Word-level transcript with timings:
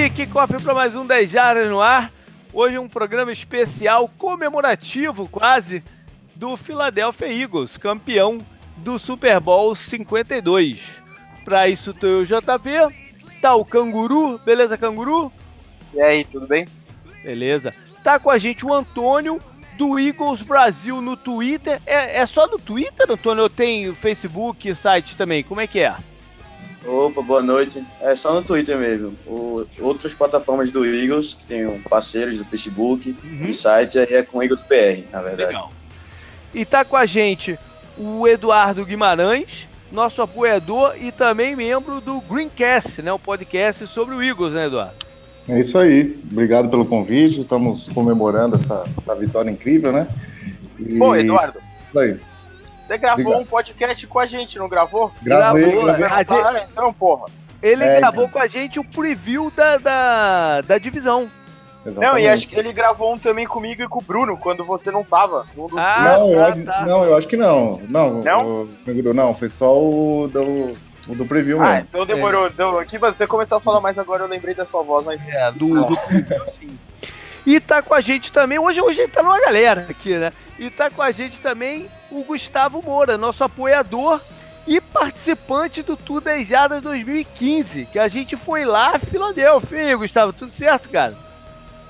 Aí, 0.00 0.08
que 0.08 0.26
cofre 0.26 0.56
para 0.62 0.72
mais 0.72 0.96
um 0.96 1.04
10 1.04 1.28
Jardas 1.28 1.68
no 1.68 1.78
ar. 1.78 2.10
Hoje 2.54 2.78
um 2.78 2.88
programa 2.88 3.30
especial, 3.32 4.08
comemorativo 4.16 5.28
quase, 5.28 5.84
do 6.34 6.56
Philadelphia 6.56 7.30
Eagles, 7.30 7.76
campeão 7.76 8.40
do 8.78 8.98
Super 8.98 9.38
Bowl 9.38 9.74
52. 9.74 11.02
Para 11.44 11.68
isso 11.68 11.92
tô 11.92 12.06
eu, 12.06 12.24
JP, 12.24 12.70
tá 13.42 13.54
o 13.54 13.62
Canguru, 13.62 14.38
beleza 14.38 14.78
Canguru? 14.78 15.30
E 15.92 16.00
aí, 16.00 16.24
tudo 16.24 16.46
bem? 16.46 16.64
Beleza. 17.22 17.74
Tá 18.02 18.18
com 18.18 18.30
a 18.30 18.38
gente 18.38 18.64
o 18.64 18.72
Antônio, 18.72 19.38
do 19.76 19.98
Eagles 19.98 20.40
Brasil 20.40 21.02
no 21.02 21.14
Twitter. 21.14 21.78
É, 21.84 22.22
é 22.22 22.24
só 22.24 22.46
no 22.46 22.58
Twitter, 22.58 23.06
Antônio? 23.10 23.42
Ou 23.42 23.50
tem 23.50 23.94
Facebook, 23.94 24.74
site 24.74 25.14
também? 25.14 25.44
Como 25.44 25.60
é 25.60 25.66
que 25.66 25.80
é? 25.80 25.94
Opa, 26.84 27.20
boa 27.20 27.42
noite. 27.42 27.84
É 28.00 28.16
só 28.16 28.34
no 28.34 28.42
Twitter 28.42 28.76
mesmo. 28.78 29.12
O, 29.26 29.66
outras 29.80 30.14
plataformas 30.14 30.70
do 30.70 30.84
Eagles, 30.84 31.34
que 31.34 31.46
tem 31.46 31.80
parceiros 31.82 32.38
do 32.38 32.44
Facebook 32.44 33.14
uhum. 33.22 33.46
e 33.46 33.54
site, 33.54 33.98
aí 33.98 34.14
é 34.14 34.22
com 34.22 34.42
Eagles 34.42 34.62
PR, 34.62 35.04
na 35.12 35.20
verdade. 35.20 35.48
Legal. 35.48 35.72
E 36.54 36.64
tá 36.64 36.84
com 36.84 36.96
a 36.96 37.06
gente 37.06 37.58
o 37.98 38.26
Eduardo 38.26 38.84
Guimarães, 38.84 39.68
nosso 39.92 40.22
apoiador 40.22 40.94
e 40.98 41.12
também 41.12 41.54
membro 41.54 42.00
do 42.00 42.20
Greencast, 42.20 43.02
né? 43.02 43.12
O 43.12 43.18
podcast 43.18 43.86
sobre 43.86 44.14
o 44.14 44.22
Eagles, 44.22 44.54
né, 44.54 44.66
Eduardo? 44.66 44.94
É 45.48 45.60
isso 45.60 45.78
aí. 45.78 46.18
Obrigado 46.30 46.68
pelo 46.68 46.86
convite. 46.86 47.40
Estamos 47.40 47.88
comemorando 47.88 48.56
essa, 48.56 48.84
essa 48.96 49.14
vitória 49.14 49.50
incrível, 49.50 49.92
né? 49.92 50.08
E... 50.78 50.96
Pô, 50.96 51.14
Eduardo. 51.14 51.58
Isso 51.88 51.98
aí. 51.98 52.16
Você 52.90 52.98
gravou 52.98 53.24
Obrigado. 53.24 53.42
um 53.42 53.46
podcast 53.46 54.06
com 54.08 54.18
a 54.18 54.26
gente, 54.26 54.58
não 54.58 54.68
gravou? 54.68 55.12
Gravei, 55.22 55.62
gravou. 55.62 55.84
gravei. 55.94 56.26
Ah, 56.42 56.66
então, 56.72 56.92
porra. 56.92 57.26
Ele 57.62 57.84
é, 57.84 58.00
gravou 58.00 58.24
então. 58.24 58.32
com 58.32 58.38
a 58.40 58.48
gente 58.48 58.80
o 58.80 58.84
preview 58.84 59.48
da, 59.52 59.78
da, 59.78 60.60
da 60.62 60.76
divisão. 60.76 61.30
Exatamente. 61.86 62.12
Não, 62.12 62.18
e 62.18 62.28
acho 62.28 62.48
que 62.48 62.58
ele 62.58 62.72
gravou 62.72 63.14
um 63.14 63.16
também 63.16 63.46
comigo 63.46 63.80
e 63.80 63.88
com 63.88 64.00
o 64.00 64.02
Bruno, 64.02 64.36
quando 64.36 64.64
você 64.64 64.90
não 64.90 65.04
tava. 65.04 65.46
Um 65.56 65.68
ah, 65.78 66.18
não, 66.18 66.34
tá, 66.34 66.58
eu, 66.58 66.64
tá. 66.64 66.84
não, 66.84 67.04
eu 67.04 67.16
acho 67.16 67.28
que 67.28 67.36
não. 67.36 67.80
Não? 67.88 68.22
Não? 68.22 68.62
O, 68.64 69.14
não, 69.14 69.36
foi 69.36 69.48
só 69.48 69.72
o 69.72 70.26
do, 70.26 70.76
o 71.06 71.14
do 71.14 71.24
preview 71.24 71.62
ah, 71.62 71.74
mesmo. 71.74 71.86
então 71.90 72.04
demorou. 72.04 72.46
É. 72.46 72.48
Então, 72.48 72.76
aqui 72.76 72.98
você 72.98 73.24
começou 73.24 73.58
a 73.58 73.60
falar 73.60 73.80
mais 73.80 73.96
agora, 73.98 74.24
eu 74.24 74.28
lembrei 74.28 74.52
da 74.52 74.66
sua 74.66 74.82
voz, 74.82 75.06
mas. 75.06 75.20
É, 75.28 75.52
do, 75.52 75.84
do 75.84 75.96
preview, 75.96 76.44
sim. 76.58 76.76
E 77.46 77.60
tá 77.60 77.80
com 77.82 77.94
a 77.94 78.00
gente 78.00 78.32
também, 78.32 78.58
hoje, 78.58 78.80
hoje 78.80 79.06
tá 79.08 79.22
numa 79.22 79.40
galera 79.40 79.86
aqui, 79.88 80.14
né? 80.14 80.32
E 80.60 80.68
tá 80.68 80.90
com 80.90 81.00
a 81.00 81.10
gente 81.10 81.40
também 81.40 81.86
o 82.10 82.22
Gustavo 82.22 82.82
Moura, 82.82 83.16
nosso 83.16 83.42
apoiador 83.42 84.20
e 84.68 84.78
participante 84.78 85.82
do 85.82 85.96
Tudo 85.96 86.24
10 86.24 86.46
Jardas 86.46 86.82
2015, 86.82 87.88
que 87.90 87.98
a 87.98 88.06
gente 88.08 88.36
foi 88.36 88.66
lá 88.66 88.98
Filadélfia. 88.98 89.78
E 89.78 89.88
aí, 89.88 89.96
Gustavo, 89.96 90.34
tudo 90.34 90.52
certo, 90.52 90.90
cara? 90.90 91.16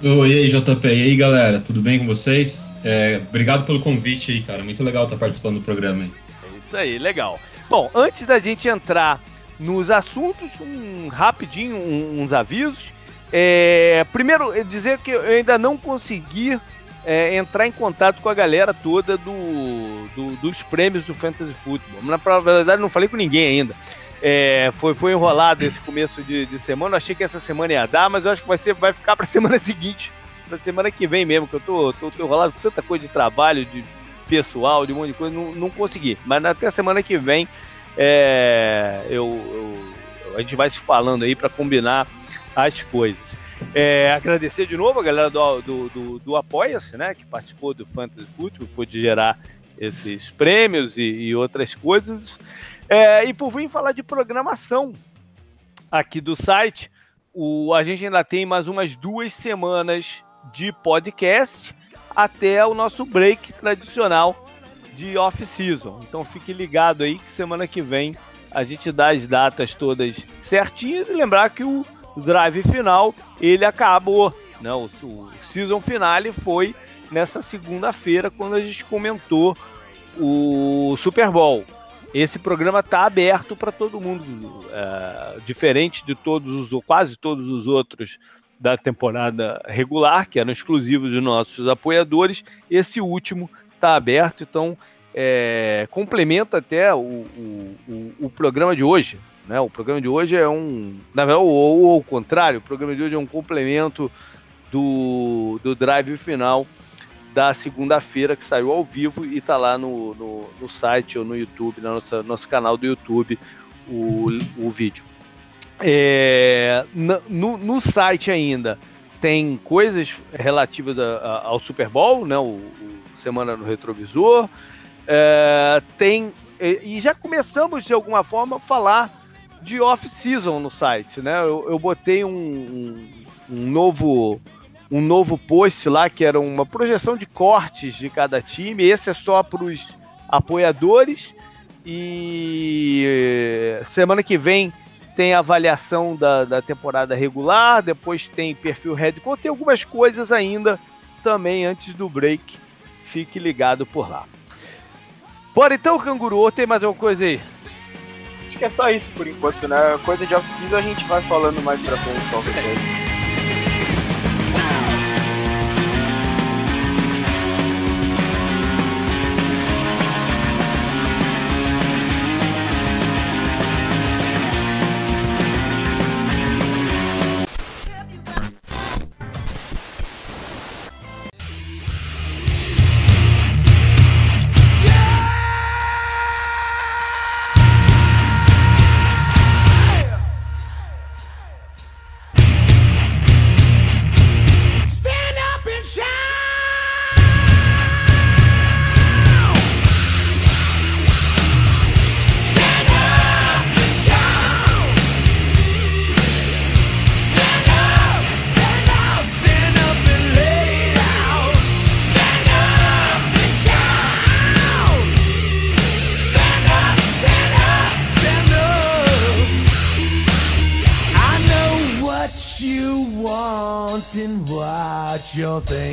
Oi, 0.00 0.30
e 0.30 0.38
aí, 0.38 0.48
JP, 0.48 0.86
e 0.86 1.02
aí, 1.02 1.16
galera, 1.16 1.58
tudo 1.58 1.82
bem 1.82 1.98
com 1.98 2.06
vocês? 2.06 2.70
É, 2.84 3.20
obrigado 3.28 3.66
pelo 3.66 3.80
convite 3.80 4.30
aí, 4.30 4.40
cara, 4.40 4.62
muito 4.62 4.84
legal 4.84 5.02
estar 5.02 5.16
participando 5.16 5.56
do 5.56 5.64
programa 5.64 6.04
aí. 6.04 6.12
É 6.44 6.58
isso 6.58 6.76
aí, 6.76 6.96
legal. 6.96 7.40
Bom, 7.68 7.90
antes 7.92 8.24
da 8.24 8.38
gente 8.38 8.68
entrar 8.68 9.20
nos 9.58 9.90
assuntos, 9.90 10.48
um 10.60 11.08
rapidinho, 11.08 11.74
um, 11.76 12.22
uns 12.22 12.32
avisos. 12.32 12.92
É, 13.32 14.06
primeiro, 14.12 14.52
dizer 14.64 14.98
que 14.98 15.10
eu 15.10 15.22
ainda 15.22 15.58
não 15.58 15.76
consegui 15.76 16.56
é, 17.04 17.36
entrar 17.36 17.66
em 17.66 17.72
contato 17.72 18.20
com 18.20 18.28
a 18.28 18.34
galera 18.34 18.74
toda 18.74 19.16
do, 19.16 20.06
do, 20.14 20.36
dos 20.36 20.62
prêmios 20.62 21.04
do 21.04 21.14
Fantasy 21.14 21.54
Football. 21.54 22.02
Na 22.02 22.16
verdade, 22.16 22.80
não 22.80 22.88
falei 22.88 23.08
com 23.08 23.16
ninguém 23.16 23.60
ainda. 23.60 23.74
É, 24.22 24.70
foi, 24.76 24.92
foi 24.92 25.12
enrolado 25.12 25.64
esse 25.64 25.80
começo 25.80 26.22
de, 26.22 26.44
de 26.46 26.58
semana. 26.58 26.94
Eu 26.94 26.98
achei 26.98 27.14
que 27.14 27.24
essa 27.24 27.38
semana 27.38 27.72
ia 27.72 27.86
dar, 27.86 28.10
mas 28.10 28.26
eu 28.26 28.32
acho 28.32 28.42
que 28.42 28.48
vai, 28.48 28.58
ser, 28.58 28.74
vai 28.74 28.92
ficar 28.92 29.16
para 29.16 29.24
semana 29.26 29.58
seguinte, 29.58 30.12
para 30.48 30.58
semana 30.58 30.90
que 30.90 31.06
vem 31.06 31.24
mesmo, 31.24 31.48
que 31.48 31.54
eu 31.54 31.60
tô, 31.60 31.92
tô, 31.94 32.10
tô 32.10 32.22
enrolado 32.22 32.52
com 32.52 32.60
tanta 32.60 32.82
coisa 32.82 33.06
de 33.06 33.12
trabalho, 33.12 33.64
de 33.64 33.82
pessoal, 34.28 34.86
de 34.86 34.92
um 34.92 34.96
monte 34.96 35.08
de 35.08 35.14
coisa, 35.14 35.34
não, 35.34 35.52
não 35.52 35.70
consegui. 35.70 36.18
Mas 36.24 36.44
até 36.44 36.70
semana 36.70 37.02
que 37.02 37.16
vem 37.16 37.48
é, 37.96 39.06
eu, 39.08 39.26
eu, 39.26 40.36
a 40.36 40.42
gente 40.42 40.54
vai 40.54 40.70
se 40.70 40.78
falando 40.78 41.24
aí 41.24 41.34
para 41.34 41.48
combinar 41.48 42.06
as 42.54 42.82
coisas. 42.82 43.36
É, 43.74 44.10
agradecer 44.12 44.66
de 44.66 44.76
novo 44.76 45.00
a 45.00 45.02
galera 45.02 45.30
do, 45.30 45.60
do, 45.62 45.88
do, 45.88 46.18
do 46.18 46.36
Apoia-se, 46.36 46.96
né? 46.96 47.14
Que 47.14 47.24
participou 47.24 47.72
do 47.72 47.86
Fantasy 47.86 48.26
Football, 48.26 48.68
pôde 48.74 49.00
gerar 49.00 49.38
esses 49.78 50.30
prêmios 50.30 50.96
e, 50.96 51.02
e 51.02 51.34
outras 51.34 51.74
coisas. 51.74 52.38
É, 52.88 53.24
e 53.24 53.32
por 53.32 53.50
vir 53.50 53.68
falar 53.68 53.92
de 53.92 54.02
programação 54.02 54.92
aqui 55.90 56.20
do 56.20 56.34
site, 56.34 56.90
o, 57.32 57.72
a 57.72 57.82
gente 57.82 58.04
ainda 58.04 58.24
tem 58.24 58.44
mais 58.44 58.68
umas 58.68 58.96
duas 58.96 59.32
semanas 59.32 60.22
de 60.52 60.72
podcast 60.72 61.74
até 62.14 62.64
o 62.66 62.74
nosso 62.74 63.04
break 63.04 63.52
tradicional 63.52 64.48
de 64.96 65.16
off-season. 65.16 66.04
Então 66.06 66.24
fique 66.24 66.52
ligado 66.52 67.04
aí 67.04 67.18
que 67.18 67.30
semana 67.30 67.66
que 67.66 67.80
vem 67.80 68.16
a 68.50 68.64
gente 68.64 68.90
dá 68.90 69.12
as 69.12 69.26
datas 69.26 69.74
todas 69.74 70.24
certinhas 70.42 71.08
e 71.08 71.12
lembrar 71.12 71.50
que 71.50 71.62
o 71.62 71.86
drive 72.16 72.62
final 72.62 73.14
ele 73.40 73.64
acabou. 73.64 74.34
Né? 74.60 74.72
O, 74.72 74.84
o 74.84 75.30
season 75.40 75.80
finale 75.80 76.32
foi 76.32 76.74
nessa 77.10 77.42
segunda-feira 77.42 78.30
quando 78.30 78.54
a 78.54 78.60
gente 78.60 78.84
comentou 78.84 79.56
o 80.18 80.94
Super 80.98 81.30
Bowl. 81.30 81.64
Esse 82.12 82.38
programa 82.38 82.80
está 82.80 83.04
aberto 83.04 83.54
para 83.54 83.70
todo 83.70 84.00
mundo, 84.00 84.66
é, 84.72 85.38
diferente 85.44 86.04
de 86.04 86.14
todos 86.14 86.72
os, 86.72 86.84
quase 86.84 87.16
todos 87.16 87.48
os 87.48 87.68
outros 87.68 88.18
da 88.58 88.76
temporada 88.76 89.62
regular, 89.66 90.28
que 90.28 90.38
eram 90.38 90.50
exclusivos 90.50 91.12
de 91.12 91.20
nossos 91.20 91.68
apoiadores. 91.68 92.44
Esse 92.68 93.00
último 93.00 93.48
está 93.74 93.94
aberto, 93.94 94.42
então 94.42 94.76
é, 95.14 95.86
complementa 95.90 96.58
até 96.58 96.92
o, 96.92 96.98
o, 96.98 97.76
o, 97.88 98.14
o 98.26 98.30
programa 98.30 98.74
de 98.74 98.82
hoje. 98.82 99.18
Né? 99.46 99.60
O 99.60 99.70
programa 99.70 100.00
de 100.00 100.08
hoje 100.08 100.36
é 100.36 100.48
um. 100.48 100.96
Na 101.14 101.24
verdade, 101.24 101.46
ou, 101.46 101.92
ao 101.92 102.02
contrário, 102.02 102.58
o 102.58 102.62
programa 102.62 102.94
de 102.94 103.02
hoje 103.02 103.14
é 103.14 103.18
um 103.18 103.26
complemento 103.26 104.10
do, 104.70 105.60
do 105.62 105.74
drive 105.74 106.16
final 106.16 106.66
da 107.34 107.54
segunda-feira, 107.54 108.34
que 108.34 108.44
saiu 108.44 108.72
ao 108.72 108.82
vivo 108.82 109.24
e 109.24 109.38
está 109.38 109.56
lá 109.56 109.78
no, 109.78 110.14
no, 110.14 110.50
no, 110.60 110.68
site 110.68 111.18
ou 111.18 111.24
no 111.24 111.36
YouTube, 111.36 111.80
no 111.80 111.94
nosso, 111.94 112.22
nosso 112.24 112.48
canal 112.48 112.76
do 112.76 112.86
YouTube, 112.86 113.38
o, 113.88 114.26
o 114.58 114.70
vídeo. 114.70 115.04
É, 115.80 116.84
no, 117.28 117.56
no 117.56 117.80
site 117.80 118.30
ainda 118.30 118.78
tem 119.20 119.58
coisas 119.62 120.16
relativas 120.32 120.98
a, 120.98 121.16
a, 121.16 121.46
ao 121.46 121.60
Super 121.60 121.88
Bowl, 121.88 122.26
né? 122.26 122.36
O, 122.36 122.56
o, 122.56 123.00
Semana 123.16 123.54
no 123.54 123.64
Retrovisor. 123.66 124.48
É, 125.06 125.82
tem. 125.98 126.32
E 126.58 127.00
já 127.00 127.14
começamos 127.14 127.84
de 127.84 127.92
alguma 127.92 128.24
forma 128.24 128.56
a 128.56 128.60
falar 128.60 129.19
de 129.62 129.80
off-season 129.80 130.58
no 130.60 130.70
site, 130.70 131.20
né? 131.20 131.40
Eu, 131.40 131.66
eu 131.68 131.78
botei 131.78 132.24
um, 132.24 132.30
um, 132.30 133.08
um, 133.50 133.70
novo 133.70 134.40
um 134.90 135.00
novo 135.00 135.38
post 135.38 135.88
lá 135.88 136.10
que 136.10 136.24
era 136.24 136.40
uma 136.40 136.66
projeção 136.66 137.16
de 137.16 137.26
cortes 137.26 137.94
de 137.94 138.10
cada 138.10 138.42
time. 138.42 138.84
Esse 138.84 139.10
é 139.10 139.14
só 139.14 139.42
para 139.42 139.62
os 139.64 139.86
apoiadores 140.28 141.34
e 141.84 143.06
semana 143.92 144.22
que 144.22 144.36
vem 144.36 144.72
tem 145.16 145.34
avaliação 145.34 146.16
da, 146.16 146.44
da 146.44 146.62
temporada 146.62 147.14
regular, 147.14 147.82
depois 147.82 148.28
tem 148.28 148.54
perfil 148.54 148.94
Redcon, 148.94 149.36
tem 149.36 149.48
algumas 149.50 149.84
coisas 149.84 150.32
ainda 150.32 150.78
também 151.22 151.66
antes 151.66 151.92
do 151.94 152.08
break. 152.08 152.58
Fique 153.04 153.38
ligado 153.38 153.84
por 153.84 154.08
lá. 154.08 154.24
Bora 155.54 155.74
então, 155.74 155.98
canguru, 155.98 156.50
tem 156.50 156.64
mais 156.64 156.82
alguma 156.82 156.98
coisa 156.98 157.24
aí? 157.24 157.40
Que 158.58 158.64
é 158.64 158.70
só 158.70 158.90
isso 158.90 159.06
por 159.14 159.26
enquanto, 159.26 159.66
né? 159.68 159.76
Coisa 160.04 160.26
de 160.26 160.34
off 160.34 160.46
a 160.74 160.80
gente 160.80 161.04
vai 161.06 161.20
falando 161.22 161.60
mais 161.62 161.82
pra 161.82 161.96
frente, 161.96 162.30
talvez. 162.30 163.19
something. 225.60 225.89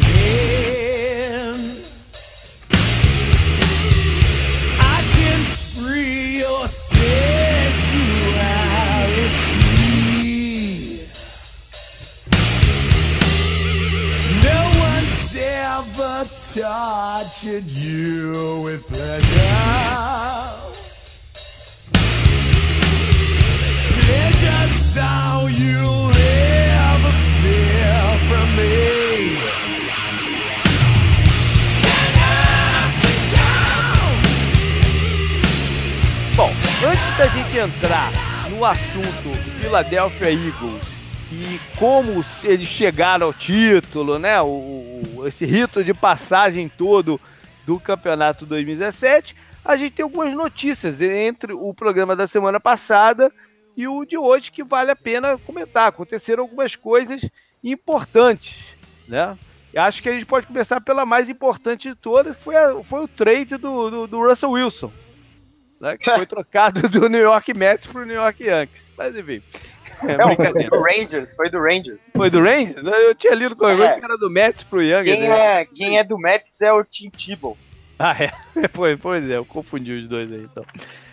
Philadelphia 39.84 40.32
Eagles 40.32 40.84
e 41.32 41.60
como 41.78 42.24
eles 42.44 42.68
chegaram 42.68 43.28
ao 43.28 43.34
título, 43.34 44.18
né? 44.18 44.42
O, 44.42 45.24
esse 45.28 45.46
rito 45.46 45.84
de 45.84 45.94
passagem 45.94 46.68
todo 46.70 47.20
do 47.66 47.80
campeonato 47.80 48.46
2017, 48.46 49.36
a 49.64 49.76
gente 49.76 49.92
tem 49.92 50.04
algumas 50.04 50.34
notícias 50.34 51.02
entre 51.02 51.54
o 51.54 51.74
programa 51.74 52.16
da 52.16 52.26
semana 52.26 52.60
passada 52.60 53.32
e 53.76 53.88
o 53.88 54.06
de 54.06 54.18
hoje 54.18 54.52
que 54.52 54.64
vale 54.64 54.90
a 54.90 54.96
pena 54.96 55.38
comentar. 55.38 55.88
Aconteceram 55.90 56.44
algumas 56.44 56.76
coisas 56.76 57.30
importantes, 57.64 58.56
né? 59.08 59.38
E 59.74 59.78
acho 59.78 60.02
que 60.02 60.10
a 60.10 60.14
gente 60.14 60.26
pode 60.26 60.48
começar 60.48 60.80
pela 60.82 61.06
mais 61.06 61.30
importante 61.30 61.90
de 61.90 61.96
todas, 61.96 62.36
que 62.36 62.44
foi, 62.44 62.56
a- 62.56 62.82
foi 62.84 63.02
o 63.04 63.08
trade 63.08 63.58
do, 63.58 63.90
do, 63.92 64.08
do 64.08 64.28
Russell 64.28 64.52
Wilson 64.52 64.92
né, 65.80 65.98
que 65.98 66.06
foi 66.10 66.26
trocado 66.26 66.88
do 66.90 67.08
New 67.10 67.22
York 67.22 67.54
Mets 67.54 67.86
para 67.86 68.02
o 68.02 68.06
New 68.06 68.16
York 68.16 68.44
Yankees. 68.44 68.87
Mas 68.98 69.16
enfim, 69.16 69.42
é 70.08 70.18
Não, 70.18 70.36
foi 70.36 70.54
do 70.64 70.82
Rangers, 70.82 71.36
foi 71.36 71.50
do 71.50 71.60
Rangers. 71.62 72.00
Foi 72.16 72.30
do 72.30 72.42
Rangers? 72.44 72.84
Eu 72.84 73.16
tinha 73.16 73.34
lido 73.36 73.56
com 73.56 73.68
É. 73.68 74.00
que 74.00 74.04
era 74.06 74.18
do 74.18 74.30
Mets 74.30 74.64
pro 74.64 74.82
Yankees. 74.82 75.14
Quem 75.16 75.30
né? 75.30 75.62
é, 75.62 75.66
quem 75.66 75.98
é 76.00 76.04
do 76.04 76.18
Mets 76.18 76.60
é 76.62 76.72
o 76.74 76.84
Tim 76.84 77.10
Tebow. 77.10 77.58
Ah, 78.00 78.16
é. 78.20 78.32
Foi, 78.74 78.96
pois 78.98 79.28
é, 79.30 79.38
eu 79.38 79.46
confundi 79.46 79.94
os 79.94 80.08
dois 80.08 80.32
aí 80.32 80.42
então. 80.44 80.64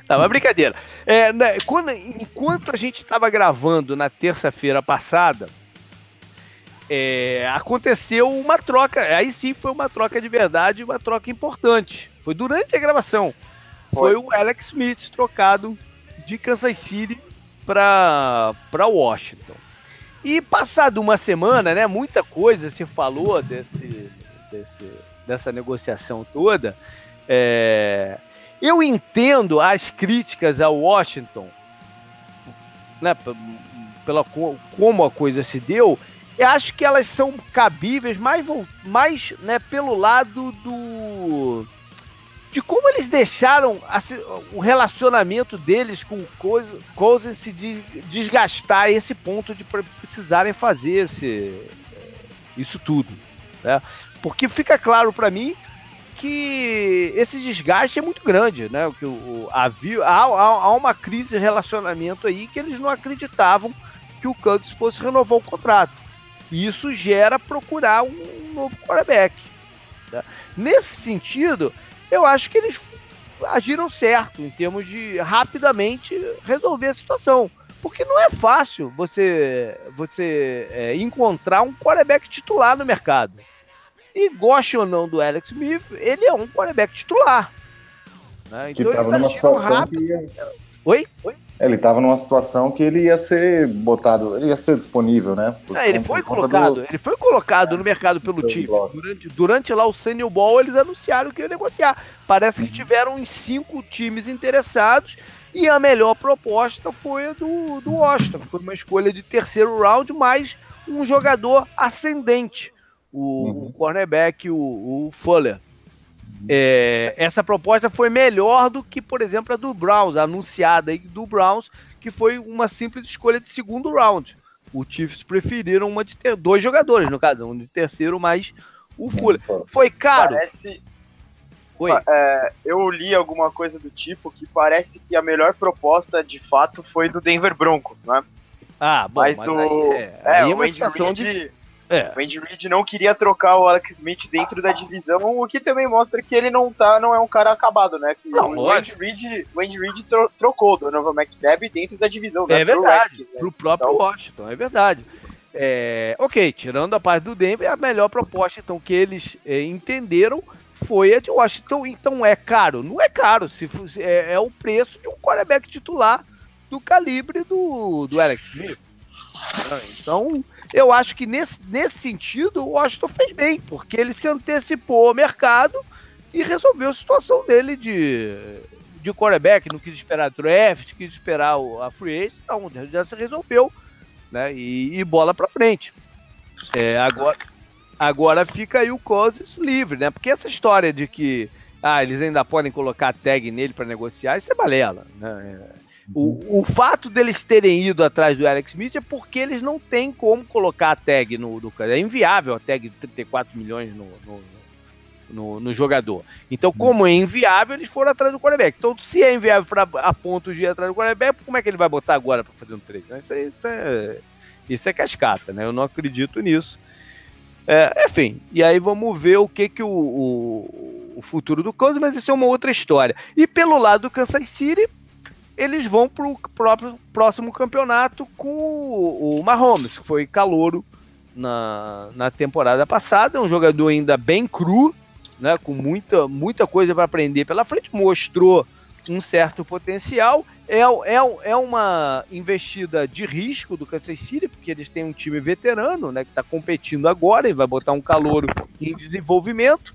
Tá, 0.06 0.18
mas 0.18 0.28
brincadeira. 0.28 0.74
É, 1.06 1.32
né, 1.32 1.56
quando- 1.64 1.90
enquanto 1.90 2.70
a 2.72 2.76
gente 2.76 3.02
estava 3.02 3.30
gravando 3.30 3.96
na 3.96 4.10
terça-feira 4.10 4.82
passada, 4.82 5.48
é, 6.90 7.50
aconteceu 7.54 8.28
uma 8.30 8.58
troca. 8.58 9.00
Aí 9.16 9.32
sim 9.32 9.54
foi 9.54 9.70
uma 9.72 9.88
troca 9.88 10.20
de 10.20 10.28
verdade, 10.28 10.84
uma 10.84 10.98
troca 10.98 11.30
importante. 11.30 12.10
Foi 12.22 12.34
durante 12.34 12.76
a 12.76 12.78
gravação. 12.78 13.32
Foi, 13.92 14.12
Foi. 14.12 14.22
o 14.22 14.32
Alex 14.34 14.66
Smith 14.66 15.08
trocado 15.10 15.78
de 16.26 16.36
Kansas 16.36 16.76
City 16.78 17.18
para 17.64 18.54
Washington. 18.86 19.54
E 20.24 20.40
passado 20.40 21.00
uma 21.00 21.16
semana, 21.16 21.74
né, 21.74 21.86
muita 21.86 22.22
coisa 22.22 22.70
se 22.70 22.86
falou 22.86 23.42
desse, 23.42 24.10
desse- 24.50 25.00
dessa 25.26 25.52
negociação 25.52 26.26
toda. 26.32 26.76
É, 27.28 28.18
eu 28.60 28.82
entendo 28.82 29.60
as 29.60 29.90
críticas 29.90 30.60
ao 30.60 30.76
Washington, 30.78 31.48
né, 33.00 33.14
pela 34.04 34.24
co- 34.24 34.56
como 34.76 35.04
a 35.04 35.10
coisa 35.10 35.42
se 35.42 35.60
deu. 35.60 35.98
Eu 36.38 36.48
acho 36.48 36.74
que 36.74 36.84
elas 36.84 37.06
são 37.06 37.32
cabíveis 37.52 38.16
mais, 38.18 38.44
mais 38.84 39.32
né, 39.40 39.58
pelo 39.58 39.94
lado 39.94 40.52
do 40.64 41.66
de 42.54 42.62
como 42.62 42.88
eles 42.88 43.08
deixaram 43.08 43.80
o 44.52 44.60
relacionamento 44.60 45.58
deles 45.58 46.04
com 46.04 46.14
o 46.14 46.28
Cousins 46.94 47.36
se 47.38 47.50
de- 47.50 47.82
desgastar 48.10 48.84
a 48.84 48.90
esse 48.90 49.12
ponto 49.12 49.52
de 49.52 49.64
pre- 49.64 49.82
precisarem 50.00 50.52
fazer 50.52 51.04
esse, 51.04 51.60
isso 52.56 52.78
tudo. 52.78 53.08
Né? 53.62 53.82
Porque 54.22 54.48
fica 54.48 54.78
claro 54.78 55.12
para 55.12 55.32
mim 55.32 55.56
que 56.16 57.12
esse 57.16 57.40
desgaste 57.40 57.98
é 57.98 58.02
muito 58.02 58.22
grande, 58.24 58.68
né? 58.70 58.90
Que 59.00 59.04
o, 59.04 59.48
havia, 59.52 60.04
há, 60.04 60.22
há- 60.22 60.76
uma 60.76 60.94
crise 60.94 61.30
de 61.30 61.38
relacionamento 61.38 62.28
aí 62.28 62.46
que 62.46 62.60
eles 62.60 62.78
não 62.78 62.88
acreditavam 62.88 63.74
que 64.20 64.28
o 64.28 64.34
Cousins 64.34 64.70
fosse 64.70 65.00
renovar 65.00 65.38
o 65.38 65.42
contrato. 65.42 65.92
E 66.52 66.64
isso 66.66 66.94
gera 66.94 67.36
procurar 67.36 68.04
um 68.04 68.52
novo 68.54 68.76
quarterback. 68.76 69.34
né? 70.12 70.22
Nesse 70.56 70.94
sentido, 70.94 71.74
eu 72.14 72.24
acho 72.24 72.50
que 72.50 72.58
eles 72.58 72.80
agiram 73.48 73.88
certo 73.88 74.40
em 74.42 74.50
termos 74.50 74.86
de 74.86 75.18
rapidamente 75.18 76.14
resolver 76.44 76.88
a 76.88 76.94
situação. 76.94 77.50
Porque 77.82 78.04
não 78.04 78.18
é 78.18 78.30
fácil 78.30 78.90
você, 78.96 79.78
você 79.94 80.66
é, 80.70 80.96
encontrar 80.96 81.60
um 81.62 81.72
quarterback 81.74 82.28
titular 82.28 82.76
no 82.78 82.84
mercado. 82.84 83.34
E 84.14 84.30
goste 84.30 84.76
ou 84.76 84.86
não 84.86 85.06
do 85.08 85.20
Alex 85.20 85.50
Smith, 85.50 85.82
ele 85.92 86.24
é 86.24 86.32
um 86.32 86.46
quarterback 86.46 86.94
titular. 86.94 87.52
né? 88.50 88.72
Que 88.72 88.82
Então 88.82 88.94
tava 88.94 89.16
eles 89.16 89.26
agiram 89.26 89.54
rápido. 89.54 89.98
que 90.00 90.04
ia... 90.06 90.28
Oi? 90.84 91.06
É, 91.58 91.66
Ele 91.66 91.76
estava 91.76 92.00
numa 92.00 92.16
situação 92.16 92.70
que 92.70 92.82
ele 92.82 93.02
ia 93.04 93.16
ser 93.16 93.66
botado, 93.68 94.36
ele 94.36 94.48
ia 94.48 94.56
ser 94.56 94.76
disponível, 94.76 95.36
né? 95.36 95.54
Por 95.66 95.76
Ah, 95.76 95.88
ele 95.88 96.00
foi 96.00 96.22
colocado, 96.22 96.74
do- 96.74 96.80
ele 96.88 96.98
foi 96.98 97.16
colocado 97.16 97.78
no 97.78 97.84
mercado 97.84 98.20
pelo 98.20 98.42
time. 98.46 98.66
Durante, 98.66 99.28
durante 99.28 99.72
lá 99.74 99.86
o 99.86 99.92
Senior 99.92 100.28
Ball, 100.30 100.60
eles 100.60 100.74
anunciaram 100.74 101.30
que 101.30 101.42
ia 101.42 101.48
negociar. 101.48 101.96
Parece 102.26 102.60
Uhum. 102.60 102.66
que 102.66 102.72
tiveram 102.72 103.14
uns 103.14 103.28
cinco 103.28 103.82
times 103.82 104.26
interessados 104.26 105.16
e 105.54 105.68
a 105.68 105.78
melhor 105.78 106.14
proposta 106.16 106.90
foi 106.90 107.26
a 107.26 107.32
do, 107.34 107.80
do 107.80 107.92
Washington. 107.92 108.40
Foi 108.40 108.58
uma 108.60 108.74
escolha 108.74 109.12
de 109.12 109.22
terceiro 109.22 109.78
round, 109.78 110.12
mais 110.12 110.56
um 110.88 111.06
jogador 111.06 111.66
ascendente, 111.76 112.72
o, 113.12 113.44
Uhum. 113.46 113.66
o 113.68 113.72
cornerback, 113.72 114.50
o, 114.50 114.56
o 114.56 115.10
Fuller. 115.12 115.60
É, 116.48 117.14
essa 117.16 117.42
proposta 117.42 117.88
foi 117.88 118.10
melhor 118.10 118.68
do 118.68 118.82
que, 118.82 119.00
por 119.00 119.22
exemplo, 119.22 119.54
a 119.54 119.56
do 119.56 119.72
Browns, 119.72 120.16
a 120.16 120.24
anunciada 120.24 120.92
aí 120.92 120.98
do 120.98 121.26
Browns, 121.26 121.70
que 122.00 122.10
foi 122.10 122.38
uma 122.38 122.68
simples 122.68 123.06
escolha 123.06 123.40
de 123.40 123.48
segundo 123.48 123.94
round. 123.94 124.36
Os 124.72 124.86
Chiefs 124.88 125.22
preferiram 125.22 125.88
uma 125.88 126.04
de 126.04 126.16
ter 126.16 126.36
dois 126.36 126.62
jogadores, 126.62 127.08
no 127.08 127.18
caso, 127.18 127.46
um 127.46 127.56
de 127.56 127.66
terceiro 127.66 128.20
mais 128.20 128.52
o 128.98 129.10
Fuller. 129.10 129.40
Foi 129.66 129.88
caro? 129.88 130.34
Parece, 130.34 130.82
é, 132.08 132.52
eu 132.64 132.88
li 132.90 133.14
alguma 133.14 133.50
coisa 133.50 133.78
do 133.78 133.90
tipo 133.90 134.30
que 134.30 134.46
parece 134.46 134.98
que 134.98 135.16
a 135.16 135.22
melhor 135.22 135.54
proposta 135.54 136.22
de 136.22 136.38
fato 136.38 136.82
foi 136.82 137.08
do 137.08 137.20
Denver 137.20 137.54
Broncos, 137.54 138.04
né? 138.04 138.22
Ah, 138.78 139.08
bom, 139.08 139.22
mas, 139.22 139.36
mas, 139.36 139.48
o, 139.48 139.58
aí, 139.58 139.96
é, 139.96 140.20
é, 140.24 140.30
aí 140.30 140.50
é 140.50 140.54
o 140.54 140.56
uma 140.56 140.68
situação 140.68 141.12
de... 141.12 141.50
É, 141.88 142.12
o 142.16 142.20
Andy 142.20 142.38
Reid 142.40 142.68
não 142.68 142.82
queria 142.82 143.14
trocar 143.14 143.58
o 143.58 143.68
Alex 143.68 143.90
Smith 143.90 144.26
dentro 144.30 144.62
da 144.62 144.72
divisão, 144.72 145.18
o 145.38 145.46
que 145.46 145.60
também 145.60 145.86
mostra 145.86 146.22
que 146.22 146.34
ele 146.34 146.48
não 146.50 146.72
tá, 146.72 146.98
não 146.98 147.14
é 147.14 147.20
um 147.20 147.28
cara 147.28 147.52
acabado, 147.52 147.98
né? 147.98 148.14
Que 148.14 148.30
Não, 148.30 148.54
o, 148.56 148.70
Andy. 148.70 148.94
Reid, 148.98 149.46
o 149.54 149.60
Andy 149.60 149.78
Reid 149.78 150.02
tro- 150.04 150.30
trocou 150.38 150.74
o 150.74 150.76
Donovan 150.78 151.12
McNabb 151.12 151.68
dentro 151.68 151.98
da 151.98 152.08
divisão, 152.08 152.46
né? 152.46 152.62
é 152.62 152.64
pro 152.64 152.74
verdade, 152.74 153.02
Redskins, 153.16 153.34
né? 153.34 153.38
pro 153.40 153.52
próprio 153.52 153.92
Então- 153.92 154.06
Washington, 154.06 154.50
é 154.50 154.56
verdade. 154.56 155.04
É, 155.52 156.16
ok, 156.18 156.52
tirando 156.52 156.94
a 156.94 157.00
parte 157.00 157.24
do 157.24 157.34
Denver, 157.34 157.70
a 157.70 157.76
melhor 157.76 158.08
proposta 158.08 158.60
então 158.60 158.80
que 158.80 158.92
eles 158.94 159.36
é, 159.46 159.62
entenderam 159.62 160.42
foi 160.74 161.14
a 161.14 161.20
de 161.20 161.30
Washington. 161.30 161.86
Então 161.86 162.24
é 162.26 162.34
caro? 162.34 162.82
Não 162.82 163.00
é 163.00 163.08
caro, 163.08 163.48
se 163.48 163.68
fosse- 163.68 164.02
é, 164.02 164.32
é 164.32 164.38
o 164.40 164.50
preço 164.50 164.98
de 164.98 165.06
um 165.06 165.12
quarterback 165.22 165.68
titular 165.68 166.24
do 166.70 166.80
calibre 166.80 167.44
do, 167.44 168.06
do 168.08 168.20
Alex 168.20 168.54
Smith. 168.54 168.78
Então, 170.00 170.44
eu 170.72 170.92
acho 170.92 171.14
que 171.14 171.26
nesse, 171.26 171.60
nesse 171.68 171.98
sentido 171.98 172.64
o 172.64 172.70
Washington 172.70 173.08
fez 173.08 173.32
bem, 173.32 173.60
porque 173.60 174.00
ele 174.00 174.12
se 174.12 174.28
antecipou 174.28 175.08
ao 175.08 175.14
mercado 175.14 175.78
e 176.32 176.42
resolveu 176.42 176.90
a 176.90 176.94
situação 176.94 177.44
dele 177.46 177.76
de, 177.76 178.34
de 179.00 179.12
quarterback, 179.12 179.72
não 179.72 179.78
quis 179.78 179.94
esperar 179.94 180.30
draft, 180.30 180.94
quis 180.96 181.12
esperar 181.12 181.56
a 181.82 181.90
free 181.90 182.24
agent, 182.24 182.40
então 182.42 182.70
já 182.90 183.04
se 183.04 183.14
resolveu, 183.14 183.70
né? 184.32 184.52
E, 184.52 184.98
e 184.98 185.04
bola 185.04 185.32
pra 185.32 185.48
frente. 185.48 185.92
É, 186.74 186.98
agora, 186.98 187.36
agora 187.98 188.44
fica 188.44 188.80
aí 188.80 188.90
o 188.90 188.98
Cousins 188.98 189.56
livre, 189.58 189.98
né? 189.98 190.10
Porque 190.10 190.30
essa 190.30 190.48
história 190.48 190.92
de 190.92 191.06
que 191.06 191.48
ah, 191.82 192.02
eles 192.02 192.20
ainda 192.20 192.44
podem 192.44 192.72
colocar 192.72 193.12
tag 193.12 193.50
nele 193.50 193.74
para 193.74 193.84
negociar, 193.84 194.38
isso 194.38 194.50
é 194.50 194.56
balela, 194.56 195.06
né? 195.16 195.58
É, 195.60 195.83
O, 196.12 196.60
o 196.60 196.64
fato 196.64 197.08
deles 197.10 197.42
terem 197.44 197.86
ido 197.88 198.04
atrás 198.04 198.36
do 198.36 198.46
Alex 198.46 198.72
Smith 198.72 198.96
é 198.96 199.00
porque 199.00 199.38
eles 199.38 199.62
não 199.62 199.80
têm 199.80 200.12
como 200.12 200.46
colocar 200.46 200.90
a 200.92 200.96
tag 200.96 201.38
no, 201.38 201.60
no 201.60 201.72
cara. 201.72 201.96
É 201.96 202.00
inviável 202.00 202.54
a 202.54 202.60
tag 202.60 202.88
de 202.90 202.96
34 202.96 203.56
milhões 203.56 203.94
no, 203.94 204.20
no, 204.20 204.44
no- 205.28 205.60
no 205.60 205.72
jogador. 205.74 206.24
Então, 206.50 206.72
como 206.72 207.06
é 207.06 207.12
inviável, 207.12 207.74
eles 207.76 207.88
foram 207.88 208.10
atrás 208.12 208.32
do 208.32 208.40
quarterback. 208.40 208.76
Então, 208.78 208.94
se 208.98 209.22
é 209.22 209.34
inviável 209.34 209.66
pra, 209.68 209.88
a 210.00 210.14
ponto 210.14 210.54
de 210.54 210.62
ir 210.62 210.66
atrás 210.66 210.90
do 210.90 210.94
quarterback, 210.94 211.42
como 211.44 211.56
é 211.56 211.62
que 211.62 211.68
ele 211.68 211.76
vai 211.78 211.88
botar 211.88 212.14
agora 212.14 212.44
para 212.44 212.54
fazer 212.54 212.74
um 212.74 212.80
trade? 212.80 213.06
Isso, 213.18 213.32
é- 213.32 213.42
isso, 213.48 213.66
é, 213.66 214.20
isso 214.68 214.88
é 214.88 214.92
cascata, 214.92 215.52
né? 215.52 215.64
Eu 215.64 215.72
não 215.72 215.82
acredito 215.82 216.40
nisso. 216.40 216.78
É, 217.66 218.04
enfim, 218.06 218.42
e 218.50 218.62
aí 218.62 218.78
vamos 218.78 219.18
ver 219.20 219.38
o 219.38 219.48
que, 219.48 219.68
que 219.70 219.82
o, 219.82 219.88
o, 219.88 221.14
o 221.18 221.22
futuro 221.22 221.62
do 221.62 221.72
Cousins, 221.72 222.00
mas 222.00 222.14
isso 222.14 222.30
é 222.30 222.34
uma 222.34 222.46
outra 222.46 222.70
história. 222.70 223.16
E 223.36 223.46
pelo 223.46 223.78
lado 223.78 224.02
do 224.02 224.10
Kansas 224.10 224.48
City, 224.50 224.86
eles 225.56 225.86
vão 225.86 226.08
para 226.08 226.26
o 226.26 226.38
próprio 226.54 226.98
próximo 227.12 227.52
campeonato 227.52 228.26
com 228.36 228.48
o, 228.48 229.38
o 229.38 229.42
Mahomes, 229.42 229.98
que 229.98 230.06
foi 230.06 230.26
calouro 230.26 230.84
na, 231.34 232.08
na 232.14 232.30
temporada 232.30 232.86
passada, 232.86 233.38
é 233.38 233.40
um 233.40 233.48
jogador 233.48 233.88
ainda 233.88 234.16
bem 234.16 234.46
cru, 234.46 234.94
né, 235.38 235.58
com 235.58 235.74
muita, 235.74 236.28
muita 236.28 236.66
coisa 236.66 236.94
para 236.94 237.04
aprender 237.04 237.44
pela 237.44 237.64
frente, 237.64 237.90
mostrou 237.92 238.66
um 239.08 239.20
certo 239.20 239.64
potencial. 239.64 240.46
É, 240.66 240.78
é, 240.78 241.18
é 241.42 241.56
uma 241.56 242.24
investida 242.32 243.06
de 243.06 243.26
risco 243.26 243.76
do 243.76 243.84
Kansas 243.84 244.18
City, 244.18 244.48
porque 244.48 244.70
eles 244.70 244.88
têm 244.88 245.04
um 245.04 245.12
time 245.12 245.40
veterano, 245.40 246.10
né, 246.10 246.24
que 246.24 246.30
está 246.30 246.42
competindo 246.42 247.06
agora 247.06 247.48
e 247.48 247.52
vai 247.52 247.66
botar 247.66 247.92
um 247.92 248.00
calouro 248.00 248.46
em 248.80 248.96
desenvolvimento. 248.96 249.94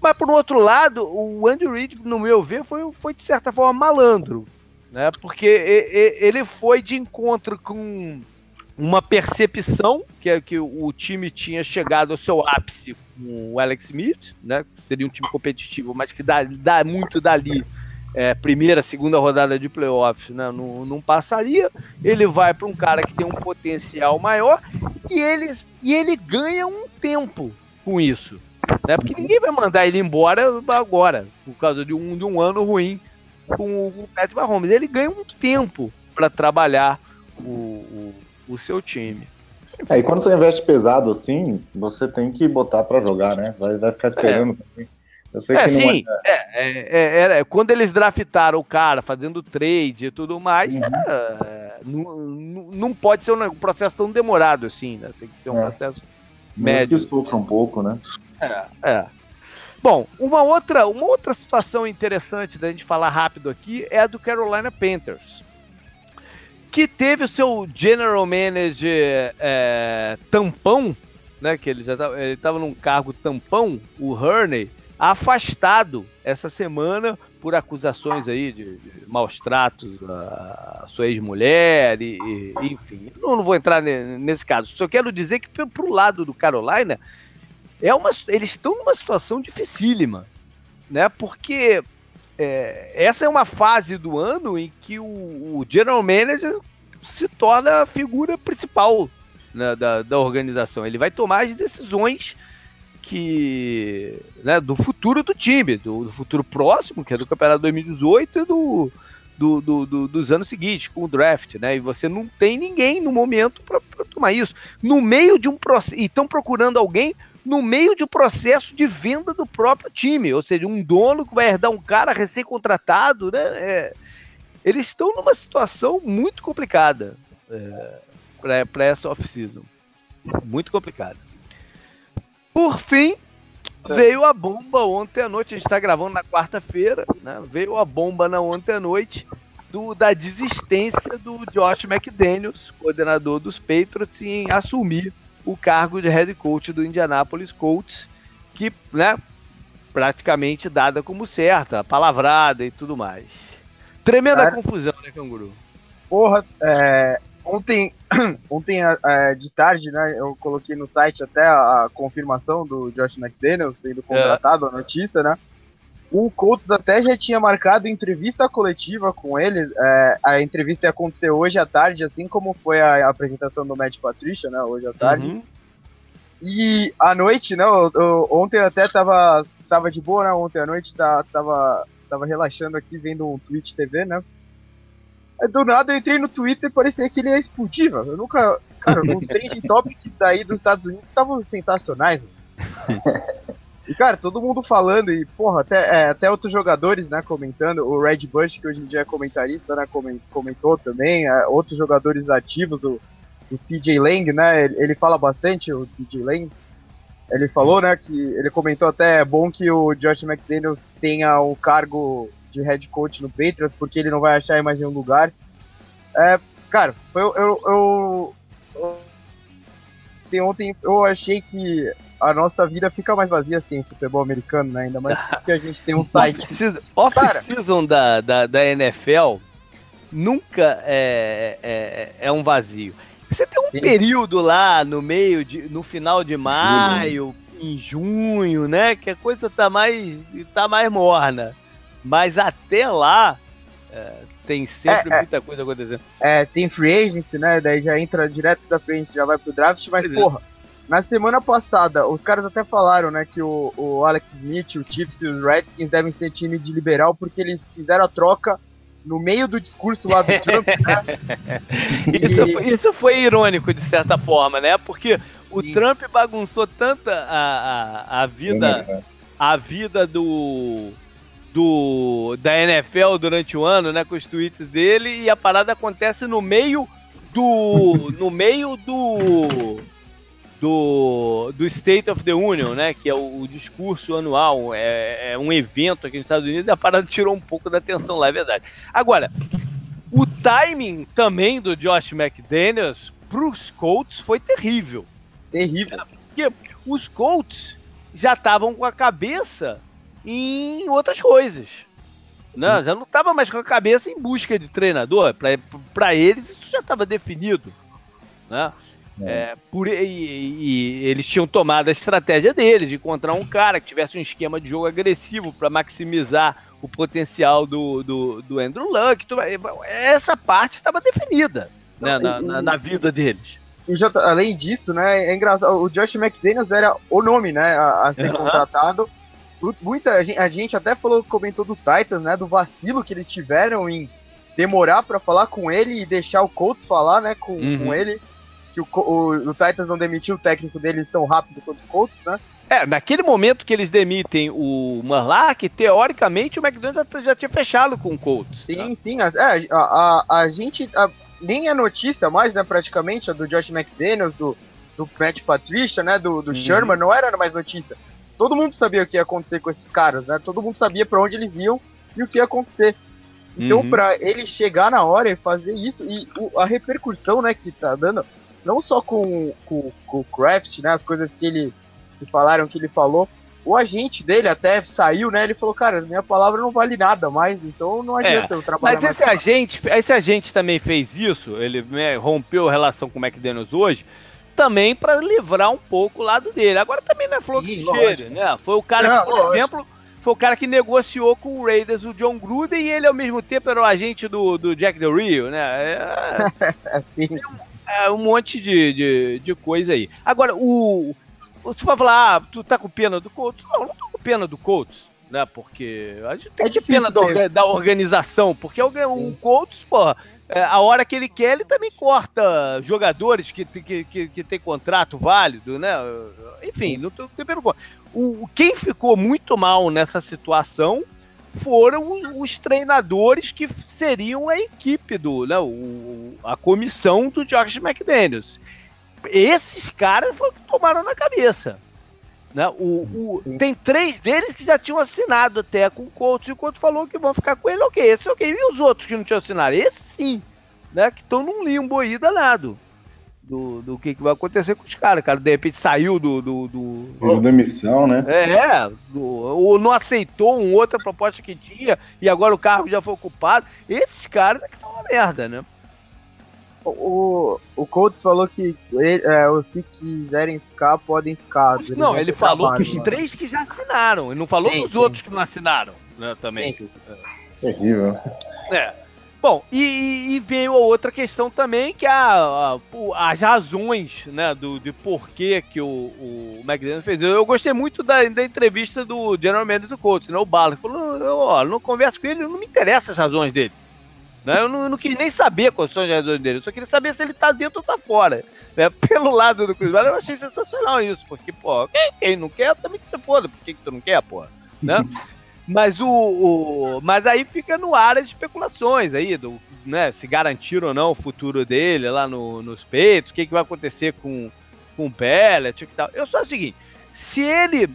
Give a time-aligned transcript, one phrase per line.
[0.00, 3.78] Mas, por outro lado, o Andy Reid, no meu ver, foi, foi de certa forma
[3.78, 4.46] malandro,
[4.92, 5.46] né, porque
[6.20, 8.20] ele foi de encontro com
[8.76, 13.84] uma percepção que é que o time tinha chegado ao seu ápice com o Alex
[13.84, 14.64] Smith, né?
[14.88, 17.64] Seria um time competitivo, mas que dá, dá muito dali.
[18.12, 20.50] É, primeira, segunda rodada de playoffs, né?
[20.50, 21.70] Não, não passaria.
[22.02, 24.60] Ele vai para um cara que tem um potencial maior
[25.08, 27.52] e ele, e ele ganha um tempo
[27.84, 28.40] com isso.
[28.88, 28.96] Né?
[28.96, 32.98] Porque ninguém vai mandar ele embora agora, por causa de um, de um ano ruim
[33.56, 34.70] com o Patrick Mahomes.
[34.70, 36.98] Ele ganha um tempo para trabalhar
[37.38, 38.14] o, o
[38.50, 39.26] o seu time.
[39.88, 43.54] É, e quando você investe pesado assim, você tem que botar para jogar, né?
[43.58, 44.58] Vai, vai ficar esperando.
[44.76, 44.86] É.
[45.32, 46.04] Eu sei é, que sim.
[46.26, 46.40] É...
[46.52, 50.82] É, é, é, quando eles draftaram o cara, fazendo trade e tudo mais, uhum.
[51.86, 55.10] não, não pode ser um processo tão demorado assim, né?
[55.18, 55.70] Tem que ser um é.
[55.70, 56.02] processo
[56.56, 56.98] médio.
[56.98, 57.96] que sofra um pouco, né?
[58.40, 59.06] É, é.
[59.82, 64.18] Bom, uma outra, uma outra situação interessante da gente falar rápido aqui é a do
[64.18, 65.42] Carolina Panthers
[66.70, 70.96] que teve o seu general manager é, tampão,
[71.40, 71.58] né?
[71.58, 71.94] Que ele já
[72.32, 79.38] estava num cargo tampão, o Hurney, afastado essa semana por acusações aí de, de maus
[79.38, 83.10] tratos à sua ex-mulher e, e, enfim.
[83.20, 84.70] Não, não, vou entrar nesse caso.
[84.76, 87.00] Só quero dizer que pro lado do Carolina
[87.82, 90.26] é uma, eles estão numa situação dificílima,
[90.90, 91.08] né?
[91.08, 91.82] Porque
[92.38, 96.58] é, essa é uma fase do ano em que o, o general manager
[97.02, 99.08] se torna a figura principal
[99.54, 100.86] né, da, da organização.
[100.86, 102.36] Ele vai tomar as decisões
[103.02, 108.38] que né, do futuro do time, do, do, futuro próximo, que é do campeonato 2018
[108.38, 108.92] e do,
[109.36, 111.76] do, do, do, dos anos seguintes, com o draft, né?
[111.76, 114.54] E você não tem ninguém no momento para tomar isso.
[114.82, 115.94] No meio de um processo.
[115.94, 120.42] E estão procurando alguém no meio de um processo de venda do próprio time, ou
[120.42, 123.40] seja, um dono que vai herdar um cara recém-contratado, né?
[123.40, 123.94] É,
[124.64, 127.16] eles estão numa situação muito complicada
[127.50, 129.62] é, para essa off-season.
[130.44, 131.16] Muito complicada.
[132.52, 133.14] Por fim,
[133.86, 135.54] veio a bomba ontem à noite.
[135.54, 137.42] A gente está gravando na quarta-feira, né?
[137.44, 139.26] Veio a bomba na ontem à noite
[139.70, 145.12] do, da desistência do Josh McDaniels, coordenador dos Patriots, em assumir
[145.44, 148.08] o cargo de head coach do Indianapolis Colts,
[148.54, 149.16] que, né,
[149.92, 153.32] praticamente dada como certa, palavrada e tudo mais.
[154.04, 155.52] Tremenda Cara, confusão, né, Canguru?
[156.08, 157.94] Porra, é, ontem,
[158.50, 163.18] ontem é, de tarde, né, eu coloquei no site até a, a confirmação do Josh
[163.18, 164.68] McDaniels sendo contratado, é.
[164.68, 165.36] a notícia, né?
[166.10, 169.70] O Colts até já tinha marcado entrevista coletiva com ele.
[169.78, 173.76] É, a entrevista ia acontecer hoje à tarde, assim como foi a, a apresentação do
[173.76, 174.60] Matt Patricia, né?
[174.62, 175.28] Hoje à tarde.
[175.28, 175.42] Uhum.
[176.42, 177.62] E à noite, né?
[177.62, 180.32] Eu, eu, ontem eu até tava, tava de boa, né?
[180.32, 184.20] Ontem à noite tá, tava, tava relaxando aqui vendo um Twitch TV, né?
[185.52, 188.58] Do nada eu entrei no Twitter e parecia que ele ia explodir, Eu nunca.
[188.80, 192.20] Cara, os trending topics daí dos Estados Unidos estavam sensacionais.
[193.90, 197.80] E, cara, todo mundo falando, e, porra, até, é, até outros jogadores, né, comentando.
[197.80, 199.84] O Red Bush, que hoje em dia é comentarista, né,
[200.30, 201.26] comentou também.
[201.26, 203.00] É, outros jogadores ativos, o,
[203.50, 206.48] o TJ Lang, né, ele, ele fala bastante, o TJ Lang.
[207.32, 211.56] Ele falou, né, que ele comentou até é bom que o Josh McDaniels tenha o
[211.56, 215.32] cargo de head coach no Patriots, porque ele não vai achar mais nenhum lugar.
[216.16, 216.38] É,
[216.70, 218.34] cara, foi eu, eu,
[218.76, 219.00] eu,
[220.38, 224.82] ontem eu achei que a nossa vida fica mais vazia sem futebol americano, né?
[224.82, 226.46] Ainda mais porque a gente tem um site.
[226.94, 229.36] Off-season da, da, da NFL
[230.12, 232.94] nunca é, é, é um vazio.
[233.30, 233.80] Você tem um Sim.
[233.80, 238.96] período lá no meio de, no final de maio, em junho, né?
[238.96, 240.18] Que a coisa tá mais,
[240.52, 241.56] tá mais morna.
[242.04, 243.38] Mas até lá
[243.92, 244.12] é,
[244.50, 245.16] tem sempre é, é.
[245.18, 246.00] muita coisa acontecendo.
[246.20, 247.60] É, tem free agency, né?
[247.60, 250.08] Daí já entra direto da frente, já vai pro draft, mas é.
[250.08, 250.42] porra.
[250.88, 255.22] Na semana passada, os caras até falaram, né, que o, o Alex Smith, o Chiefs
[255.22, 258.58] e os Redskins devem ser time de liberal porque eles fizeram a troca
[259.06, 261.60] no meio do discurso lá do Trump, né?
[262.20, 264.76] isso, isso, foi irônico, de certa forma, né?
[264.78, 265.20] Porque
[265.52, 267.14] o Trump bagunçou tanto a,
[268.08, 269.04] a, a vida
[269.38, 270.92] a vida do
[271.52, 276.26] do da NFL durante o ano, né, com os tweets dele e a parada acontece
[276.26, 276.88] no meio
[277.32, 279.80] do no meio do
[280.60, 282.92] do, do State of the Union, né?
[282.92, 286.70] Que é o, o discurso anual, é, é, um evento aqui nos Estados Unidos, e
[286.70, 288.64] a parada tirou um pouco da atenção lá, é verdade.
[288.92, 289.32] Agora,
[290.12, 295.06] o timing também do Josh McDaniels pros Colts foi terrível.
[295.50, 296.00] Terrível.
[296.28, 296.52] Porque
[296.86, 297.76] os Colts
[298.14, 299.80] já estavam com a cabeça
[300.24, 301.68] em outras coisas.
[302.56, 302.82] Né?
[302.82, 305.34] Já não estava mais com a cabeça em busca de treinador.
[305.94, 307.72] Para eles, isso já estava definido.
[308.48, 308.72] Né?
[309.22, 313.86] É, por, e, e, eles tinham tomado a estratégia deles de encontrar um cara que
[313.86, 319.26] tivesse um esquema de jogo agressivo para maximizar o potencial do, do, do Andrew Luck.
[319.86, 323.58] Essa parte estava definida né, na, na, na, vida deles.
[323.86, 328.08] E já, além disso, né, é engraçado, o Josh McDaniels era o nome né, a,
[328.08, 328.46] a ser uhum.
[329.80, 333.30] Muita a gente, a gente até falou, comentou do Titans, né, do vacilo que eles
[333.30, 334.08] tiveram em
[334.56, 337.78] demorar para falar com ele e deixar o Colts falar, né, com, uhum.
[337.78, 338.20] com ele
[338.72, 342.16] que o, o, o, Titans não demitiu o técnico deles tão rápido quanto o Colts,
[342.24, 342.38] né?
[342.68, 347.98] É, naquele momento que eles demitem o Marlack, teoricamente o McDonald's já, já, tinha fechado
[347.98, 348.60] com o Colts.
[348.60, 349.02] Sim, tá?
[349.02, 349.20] sim.
[349.20, 350.88] É, a, a, a gente.
[350.94, 354.56] A, nem a notícia mais, né, praticamente, a do Josh McDaniels, do,
[354.96, 356.54] do Matt Patricia, né, do, do uhum.
[356.54, 357.96] Sherman, não era mais notícia.
[358.40, 360.40] Todo mundo sabia o que ia acontecer com esses caras, né?
[360.42, 361.78] Todo mundo sabia para onde eles iam
[362.16, 362.96] e o que ia acontecer.
[363.54, 363.90] Então, uhum.
[363.90, 367.94] para ele chegar na hora e fazer isso, e o, a repercussão, né, que tá
[367.94, 368.24] dando,
[368.64, 371.74] não só com, com, com o Kraft, né, as coisas que ele
[372.18, 373.28] que falaram que ele falou,
[373.62, 375.44] o agente dele até saiu, né?
[375.44, 378.94] Ele falou, cara, minha palavra não vale nada mais, então não adianta é, eu trabalhar
[379.02, 383.22] Mas esse agente, esse agente também fez isso, ele né, rompeu a relação com o
[383.22, 384.06] McDaniels hoje,
[384.54, 386.78] também para livrar um pouco o lado dele.
[386.78, 388.58] Agora também não é flor que cheire, né?
[388.62, 389.54] Foi o cara não, que, por lógico.
[389.54, 389.86] exemplo,
[390.20, 393.40] foi o cara que negociou com o Raiders o John Gruden e ele ao mesmo
[393.40, 395.58] tempo era o agente do, do Jack Del Rio, né?
[395.58, 396.54] É,
[397.14, 397.38] Sim
[397.90, 400.08] é, um monte de, de, de, coisa aí.
[400.24, 401.14] Agora, o.
[401.62, 403.64] Você vai falar, ah, tu tá com pena do Colts?
[403.70, 405.44] Não, não tô com pena do Colts, né?
[405.44, 410.39] Porque a gente tem é pena do, da organização, porque o, o Colts, porra, é,
[410.52, 415.16] a hora que ele quer, ele também corta jogadores que, que, que, que tem contrato
[415.16, 415.94] válido, né?
[416.62, 417.62] Enfim, não tem pena.
[418.12, 421.04] O, quem ficou muito mal nessa situação
[421.54, 428.58] foram os treinadores que seriam a equipe do, né, o, a comissão do Josh McDaniels.
[429.26, 431.78] Esses caras foram que tomaram na cabeça.
[432.52, 432.68] Né?
[432.68, 436.56] O, o, tem três deles que já tinham assinado até com o Colts e o
[436.56, 438.50] Colts falou que vão ficar com ele, ok, esse ok.
[438.50, 439.76] E os outros que não tinham assinado?
[439.76, 440.42] Esse sim,
[440.92, 441.10] né?
[441.10, 442.76] que estão num limbo aí danado
[443.50, 445.24] do, do que, que vai acontecer com os caras.
[445.24, 446.40] cara, de repente saiu do.
[446.40, 447.08] do, do
[448.06, 448.24] né?
[448.28, 453.02] É, do, ou não aceitou uma outra proposta que tinha e agora o cargo já
[453.02, 453.66] foi ocupado.
[453.88, 455.64] Esses caras é que estão uma merda, né?
[456.84, 461.78] O, o Colts falou que ele, é, os que quiserem ficar podem ficar.
[461.96, 464.30] Não, ele falou trabalho, dos três que já assinaram.
[464.30, 464.98] Ele não falou sim, dos sim.
[464.98, 466.34] outros que não assinaram, né?
[466.40, 466.72] Também.
[466.72, 466.88] Sim.
[467.60, 468.16] Terrível.
[468.70, 468.94] É.
[469.42, 472.78] Bom, e, e, veio a outra questão também, que é a,
[473.14, 477.20] a, as razões, né, do, de porquê que o, o McDaniel fez.
[477.22, 480.76] Eu, eu gostei muito da, da, entrevista do General Manager do Colts, né, o Bala,
[480.76, 483.72] que falou, ó, não converso com ele, não me interessa as razões dele.
[484.44, 486.72] Né, eu, não, eu não queria nem saber quais são as razões dele, eu só
[486.72, 488.42] queria saber se ele tá dentro ou tá fora.
[488.76, 492.74] Né, pelo lado do Chris eu achei sensacional isso, porque, pô, quem, quem não quer,
[492.76, 494.44] também que você foda, por que, que tu não quer, pô?
[494.82, 495.04] Né?
[495.68, 500.82] Mas o, o, mas aí fica no ar as especulações aí do, né, se garantir
[500.82, 504.50] ou não o futuro dele lá no, nos peitos, o que, que vai acontecer com,
[504.96, 506.10] com o Pellet e tal.
[506.12, 506.76] Eu só o seguinte,
[507.12, 507.88] se ele,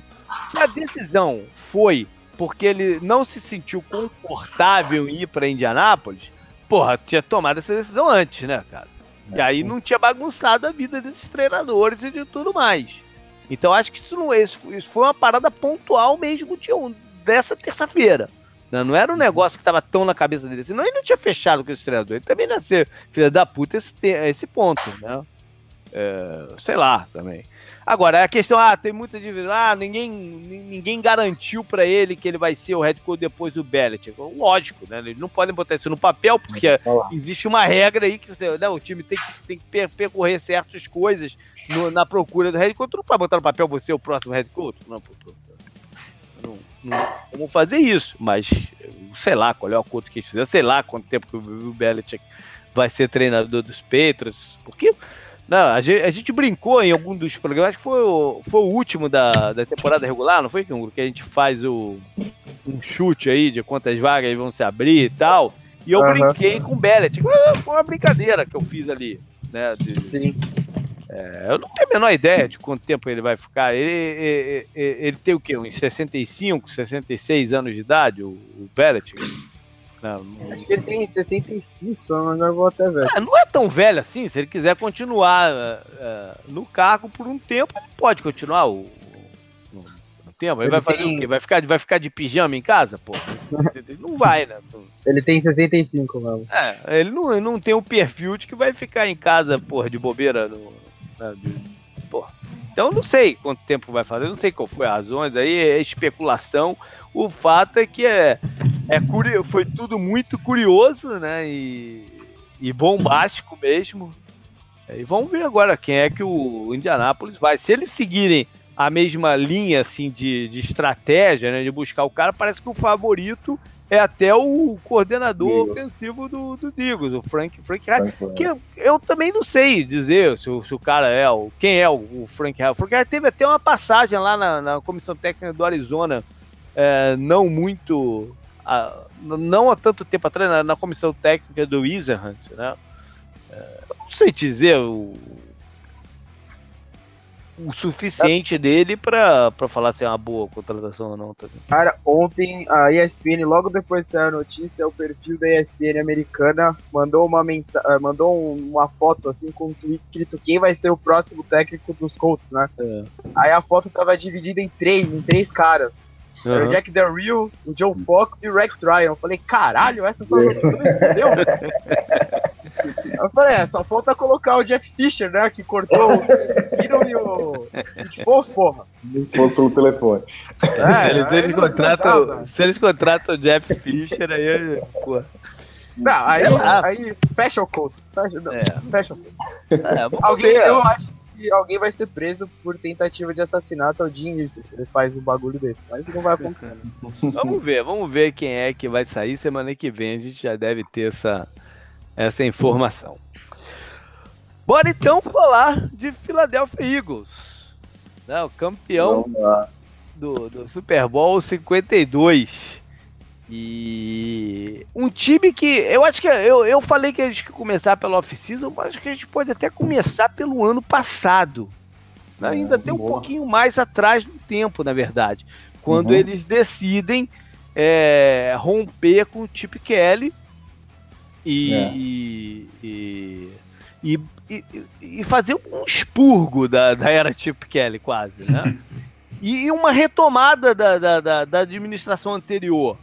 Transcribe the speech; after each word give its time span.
se 0.49 0.57
a 0.57 0.67
decisão 0.67 1.43
foi 1.53 2.07
porque 2.37 2.65
ele 2.65 2.99
não 3.01 3.23
se 3.23 3.39
sentiu 3.39 3.81
confortável 3.81 5.07
em 5.07 5.21
ir 5.21 5.27
para 5.27 5.47
Indianápolis, 5.47 6.31
porra, 6.67 6.99
tinha 7.05 7.21
tomado 7.21 7.57
essa 7.57 7.75
decisão 7.75 8.09
antes, 8.09 8.47
né, 8.47 8.63
cara? 8.69 8.87
E 9.33 9.41
aí 9.41 9.63
não 9.63 9.81
tinha 9.81 9.97
bagunçado 9.97 10.67
a 10.67 10.71
vida 10.71 11.01
desses 11.01 11.27
treinadores 11.27 12.03
e 12.03 12.11
de 12.11 12.25
tudo 12.25 12.53
mais. 12.53 13.01
Então 13.49 13.73
acho 13.73 13.91
que 13.91 13.99
isso 13.99 14.15
não 14.15 14.33
isso, 14.33 14.59
isso 14.73 14.89
foi 14.89 15.03
uma 15.03 15.13
parada 15.13 15.49
pontual 15.49 16.17
mesmo 16.17 16.57
de 16.57 16.71
um, 16.73 16.93
dessa 17.23 17.55
terça-feira. 17.55 18.29
Né? 18.71 18.83
Não 18.83 18.95
era 18.95 19.13
um 19.13 19.17
negócio 19.17 19.57
que 19.57 19.61
estava 19.61 19.81
tão 19.81 20.05
na 20.05 20.13
cabeça 20.13 20.47
dele. 20.47 20.63
Senão 20.63 20.83
ele 20.83 20.95
não 20.95 21.03
tinha 21.03 21.17
fechado 21.17 21.63
com 21.63 21.71
esse 21.71 21.83
treinador. 21.83 22.17
Ele 22.17 22.25
também 22.25 22.47
não 22.47 22.55
ia 22.55 22.61
ser 22.61 22.89
filho 23.11 23.31
da 23.31 23.45
puta 23.45 23.77
esse, 23.77 23.93
esse 24.01 24.47
ponto, 24.47 24.81
né? 25.01 25.21
É, 25.93 26.47
sei 26.59 26.75
lá 26.75 27.07
também. 27.13 27.45
Agora, 27.85 28.23
a 28.23 28.27
questão, 28.27 28.57
ah, 28.57 28.75
tem 28.75 28.91
muita 28.91 29.19
dívida, 29.19 29.53
ah, 29.53 29.75
ninguém, 29.75 30.09
ninguém 30.09 30.99
garantiu 30.99 31.63
para 31.63 31.85
ele 31.85 32.15
que 32.15 32.27
ele 32.27 32.37
vai 32.37 32.55
ser 32.55 32.73
o 32.73 32.81
head 32.81 32.99
coach 33.01 33.19
depois 33.19 33.53
do 33.53 33.63
Belichick. 33.63 34.19
Lógico, 34.19 34.85
né? 34.89 34.97
Eles 34.97 35.19
não 35.19 35.29
podem 35.29 35.53
botar 35.53 35.75
isso 35.75 35.89
no 35.89 35.97
papel, 35.97 36.39
porque 36.39 36.79
existe 37.11 37.47
uma 37.47 37.63
regra 37.63 38.07
aí 38.07 38.17
que 38.17 38.27
você, 38.27 38.57
né, 38.57 38.67
o 38.67 38.79
time 38.79 39.03
tem 39.03 39.17
que, 39.17 39.47
tem 39.47 39.59
que 39.59 39.87
percorrer 39.89 40.39
certas 40.39 40.87
coisas 40.87 41.37
no, 41.69 41.91
na 41.91 42.07
procura 42.07 42.51
do 42.51 42.57
head 42.57 42.73
coach. 42.73 42.89
Tu 42.89 42.97
não 42.97 43.03
pode 43.03 43.19
botar 43.19 43.35
no 43.35 43.43
papel 43.43 43.67
você 43.67 43.93
o 43.93 43.99
próximo 43.99 44.33
head 44.33 44.49
coach? 44.49 44.79
Não, 44.87 44.99
não, 46.43 46.57
não 46.83 46.97
como 47.29 47.47
fazer 47.47 47.77
isso, 47.77 48.15
mas 48.19 48.49
sei 49.15 49.35
lá 49.35 49.53
qual 49.53 49.71
é 49.71 49.77
o 49.77 49.81
acordo 49.81 50.09
que 50.09 50.19
eles 50.19 50.29
fizeram, 50.29 50.45
sei 50.45 50.61
lá 50.61 50.81
quanto 50.81 51.07
tempo 51.07 51.27
que 51.27 51.37
o 51.37 51.73
Belichick 51.73 52.23
vai 52.73 52.89
ser 52.89 53.07
treinador 53.09 53.61
dos 53.61 53.81
Patriots, 53.81 54.57
porque 54.63 54.91
Não, 55.47 55.73
a 55.73 55.81
gente, 55.81 56.01
a 56.03 56.09
gente 56.09 56.31
brincou 56.31 56.81
em 56.81 56.91
algum 56.91 57.15
dos 57.15 57.37
programas, 57.37 57.69
acho 57.69 57.77
que 57.77 57.83
foi 57.83 58.01
o, 58.01 58.41
foi 58.49 58.61
o 58.61 58.71
último 58.73 59.07
da, 59.07 59.53
da 59.53 59.65
temporada 59.65 60.05
regular, 60.05 60.41
não 60.41 60.49
foi? 60.49 60.65
Que 60.65 61.01
a 61.01 61.05
gente 61.05 61.23
faz 61.23 61.63
o, 61.63 61.97
um 62.65 62.81
chute 62.81 63.29
aí 63.29 63.51
de 63.51 63.61
quantas 63.61 63.99
vagas 63.99 64.35
vão 64.35 64.51
se 64.51 64.63
abrir 64.63 65.05
e 65.05 65.09
tal. 65.09 65.53
E 65.85 65.91
eu 65.91 66.01
Aham. 66.01 66.13
brinquei 66.13 66.59
com 66.59 66.73
o 66.73 66.79
Bellet. 66.79 67.21
Foi 67.21 67.73
uma 67.75 67.83
brincadeira 67.83 68.43
que 68.45 68.55
eu 68.55 68.61
fiz 68.61 68.89
ali. 68.89 69.19
Né, 69.53 69.75
de- 69.75 70.11
Sim. 70.11 70.33
é, 71.11 71.45
eu 71.51 71.59
não 71.59 71.67
tenho 71.75 71.87
a 71.91 71.93
menor 71.93 72.11
ideia 72.11 72.49
de 72.49 72.57
quanto 72.57 72.81
tempo 72.83 73.07
ele 73.07 73.21
vai 73.21 73.37
ficar. 73.37 73.75
Ele, 73.75 73.91
ele, 73.91 74.67
ele- 74.73 74.97
ele 75.07 75.17
tem 75.17 75.35
o 75.35 75.39
quê? 75.39 75.55
Uns 75.55 75.75
65, 75.75 76.69
66 76.71 77.53
anos 77.53 77.73
de 77.75 77.81
idade, 77.81 78.23
o, 78.23 78.29
o 78.29 78.69
Bellet? 78.75 79.13
Não, 80.13 80.51
Acho 80.51 80.65
que 80.67 80.73
ele 80.73 80.81
tem 80.83 81.07
65, 81.11 82.03
se 82.03 82.11
não 82.11 82.35
me 82.37 82.51
vou 82.51 82.67
até 82.67 82.89
ver. 82.91 83.07
é, 83.15 83.19
não 83.19 83.35
é 83.37 83.45
tão 83.45 83.67
velho 83.67 83.99
assim. 83.99 84.29
Se 84.29 84.39
ele 84.39 84.47
quiser 84.47 84.75
continuar 84.75 85.51
é, 85.99 86.37
no 86.49 86.63
cargo 86.65 87.09
por 87.09 87.25
um 87.25 87.39
tempo, 87.39 87.73
ele 87.77 87.87
pode 87.97 88.21
continuar 88.21 88.65
o, 88.65 88.81
o- 89.73 89.79
o 90.27 90.33
tempo. 90.37 90.61
Ele, 90.61 90.65
Ele 90.65 90.69
vai 90.71 90.81
fazer 90.81 90.97
tem- 90.99 91.15
o 91.15 91.19
quê? 91.19 91.25
Vai 91.27 91.39
ficar, 91.39 91.65
vai 91.65 91.79
ficar 91.79 91.97
de 91.97 92.09
pijama 92.11 92.55
em 92.55 92.61
casa? 92.61 92.97
Pô? 92.99 93.13
Ele 93.73 93.97
não 94.01 94.15
vai, 94.17 94.45
né? 94.45 94.57
Ele 95.05 95.21
tem 95.23 95.41
65 95.41 96.19
mesmo. 96.19 96.47
É, 96.51 96.99
ele 96.99 97.09
não, 97.11 97.31
ele 97.31 97.41
não 97.41 97.59
tem 97.59 97.73
o 97.73 97.81
perfil 97.81 98.37
de 98.37 98.45
que 98.45 98.55
vai 98.55 98.73
ficar 98.73 99.07
em 99.07 99.15
casa, 99.15 99.57
porra, 99.57 99.89
de 99.89 99.97
bobeira. 99.97 100.47
No, 100.47 100.71
né, 101.19 101.33
de- 101.37 102.05
porra. 102.09 102.29
Então 102.71 102.87
eu 102.89 102.91
não 102.93 103.03
sei 103.03 103.35
quanto 103.35 103.59
tempo 103.65 103.91
vai 103.91 104.03
fazer, 104.03 104.27
não 104.27 104.37
sei 104.37 104.51
qual 104.51 104.67
foi 104.67 104.85
as 104.85 104.91
razões, 104.93 105.35
aí 105.35 105.55
é 105.55 105.79
especulação. 105.79 106.77
O 107.13 107.29
fato 107.29 107.77
é 107.77 107.87
que 107.87 108.05
é, 108.05 108.37
é 108.89 108.99
curio, 108.99 109.43
foi 109.43 109.65
tudo 109.65 109.97
muito 109.97 110.37
curioso, 110.39 111.19
né? 111.19 111.47
E, 111.47 112.05
e 112.59 112.71
bombástico 112.73 113.57
mesmo. 113.61 114.13
E 114.89 115.03
vamos 115.03 115.31
ver 115.31 115.43
agora 115.43 115.75
quem 115.75 115.95
é 115.97 116.09
que 116.09 116.23
o 116.23 116.73
Indianápolis 116.73 117.37
vai. 117.37 117.57
Se 117.57 117.73
eles 117.73 117.89
seguirem 117.91 118.47
a 118.77 118.89
mesma 118.89 119.35
linha 119.35 119.81
assim 119.81 120.09
de, 120.11 120.47
de 120.49 120.59
estratégia, 120.59 121.51
né, 121.51 121.63
de 121.63 121.71
buscar 121.71 122.03
o 122.03 122.09
cara, 122.09 122.31
parece 122.33 122.61
que 122.61 122.69
o 122.69 122.73
favorito 122.73 123.57
é 123.89 123.97
até 123.99 124.33
o 124.35 124.77
coordenador 124.83 125.49
Eagles. 125.69 125.71
ofensivo 125.71 126.27
do, 126.27 126.57
do 126.57 126.73
Eagles, 126.81 127.13
o 127.13 127.21
Frank, 127.23 127.61
Frank 127.63 127.83
Reich. 127.89 128.11
Que 128.35 128.43
eu, 128.43 128.61
eu 128.77 128.99
também 128.99 129.31
não 129.31 129.43
sei 129.43 129.83
dizer 129.83 130.37
se, 130.37 130.49
o- 130.49 130.61
se 130.63 130.73
o 130.73 130.79
cara 130.79 131.07
é 131.09 131.29
o. 131.29 131.51
Quem 131.59 131.79
é 131.79 131.89
o, 131.89 131.93
o 131.95 132.27
Frank 132.27 132.59
Reich. 132.59 132.71
O 132.71 132.75
Frank 132.75 132.93
Reich 132.93 133.09
teve 133.09 133.27
até 133.27 133.45
uma 133.47 133.59
passagem 133.59 134.17
lá 134.19 134.35
na, 134.35 134.61
na 134.61 134.81
comissão 134.81 135.15
técnica 135.15 135.53
do 135.53 135.63
Arizona, 135.65 136.23
é, 136.75 137.15
não 137.17 137.47
muito. 137.49 138.35
Ah, 138.65 139.07
não 139.15 139.69
há 139.71 139.75
tanto 139.75 140.05
tempo 140.05 140.27
atrás, 140.27 140.49
na, 140.49 140.63
na 140.63 140.75
comissão 140.75 141.13
técnica 141.13 141.65
do 141.67 141.81
Wizard, 141.81 142.39
né? 142.51 142.75
É, 143.49 143.55
eu 143.55 143.95
não 143.99 144.09
sei 144.09 144.31
dizer 144.31 144.77
o, 144.77 145.55
o 147.57 147.71
suficiente 147.73 148.57
dele 148.57 148.97
pra, 148.97 149.51
pra 149.51 149.67
falar 149.67 149.93
se 149.93 150.03
é 150.03 150.07
uma 150.07 150.17
boa 150.17 150.49
contratação 150.49 151.11
ou 151.11 151.17
não. 151.17 151.33
Tá? 151.33 151.47
Cara, 151.69 151.95
ontem 152.05 152.65
a 152.69 152.91
ESPN, 152.91 153.45
logo 153.45 153.69
depois 153.69 154.03
de 154.03 154.09
sair 154.11 154.27
a 154.27 154.31
notícia, 154.31 154.87
o 154.87 154.91
perfil 154.91 155.37
da 155.39 155.47
ESPN 155.47 155.99
americana 156.01 156.77
mandou 156.91 157.25
uma 157.25 157.43
mensa 157.43 157.81
eh, 157.87 157.99
mandou 157.99 158.55
um- 158.55 158.71
uma 158.71 158.89
foto 158.99 159.29
assim 159.29 159.51
com 159.53 159.69
um 159.69 159.73
tweet 159.73 160.03
escrito 160.03 160.39
quem 160.43 160.59
vai 160.59 160.75
ser 160.75 160.89
o 160.89 160.97
próximo 160.97 161.43
técnico 161.43 161.95
dos 161.99 162.15
Colts, 162.17 162.47
né? 162.51 162.67
É. 162.79 163.05
Aí 163.37 163.51
a 163.51 163.61
foto 163.61 163.89
tava 163.91 164.17
dividida 164.17 164.59
em 164.61 164.69
três, 164.77 165.07
em 165.07 165.21
três 165.21 165.51
caras. 165.51 165.91
Era 166.45 166.65
o. 166.65 166.69
Jack 166.69 166.91
Del 166.91 167.13
Rio, 167.13 167.51
o 167.65 167.73
Joe 167.77 167.93
Fox 168.03 168.41
e 168.43 168.49
o 168.49 168.53
Rex 168.55 168.75
Ryan. 168.81 169.11
Eu 169.11 169.15
falei, 169.15 169.37
caralho, 169.37 170.05
essas 170.05 170.27
são 170.27 170.39
as 170.39 170.57
opções, 170.57 170.95
entendeu? 170.95 171.27
Eu 173.19 173.29
falei, 173.29 173.55
é, 173.55 173.67
só 173.67 173.83
falta 173.83 174.13
colocar 174.13 174.57
o 174.57 174.63
Jeff 174.63 174.87
Fisher, 174.95 175.31
né? 175.31 175.49
Que 175.49 175.63
cortou 175.63 176.13
o 176.13 176.19
Kiro 176.77 177.07
e 177.07 177.15
o 177.15 177.67
Foles, 178.23 178.47
porra. 178.47 178.83
Se 179.11 179.25
fosse 179.37 179.55
pelo 179.55 179.71
telefone. 179.71 180.23
É, 180.61 181.07
se, 181.07 181.09
eles, 181.11 181.31
eles 181.31 181.51
dá, 181.51 181.61
contratam, 181.61 182.47
se 182.47 182.63
eles 182.63 182.77
contratam 182.77 183.35
o 183.35 183.37
Jeff 183.37 183.73
Fisher, 183.75 184.29
aí. 184.31 184.81
Pô, 185.03 185.21
Não, 185.97 186.27
aí, 186.27 186.49
lá. 186.49 186.85
aí 186.85 187.15
fecha 187.35 187.61
o 187.61 187.67
Colts. 187.67 188.09
Fecha, 188.13 188.39
não, 188.39 188.51
é. 188.51 188.63
fecha 188.91 189.13
o 189.13 189.17
Colts. 189.17 189.35
É, 189.71 190.07
Alguém, 190.21 190.53
ver. 190.53 190.67
eu 190.67 190.81
acho 190.81 191.14
que 191.35 191.51
alguém 191.51 191.77
vai 191.77 191.91
ser 191.91 192.07
preso 192.07 192.49
por 192.63 192.77
tentativa 192.77 193.33
de 193.33 193.41
assassinato 193.41 194.03
ao 194.03 194.09
Jim 194.09 194.39
Easter. 194.39 194.63
Ele 194.71 194.85
faz 194.85 195.15
um 195.15 195.21
bagulho 195.21 195.59
desse, 195.59 195.79
mas 195.89 196.05
não 196.07 196.21
vai 196.21 196.33
acontecer. 196.33 196.67
né? 196.67 196.77
Vamos 197.33 197.63
ver, 197.63 197.83
vamos 197.83 198.11
ver 198.11 198.31
quem 198.31 198.53
é 198.53 198.73
que 198.73 198.87
vai 198.87 199.05
sair 199.05 199.37
semana 199.37 199.75
que 199.75 199.91
vem. 199.91 200.15
A 200.17 200.19
gente 200.19 200.41
já 200.41 200.55
deve 200.55 200.83
ter 200.91 201.09
essa, 201.09 201.47
essa 202.15 202.43
informação. 202.43 203.17
Bora 204.65 204.89
então 204.89 205.21
falar 205.21 205.87
de 205.93 206.11
Philadelphia 206.11 206.97
Eagles. 206.97 207.29
Né, 208.27 208.43
o 208.43 208.49
campeão 208.49 209.25
do, 210.15 210.49
do 210.49 210.67
Super 210.67 211.07
Bowl 211.07 211.39
52. 211.39 212.81
E 213.49 214.85
um 214.95 215.09
time 215.09 215.53
que 215.53 215.65
eu 215.65 216.03
acho 216.03 216.19
que 216.21 216.27
eu, 216.27 216.65
eu 216.65 216.81
falei 216.81 217.13
que 217.13 217.21
a 217.21 217.27
gente 217.31 217.41
ia 217.45 217.51
começar 217.51 217.95
pela 217.95 218.17
off-season, 218.17 218.71
mas 218.75 218.87
acho 218.89 219.01
que 219.01 219.09
a 219.09 219.11
gente 219.11 219.27
pode 219.27 219.51
até 219.51 219.69
começar 219.69 220.29
pelo 220.29 220.65
ano 220.65 220.81
passado. 220.81 221.69
né? 222.39 222.49
É, 222.49 222.51
Ainda 222.51 222.77
tem 222.79 222.93
um 222.93 222.97
boa. 222.97 223.11
pouquinho 223.11 223.45
mais 223.45 223.77
atrás 223.77 224.25
no 224.25 224.33
tempo, 224.47 224.83
na 224.83 224.93
verdade. 224.93 225.45
Quando 225.81 226.09
Uhum. 226.11 226.15
eles 226.15 226.43
decidem 226.43 227.29
é, 227.75 228.55
romper 228.57 229.25
com 229.25 229.43
o 229.43 229.49
Chip 229.53 229.77
Kelly 229.79 230.33
e, 231.45 231.73
É. 231.73 231.91
e, 232.87 233.49
e, 234.03 234.19
e- 234.49 234.83
e- 235.01 235.23
fazer 235.23 235.53
um 235.55 235.83
expurgo 235.85 236.67
da, 236.67 236.95
da 236.95 237.09
era 237.09 237.31
Chip 237.31 237.67
Kelly, 237.67 237.99
quase, 237.99 238.43
né? 238.49 238.75
e, 239.41 239.69
uma 239.71 239.91
retomada 239.91 240.73
da, 240.73 240.97
da, 240.97 241.19
da- 241.21 241.45
da 241.45 241.59
administração 241.59 242.33
anterior, 242.33 242.97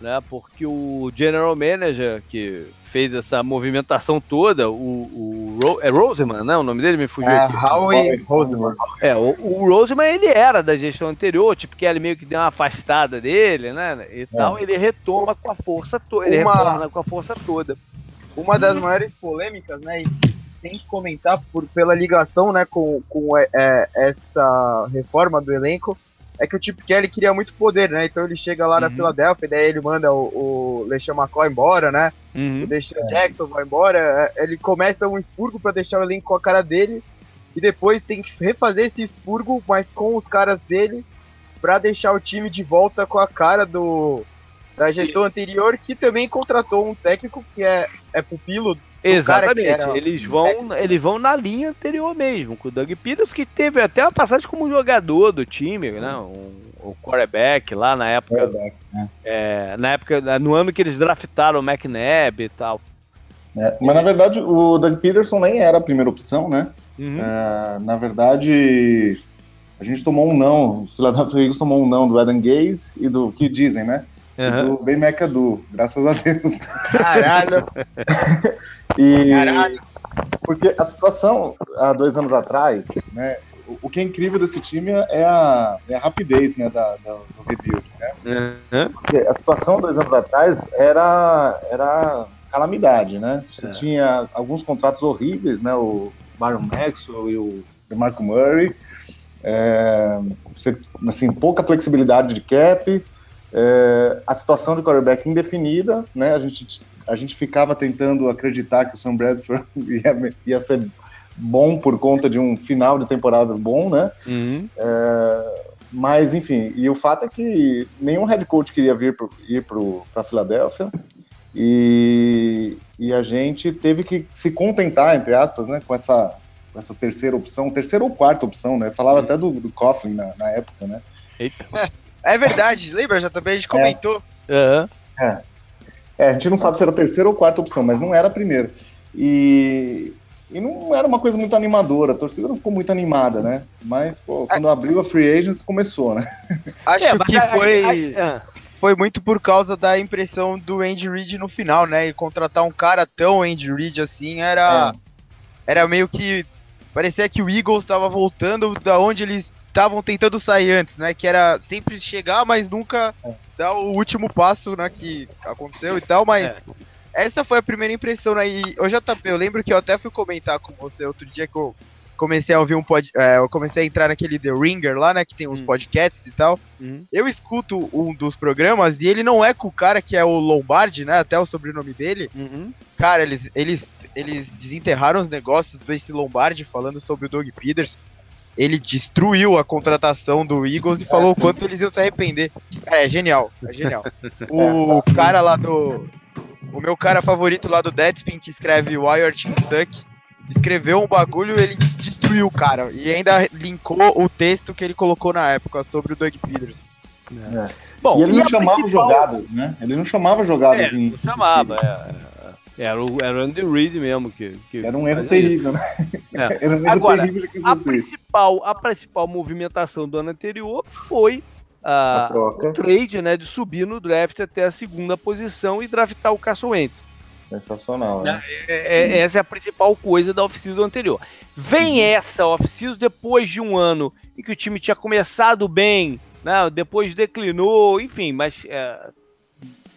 né? 0.00 0.20
Porque 0.28 0.66
o 0.66 1.10
general 1.14 1.54
manager 1.56 2.22
que 2.28 2.66
fez 2.84 3.14
essa 3.14 3.42
movimentação 3.42 4.20
toda, 4.20 4.70
o, 4.70 4.74
o 4.74 5.58
Ro- 5.62 5.78
é 5.82 5.90
Roseman, 5.90 6.44
né? 6.44 6.56
O 6.56 6.62
nome 6.62 6.82
dele 6.82 6.96
me 6.96 7.08
fugiu. 7.08 7.30
É, 7.30 7.44
aqui. 7.46 7.56
Howie 7.56 8.16
Roseman. 8.22 8.74
É, 9.00 9.14
o, 9.16 9.34
o 9.38 9.68
Roseman 9.68 10.04
ele 10.06 10.26
era 10.26 10.62
da 10.62 10.76
gestão 10.76 11.08
anterior, 11.08 11.54
tipo 11.56 11.76
que 11.76 11.84
ele 11.84 12.00
meio 12.00 12.16
que 12.16 12.24
deu 12.24 12.38
uma 12.38 12.46
afastada 12.48 13.20
dele, 13.20 13.72
né? 13.72 14.06
E 14.12 14.26
tal, 14.26 14.58
ele 14.58 14.76
retoma 14.76 15.34
com 15.34 15.50
a 15.50 15.54
força 15.54 15.98
toda, 16.00 16.26
ele 16.26 16.42
Uma- 16.42 16.54
retorna 16.56 16.88
com 16.88 16.98
a 16.98 17.04
força 17.04 17.34
toda. 17.46 17.76
Uma 18.36 18.58
das 18.58 18.78
maiores 18.78 19.14
polêmicas, 19.14 19.80
né? 19.80 20.02
E 20.02 20.06
tem 20.62 20.72
que 20.78 20.86
comentar 20.86 21.40
por, 21.52 21.64
pela 21.68 21.94
ligação, 21.94 22.52
né, 22.52 22.64
com, 22.64 23.00
com 23.08 23.36
é, 23.36 23.46
é, 23.54 23.88
essa 23.94 24.88
reforma 24.92 25.40
do 25.40 25.52
elenco, 25.52 25.96
é 26.38 26.46
que 26.46 26.56
o 26.56 26.62
Chip 26.62 26.82
Kelly 26.84 27.08
queria 27.08 27.32
muito 27.32 27.54
poder, 27.54 27.90
né? 27.90 28.06
Então 28.06 28.24
ele 28.24 28.36
chega 28.36 28.66
lá 28.66 28.80
na 28.80 28.88
Uhum. 28.88 28.94
Filadélfia, 28.94 29.48
daí 29.48 29.68
ele 29.68 29.80
manda 29.80 30.12
o, 30.12 30.82
o 30.82 30.86
LeSean 30.88 31.14
McCoy 31.14 31.48
embora, 31.48 31.90
né? 31.90 32.12
Uhum. 32.34 32.64
O 32.64 32.66
Deshaun 32.66 33.06
Jackson 33.08 33.46
vai 33.46 33.64
embora, 33.64 34.32
é, 34.36 34.44
ele 34.44 34.56
começa 34.56 35.08
um 35.08 35.18
expurgo 35.18 35.58
pra 35.58 35.72
deixar 35.72 36.00
o 36.00 36.02
elenco 36.02 36.26
com 36.26 36.34
a 36.34 36.40
cara 36.40 36.62
dele 36.62 37.02
e 37.54 37.60
depois 37.60 38.04
tem 38.04 38.20
que 38.20 38.32
refazer 38.44 38.86
esse 38.86 39.02
expurgo, 39.02 39.62
mas 39.66 39.86
com 39.94 40.16
os 40.16 40.26
caras 40.28 40.60
dele 40.68 41.04
pra 41.60 41.78
deixar 41.78 42.12
o 42.12 42.20
time 42.20 42.50
de 42.50 42.62
volta 42.62 43.06
com 43.06 43.18
a 43.18 43.26
cara 43.26 43.64
do 43.64 44.22
da 44.76 44.92
gestão 44.92 45.22
anterior 45.24 45.78
que 45.78 45.94
também 45.94 46.28
contratou 46.28 46.86
um 46.86 46.94
técnico 46.94 47.42
que 47.54 47.62
é, 47.64 47.88
é 48.12 48.20
pupilo 48.20 48.76
Exatamente, 49.10 49.68
era 49.68 49.96
eles 49.96 50.22
vão, 50.24 50.74
eles 50.76 51.00
vão 51.00 51.18
na 51.18 51.36
linha 51.36 51.70
anterior 51.70 52.14
mesmo, 52.14 52.56
com 52.56 52.68
o 52.68 52.70
Doug 52.70 52.90
Peters, 53.02 53.32
que 53.32 53.46
teve 53.46 53.80
até 53.80 54.02
uma 54.02 54.12
passagem 54.12 54.48
como 54.48 54.68
jogador 54.68 55.32
do 55.32 55.44
time, 55.44 55.90
né? 55.92 56.16
Um, 56.16 56.52
o 56.80 56.96
quarterback 57.02 57.74
lá 57.74 57.96
na 57.96 58.08
época, 58.08 58.36
Quarterback, 58.36 58.76
é, 59.24 59.76
na 59.76 59.92
época, 59.92 60.38
no 60.38 60.54
ano 60.54 60.72
que 60.72 60.80
eles 60.80 60.98
draftaram 60.98 61.60
o 61.60 61.62
McNabb 61.62 62.44
e 62.44 62.48
tal. 62.48 62.80
É, 63.56 63.76
mas 63.80 63.94
na 63.96 64.02
verdade 64.02 64.38
o 64.38 64.78
Doug 64.78 64.98
Peterson 64.98 65.40
nem 65.40 65.58
era 65.58 65.78
a 65.78 65.80
primeira 65.80 66.10
opção, 66.10 66.48
né? 66.48 66.68
Uhum. 66.98 67.18
É, 67.18 67.78
na 67.80 67.96
verdade, 67.96 69.18
a 69.80 69.84
gente 69.84 70.04
tomou 70.04 70.30
um 70.30 70.36
não. 70.36 70.82
O 70.82 70.86
Philadelphia 70.86 71.40
Eagles 71.40 71.58
tomou 71.58 71.82
um 71.82 71.88
não 71.88 72.08
do 72.08 72.18
Adam 72.18 72.40
Gaze 72.40 72.94
e 72.98 73.08
do 73.08 73.32
que 73.32 73.48
dizem, 73.48 73.84
né? 73.84 74.04
E 74.38 74.42
Aham. 74.42 74.76
do 74.76 74.84
Ben 74.84 74.96
McAdoo, 74.96 75.66
graças 75.70 76.04
a 76.06 76.12
Deus. 76.12 76.58
Caralho, 76.92 77.66
E 78.98 79.30
Caralho. 79.30 79.80
porque 80.44 80.74
a 80.78 80.84
situação 80.84 81.54
há 81.78 81.92
dois 81.92 82.16
anos 82.16 82.32
atrás, 82.32 83.10
né? 83.12 83.34
o- 83.66 83.90
que 83.90 84.00
é 84.00 84.02
incrível 84.02 84.38
desse 84.38 84.60
time 84.60 84.92
é 85.10 85.24
a, 85.24 85.78
é 85.88 85.96
a 85.96 85.98
rapidez, 85.98 86.56
né, 86.56 86.70
da, 86.70 86.96
da- 86.98 87.24
do 87.34 87.42
rebuild, 87.42 87.90
né? 87.98 88.88
Porque 88.94 89.16
a 89.16 89.32
situação 89.32 89.80
dois 89.80 89.98
anos 89.98 90.12
atrás 90.12 90.68
era, 90.74 91.58
era 91.70 92.28
calamidade, 92.50 93.18
né? 93.18 93.44
Você 93.48 93.66
É. 93.66 93.70
tinha 93.70 94.28
alguns 94.32 94.62
contratos 94.62 95.02
horríveis, 95.02 95.60
né? 95.60 95.74
O 95.74 96.14
Byron 96.38 96.62
Maxwell 96.62 97.28
e 97.28 97.36
o 97.36 97.64
DeMarco 97.88 98.22
Murray. 98.22 98.74
É, 99.42 100.18
você, 100.56 100.76
assim, 101.08 101.32
pouca 101.32 101.62
flexibilidade 101.62 102.34
de 102.34 102.40
cap. 102.40 103.04
É, 103.52 104.22
a 104.26 104.34
situação 104.34 104.76
de 104.76 104.82
quarterback 104.82 105.28
indefinida, 105.28 106.04
né? 106.14 106.34
A 106.34 106.38
gente, 106.38 106.80
a 107.06 107.14
gente 107.14 107.34
ficava 107.34 107.74
tentando 107.74 108.28
acreditar 108.28 108.86
que 108.86 108.94
o 108.94 108.98
Sam 108.98 109.16
Bradford 109.16 109.64
ia, 109.76 110.34
ia 110.46 110.60
ser 110.60 110.86
bom 111.36 111.78
por 111.78 111.98
conta 111.98 112.28
de 112.28 112.38
um 112.38 112.56
final 112.56 112.98
de 112.98 113.06
temporada 113.06 113.54
bom, 113.54 113.90
né? 113.90 114.10
Uhum. 114.26 114.68
É, 114.76 115.64
mas, 115.92 116.34
enfim, 116.34 116.72
e 116.74 116.90
o 116.90 116.94
fato 116.94 117.24
é 117.24 117.28
que 117.28 117.86
nenhum 118.00 118.24
head 118.24 118.44
coach 118.46 118.72
queria 118.72 118.94
vir 118.94 119.16
pro, 119.16 119.30
ir 119.48 119.64
para 119.64 120.20
a 120.20 120.24
Filadélfia 120.24 120.90
e, 121.54 122.76
e 122.98 123.12
a 123.12 123.22
gente 123.22 123.72
teve 123.72 124.02
que 124.02 124.26
se 124.30 124.50
contentar, 124.50 125.16
entre 125.16 125.34
aspas, 125.34 125.68
né, 125.68 125.80
com 125.86 125.94
essa, 125.94 126.34
com 126.72 126.78
essa 126.78 126.92
terceira 126.92 127.36
opção, 127.36 127.70
terceira 127.70 128.04
ou 128.04 128.10
quarta 128.10 128.44
opção, 128.44 128.78
né? 128.78 128.90
Falava 128.90 129.20
até 129.20 129.36
do, 129.36 129.52
do 129.52 129.70
Coughlin 129.70 130.14
na, 130.14 130.34
na 130.36 130.50
época, 130.50 130.86
né? 130.86 131.00
Eita. 131.38 131.64
É 132.26 132.36
verdade, 132.36 132.92
lembra 132.92 133.20
já 133.20 133.30
também? 133.30 133.54
A 133.54 133.56
gente 133.56 133.68
comentou. 133.68 134.20
Aham. 134.50 134.88
É, 136.18 136.30
a 136.30 136.32
gente 136.32 136.50
não 136.50 136.56
sabe 136.56 136.76
se 136.76 136.82
era 136.82 136.90
a 136.90 136.94
terceira 136.94 137.28
ou 137.28 137.36
quarta 137.36 137.60
opção, 137.60 137.84
mas 137.84 138.00
não 138.00 138.12
era 138.12 138.26
a 138.26 138.30
primeira. 138.30 138.70
E, 139.14 140.12
e 140.50 140.60
não 140.60 140.92
era 140.92 141.06
uma 141.06 141.20
coisa 141.20 141.38
muito 141.38 141.54
animadora, 141.54 142.12
a 142.12 142.16
torcida 142.16 142.48
não 142.48 142.56
ficou 142.56 142.72
muito 142.72 142.90
animada, 142.90 143.40
né? 143.40 143.64
Mas, 143.84 144.18
pô, 144.18 144.46
quando 144.46 144.68
abriu 144.68 144.98
a 144.98 145.04
Free 145.04 145.38
Agents, 145.38 145.62
começou, 145.62 146.16
né? 146.16 146.26
Acho 146.84 147.04
É, 147.04 147.18
que 147.24 147.40
foi, 147.40 148.14
foi 148.80 148.96
muito 148.96 149.22
por 149.22 149.40
causa 149.40 149.76
da 149.76 149.98
impressão 149.98 150.58
do 150.58 150.80
Andy 150.80 151.08
Reid 151.08 151.38
no 151.38 151.48
final, 151.48 151.86
né? 151.86 152.08
E 152.08 152.14
contratar 152.14 152.64
um 152.64 152.72
cara 152.72 153.06
tão 153.06 153.42
Andy 153.42 153.72
Reid 153.72 154.00
assim 154.00 154.40
era, 154.40 154.92
era 155.66 155.86
meio 155.86 156.08
que. 156.08 156.44
Parecia 156.92 157.28
que 157.28 157.42
o 157.42 157.48
Eagles 157.48 157.84
estava 157.84 158.08
voltando 158.08 158.74
da 158.74 158.98
onde 158.98 159.22
eles 159.22 159.55
estavam 159.76 160.02
tentando 160.02 160.40
sair 160.40 160.72
antes, 160.72 160.96
né? 160.96 161.12
Que 161.14 161.26
era 161.26 161.60
sempre 161.62 162.00
chegar, 162.00 162.44
mas 162.46 162.68
nunca 162.70 163.14
dar 163.58 163.74
o 163.74 163.92
último 163.92 164.32
passo, 164.32 164.74
né? 164.74 164.88
Que 164.88 165.28
aconteceu 165.44 165.98
e 165.98 166.00
tal, 166.00 166.24
mas. 166.24 166.50
É. 166.50 166.60
Essa 167.18 167.42
foi 167.44 167.56
a 167.58 167.62
primeira 167.62 167.94
impressão, 167.94 168.34
né? 168.34 168.46
E, 168.46 168.62
ô 168.78 168.86
JP, 168.86 169.20
eu 169.24 169.38
lembro 169.38 169.64
que 169.64 169.72
eu 169.72 169.78
até 169.78 169.96
fui 169.98 170.10
comentar 170.10 170.58
com 170.60 170.74
você 170.76 171.06
outro 171.06 171.26
dia 171.26 171.48
que 171.50 171.58
eu 171.58 171.74
comecei 172.14 172.54
a 172.54 172.60
ouvir 172.60 172.74
um 172.74 172.84
pod. 172.84 173.08
é, 173.16 173.38
eu 173.38 173.48
comecei 173.48 173.82
a 173.82 173.86
entrar 173.86 174.08
naquele 174.08 174.38
The 174.38 174.50
Ringer 174.52 174.98
lá, 174.98 175.14
né? 175.14 175.24
Que 175.24 175.34
tem 175.34 175.48
uns 175.48 175.60
Hum. 175.60 175.64
podcasts 175.64 176.26
e 176.26 176.34
tal. 176.34 176.60
Uhum. 176.78 177.06
Eu 177.10 177.26
escuto 177.26 177.88
um 177.90 178.14
dos 178.18 178.36
programas 178.36 179.00
e 179.00 179.06
ele 179.06 179.22
não 179.22 179.42
é 179.42 179.54
com 179.54 179.68
o 179.68 179.72
cara 179.72 180.02
que 180.02 180.14
é 180.14 180.22
o 180.24 180.38
Lombardi, 180.38 181.06
né? 181.06 181.18
Até 181.18 181.38
o 181.38 181.46
sobrenome 181.46 181.94
dele. 181.94 182.28
Uhum. 182.34 182.70
Cara, 182.98 183.22
eles, 183.22 183.48
eles, 183.54 183.90
eles 184.14 184.46
desenterraram 184.50 185.20
os 185.20 185.28
negócios 185.30 185.80
desse 185.86 186.12
Lombardi 186.12 186.66
falando 186.70 187.00
sobre 187.00 187.28
o 187.28 187.30
Doug 187.30 187.46
Peters. 187.58 187.96
Ele 188.56 188.78
destruiu 188.78 189.58
a 189.58 189.64
contratação 189.64 190.44
do 190.46 190.66
Eagles 190.66 191.02
e 191.02 191.04
falou 191.04 191.32
o 191.32 191.36
quanto 191.36 191.64
eles 191.64 191.80
iam 191.80 191.90
se 191.90 192.00
arrepender. 192.00 192.50
É, 192.86 193.04
é 193.04 193.08
genial, 193.08 193.50
é 193.68 193.72
genial. 193.72 194.04
O 194.50 195.02
cara 195.14 195.40
lá 195.40 195.56
do. 195.56 196.08
O 196.72 196.80
meu 196.80 196.96
cara 196.96 197.22
favorito 197.22 197.68
lá 197.68 197.80
do 197.82 197.90
Deadspin, 197.90 198.38
que 198.38 198.50
escreve 198.50 198.96
Wired 198.98 199.42
Kentucky, 199.42 200.04
escreveu 200.50 201.02
um 201.02 201.06
bagulho 201.06 201.58
e 201.58 201.62
ele 201.62 201.76
destruiu 201.98 202.46
o 202.46 202.50
cara. 202.50 202.90
E 202.92 203.12
ainda 203.14 203.46
linkou 203.52 203.98
o 204.22 204.28
texto 204.28 204.74
que 204.74 204.84
ele 204.84 204.94
colocou 204.94 205.32
na 205.32 205.50
época 205.50 205.84
sobre 205.84 206.12
o 206.12 206.16
Doug 206.16 206.34
Peters. 206.34 206.76
É. 207.32 207.68
Bom, 208.02 208.18
e 208.18 208.22
ele 208.22 208.32
não 208.32 208.42
a 208.42 208.48
chamava 208.48 208.76
principal- 208.76 209.08
jogadas, 209.10 209.48
né? 209.50 209.76
Ele 209.80 209.96
não 209.96 210.04
chamava 210.04 210.44
jogadas 210.44 210.92
É, 210.92 210.96
em. 210.96 211.10
não 211.10 211.18
chamava, 211.18 211.76
é, 211.82 211.86
é. 211.86 212.35
Era 212.78 213.02
o, 213.02 213.22
era 213.22 213.38
o 213.38 213.40
Andy 213.40 213.64
Reid 213.64 213.98
mesmo 213.98 214.30
que, 214.30 214.52
que 214.70 214.84
Era 214.84 214.96
um 214.96 215.08
erro 215.08 215.26
terrível, 215.26 215.72
né? 215.72 215.80
É. 216.34 216.58
Era 216.64 216.76
um 216.76 216.80
erro 216.80 216.90
Agora, 216.90 217.22
terrível 217.22 217.48
que 217.50 217.60
A 217.64 217.74
principal, 217.74 218.62
a 218.64 218.74
principal 218.74 219.26
movimentação 219.26 220.08
do 220.08 220.18
ano 220.18 220.30
anterior 220.30 220.84
foi 220.90 221.42
ah, 221.82 222.26
A 222.26 222.28
troca. 222.28 222.68
o 222.68 222.72
trade, 222.72 223.22
né, 223.22 223.36
de 223.36 223.46
subir 223.46 223.86
no 223.86 224.00
draft 224.00 224.40
até 224.40 224.64
a 224.64 224.70
segunda 224.70 225.16
posição 225.16 225.82
e 225.82 225.86
draftar 225.86 226.32
o 226.32 226.38
Carson 226.38 226.68
Wentz. 226.68 227.00
Sensacional, 227.48 228.22
né? 228.22 228.42
É- 228.66 228.74
é- 228.98 229.18
essa 229.18 229.38
é 229.38 229.40
a 229.40 229.44
principal 229.44 229.94
coisa 229.94 230.34
da 230.34 230.42
off-season 230.44 230.82
anterior. 230.82 231.20
Vem 231.56 232.02
essa 232.02 232.44
off-season 232.44 232.98
depois 232.98 233.48
de 233.48 233.60
um 233.60 233.76
ano 233.78 234.12
em 234.36 234.42
que 234.42 234.50
o 234.50 234.56
time 234.56 234.80
tinha 234.80 234.96
começado 234.96 235.68
bem, 235.68 236.20
né, 236.42 236.68
depois 236.70 237.14
declinou, 237.14 238.00
enfim, 238.00 238.32
mas 238.32 238.66
é, 238.68 238.98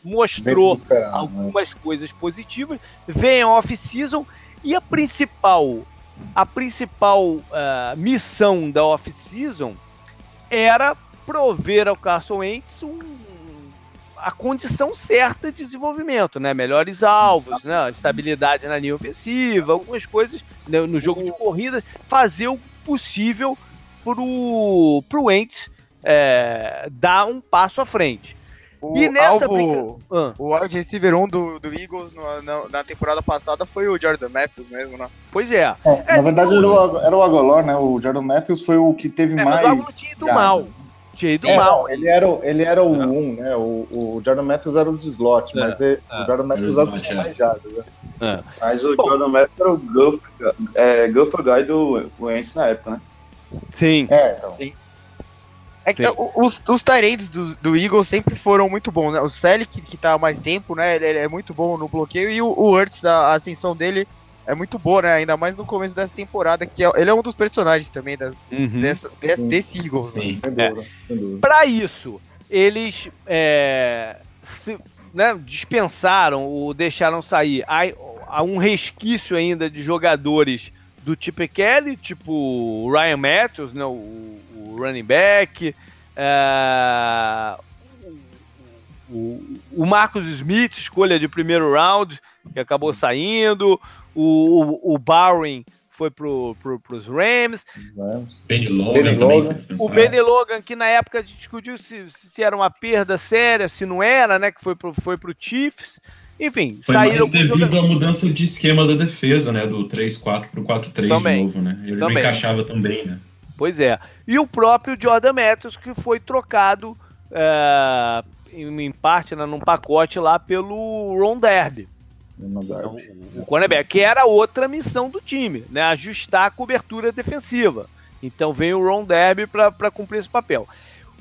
mostrou 0.04 0.76
né? 0.90 1.10
algumas 1.12 1.74
coisas 1.74 2.12
positivas. 2.12 2.80
Vem 3.08 3.42
a 3.42 3.50
off-season 3.50 4.26
e 4.64 4.76
a 4.76 4.82
principal, 4.82 5.86
a 6.36 6.46
principal 6.46 7.38
ah, 7.52 7.94
missão 7.98 8.70
da 8.72 8.84
off-season 8.84 9.74
era 10.50 10.96
prover 11.26 11.88
ao 11.88 11.96
Carson 11.96 12.38
Wentz 12.38 12.82
um- 12.84 13.70
a 14.22 14.32
condição 14.32 14.94
certa 14.94 15.52
de 15.52 15.64
desenvolvimento, 15.64 16.40
né? 16.40 16.54
Melhores 16.54 17.04
alvos, 17.04 17.64
né? 17.64 17.90
Estabilidade 17.90 18.68
na 18.68 18.78
linha 18.78 18.96
ofensiva, 18.96 19.72
algumas 19.72 20.06
coisas 20.06 20.44
né, 20.68 20.82
no 20.82 21.00
jogo 21.00 21.24
de 21.24 21.32
corrida, 21.32 21.82
fazer 22.06 22.50
o 22.50 22.60
possível 22.84 23.58
pro, 24.04 25.04
pro 25.08 25.24
Wentz 25.26 25.70
é, 26.04 26.88
dar 26.92 27.28
um 27.28 27.40
passo 27.42 27.82
à 27.82 27.86
frente. 27.86 28.36
O 28.82 28.98
E 28.98 29.10
nessa 29.10 29.46
alvo, 29.46 29.54
brinca- 29.54 29.96
Ah, 30.12 30.34
o 30.38 30.56
wide 30.56 30.76
receiver 30.78 31.14
1 31.16 31.28
do, 31.28 31.60
do 31.60 31.68
Eagles 31.74 32.14
no- 32.14 32.42
na, 32.42 32.70
na 32.70 32.84
temporada 32.84 33.22
passada 33.22 33.66
foi 33.66 33.88
o 33.88 34.00
Jordan 34.02 34.30
Matthews 34.30 34.70
mesmo, 34.70 34.98
né? 34.98 35.08
pois 35.32 35.52
é. 35.52 35.76
É, 35.86 36.04
É, 36.08 36.16
na 36.16 36.22
verdade, 36.22 36.56
era 36.56 36.68
o, 36.68 36.98
era 37.00 37.18
o 37.18 37.22
Agolor, 37.24 37.64
né? 37.66 37.76
O 37.76 38.00
Jordan 38.00 38.22
Matthews 38.22 38.66
foi 38.66 38.78
o 38.78 38.94
que 38.94 39.10
teve 39.10 39.34
É, 39.34 39.36
mas 39.44 39.46
mais. 39.46 39.66
o 39.66 39.68
Agolor 39.72 39.94
tinha 39.94 40.12
ido 40.14 40.26
mal. 40.28 40.68
Tinha 41.16 41.34
ido 41.34 41.48
É, 41.48 41.58
mal. 41.58 41.82
não, 41.84 41.90
ele 41.90 42.08
era, 42.08 42.28
o- 42.30 42.40
ele 42.44 42.64
era 42.64 42.82
o 42.82 42.96
É. 42.96 43.06
1, 43.06 43.36
né? 43.36 43.56
O, 43.58 43.88
o 43.92 44.22
Jordan 44.24 44.44
Matthews 44.44 44.76
era 44.78 44.90
o 44.90 44.98
de 44.98 45.10
slot, 45.10 45.58
É, 45.58 45.60
mas 45.60 45.82
é, 45.82 45.94
é. 46.10 46.24
o 46.24 46.26
Jordan 46.26 46.44
Matthews 46.46 46.78
Era 46.78 46.90
o 46.90 46.94
que 46.94 47.02
tinha 47.02 47.14
é. 47.14 47.18
mais 47.18 47.36
jardas, 47.36 47.72
né? 47.74 48.44
Mas 48.62 48.84
o 48.86 48.96
Bom. 48.96 49.08
Jordan 49.10 49.28
Matthews 49.28 49.60
era 49.60 49.72
o 49.74 49.78
Gopher, 49.78 50.32
é, 50.76 51.08
Gopher 51.10 51.44
Guy 51.44 51.64
do 51.64 52.12
Wentz 52.20 52.54
na 52.54 52.68
época, 52.68 52.92
né? 52.92 53.02
Sim. 53.72 54.08
É, 54.10 54.38
então. 54.38 54.58
É 55.90 55.94
que 55.94 56.08
o- 56.08 56.32
os, 56.46 56.62
os 56.68 56.84
Tyrants 56.84 57.28
do, 57.30 57.56
do 57.58 57.76
Eagles 57.78 58.08
sempre 58.08 58.36
foram 58.36 58.70
muito 58.70 58.92
bons, 58.92 59.14
né? 59.14 59.22
O 59.22 59.30
Selic, 59.30 59.82
que 59.82 59.98
tá 59.98 60.14
há 60.14 60.18
mais 60.18 60.40
tempo, 60.40 60.76
né? 60.76 60.96
Ele, 60.96 61.06
ele 61.08 61.20
é 61.20 61.28
muito 61.28 61.54
bom 61.54 61.78
no 61.78 61.88
bloqueio. 61.90 62.30
E 62.30 62.42
o, 62.42 62.48
o 62.48 62.72
Hurts, 62.76 63.04
a, 63.04 63.12
a 63.28 63.34
ascensão 63.36 63.76
dele 63.76 64.06
é 64.48 64.56
muito 64.56 64.80
boa, 64.80 65.02
né? 65.04 65.14
Ainda 65.14 65.36
mais 65.38 65.56
no 65.56 65.66
começo 65.66 65.94
dessa 65.96 66.14
temporada, 66.14 66.66
que 66.66 66.84
é- 66.84 66.92
ele 66.96 67.10
é 67.10 67.14
um 67.14 67.22
dos 67.22 67.36
personagens 67.36 67.90
também 67.90 68.18
da, 68.18 68.32
Uhum. 68.52 68.82
dessa, 68.82 69.10
de- 69.22 69.36
Sim. 69.36 69.48
desse 69.48 69.78
Eagles. 69.78 70.14
né? 70.16 70.22
Sim. 70.22 70.40
Sem 71.08 71.18
dúvida. 71.18 71.40
Para 71.42 71.66
isso, 71.66 72.22
eles 72.50 73.10
é, 73.28 74.20
se- 74.44 74.78
né, 75.14 75.36
dispensaram 75.44 76.46
ou 76.46 76.74
deixaram 76.74 77.22
sair 77.22 77.64
há, 77.68 77.82
há 78.28 78.44
um 78.44 78.58
resquício 78.58 79.36
ainda 79.38 79.70
de 79.70 79.82
jogadores 79.84 80.72
do 81.04 81.16
tipo 81.16 81.48
Kelly, 81.48 81.96
tipo 81.98 82.32
o 82.32 82.92
Ryan 82.92 83.18
Matthews, 83.18 83.74
né, 83.74 83.84
o, 83.86 83.90
o 84.56 84.76
running 84.78 85.04
back, 85.04 85.74
é, 86.16 87.58
o, 89.10 89.60
o- 89.72 89.86
Marcus 89.86 90.28
Smith, 90.28 90.78
escolha 90.78 91.20
de 91.20 91.28
primeiro 91.28 91.72
round, 91.74 92.20
que 92.54 92.60
acabou 92.60 92.94
saindo, 92.94 93.80
o, 94.14 94.82
o, 94.84 94.94
o 94.96 94.98
Bowen 94.98 95.66
foi 95.90 96.10
pro, 96.10 96.56
pro, 96.62 96.80
pros 96.80 97.08
Rams. 97.08 97.66
Benny 98.46 98.68
Logan 98.70 98.94
Benny 99.02 99.18
Logan. 99.18 99.58
o. 99.80 99.90
Benny 99.90 100.22
Logan, 100.22 100.62
que 100.62 100.76
na 100.76 100.86
época 100.88 101.20
a 101.20 101.22
gente 101.22 101.36
discutiu 101.38 101.78
se, 101.78 102.06
se 102.10 102.42
era 102.44 102.56
uma 102.56 102.70
perda 102.70 103.18
séria, 103.18 103.68
se 103.68 103.86
não 103.86 104.02
era, 104.02 104.40
né? 104.40 104.50
Que 104.52 104.62
foi 104.62 104.76
pro, 104.76 104.94
foi 104.94 105.18
pro 105.18 105.36
Chiefs. 105.38 106.00
Enfim, 106.40 106.80
Foi 106.84 106.96
saíram 106.96 107.16
mais 107.18 107.28
com 107.28 107.38
devido 107.38 107.58
jogadores. 107.58 107.86
à 107.86 107.88
mudança 107.94 108.30
de 108.30 108.44
esquema 108.44 108.88
da 108.88 108.96
defesa, 108.96 109.52
né? 109.52 109.68
Do 109.68 109.88
3-4 109.88 110.46
pro 110.50 110.64
4-3 110.64 111.02
de 111.02 111.08
novo, 111.08 111.62
né? 111.62 111.78
Ele 111.84 111.98
não 111.98 112.08
Também. 112.08 112.24
encaixava 112.24 112.64
também, 112.64 113.06
né? 113.06 113.20
Pois 113.58 113.80
é. 113.80 114.00
E 114.26 114.40
o 114.40 114.48
próprio 114.48 114.96
Jordan 115.00 115.34
Matthews, 115.34 115.76
que 115.76 115.94
foi 115.94 116.18
trocado 116.20 116.96
é, 117.30 118.22
em, 118.54 118.82
em 118.86 118.92
parte, 118.92 119.36
né, 119.36 119.46
num 119.46 119.60
pacote 119.60 120.18
lá 120.18 120.40
pelo 120.40 121.18
Ron 121.20 121.38
Derby. 121.38 121.88
Então, 122.42 122.96
o 123.36 123.46
cornerback, 123.46 123.90
que 123.90 124.00
era 124.00 124.26
outra 124.26 124.66
missão 124.66 125.10
do 125.10 125.20
time, 125.20 125.66
né? 125.70 125.82
Ajustar 125.82 126.46
a 126.46 126.52
cobertura 126.52 127.12
defensiva. 127.12 127.90
Então 128.24 128.54
veio 128.54 128.80
o 128.80 128.88
Ron 128.88 129.04
Derby 129.04 129.46
para 129.46 129.92
cumprir 129.92 130.20
esse 130.20 130.30
papel. 130.30 130.66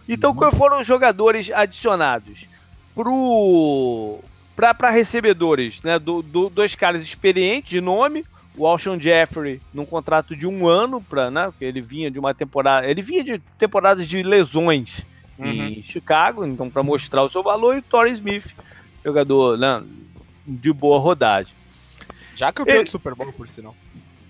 Então, 0.08 0.32
quais 0.34 0.56
foram 0.56 0.80
os 0.80 0.86
jogadores 0.86 1.50
adicionados? 1.50 2.46
Para 4.58 4.90
recebedores, 4.90 5.82
né? 5.82 5.98
Do, 5.98 6.20
do- 6.22 6.48
dois 6.50 6.74
caras 6.74 7.02
experientes 7.02 7.70
de 7.70 7.80
nome, 7.80 8.24
o 8.56 8.66
Alshon 8.66 8.98
Jeffrey 8.98 9.60
num 9.72 9.86
contrato 9.86 10.34
de 10.34 10.46
um 10.46 10.66
ano, 10.66 11.00
pra, 11.00 11.30
né? 11.30 11.44
Porque 11.46 11.64
ele 11.64 11.80
vinha 11.80 12.10
de 12.10 12.18
uma 12.18 12.34
temporada. 12.34 12.86
Ele 12.86 13.00
vinha 13.00 13.22
de 13.22 13.38
temporadas 13.56 14.08
de 14.08 14.22
lesões 14.22 15.04
em 15.38 15.82
Chicago, 15.82 16.44
então 16.44 16.68
para 16.68 16.82
mostrar 16.82 17.22
o 17.22 17.30
seu 17.30 17.42
valor, 17.44 17.76
e 17.76 17.78
o 17.78 17.82
Torrey 17.82 18.12
Smith, 18.14 18.52
jogador 19.04 19.56
né, 19.56 19.80
de 20.44 20.72
boa 20.72 20.98
rodagem. 20.98 21.54
Já 22.34 22.52
campeão 22.52 22.76
Ele- 22.78 22.84
do 22.84 22.90
Super 22.90 23.14
Bowl, 23.14 23.32
por 23.32 23.46
sinal. 23.46 23.76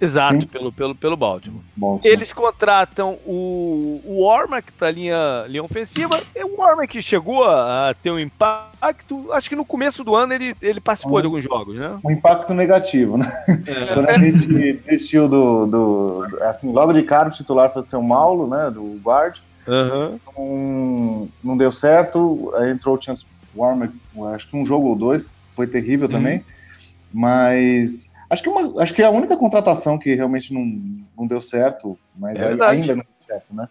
Exato, 0.00 0.42
Sim. 0.42 0.46
pelo, 0.46 0.72
pelo, 0.72 0.94
pelo 0.94 1.16
Baltimore. 1.16 1.62
Bom, 1.76 2.00
Eles 2.04 2.32
contratam 2.32 3.18
o, 3.26 4.00
o 4.04 4.24
Warmack 4.24 4.70
para 4.72 4.90
linha, 4.90 5.44
linha 5.48 5.64
ofensiva. 5.64 6.20
E 6.36 6.44
o 6.44 6.56
Warmack 6.60 7.02
chegou 7.02 7.42
a, 7.44 7.90
a 7.90 7.94
ter 7.94 8.10
um 8.12 8.18
impacto. 8.18 9.32
Acho 9.32 9.48
que 9.48 9.56
no 9.56 9.64
começo 9.64 10.04
do 10.04 10.14
ano 10.14 10.32
ele, 10.32 10.54
ele 10.62 10.80
participou 10.80 11.18
Hum. 11.18 11.20
de 11.22 11.26
alguns 11.26 11.42
jogos, 11.44 11.76
né? 11.76 11.98
um 12.04 12.10
impacto 12.12 12.54
negativo, 12.54 13.16
né? 13.18 13.26
Quando 13.94 14.08
a 14.08 14.18
gente 14.18 14.46
desistiu 14.74 15.28
do, 15.28 15.66
do- 15.66 16.38
Assim, 16.42 16.70
logo 16.72 16.92
de 16.92 17.02
cara 17.02 17.28
o 17.28 17.32
titular 17.32 17.72
foi 17.72 17.80
o 17.80 17.84
seu 17.84 18.00
Paulo, 18.06 18.46
né? 18.48 18.70
Do 18.70 19.00
guard. 19.02 19.38
Aham. 19.66 20.18
Não, 20.36 21.28
não 21.42 21.56
deu 21.56 21.72
certo. 21.72 22.52
Entrou 22.70 22.96
o 22.96 23.02
Chance 23.02 23.24
Warmer, 23.54 23.90
acho 24.34 24.48
que 24.48 24.56
um 24.56 24.64
jogo 24.64 24.88
ou 24.88 24.96
dois. 24.96 25.32
Foi 25.56 25.66
terrível 25.66 26.08
também. 26.08 26.44
Mas. 27.12 28.07
Acho 28.30 28.42
que, 28.42 28.48
uma, 28.48 28.82
acho 28.82 28.92
que 28.94 29.02
é 29.02 29.06
a 29.06 29.10
única 29.10 29.36
contratação 29.36 29.98
que 29.98 30.14
realmente 30.14 30.52
não, 30.52 30.64
não 31.16 31.26
deu 31.26 31.40
certo, 31.40 31.98
mas 32.14 32.40
É 32.40 32.52
ainda 32.64 32.94
não 32.94 33.02
deu 33.02 33.26
certo, 33.26 33.54
né? 33.54 33.68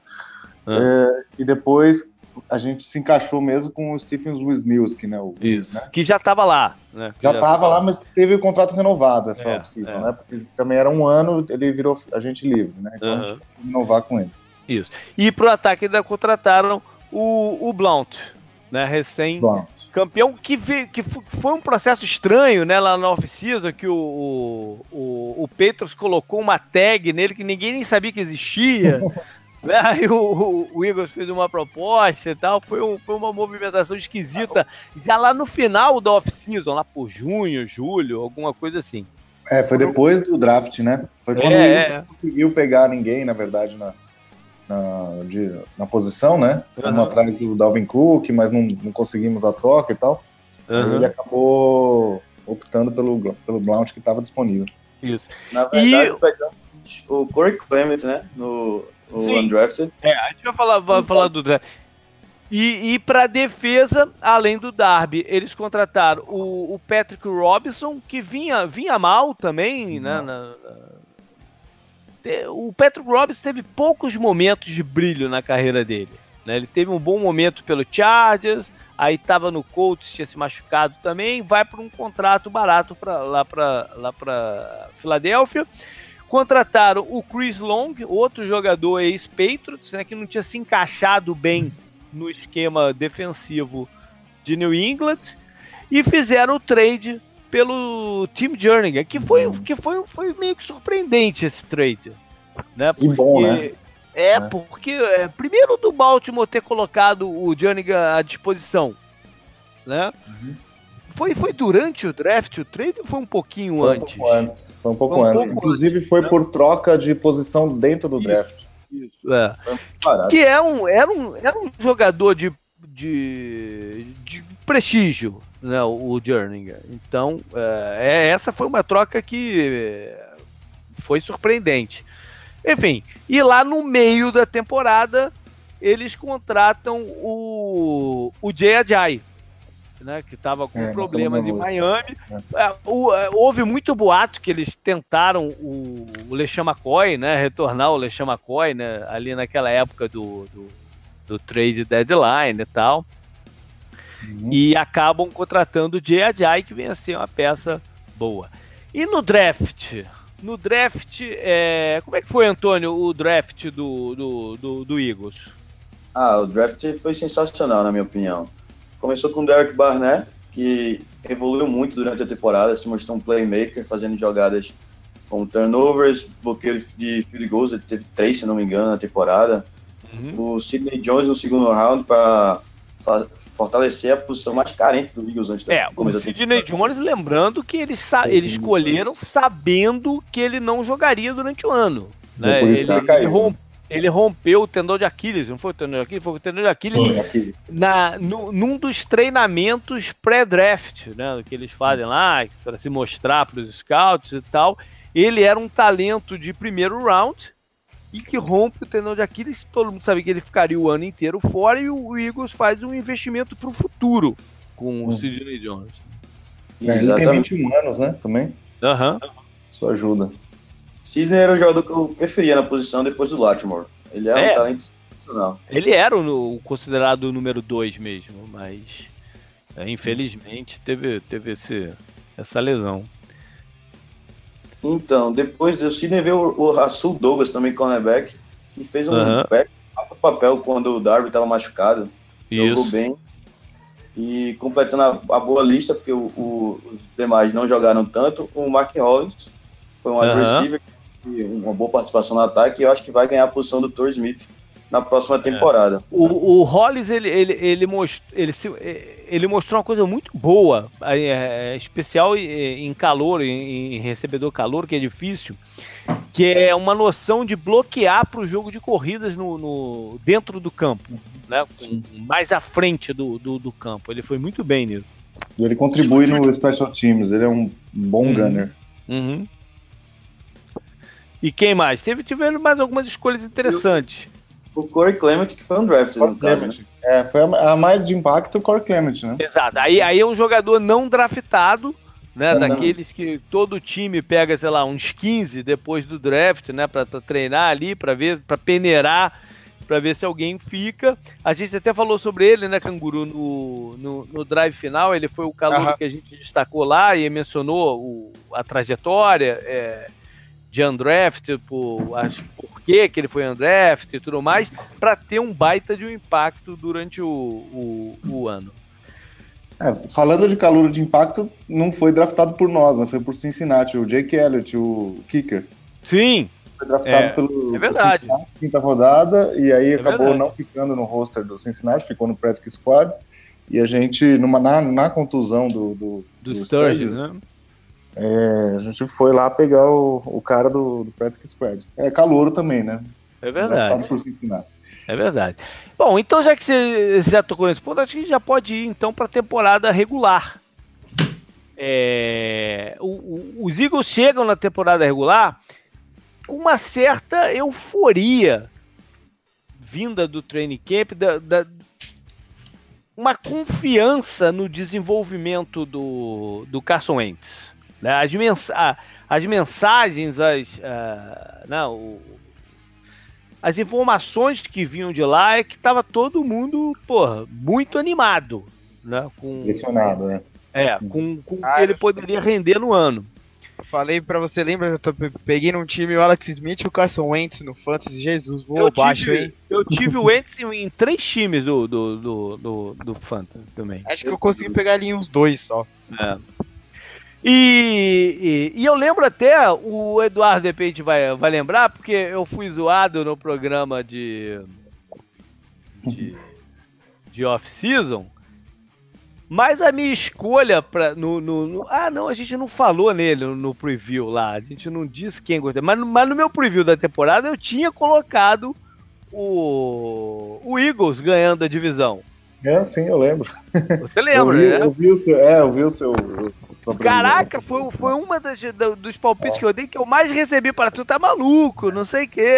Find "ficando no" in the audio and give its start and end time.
330.51-331.03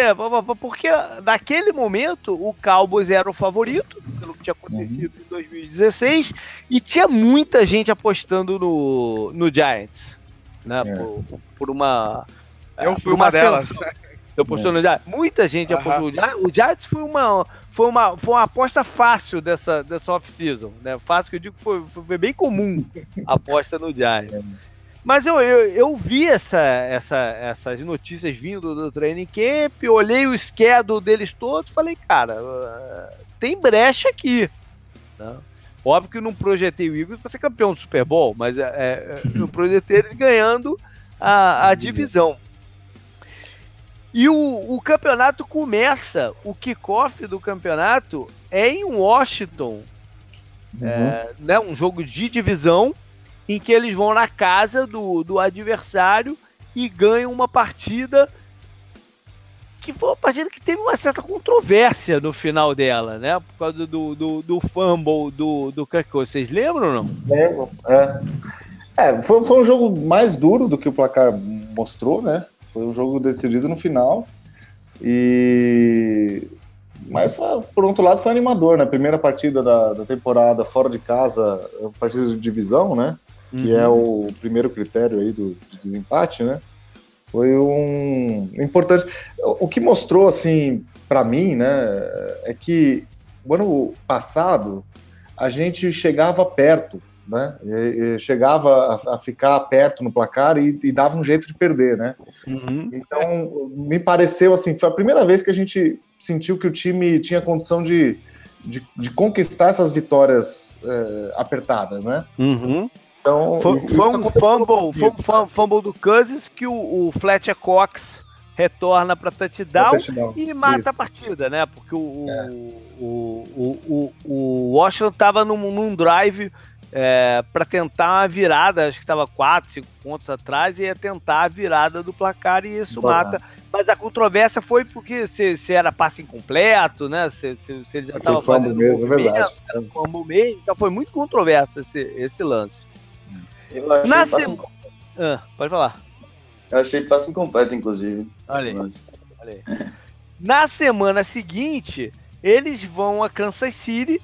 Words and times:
Porque 0.60 0.88
naquele 1.22 1.72
momento 1.72 2.32
o 2.34 2.54
Cowboys 2.54 3.10
era 3.10 3.28
o 3.28 3.34
favorito, 3.34 4.02
pelo 4.18 4.34
que 4.34 4.42
tinha 4.44 4.54
acontecido 4.54 5.12
em 5.20 5.28
2016, 5.28 6.32
e 6.70 6.80
tinha 6.80 7.06
muita 7.06 7.66
gente 7.66 7.90
apostando 7.90 8.58
no, 8.58 9.32
no 9.34 9.52
Giants. 9.54 10.18
Né, 10.64 10.82
É. 10.86 10.94
por, 10.94 11.24
por 11.58 11.70
uma. 11.70 12.26
Eu 12.78 12.94
por 12.94 13.02
fui 13.02 13.12
uma 13.14 13.30
delas. 13.30 13.64
ascensão. 13.64 13.86
Eu 14.36 14.42
apostou 14.44 14.72
no 14.72 14.80
Giants. 14.80 15.02
Muita 15.06 15.48
gente 15.48 15.72
Aham. 15.72 15.80
apostou 15.82 16.08
no 16.08 16.14
Giants. 16.14 16.34
O 16.42 16.54
Giants 16.54 16.86
foi 16.86 17.02
uma, 17.02 17.46
foi 17.70 17.86
uma, 17.86 18.16
foi 18.16 18.34
uma 18.34 18.42
aposta 18.42 18.82
fácil 18.84 19.40
dessa, 19.40 19.82
dessa 19.82 20.12
off-season. 20.12 20.72
Né? 20.82 20.98
Fácil 20.98 21.30
que 21.30 21.36
eu 21.36 21.40
digo 21.40 21.56
que 21.56 21.62
foi, 21.62 21.84
foi 21.86 22.18
bem 22.18 22.32
comum 22.32 22.84
a 23.26 23.34
aposta 23.34 23.78
no 23.78 23.94
Giants. 23.94 24.44
Mas 25.02 25.24
eu, 25.24 25.40
eu, 25.40 25.60
eu 25.70 25.96
vi 25.96 26.26
essa, 26.26 26.58
essa, 26.58 27.16
essas 27.16 27.80
notícias 27.80 28.36
vindo 28.36 28.74
do 28.74 28.92
training 28.92 29.26
camp, 29.26 29.72
olhei 29.88 30.26
o 30.26 30.36
schedule 30.36 31.00
deles 31.00 31.32
todos 31.32 31.70
falei, 31.70 31.96
cara, 31.96 32.34
uh, 32.42 33.16
tem 33.38 33.58
brecha 33.58 34.10
aqui. 34.10 34.50
né? 35.18 35.36
Óbvio 35.82 36.10
que 36.10 36.18
eu 36.18 36.22
não 36.22 36.34
projetei 36.34 36.90
o 36.90 36.96
Eagles 36.96 37.18
para 37.20 37.30
ser 37.30 37.38
campeão 37.38 37.72
do 37.72 37.80
Super 37.80 38.04
Bowl, 38.04 38.34
mas 38.36 38.58
é, 38.58 38.62
é, 38.62 39.22
eu 39.34 39.48
projetei 39.48 39.98
eles 39.98 40.12
ganhando 40.12 40.78
a, 41.18 41.68
a 41.68 41.74
divisão. 41.74 42.36
E 44.12 44.28
o, 44.28 44.74
o 44.74 44.80
campeonato 44.80 45.44
começa, 45.44 46.32
o 46.44 46.54
kickoff 46.54 47.26
do 47.26 47.38
campeonato 47.38 48.28
é 48.50 48.68
em 48.68 48.84
Washington, 48.84 49.82
Uhum. 50.80 50.86
é, 50.86 51.30
né, 51.38 51.58
um 51.58 51.74
jogo 51.74 52.04
de 52.04 52.28
divisão 52.28 52.94
em 53.48 53.58
que 53.58 53.72
eles 53.72 53.92
vão 53.92 54.14
na 54.14 54.28
casa 54.28 54.86
do, 54.86 55.24
do 55.24 55.38
adversário 55.40 56.38
e 56.76 56.88
ganham 56.88 57.32
uma 57.32 57.48
partida 57.48 58.28
que 59.80 59.92
foi 59.92 60.10
uma 60.10 60.16
partida 60.16 60.48
que 60.50 60.60
teve 60.60 60.80
uma 60.80 60.96
certa 60.96 61.22
controvérsia 61.22 62.20
no 62.20 62.32
final 62.32 62.74
dela, 62.74 63.18
né? 63.18 63.40
Por 63.40 63.58
causa 63.58 63.86
do, 63.86 64.14
do, 64.14 64.42
do 64.42 64.60
fumble 64.60 65.30
do, 65.32 65.70
do 65.70 65.86
Cousins. 65.86 66.28
Vocês 66.30 66.50
lembram 66.50 66.88
ou 66.88 66.94
não? 66.94 67.10
Lembro, 67.26 67.70
é. 67.88 68.20
É, 68.96 69.22
foi, 69.22 69.42
foi 69.42 69.60
um 69.60 69.64
jogo 69.64 69.98
mais 69.98 70.36
duro 70.36 70.68
do 70.68 70.76
que 70.76 70.88
o 70.88 70.92
placar 70.92 71.32
mostrou, 71.74 72.20
né? 72.20 72.44
Foi 72.72 72.84
um 72.84 72.94
jogo 72.94 73.18
decidido 73.20 73.68
no 73.68 73.76
final. 73.76 74.26
E. 75.00 76.42
Mas, 77.08 77.36
por 77.74 77.84
outro 77.84 78.04
lado, 78.04 78.20
foi 78.20 78.30
animador, 78.30 78.78
né? 78.78 78.84
Primeira 78.84 79.18
partida 79.18 79.62
da, 79.62 79.94
da 79.94 80.04
temporada 80.04 80.64
fora 80.64 80.88
de 80.88 80.98
casa, 80.98 81.60
partida 81.98 82.26
de 82.26 82.36
divisão, 82.36 82.94
né? 82.94 83.18
Que 83.50 83.74
é 83.74 83.88
o 83.88 84.28
primeiro 84.40 84.70
critério 84.70 85.18
aí 85.18 85.32
do, 85.32 85.56
de 85.70 85.78
desempate, 85.82 86.44
né? 86.44 86.60
Foi 87.26 87.56
um 87.56 88.48
importante. 88.54 89.06
O 89.38 89.64
o 89.64 89.68
que 89.68 89.80
mostrou, 89.80 90.28
assim, 90.28 90.84
para 91.08 91.24
mim, 91.24 91.56
né, 91.56 91.66
é 92.44 92.54
que 92.58 93.04
o 93.44 93.54
ano 93.54 93.94
passado 94.06 94.84
a 95.36 95.48
gente 95.48 95.90
chegava 95.92 96.44
perto, 96.44 97.02
né? 97.30 97.56
E- 97.64 98.14
e 98.14 98.18
chegava 98.18 98.98
a, 99.06 99.14
a 99.14 99.18
ficar 99.18 99.58
perto 99.60 100.02
no 100.02 100.12
placar 100.12 100.58
e, 100.58 100.78
e 100.82 100.90
dava 100.92 101.16
um 101.16 101.24
jeito 101.24 101.46
de 101.46 101.54
perder, 101.54 101.96
né? 101.96 102.16
Uhum. 102.46 102.90
Então, 102.92 103.70
me 103.74 103.98
pareceu 103.98 104.52
assim, 104.52 104.76
foi 104.76 104.88
a 104.88 104.92
primeira 104.92 105.24
vez 105.24 105.42
que 105.42 105.50
a 105.50 105.54
gente 105.54 106.00
sentiu 106.18 106.58
que 106.58 106.66
o 106.66 106.70
time 106.72 107.20
tinha 107.20 107.40
condição 107.40 107.82
de, 107.82 108.18
de, 108.64 108.86
de 108.96 109.10
conquistar 109.10 109.68
essas 109.68 109.92
vitórias 109.92 110.78
eh, 110.84 111.32
apertadas, 111.36 112.04
né? 112.04 112.24
Uhum. 112.38 112.90
Então, 113.20 113.60
Foi, 113.60 113.78
foi 113.80 114.08
um 114.08 114.30
fumble, 114.30 114.92
foi 114.98 115.08
um 115.10 115.22
fum- 115.22 115.46
fumble 115.46 115.82
do 115.82 115.92
Cousins 115.94 116.48
que 116.48 116.66
o, 116.66 116.72
o 117.08 117.12
Fletcher 117.12 117.54
Cox 117.54 118.22
retorna 118.56 119.16
para 119.16 119.30
touchdown 119.30 119.92
touchdown, 119.92 120.34
e 120.36 120.52
mata 120.52 120.80
isso. 120.80 120.88
a 120.90 120.92
partida, 120.92 121.48
né? 121.48 121.64
Porque 121.66 121.94
o, 121.94 122.26
É. 122.28 122.48
o, 122.98 123.44
o, 123.56 123.78
o, 123.88 124.12
o 124.24 124.72
Washington 124.72 125.12
tava 125.12 125.44
num, 125.44 125.70
num 125.70 125.94
drive 125.94 126.50
é, 126.92 127.42
para 127.52 127.64
tentar 127.64 128.22
a 128.22 128.26
virada, 128.26 128.88
acho 128.88 128.98
que 128.98 129.04
estava 129.04 129.26
4, 129.26 129.70
5 129.70 129.86
pontos 130.02 130.28
atrás, 130.28 130.78
e 130.78 130.82
ia 130.82 130.94
tentar 130.94 131.42
a 131.42 131.48
virada 131.48 132.02
do 132.02 132.12
placar 132.12 132.64
e 132.64 132.78
isso 132.78 133.00
Boa. 133.00 133.14
mata. 133.14 133.40
Mas 133.72 133.88
a 133.88 133.94
controvérsia 133.94 134.60
foi 134.60 134.84
porque 134.84 135.26
se, 135.28 135.56
se 135.56 135.72
era 135.72 135.92
passe 135.92 136.22
incompleto, 136.22 137.08
né? 137.08 137.30
Se, 137.30 137.56
se, 137.56 137.84
se 137.84 137.98
ele 137.98 138.08
já 138.08 138.16
estava 138.16 138.42
fazendo 138.42 138.74
mesmo, 138.74 139.04
é 139.04 139.08
movimento, 139.08 139.32
verdade. 139.34 139.54
era 139.68 139.80
mesmo, 139.80 140.60
então 140.62 140.74
foi 140.74 140.90
muito 140.90 141.12
controverso 141.12 141.78
esse, 141.80 142.00
esse 142.16 142.42
lance. 142.42 142.84
Eu 143.70 143.92
achei, 143.92 144.10
Na 144.10 144.26
passe, 144.26 144.44
sem- 144.44 144.52
inco- 144.54 144.72
Ah, 145.16 145.40
pode 145.56 145.70
falar. 145.70 146.00
eu 146.72 146.78
achei 146.78 147.02
passe 147.02 147.30
incompleto, 147.30 147.72
inclusive. 147.74 148.26
Olha 148.48 148.70
aí. 148.70 148.74
Mas- 148.74 149.04
Olha 149.40 149.52
aí. 149.52 149.62
Na 150.40 150.66
semana 150.66 151.22
seguinte, 151.22 152.10
eles 152.42 152.82
vão 152.82 153.22
a 153.22 153.28
Kansas 153.28 153.74
City 153.74 154.20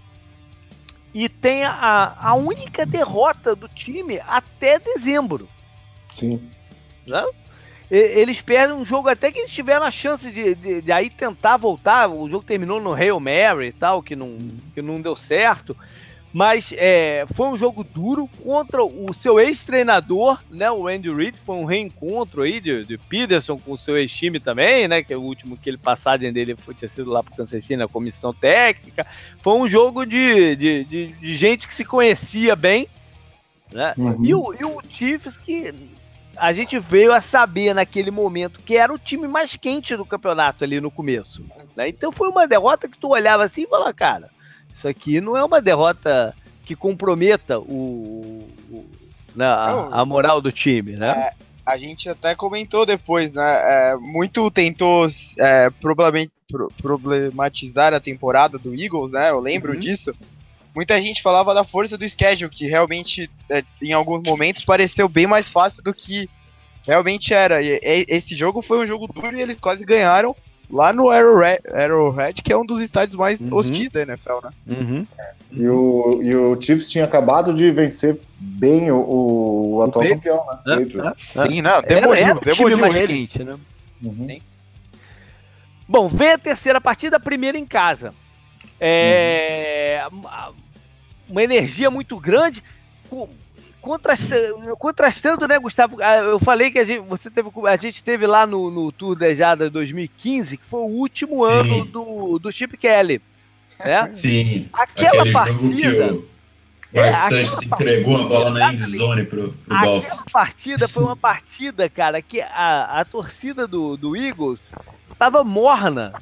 e 1.18 1.30
tem 1.30 1.64
a, 1.64 2.14
a 2.20 2.34
única 2.34 2.84
derrota 2.84 3.56
do 3.56 3.66
time 3.68 4.20
até 4.28 4.78
dezembro. 4.78 5.48
Sim. 6.12 6.50
né? 7.06 7.24
Eles 7.90 8.40
perdem 8.42 8.76
um 8.76 8.84
jogo 8.84 9.08
até 9.08 9.30
que 9.32 9.38
eles 9.38 9.50
tiveram 9.52 9.86
a 9.86 9.90
chance 9.90 10.30
de, 10.30 10.54
de- 10.54 10.82
de 10.82 10.92
aí 10.92 11.08
tentar 11.08 11.56
voltar. 11.56 12.10
O 12.10 12.28
jogo 12.28 12.44
terminou 12.44 12.80
no 12.82 12.92
Hail 12.92 13.18
Mary 13.18 13.68
e 13.68 13.72
tal, 13.72 14.02
que 14.02 14.14
não, 14.14 14.36
que 14.74 14.82
não 14.82 15.00
deu 15.00 15.16
certo. 15.16 15.74
Mas 16.37 16.70
é, 16.76 17.24
foi 17.32 17.49
um 17.49 17.57
jogo 17.57 17.82
duro 17.82 18.28
contra 18.45 18.84
o 18.84 19.14
seu 19.14 19.41
ex-treinador, 19.41 20.39
né? 20.51 20.70
O 20.70 20.87
Andy 20.87 21.11
Reid. 21.11 21.39
Foi 21.47 21.57
um 21.57 21.64
reencontro 21.64 22.43
aí 22.43 22.61
de, 22.61 22.84
de 22.84 22.99
Peterson 22.99 23.57
com 23.59 23.72
o 23.72 23.78
seu 23.78 23.97
ex-time 23.97 24.39
também, 24.39 24.87
né? 24.87 25.03
Que 25.03 25.14
é 25.14 25.16
o 25.16 25.22
último 25.22 25.57
que 25.57 25.70
ele 25.70 25.78
passagem 25.78 26.30
dele 26.30 26.55
foi, 26.55 26.74
tinha 26.74 26.91
sido 26.91 27.09
lá 27.11 27.22
pro 27.22 27.34
Kansas 27.34 27.64
City 27.64 27.76
na 27.76 27.89
comissão 27.89 28.34
técnica. 28.34 29.07
Foi 29.39 29.55
um 29.55 29.66
jogo 29.66 30.05
de, 30.05 30.55
de, 30.57 30.84
de- 30.84 31.07
de 31.07 31.34
gente 31.34 31.66
que 31.66 31.74
se 31.74 31.87
conhecia 31.87 32.55
bem, 32.55 32.87
né? 33.72 33.95
Uhum. 33.97 34.22
E, 34.22 34.34
o, 34.34 34.55
e 34.61 34.62
o 34.62 34.78
Chiefs 34.91 35.39
que 35.39 35.72
a 36.37 36.53
gente 36.53 36.78
veio 36.78 37.14
a 37.14 37.20
saber 37.22 37.72
naquele 37.72 38.11
momento 38.11 38.61
que 38.61 38.76
era 38.76 38.93
o 38.93 38.99
time 38.99 39.26
mais 39.26 39.57
quente 39.57 39.97
do 39.97 40.05
campeonato 40.05 40.64
ali 40.64 40.82
no 40.82 40.91
começo. 40.91 41.43
né? 41.74 41.89
Então 41.89 42.12
foi 42.12 42.28
uma 42.28 42.47
derrota 42.47 42.87
que 42.87 42.99
tu 42.99 43.09
olhava 43.09 43.43
assim 43.43 43.62
e 43.62 43.66
falava, 43.66 43.95
cara, 43.95 44.36
isso 44.77 44.89
aqui 44.89 45.20
não 45.20 45.37
é 45.37 45.45
uma 45.45 45.61
derrota 45.61 46.35
que 46.64 46.77
comprometa 46.77 47.59
o, 47.59 47.64
o- 48.70 48.85
né, 49.35 49.47
a, 49.47 50.01
a 50.01 50.05
moral 50.05 50.41
do 50.41 50.53
time, 50.53 50.97
né? 50.97 51.31
A 51.66 51.77
gente 51.77 52.09
até 52.09 52.35
comentou 52.35 52.87
depois, 52.87 53.33
né? 53.33 53.43
é, 53.93 53.97
muito 53.97 54.51
tentou 54.51 55.07
é, 55.39 55.68
problematizar 56.81 57.93
a 57.93 58.01
temporada 58.01 58.59
do 58.59 58.72
Eagles, 58.74 59.11
né? 59.12 59.31
Eu 59.31 59.41
lembro 59.41 59.72
Uhum. 59.72 59.81
disso. 59.81 60.14
Muita 60.74 61.01
gente 61.01 61.22
falava 61.22 61.55
da 61.55 61.64
força 61.64 61.97
do 61.99 62.09
schedule, 62.09 62.51
que 62.51 62.66
realmente, 62.66 63.31
é, 63.51 63.62
em 63.83 63.93
alguns 63.93 64.22
momentos, 64.22 64.64
pareceu 64.64 65.09
bem 65.09 65.27
mais 65.27 65.49
fácil 65.49 65.83
do 65.83 65.93
que 65.95 66.29
realmente 66.87 67.35
era. 67.35 67.62
E, 67.62 67.81
e- 67.83 68.07
esse 68.09 68.37
jogo 68.37 68.62
foi 68.62 68.79
um 68.85 68.87
jogo 68.87 69.07
duro 69.09 69.37
e 69.37 69.43
eles 69.43 69.59
quase 69.59 69.85
ganharam 69.85 70.37
lá 70.70 70.92
no 70.92 71.10
Arrowhead, 71.10 71.62
Arrowhead 71.72 72.42
que 72.42 72.52
é 72.52 72.56
um 72.56 72.64
dos 72.66 72.82
estádios 72.82 73.16
mais 73.16 73.40
Uhum. 73.40 73.54
hostis 73.54 73.90
da 73.90 74.02
NFL, 74.02 74.38
né? 74.44 74.50
Uhum. 74.66 75.06
E 75.52 75.68
o, 75.68 76.20
e 76.22 76.34
o 76.36 76.60
Chiefs 76.60 76.90
tinha 76.90 77.04
acabado 77.04 77.54
de 77.54 77.70
vencer 77.70 78.18
bem 78.38 78.90
o, 78.90 78.96
o 79.76 79.82
atual 79.82 80.04
Patriots. 80.04 80.22
campeão, 80.22 80.46
né? 80.46 80.58
É, 80.74 80.84
Patriots. 80.84 81.36
é. 81.36 81.48
Sim, 81.48 81.62
não, 81.62 81.70
Era, 81.70 81.82
demoliu, 81.82 82.14
era 82.14 82.36
o 82.36 82.40
time 82.40 82.54
demoliu 82.54 82.78
mais 82.78 82.94
eles. 82.96 83.30
quente, 83.32 83.44
né? 83.44 83.56
Uhum. 84.02 84.38
Bom, 85.88 86.08
vem 86.08 86.32
a 86.32 86.38
terceira 86.38 86.80
partida, 86.80 87.16
a 87.16 87.20
primeira 87.20 87.56
em 87.56 87.64
casa. 87.64 88.12
É, 88.80 90.02
uma- 90.10 90.52
uma 91.28 91.42
energia 91.42 91.90
muito 91.90 92.18
grande. 92.18 92.62
Co- 93.87 93.93
Contrastando, 93.93 94.76
contrastando, 94.76 95.49
né, 95.49 95.59
Gustavo? 95.59 95.97
Ah, 96.03 96.16
Eu 96.16 96.39
falei 96.39 96.70
que 96.70 96.78
a 96.78 96.84
gente, 96.84 97.01
você 97.01 97.30
teve, 97.30 97.49
a 97.66 97.76
gente 97.76 98.03
teve 98.05 98.26
lá 98.26 98.47
no, 98.47 98.70
no 98.70 98.93
Tour 98.93 99.14
Dejada 99.16 99.70
2015, 99.70 100.57
que 100.57 100.64
foi 100.64 100.80
o 100.80 100.84
último 100.84 101.45
Sim. 101.47 101.53
ano 101.53 101.84
do, 101.87 102.39
do 102.39 102.53
Chip 102.53 102.76
Kelly. 102.76 103.20
Né? 103.78 104.11
Sim. 104.14 104.68
Aquela 104.72 105.22
aquele 105.22 105.32
jogo 105.32 105.59
que 105.59 105.82
partida. 105.82 106.12
o 106.14 106.24
Mark 106.95 107.14
É, 107.14 107.16
Sanchez 107.16 107.62
entregou 107.62 108.16
a 108.16 108.22
bola 108.28 108.51
na 108.51 108.61
partida, 108.61 108.84
end 108.84 108.97
zone 108.97 109.24
pro, 109.24 109.53
pro 109.53 109.80
Dolphins. 109.82 110.12
Aquela 110.12 110.26
partida 110.32 110.89
foi 110.89 111.03
uma 111.05 111.16
partida, 111.16 111.89
cara, 111.91 112.22
que 112.22 112.41
a, 112.41 113.01
a 113.01 113.05
torcida 113.05 113.66
do, 113.66 113.97
do 113.97 114.16
Eagles 114.16 114.61
tava 115.18 115.43
morna. 115.45 116.12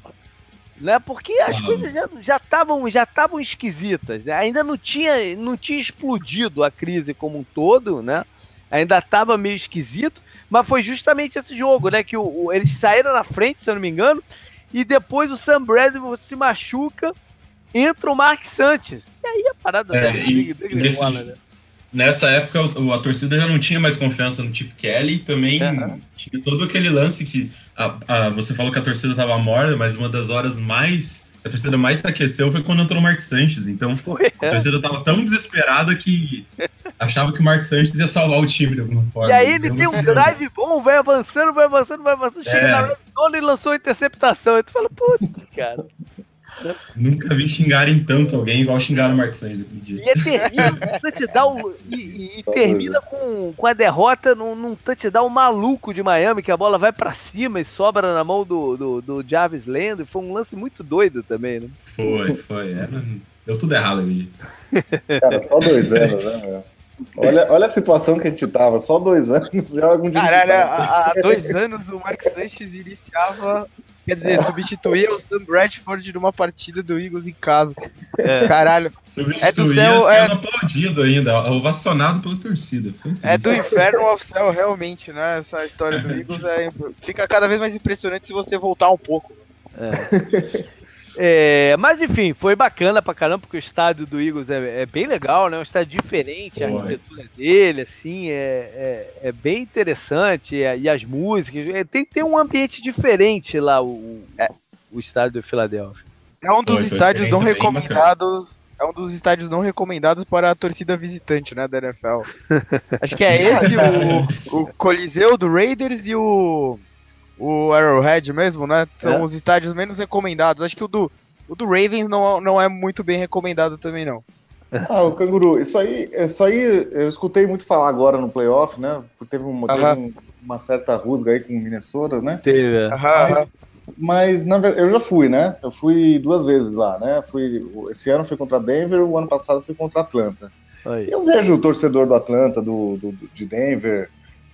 Né? 0.80 0.98
Porque 0.98 1.32
as 1.40 1.58
Ah. 1.58 1.62
coisas 1.62 1.92
já 2.20 2.36
estavam 2.36 2.90
já 2.90 3.04
estavam 3.04 3.38
esquisitas, 3.40 4.24
né? 4.24 4.32
Ainda 4.32 4.64
não 4.64 4.76
tinha 4.76 5.36
não 5.36 5.56
tinha 5.56 5.78
explodido 5.78 6.64
a 6.64 6.70
crise 6.70 7.14
como 7.14 7.38
um 7.38 7.44
todo, 7.44 8.02
né? 8.02 8.24
Ainda 8.70 8.98
estava 8.98 9.38
meio 9.38 9.54
esquisito, 9.54 10.20
mas 10.50 10.66
foi 10.66 10.82
justamente 10.82 11.38
esse 11.38 11.56
jogo, 11.56 11.90
né? 11.90 12.02
Que 12.02 12.16
o, 12.16 12.22
o- 12.46 12.52
eles 12.52 12.72
saíram 12.72 13.12
na 13.12 13.22
frente, 13.22 13.62
se 13.62 13.70
eu 13.70 13.74
não 13.74 13.80
me 13.80 13.88
engano, 13.88 14.20
e 14.72 14.82
depois 14.84 15.30
o 15.30 15.36
Sam 15.36 15.62
Bradford 15.62 16.20
se 16.20 16.34
machuca, 16.34 17.14
entra 17.72 18.10
o 18.10 18.16
Mark 18.16 18.44
Sanchez. 18.44 19.04
E 19.22 19.26
aí 19.28 19.44
a 19.50 19.54
parada 19.62 19.96
É, 19.96 20.00
da 20.02 20.16
e 20.18 20.54
nesse- 20.74 21.00
bola, 21.00 21.22
né? 21.22 21.34
Nessa 21.94 22.28
época, 22.28 22.80
o- 22.80 22.92
a 22.92 22.98
torcida 22.98 23.38
já 23.38 23.46
não 23.46 23.58
tinha 23.58 23.78
mais 23.78 23.96
confiança 23.96 24.42
no 24.42 24.52
Chip 24.54 24.72
Kelly. 24.76 25.20
Também 25.20 25.62
Aham. 25.62 25.98
tinha 26.16 26.42
todo 26.42 26.64
aquele 26.64 26.90
lance 26.90 27.24
que 27.24 27.50
a- 27.76 27.94
a- 28.08 28.30
você 28.30 28.52
falou 28.54 28.72
que 28.72 28.78
a 28.78 28.82
torcida 28.82 29.14
tava 29.14 29.38
morta, 29.38 29.76
mas 29.76 29.94
uma 29.94 30.08
das 30.08 30.28
horas 30.28 30.58
mais. 30.58 31.32
A 31.44 31.48
torcida 31.50 31.76
mais 31.76 31.98
se 31.98 32.06
aqueceu 32.06 32.50
foi 32.50 32.62
quando 32.62 32.82
entrou 32.82 32.98
o 32.98 33.02
Mark 33.02 33.20
Sanches. 33.20 33.68
Então, 33.68 33.98
Foi, 33.98 34.32
a 34.40 34.48
torcida 34.48 34.80
tava 34.80 35.04
tão 35.04 35.22
desesperada 35.22 35.94
que 35.94 36.46
achava 36.98 37.32
que 37.34 37.40
o 37.40 37.42
Mark 37.42 37.60
Sanches 37.62 37.94
ia 37.98 38.08
salvar 38.08 38.40
o 38.40 38.46
time 38.46 38.74
de 38.74 38.80
alguma 38.80 39.02
forma. 39.12 39.28
E 39.28 39.32
aí 39.32 39.52
ele 39.52 39.66
Então, 39.66 39.76
tem 39.76 39.86
um 39.86 40.02
drive 40.02 40.48
bom, 40.56 40.82
vai 40.82 40.96
avançando, 40.96 41.52
vai 41.52 41.66
avançando, 41.66 42.02
vai 42.02 42.14
avançando, 42.14 42.44
chega 42.44 42.56
É. 42.66 42.70
na 42.70 42.86
red 42.86 42.96
zone 43.14 43.36
e 43.36 43.40
lançou 43.42 43.72
a 43.72 43.76
interceptação. 43.76 44.56
Aí 44.56 44.62
tu 44.62 44.72
fala, 44.72 44.88
putz, 44.88 45.46
cara. 45.54 45.84
Nunca 46.96 47.34
vi 47.34 47.48
xingarem 47.48 48.04
tanto 48.04 48.36
alguém 48.36 48.60
igual 48.60 48.78
xingaram 48.78 49.14
o 49.14 49.16
Mark 49.16 49.34
Sanches 49.34 49.60
aquele 49.60 49.80
dia. 49.80 50.02
E 50.04 50.08
é 50.08 50.14
termina 50.14 50.70
com 50.72 50.86
um 50.86 50.98
touchdown 51.00 51.74
e, 51.88 51.94
e- 51.96 52.40
e 52.40 52.42
termina 52.42 53.00
com, 53.00 53.52
com 53.56 53.66
a 53.66 53.72
derrota 53.72 54.34
num, 54.34 54.54
num 54.54 54.74
touchdown 54.74 55.28
maluco 55.28 55.92
de 55.92 56.02
Miami, 56.02 56.42
que 56.42 56.52
a 56.52 56.56
bola 56.56 56.78
vai 56.78 56.92
pra 56.92 57.12
cima 57.12 57.60
e 57.60 57.64
sobra 57.64 58.14
na 58.14 58.22
mão 58.24 58.44
do, 58.44 58.76
do, 58.76 59.02
do 59.02 59.24
Jarvis 59.28 59.66
Landry. 59.66 60.06
Foi 60.06 60.22
um 60.22 60.32
lance 60.32 60.54
muito 60.54 60.82
doido 60.82 61.22
também, 61.22 61.60
né? 61.60 61.68
Foi, 61.96 62.34
foi. 62.36 62.72
Era- 62.72 63.02
Deu 63.46 63.58
tudo 63.58 63.74
errado 63.74 64.02
dia. 64.06 64.26
Cara, 65.20 65.38
só 65.40 65.58
dois 65.58 65.92
anos, 65.92 66.24
né, 66.24 66.40
meu? 66.46 66.64
Olha, 67.16 67.46
olha 67.50 67.66
a 67.66 67.70
situação 67.70 68.18
que 68.18 68.28
a 68.28 68.30
gente 68.30 68.46
tava, 68.46 68.80
só 68.80 68.98
dois 68.98 69.28
anos 69.30 69.48
e 69.52 69.80
olha 69.80 70.00
onde 70.00 70.16
a 70.16 70.20
gente 70.20 70.30
Caralho, 70.30 70.52
há 70.52 71.12
dois 71.20 71.44
anos 71.54 71.88
o 71.88 71.98
Mark 71.98 72.22
Sanchez 72.22 72.72
iniciava, 72.72 73.68
quer 74.06 74.16
dizer, 74.16 74.42
substituía 74.42 75.12
o 75.12 75.20
Sam 75.20 75.44
Bradford 75.44 76.12
numa 76.12 76.32
partida 76.32 76.82
do 76.82 76.98
Eagles 76.98 77.26
em 77.26 77.32
casa. 77.32 77.74
Caralho, 78.46 78.92
Substituía 79.08 79.48
É 79.48 79.52
do 79.52 79.74
céu, 79.74 80.10
é- 80.10 80.26
aplaudido 80.26 81.02
ainda, 81.02 81.50
ovacionado 81.50 82.20
pela 82.20 82.36
torcida. 82.36 82.92
É 83.22 83.38
do 83.38 83.52
inferno 83.52 84.00
ao 84.00 84.18
céu, 84.18 84.50
realmente, 84.50 85.12
né? 85.12 85.38
Essa 85.38 85.64
história 85.64 85.98
do 85.98 86.12
Eagles 86.12 86.42
é, 86.44 86.68
fica 87.02 87.26
cada 87.26 87.46
vez 87.46 87.60
mais 87.60 87.74
impressionante 87.74 88.26
se 88.26 88.32
você 88.32 88.58
voltar 88.58 88.90
um 88.90 88.98
pouco. 88.98 89.32
É, 89.76 90.64
mas 91.78 92.02
enfim, 92.02 92.32
foi 92.32 92.56
bacana 92.56 93.00
pra 93.00 93.14
caramba, 93.14 93.40
porque 93.40 93.56
o 93.56 93.58
estádio 93.58 94.06
do 94.06 94.20
Eagles 94.20 94.50
é, 94.50 94.82
é 94.82 94.86
bem 94.86 95.06
legal, 95.06 95.48
né? 95.48 95.58
Um 95.58 95.62
estádio 95.62 96.00
diferente, 96.00 96.62
a 96.62 96.68
arquitetura 96.68 97.24
dele, 97.36 97.82
assim, 97.82 98.30
é, 98.30 99.12
é, 99.22 99.28
é 99.28 99.32
bem 99.32 99.62
interessante, 99.62 100.56
e, 100.56 100.78
e 100.78 100.88
as 100.88 101.04
músicas. 101.04 101.74
é, 101.74 101.84
tem, 101.84 102.04
tem 102.04 102.22
um 102.22 102.36
ambiente 102.36 102.82
diferente 102.82 103.58
lá, 103.60 103.82
o, 103.82 104.24
o 104.92 105.00
estádio 105.00 105.40
do 105.40 105.42
Filadélfia. 105.42 106.04
É 106.42 106.52
um 106.52 106.62
dos 106.62 106.92
estádios 106.92 107.30
não 107.30 107.38
recomendados. 107.38 108.62
É 108.78 108.84
um 108.84 108.92
dos 108.92 109.12
estádios 109.12 109.48
não 109.48 109.60
recomendados 109.60 110.24
para 110.24 110.50
a 110.50 110.54
torcida 110.54 110.96
visitante, 110.96 111.54
né, 111.54 111.66
da 111.68 111.78
NFL. 111.78 112.22
Acho 113.00 113.16
que 113.16 113.24
é 113.24 113.42
esse, 113.42 113.76
o, 114.50 114.62
o 114.62 114.66
Coliseu 114.74 115.38
do 115.38 115.50
Raiders 115.50 116.04
e 116.04 116.14
o, 116.14 116.78
o 117.44 117.72
Arrowhead 117.72 118.32
mesmo, 118.32 118.66
né? 118.66 118.86
São 119.00 119.12
É. 119.12 119.24
os 119.24 119.34
estádios 119.34 119.74
menos 119.74 119.98
recomendados. 119.98 120.62
Acho 120.62 120.76
que 120.76 120.84
o 120.84 120.88
do, 120.88 121.10
o 121.48 121.54
do 121.54 121.64
Ravens 121.64 122.08
não, 122.08 122.40
não 122.40 122.60
é 122.60 122.68
muito 122.68 123.04
bem 123.04 123.18
recomendado 123.18 123.78
também, 123.78 124.04
não. 124.04 124.22
Ah, 124.88 125.04
o 125.04 125.14
canguru, 125.14 125.60
isso 125.60 125.78
aí, 125.78 126.08
isso 126.12 126.42
aí 126.42 126.58
eu 126.92 127.08
escutei 127.08 127.46
muito 127.46 127.64
falar 127.64 127.88
agora 127.88 128.18
no 128.18 128.32
playoff, 128.32 128.80
né? 128.80 129.04
Porque 129.16 129.36
teve, 129.36 129.44
uma, 129.44 129.68
teve 129.68 129.86
um- 130.00 130.12
uma 130.42 130.58
certa 130.58 130.96
rusga 130.96 131.30
aí 131.30 131.40
com 131.40 131.52
o 131.52 131.56
Minnesota, 131.62 132.20
né? 132.20 132.40
Teve. 132.42 132.76
é. 132.76 132.88
Mas, 132.88 133.48
mas 133.96 134.46
na 134.46 134.58
verdade, 134.58 134.82
eu 134.84 134.90
já 134.90 134.98
fui, 134.98 135.28
né? 135.28 135.56
Eu 135.62 135.70
fui 135.70 136.18
duas 136.18 136.44
vezes 136.44 136.74
lá, 136.74 136.98
né? 136.98 137.20
Fui, 137.30 137.60
esse 137.90 138.10
ano 138.10 138.24
fui 138.24 138.36
contra 138.36 138.58
Denver, 138.58 139.00
o 139.02 139.16
ano 139.16 139.28
passado 139.28 139.62
fui 139.62 139.74
contra 139.76 140.00
Atlanta. 140.00 140.50
Aí. 140.86 141.08
Eu 141.10 141.22
vejo 141.22 141.54
o 141.54 141.60
torcedor 141.60 142.06
do 142.08 142.14
Atlanta, 142.14 142.60
do, 142.60 142.98
do- 143.00 143.12
do- 143.12 143.28
de 143.32 143.46
Denver, 143.46 144.08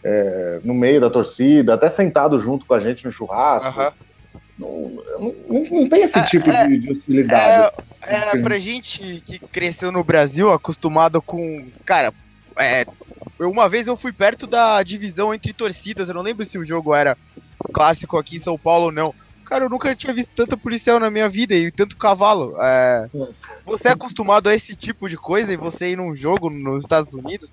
é, 0.05 0.61
no 0.65 0.75
meio 0.75 1.01
da 1.01 1.11
torcida, 1.11 1.75
até 1.75 1.89
sentado 1.89 2.39
junto 2.39 2.65
com 2.67 2.75
a 2.75 2.81
gente 2.81 3.05
no 3.05 3.13
churrasco. 3.13 3.69
Não, 4.59 5.03
não, 5.19 5.65
não 5.71 5.89
tem 5.89 6.03
esse 6.03 6.19
É, 6.19 6.23
tipo 6.25 6.51
é, 6.51 6.67
de, 6.67 6.79
de 6.81 6.93
hostilidade. 6.93 7.71
É, 8.03 8.37
é, 8.37 8.43
pra 8.43 8.59
gente 8.59 9.23
que 9.25 9.39
cresceu 9.39 9.91
no 9.91 10.05
Brasil, 10.05 10.51
acostumado 10.51 11.21
com. 11.23 11.67
Cara, 11.85 12.13
é, 12.59 12.85
eu- 13.39 13.51
uma 13.51 13.69
vez 13.69 13.87
eu 13.87 13.97
fui 13.97 14.13
perto 14.13 14.47
da 14.47 14.83
divisão 14.83 15.33
entre 15.33 15.53
torcidas, 15.53 16.09
eu 16.09 16.15
não 16.15 16.23
lembro 16.23 16.45
se 16.45 16.59
o 16.59 16.65
jogo 16.65 16.95
era 16.95 17.17
clássico 17.73 18.19
aqui 18.19 18.37
em 18.37 18.43
São 18.43 18.59
Paulo 18.59 18.87
ou 18.87 18.93
não. 18.93 19.15
Cara, 19.47 19.65
eu 19.65 19.71
nunca 19.71 19.95
tinha 19.97 20.15
visto 20.15 20.31
tanta 20.35 20.57
policial 20.57 21.01
na 21.01 21.11
minha 21.11 21.29
vida 21.29 21.55
e 21.55 21.73
tanto 21.73 21.97
cavalo. 21.97 22.55
É, 22.61 23.07
você 23.65 23.89
é 23.89 23.93
acostumado 23.93 24.49
a 24.49 24.55
esse 24.55 24.77
tipo 24.77 25.09
de 25.09 25.17
coisa 25.17 25.53
e 25.53 25.57
você 25.57 25.91
ir 25.91 25.97
num 25.97 26.15
jogo 26.15 26.49
nos 26.49 26.85
Estados 26.85 27.13
Unidos, 27.15 27.51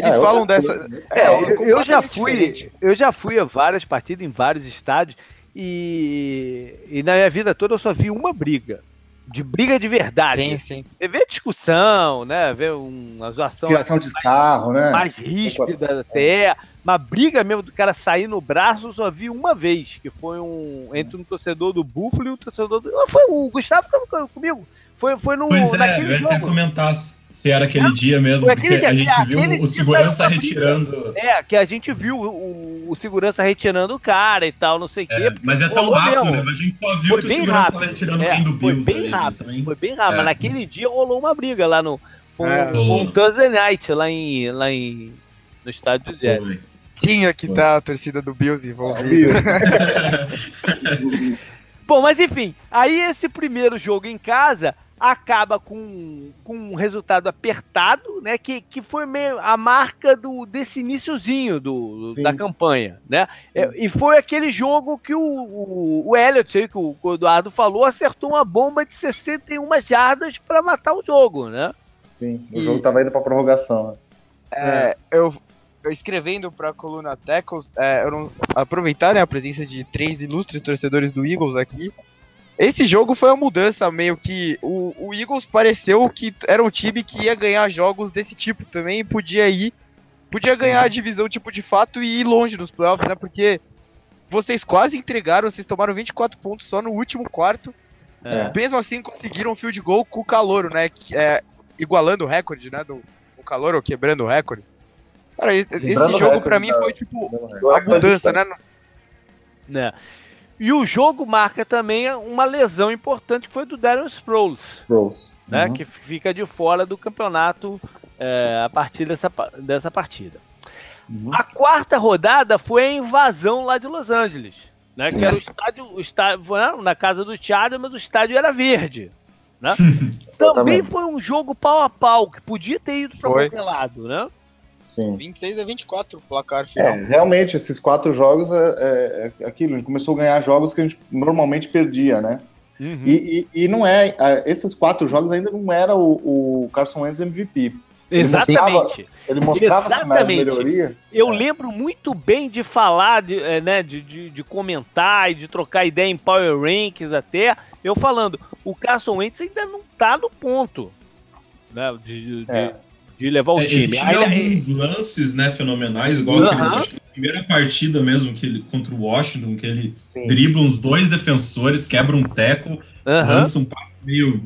eles 0.00 0.16
É, 0.16 0.20
falam 0.20 0.46
dessa. 0.46 0.66
coisa, 0.68 0.88
né? 0.88 1.02
É, 1.12 1.26
eu, 1.28 1.64
eu 1.64 1.82
já 1.84 2.02
fui, 2.02 2.32
diferente. 2.32 2.72
eu 2.80 2.94
já 2.94 3.12
fui 3.12 3.38
a 3.38 3.44
várias 3.44 3.84
partidas 3.84 4.26
em 4.26 4.30
vários 4.30 4.66
estádios 4.66 5.16
e, 5.54 6.74
e 6.90 7.02
na 7.02 7.14
minha 7.14 7.30
vida 7.30 7.54
toda 7.54 7.74
eu 7.74 7.78
só 7.78 7.92
vi 7.92 8.10
uma 8.10 8.32
briga. 8.32 8.80
De 9.28 9.44
briga 9.44 9.78
de 9.78 9.86
verdade. 9.86 10.42
Sim, 10.42 10.58
sim. 10.58 10.84
Você 10.98 11.06
vê 11.06 11.24
discussão, 11.24 12.24
né? 12.24 12.52
Vê 12.52 12.70
uma 12.70 13.30
zoação 13.30 13.68
Criação 13.68 13.96
de 13.98 14.10
sarro, 14.10 14.72
né? 14.72 14.90
mais 14.90 15.14
ríspida 15.16 16.00
até. 16.00 16.56
Uma 16.82 16.98
briga 16.98 17.44
mesmo 17.44 17.62
do 17.62 17.70
cara 17.70 17.94
sair 17.94 18.26
no 18.26 18.40
braço, 18.40 18.88
eu 18.88 18.92
só 18.92 19.08
vi 19.10 19.30
uma 19.30 19.54
vez, 19.54 20.00
que 20.02 20.10
foi 20.10 20.40
um 20.40 20.88
entre 20.94 21.16
um 21.16 21.22
torcedor 21.22 21.72
do 21.72 21.84
Buffalo 21.84 22.28
e 22.28 22.32
um 22.32 22.36
torcedor 22.36 22.80
do. 22.80 22.90
Ah, 22.98 23.04
Foi 23.06 23.22
o 23.28 23.50
Gustavo 23.52 23.86
que 23.88 24.10
tava 24.10 24.26
comigo. 24.26 24.66
Foi, 24.96 25.16
foi 25.16 25.36
no, 25.36 25.48
Pois 25.48 25.72
é, 25.74 25.76
naquele 25.76 26.06
eu 26.06 26.10
ia 26.10 26.16
até 26.26 26.34
jogo. 26.34 26.46
Se 27.40 27.50
era 27.50 27.64
aquele 27.64 27.90
dia 27.94 28.20
mesmo, 28.20 28.44
Foi 28.44 28.54
porque 28.54 28.68
aquele 28.74 28.80
dia, 29.02 29.14
a 29.16 29.24
gente 29.24 29.28
viu 29.28 29.62
o 29.62 29.66
segurança 29.66 30.28
retirando. 30.28 31.12
É, 31.16 31.42
que 31.42 31.56
a 31.56 31.64
gente 31.64 31.90
viu 31.92 32.18
o, 32.20 32.86
o 32.90 32.94
segurança 32.96 33.42
retirando 33.42 33.94
o 33.94 33.98
cara 33.98 34.46
e 34.46 34.52
tal, 34.52 34.78
não 34.78 34.86
sei 34.86 35.04
o 35.04 35.06
quê. 35.06 35.14
É, 35.14 35.30
porque 35.30 35.46
mas 35.46 35.62
é 35.62 35.68
tão 35.70 35.84
rolou 35.84 35.98
rápido, 35.98 36.24
mesmo. 36.26 36.44
né? 36.44 36.50
A 36.50 36.54
gente 36.54 36.76
só 36.82 36.96
viu 36.96 37.08
Foi 37.08 37.18
que 37.20 37.24
o 37.24 37.28
bem 37.28 37.36
segurança 37.40 37.60
rápido. 37.62 37.72
tava 37.80 37.86
retirando 37.86 38.22
É, 38.24 38.28
quem 38.28 38.44
do 38.44 38.58
foi 38.58 38.72
Bills 38.74 38.84
bem 38.84 38.96
ali, 38.96 39.08
mas 39.08 39.20
rápido, 39.22 39.38
também- 39.38 39.64
foi 39.64 39.74
bem 39.74 39.94
rápido. 39.94 40.12
É. 40.12 40.16
Mas 40.16 40.24
naquele 40.26 40.66
dia 40.66 40.88
rolou 40.88 41.18
uma 41.18 41.34
briga 41.34 41.66
lá 41.66 41.82
no. 41.82 41.98
Foi 42.36 42.46
um, 42.48 42.52
É, 42.52 42.68
foi 42.68 42.78
um 42.78 42.84
rolou. 42.86 43.10
Thursday 43.10 43.48
Night 43.48 43.92
lá 43.92 44.10
em. 44.10 44.50
Lá 44.52 44.70
em 44.70 45.12
no 45.64 45.70
estádio 45.70 46.12
do 46.12 46.18
Jets. 46.18 46.44
Foi. 46.44 46.60
Tinha 46.96 47.32
que 47.32 47.46
Foi. 47.46 47.56
tá 47.56 47.76
a 47.76 47.80
torcida 47.80 48.20
do 48.20 48.34
Bills 48.34 48.66
É, 48.66 48.70
envolvida. 48.70 49.32
Bom, 51.86 52.02
mas 52.02 52.20
enfim, 52.20 52.54
aí 52.70 53.00
esse 53.10 53.28
primeiro 53.28 53.76
jogo 53.78 54.06
em 54.06 54.16
casa 54.18 54.74
acaba 55.00 55.58
com, 55.58 56.30
com 56.44 56.54
um 56.54 56.74
resultado 56.74 57.26
apertado, 57.26 58.20
né? 58.20 58.36
Que, 58.36 58.60
que 58.60 58.82
foi 58.82 59.06
meio 59.06 59.38
a 59.40 59.56
marca 59.56 60.14
do, 60.14 60.44
desse 60.44 60.80
iniciozinho 60.80 61.58
do, 61.58 62.12
Sim. 62.14 62.22
da 62.22 62.34
campanha, 62.34 63.00
né? 63.08 63.26
É, 63.54 63.70
e 63.74 63.88
foi 63.88 64.18
aquele 64.18 64.50
jogo 64.50 64.98
que 64.98 65.14
o, 65.14 65.18
o, 65.20 66.10
o 66.10 66.16
Elliot, 66.16 66.58
aí, 66.58 66.68
que 66.68 66.76
o, 66.76 66.92
que 66.92 67.06
o 67.06 67.14
Eduardo 67.14 67.50
falou, 67.50 67.86
acertou 67.86 68.30
uma 68.30 68.44
bomba 68.44 68.84
de 68.84 68.92
61 68.92 69.66
jardas 69.80 70.36
para 70.36 70.60
matar 70.60 70.92
o 70.92 71.02
jogo, 71.02 71.48
né? 71.48 71.72
Sim, 72.18 72.46
o 72.52 72.58
E- 72.58 72.62
jogo 72.62 72.80
tava 72.80 73.00
indo 73.00 73.10
pra 73.10 73.22
prorrogação. 73.22 73.92
né? 73.92 73.96
É, 74.52 74.96
eu, 75.10 75.32
eu 75.82 75.90
escrevendo 75.90 76.52
pra 76.52 76.74
coluna 76.74 77.16
Tackles, 77.16 77.70
é, 77.74 78.02
eu 78.04 78.10
não, 78.10 78.30
aproveitar 78.54 79.14
né, 79.14 79.22
a 79.22 79.26
presença 79.26 79.64
de 79.64 79.82
três 79.84 80.20
ilustres 80.20 80.60
torcedores 80.60 81.10
do 81.10 81.24
Eagles 81.24 81.56
aqui. 81.56 81.90
Esse 82.60 82.86
jogo 82.86 83.14
foi 83.14 83.30
uma 83.30 83.38
mudança, 83.38 83.90
meio 83.90 84.18
que 84.18 84.58
o, 84.60 84.92
o 84.98 85.14
Eagles 85.14 85.46
pareceu 85.46 86.06
que 86.10 86.34
era 86.46 86.62
um 86.62 86.68
time 86.68 87.02
que 87.02 87.22
ia 87.22 87.34
ganhar 87.34 87.66
jogos 87.70 88.10
desse 88.10 88.34
tipo 88.34 88.66
também 88.66 89.00
e 89.00 89.04
podia 89.04 89.48
ir, 89.48 89.72
podia 90.30 90.54
ganhar 90.54 90.82
a 90.82 90.88
divisão 90.88 91.26
tipo 91.26 91.50
de 91.50 91.62
fato 91.62 92.02
e 92.02 92.20
ir 92.20 92.24
longe 92.24 92.58
nos 92.58 92.70
playoffs, 92.70 93.08
né? 93.08 93.14
Porque 93.14 93.58
vocês 94.28 94.62
quase 94.62 94.94
entregaram, 94.98 95.50
vocês 95.50 95.66
tomaram 95.66 95.94
24 95.94 96.38
pontos 96.38 96.66
só 96.66 96.82
no 96.82 96.90
último 96.90 97.24
quarto. 97.30 97.74
É. 98.22 98.52
Mesmo 98.54 98.76
assim 98.76 99.00
conseguiram 99.00 99.52
um 99.52 99.56
field 99.56 99.80
goal 99.80 100.04
com 100.04 100.20
o 100.20 100.24
Calouro, 100.24 100.68
né? 100.70 100.90
que 100.90 101.16
é, 101.16 101.42
igualando 101.78 102.26
o 102.26 102.28
recorde, 102.28 102.70
né? 102.70 102.84
Do, 102.84 103.02
o 103.38 103.42
Calouro 103.42 103.80
quebrando 103.80 104.24
o 104.24 104.28
recorde. 104.28 104.62
Cara, 105.34 105.54
esse, 105.54 105.74
esse 105.76 105.94
jogo 105.94 106.18
recorde 106.18 106.44
pra 106.44 106.60
mim 106.60 106.68
foi 106.74 106.92
tipo 106.92 107.30
Do 107.58 107.70
a 107.70 107.80
mudança, 107.80 108.30
da- 108.30 108.44
né? 108.44 108.54
né? 109.66 109.92
E 110.60 110.72
o 110.74 110.84
jogo 110.84 111.24
marca 111.24 111.64
também 111.64 112.12
uma 112.14 112.44
lesão 112.44 112.92
importante 112.92 113.48
que 113.48 113.52
foi 113.54 113.64
do 113.64 113.78
Darren 113.78 114.06
Sproles. 114.06 114.82
Rose. 114.88 115.32
né, 115.48 115.66
Uhum. 115.66 115.72
que 115.72 115.84
fica 115.86 116.32
de 116.34 116.44
fora 116.46 116.84
do 116.86 116.96
campeonato 116.98 117.80
é, 118.18 118.62
a 118.64 118.68
partir 118.68 119.06
dessa, 119.06 119.32
dessa 119.58 119.90
partida. 119.90 120.38
Uhum. 121.08 121.30
A 121.34 121.42
quarta 121.42 121.96
rodada 121.98 122.58
foi 122.58 122.84
a 122.84 122.92
invasão 122.92 123.64
lá 123.64 123.78
de 123.78 123.86
Los 123.88 124.10
Angeles, 124.10 124.54
né, 124.94 125.10
Sim. 125.10 125.18
que 125.18 125.24
era 125.24 125.34
o 125.34 125.38
estádio, 125.38 125.84
o 125.94 126.00
estádio 126.00 126.44
foi 126.44 126.60
na- 126.60 126.76
na 126.76 126.94
casa 126.94 127.24
do 127.24 127.36
Thiago, 127.38 127.78
mas 127.80 127.92
o 127.92 127.96
estádio 127.96 128.36
era 128.36 128.52
verde. 128.52 129.10
Né? 129.60 129.74
Também 130.38 130.82
foi 130.84 131.04
um 131.04 131.20
jogo 131.20 131.54
pau 131.54 131.82
a 131.82 131.90
pau, 131.90 132.30
que 132.30 132.40
podia 132.42 132.78
ter 132.78 132.94
ido 133.04 133.16
para 133.18 133.30
qualquer 133.30 133.60
lado, 133.62 134.06
né? 134.06 134.28
Sim. 134.90 135.16
26 135.16 135.58
a 135.58 135.64
24 135.64 136.18
o 136.18 136.20
placar 136.22 136.64
É, 136.64 136.66
final. 136.66 136.96
realmente, 137.08 137.56
esses 137.56 137.78
quatro 137.78 138.12
jogos 138.12 138.50
é, 138.50 138.56
é- 138.56 139.32
é 139.40 139.46
aquilo. 139.46 139.74
A 139.74 139.76
gente 139.78 139.86
começou 139.86 140.14
a 140.14 140.18
ganhar 140.18 140.40
jogos 140.40 140.74
que 140.74 140.80
a 140.80 140.84
gente 140.88 140.98
normalmente 141.10 141.68
perdia, 141.68 142.20
né? 142.20 142.40
Uhum. 142.78 143.02
E, 143.04 143.46
e- 143.54 143.64
e 143.64 143.68
não 143.68 143.86
é. 143.86 144.14
é, 144.18 144.42
Esses 144.50 144.74
quatro 144.74 145.06
jogos 145.06 145.30
ainda 145.32 145.50
não 145.50 145.72
era 145.72 145.94
o, 145.94 146.64
o 146.64 146.70
Carson 146.72 147.00
Wentz 147.02 147.20
MVP. 147.20 147.72
ele 148.10 148.20
Exatamente. 148.22 149.06
Ele 149.28 149.38
mostrava 149.40 149.84
sinais 149.88 150.02
de 150.02 150.08
Exatamente. 150.08 150.44
melhoria. 150.44 150.96
Eu 151.12 151.32
É. 151.32 151.36
lembro 151.36 151.70
muito 151.70 152.12
bem 152.12 152.48
de 152.48 152.64
falar, 152.64 153.22
de, 153.22 153.38
é, 153.40 153.60
né, 153.60 153.82
de, 153.84 154.00
de, 154.00 154.30
de 154.30 154.42
comentar 154.42 155.30
e 155.30 155.34
de 155.34 155.46
trocar 155.46 155.84
ideia 155.84 156.08
em 156.08 156.16
Power 156.16 156.58
Rankings 156.58 157.14
até, 157.14 157.56
eu 157.84 157.94
falando, 157.94 158.40
o 158.64 158.74
Carson 158.74 159.16
Wentz 159.18 159.40
ainda 159.40 159.64
não 159.66 159.80
tá 159.96 160.18
no 160.18 160.28
ponto 160.28 160.90
né, 161.72 161.96
de, 162.04 162.44
de, 162.44 162.50
É. 162.50 162.74
de 163.20 163.28
levar 163.30 163.52
o 163.52 163.60
É, 163.60 163.64
ele 163.64 163.68
time. 163.68 163.88
tinha 163.88 164.06
Ainda- 164.08 164.34
alguns 164.34 164.66
lances, 164.68 165.34
né, 165.34 165.50
fenomenais, 165.50 166.18
igual 166.18 166.38
Aham. 166.42 166.50
aquele, 166.52 166.74
acho 166.76 166.88
que 166.88 166.94
na 166.94 167.12
primeira 167.12 167.42
partida 167.44 168.02
mesmo 168.02 168.32
que 168.32 168.46
ele, 168.46 168.64
contra 168.70 168.94
o 168.94 169.02
Washington, 169.02 169.56
que 169.56 169.66
ele 169.66 169.90
Sim. 169.94 170.26
dribla 170.26 170.62
uns 170.62 170.78
dois 170.78 171.10
defensores, 171.10 171.86
quebra 171.86 172.16
um 172.16 172.22
teco, 172.22 172.78
Aham. 173.06 173.34
lança 173.34 173.58
um 173.58 173.64
passe 173.64 173.94
meio 174.04 174.42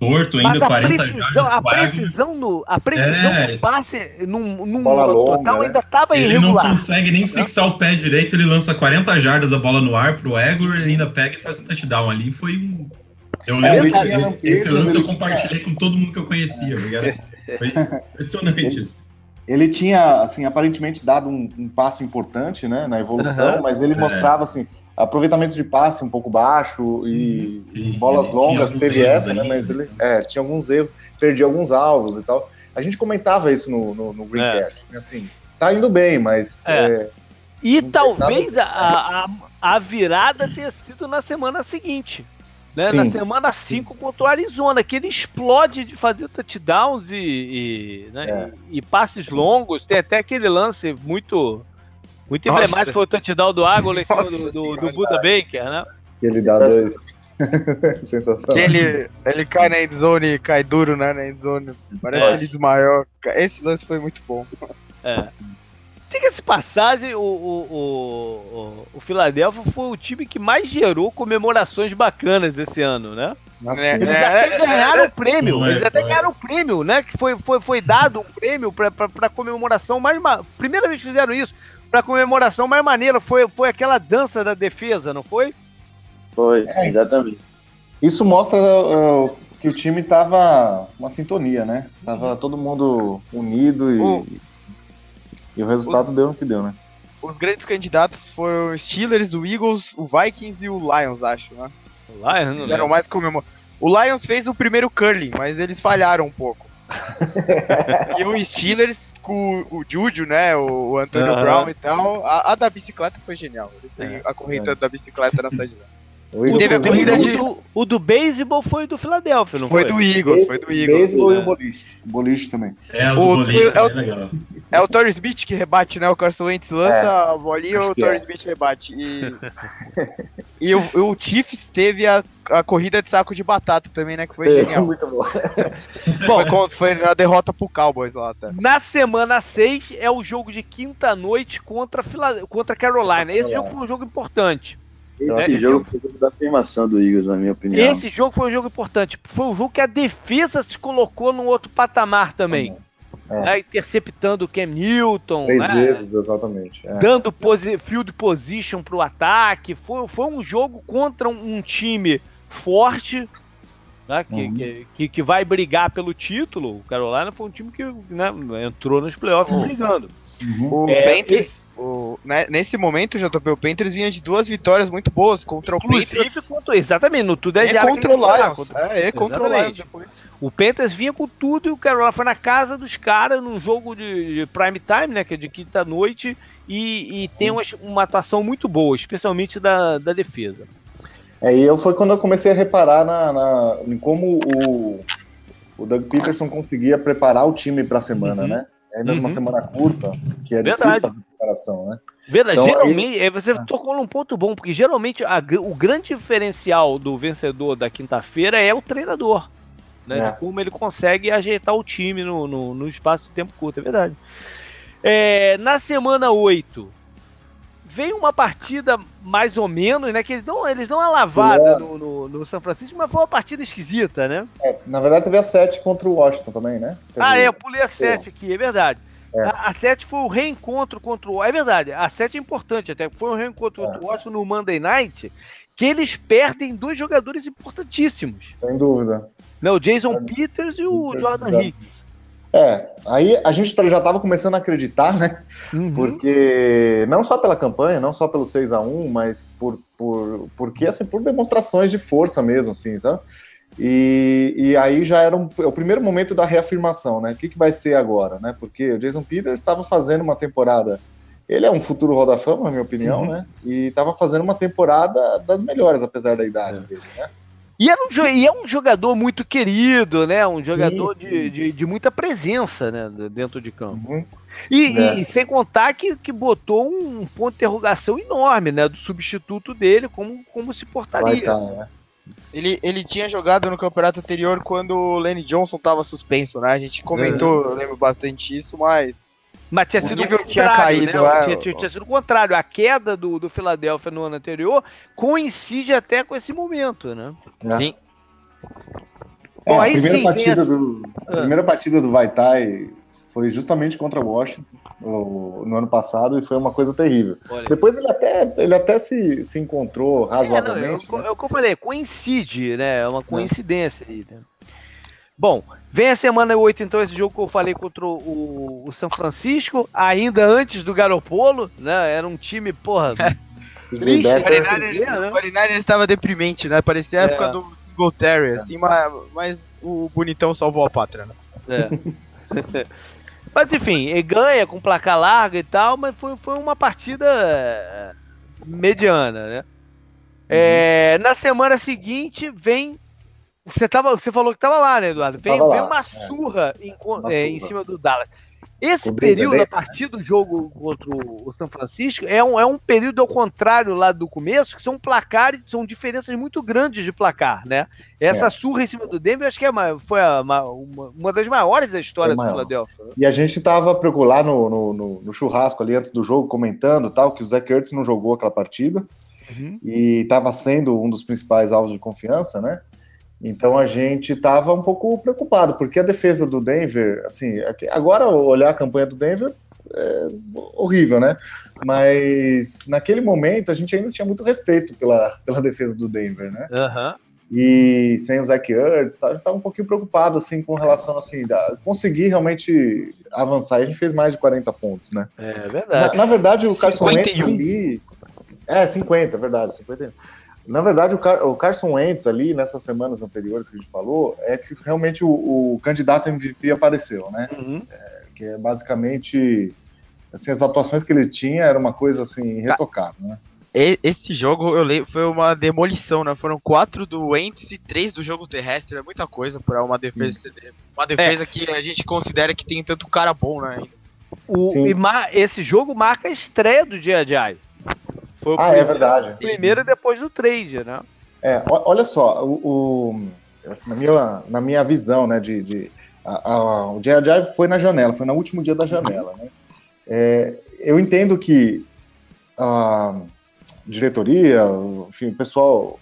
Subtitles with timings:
[0.00, 3.52] torto Mas ainda, a 40 precisão, jardas a precisão, no, a precisão É.
[3.52, 5.66] do passe num, num longa, total né?
[5.66, 6.70] ainda estava Ele não irregular.
[6.70, 10.36] consegue nem fixar o pé direito, ele lança 40 jardas a bola no ar pro
[10.38, 12.30] Eglor e ainda pega e faz um touchdown ali.
[12.32, 12.88] Foi um.
[13.48, 16.12] Eu É, lembro ele que tinha esse lance ele eu tinha- compartilhei com todo mundo
[16.12, 16.74] que eu conhecia.
[16.94, 17.16] era-
[17.56, 18.86] Foi impressionante.
[19.48, 23.62] Ele tinha, assim, aparentemente dado um, um passo importante, né, na evolução, Aham.
[23.62, 23.96] mas ele É.
[23.96, 29.02] mostrava, assim, aproveitamento de passe um pouco baixo e Sim, bolas ele tinha longas, teve
[29.02, 30.06] essa, né, mas ele então.
[30.06, 32.46] é, tinha alguns erros, perdia alguns alvos e tal.
[32.76, 34.28] A gente comentava isso no, no, no É.
[34.28, 36.84] Greencast, assim, tá indo bem, mas É.
[37.04, 37.10] é,
[37.62, 39.26] E talvez nada a, a,
[39.76, 42.26] a virada tenha sido na semana seguinte.
[42.76, 42.92] Né?
[42.92, 48.26] Na semana 5 contra o Arizona, que ele explode de fazer touchdowns e, e, né,
[48.30, 48.52] É.
[48.70, 49.84] e- e passes longos.
[49.84, 51.64] Tem até aquele lance muito,
[52.30, 55.84] muito emblemático, foi o touchdown do Nossa do, do, do Buda Baker, né?
[56.22, 56.94] ele dá dois.
[58.02, 58.52] Sensação.
[58.54, 61.12] Que ele, ele cai na endzone e cai duro, né?
[61.12, 61.70] Na endzone.
[62.02, 62.26] Parece É.
[62.26, 63.06] que ele desmaiou.
[63.26, 64.44] Esse lance foi muito bom.
[65.04, 65.28] É.
[66.10, 71.92] Diga-se passagem, o, o, o, o, o Philadelphia foi o time que mais gerou comemorações
[71.92, 73.36] bacanas esse ano, né?
[73.66, 77.02] Assim, É, Eles é, até ganharam o prêmio, eles até ganharam o prêmio, né?
[77.02, 80.18] Que foi, foi, foi dado um prêmio pra comemoração mais.
[80.20, 80.42] Ma...
[80.56, 81.54] Primeira vez que fizeram isso,
[81.90, 85.54] pra comemoração mais maneira, foi, foi aquela dança da defesa, não foi?
[86.34, 86.88] Foi, É.
[86.88, 87.38] exatamente.
[88.00, 91.88] Isso mostra uh, que o time tava uma sintonia, né?
[92.04, 94.26] Tava todo mundo unido e, O-
[95.58, 96.74] e o resultado deu no que deu, né?
[97.20, 101.68] os grandes candidatos foram os Steelers, o Eagles, o Vikings e o Lions, acho, né?
[102.20, 102.88] Lá, eu não lembro.
[102.88, 103.42] mais comemor.
[103.80, 106.66] O Lions fez o primeiro curling, mas eles falharam um pouco.
[108.18, 110.56] e o Steelers com o Juju, né?
[110.56, 111.34] O, o Antonio.
[111.34, 112.24] Brown e tal.
[112.24, 113.70] A, a da bicicleta foi genial.
[113.82, 114.06] Ele É.
[114.18, 115.76] tem a corrida da bicicleta na cidade.
[116.30, 119.82] O Eagles Teve a corrida de- do, o do beisebol foi do Philadelphia, não Foi
[119.82, 119.92] foi?
[119.92, 120.98] do Eagles, foi do Eagles.
[120.98, 121.38] Beisebol e É.
[121.38, 121.84] o boliche.
[122.04, 122.76] O boliche também.
[122.92, 124.30] É, o do O- boliche é o- é legal.
[124.70, 126.06] É o Torrey Smith que rebate, né?
[126.10, 127.32] O Carson Wentz lança É.
[127.32, 128.16] a bolinha e o é.
[128.18, 128.92] Smith rebate.
[128.94, 129.34] E,
[130.60, 134.26] e o, o Chiefs teve a, a corrida de saco de batata também, né?
[134.26, 134.84] Que foi genial.
[134.84, 135.24] Muito bom.
[136.26, 138.50] Foi, con- foi a derrota pro Cowboys lá até.
[138.60, 143.32] Na semana 6 é o jogo de quinta-noite contra, Fila- contra Carolina.
[143.32, 144.78] Esse jogo foi um jogo importante.
[145.20, 147.92] Esse Esse jogo foi o jogo da afirmação do Eagles, na minha opinião.
[147.92, 149.18] Esse jogo foi um jogo importante.
[149.24, 152.76] Foi um jogo que a defesa se colocou num outro patamar também.
[153.30, 153.40] É.
[153.40, 156.86] Né, interceptando o Cam Newton, Três né, vezes, exatamente.
[156.86, 156.98] É.
[156.98, 159.74] dando posi field position pro ataque.
[159.74, 163.28] Foi, foi um jogo contra um, time forte,
[164.08, 164.54] né, que, Uhum.
[164.54, 166.78] que, que, que vai brigar pelo título.
[166.78, 168.32] O Carolina foi um time que né,
[168.66, 170.08] entrou nos playoffs brigando.
[170.42, 170.84] Uhum.
[170.84, 175.10] O É, Panthers, o- né, nesse momento, JP, o Panthers vinha de duas vitórias muito
[175.10, 178.36] boas contra o Patriots Inclusive, contra, exatamente, no tudo é e diário que contra o
[178.36, 178.56] Lions.
[178.56, 179.46] contra- É, e contra o.
[179.46, 180.08] Lions depois.
[180.40, 183.94] O Panthers vinha com tudo e o Carolina foi na casa dos caras num jogo
[183.94, 185.24] de, de prime time, né?
[185.24, 186.36] Que é de quinta-noite,
[186.68, 190.66] e, e tem uma, uma atuação muito boa, especialmente da, da defesa.
[191.40, 195.00] É, e eu, foi quando eu comecei a reparar na, na- em como o,
[195.78, 198.48] o Doug Peterson conseguia preparar o time para a semana, Uhum.
[198.48, 198.66] né?
[198.96, 199.34] Ainda numa Uhum.
[199.34, 200.10] semana curta,
[200.44, 200.82] que é Verdade.
[200.94, 201.98] difícil fazer preparação, né?
[202.28, 206.98] Verdade, Então, geralmente, é, você tocou num ponto bom, porque geralmente a o grande diferencial
[206.98, 209.48] do vencedor da quinta-feira é o treinador.
[210.06, 210.30] Né, É.
[210.30, 213.82] De como ele consegue ajeitar o time no, no, no espaço de tempo curto, é
[213.82, 214.16] verdade.
[215.02, 216.90] É, na semana 8,
[217.84, 220.22] veio uma partida mais ou menos, né?
[220.22, 221.78] Que eles dão, eles dão uma lavada É.
[221.78, 224.46] no, no, no São Francisco, mas foi uma partida esquisita, né?
[224.62, 226.96] É, na verdade, teve a 7 contra o Washington também, né?
[227.12, 228.98] Teve- Ah, é, eu pulei a 7 aqui, é verdade.
[229.34, 229.42] É.
[229.42, 231.42] A, a 7 foi o reencontro contra o.
[231.42, 233.86] É verdade, a 7 é importante, até foi um reencontro É.
[233.86, 235.32] contra o Washington no Monday Night,
[235.76, 238.54] que eles perdem dois jogadores importantíssimos.
[238.58, 239.28] Sem dúvida.
[239.60, 239.70] Né?
[239.70, 240.20] O Jason É.
[240.20, 241.62] Peters e o Peters, Jordan.
[241.62, 241.98] Hicks.
[242.50, 245.42] É, aí a gente já estava começando a acreditar, né?
[245.72, 245.92] Uhum.
[245.94, 250.86] Porque não só pela campanha, não só pelo 6 a 1 mas por, por, porque,
[250.86, 253.20] assim, por demonstrações de força mesmo, assim, sabe?
[253.78, 257.32] E, e aí já era um- o primeiro momento da reafirmação, né?
[257.32, 258.54] O que, que vai ser agora, né?
[258.58, 260.98] Porque o Jason Peters estava fazendo uma temporada.
[261.48, 263.30] Ele é um futuro Hall da Fama, na minha opinião, Uhum.
[263.32, 263.46] né?
[263.64, 266.80] E estava fazendo uma temporada das melhores, apesar da idade É.
[266.80, 267.28] dele, né?
[267.80, 270.44] E, era um, e é um jogador muito querido, né?
[270.48, 271.28] Um jogador sim.
[271.28, 273.08] De, de, de muita presença, né?
[273.30, 274.12] Dentro de campo.
[274.12, 274.24] Uhum.
[274.68, 275.20] E, É.
[275.20, 278.88] e sem contar que, que botou um ponto de interrogação enorme, né?
[278.88, 281.44] Do substituto dele, como, como se Vai portaria.
[281.46, 281.88] tá, né?
[282.52, 286.72] Ele, ele tinha jogado no campeonato anterior quando o Lenny Johnson tava suspenso, né?
[286.72, 289.14] A gente comentou, eu lembro bastante isso, mas
[289.70, 291.28] Mas tinha sido o nível tinha contrário, caído, né?
[291.28, 291.44] é.
[291.44, 292.56] Tinha, tinha- tinha sido o contrário.
[292.56, 294.82] A queda do, do Philadelphia no ano anterior
[295.14, 297.34] coincide até com esse momento, né?
[297.78, 297.94] Sim.
[299.66, 301.36] É, Bom, a primeira sim, partida do a Ah.
[301.38, 302.88] primeira partida do Vaitai
[303.34, 304.64] foi justamente contra o Washington
[305.00, 307.36] o- no ano passado e foi uma coisa terrível.
[307.50, 307.68] Olha.
[307.68, 311.06] Depois ele até ele até se, se encontrou É, não, é, razoavelmente.
[311.10, 311.26] o- né?
[311.26, 313.00] é o que eu falei, coincide, né?
[313.00, 314.40] É uma coincidência aí, né?
[315.36, 319.08] Bom, vem a semana 8, então, esse jogo que eu falei contra o, o São
[319.08, 322.12] Francisco, ainda antes do Garopolo, né?
[322.12, 323.14] Era um time, porra,
[323.88, 324.40] triste, né?
[324.42, 326.82] 49ers, o 49ers estava deprimente, né?
[326.82, 327.26] Parecia a É.
[327.26, 331.34] época do Singletary, assim, mas, mas o bonitão salvou a pátria, né?
[331.68, 331.88] É.
[333.54, 338.12] mas enfim, ele ganha com placar larga e tal, mas foi, foi uma partida é,
[338.66, 339.64] mediana, né?
[340.48, 342.98] É, na semana seguinte vem.
[343.66, 345.38] Você, tava, você falou que tava lá, né, Eduardo?
[345.40, 346.02] Vem, Tava lá, vem uma é.
[346.02, 347.48] surra, em, co- Uma é, surra.
[347.48, 348.28] em cima do Dallas.
[348.80, 352.64] Esse O período, Denver, a partir do jogo contra o São Francisco, é um, é
[352.64, 357.12] um período ao contrário lá do começo, que são placares, são diferenças muito grandes de
[357.12, 357.86] placar, né?
[358.20, 358.50] Essa É.
[358.50, 361.90] surra em cima do Denver, acho que é uma- foi uma, uma, uma das maiores
[361.90, 362.42] da história do.
[362.42, 363.04] Philadelphia.
[363.04, 363.12] né?
[363.16, 366.46] E a gente tava procurando lá no, no, no- no churrasco ali antes do jogo,
[366.46, 369.04] comentando tal, que o Zach Ertz não jogou aquela partida
[369.82, 372.80] e estava sendo um dos principais alvos de confiança, né?
[373.42, 377.60] Então a gente estava um pouco preocupado, porque a defesa do Denver, assim,
[377.90, 379.54] agora olhar a campanha do Denver
[379.94, 381.36] é horrível, né?
[381.84, 386.68] Mas naquele momento a gente ainda tinha muito respeito pela, pela defesa do Denver, né?
[386.72, 387.14] Aham.
[387.50, 391.16] e sem o Zach Ertz, tá, a gente tava um pouquinho preocupado, assim, com relação,
[391.16, 393.80] assim, da, conseguir realmente avançar.
[393.80, 395.28] E a gente fez mais de 40 pontos, né?
[395.38, 396.16] É Na, verdade.
[396.16, 397.46] na verdade, o Carson Wentz 51.
[397.46, 398.02] ali...
[398.66, 400.10] É, 50, é verdade, 51.
[400.68, 404.36] Na verdade, o, Car- o Carson Wentz ali, nessas semanas anteriores que a gente falou,
[404.40, 407.48] é que realmente o, o candidato MVP apareceu, né?
[407.58, 407.82] Uhum.
[408.34, 409.72] Que é basicamente...
[410.30, 413.38] Assim, as atuações que ele tinha era uma coisa, assim, irretocável, né?
[413.72, 416.34] Esse jogo eu lembro, foi uma demolição, né?
[416.34, 418.98] Foram quatro do Wentz e três do jogo terrestre.
[418.98, 420.52] É muita coisa pra uma defesa
[420.96, 423.82] Uma defesa que a gente considera que tem tanto cara bom, né?
[424.46, 424.94] O, e
[425.32, 427.56] esse jogo marca a estreia do G.I.
[428.42, 429.36] Foi o Ah, é verdade.
[429.38, 431.00] primeiro depois do trade, né?
[431.42, 432.60] É, olha só, o,
[433.14, 433.30] o-
[433.70, 435.92] assim, na, minha, na minha visão, né, de, de-
[436.24, 437.44] a- a- o J.J.
[437.54, 439.48] foi na janela, foi no último dia da janela, né?
[440.08, 441.84] É, eu entendo que
[442.56, 443.14] a
[443.86, 444.64] diretoria,
[445.08, 445.98] enfim, o pessoal,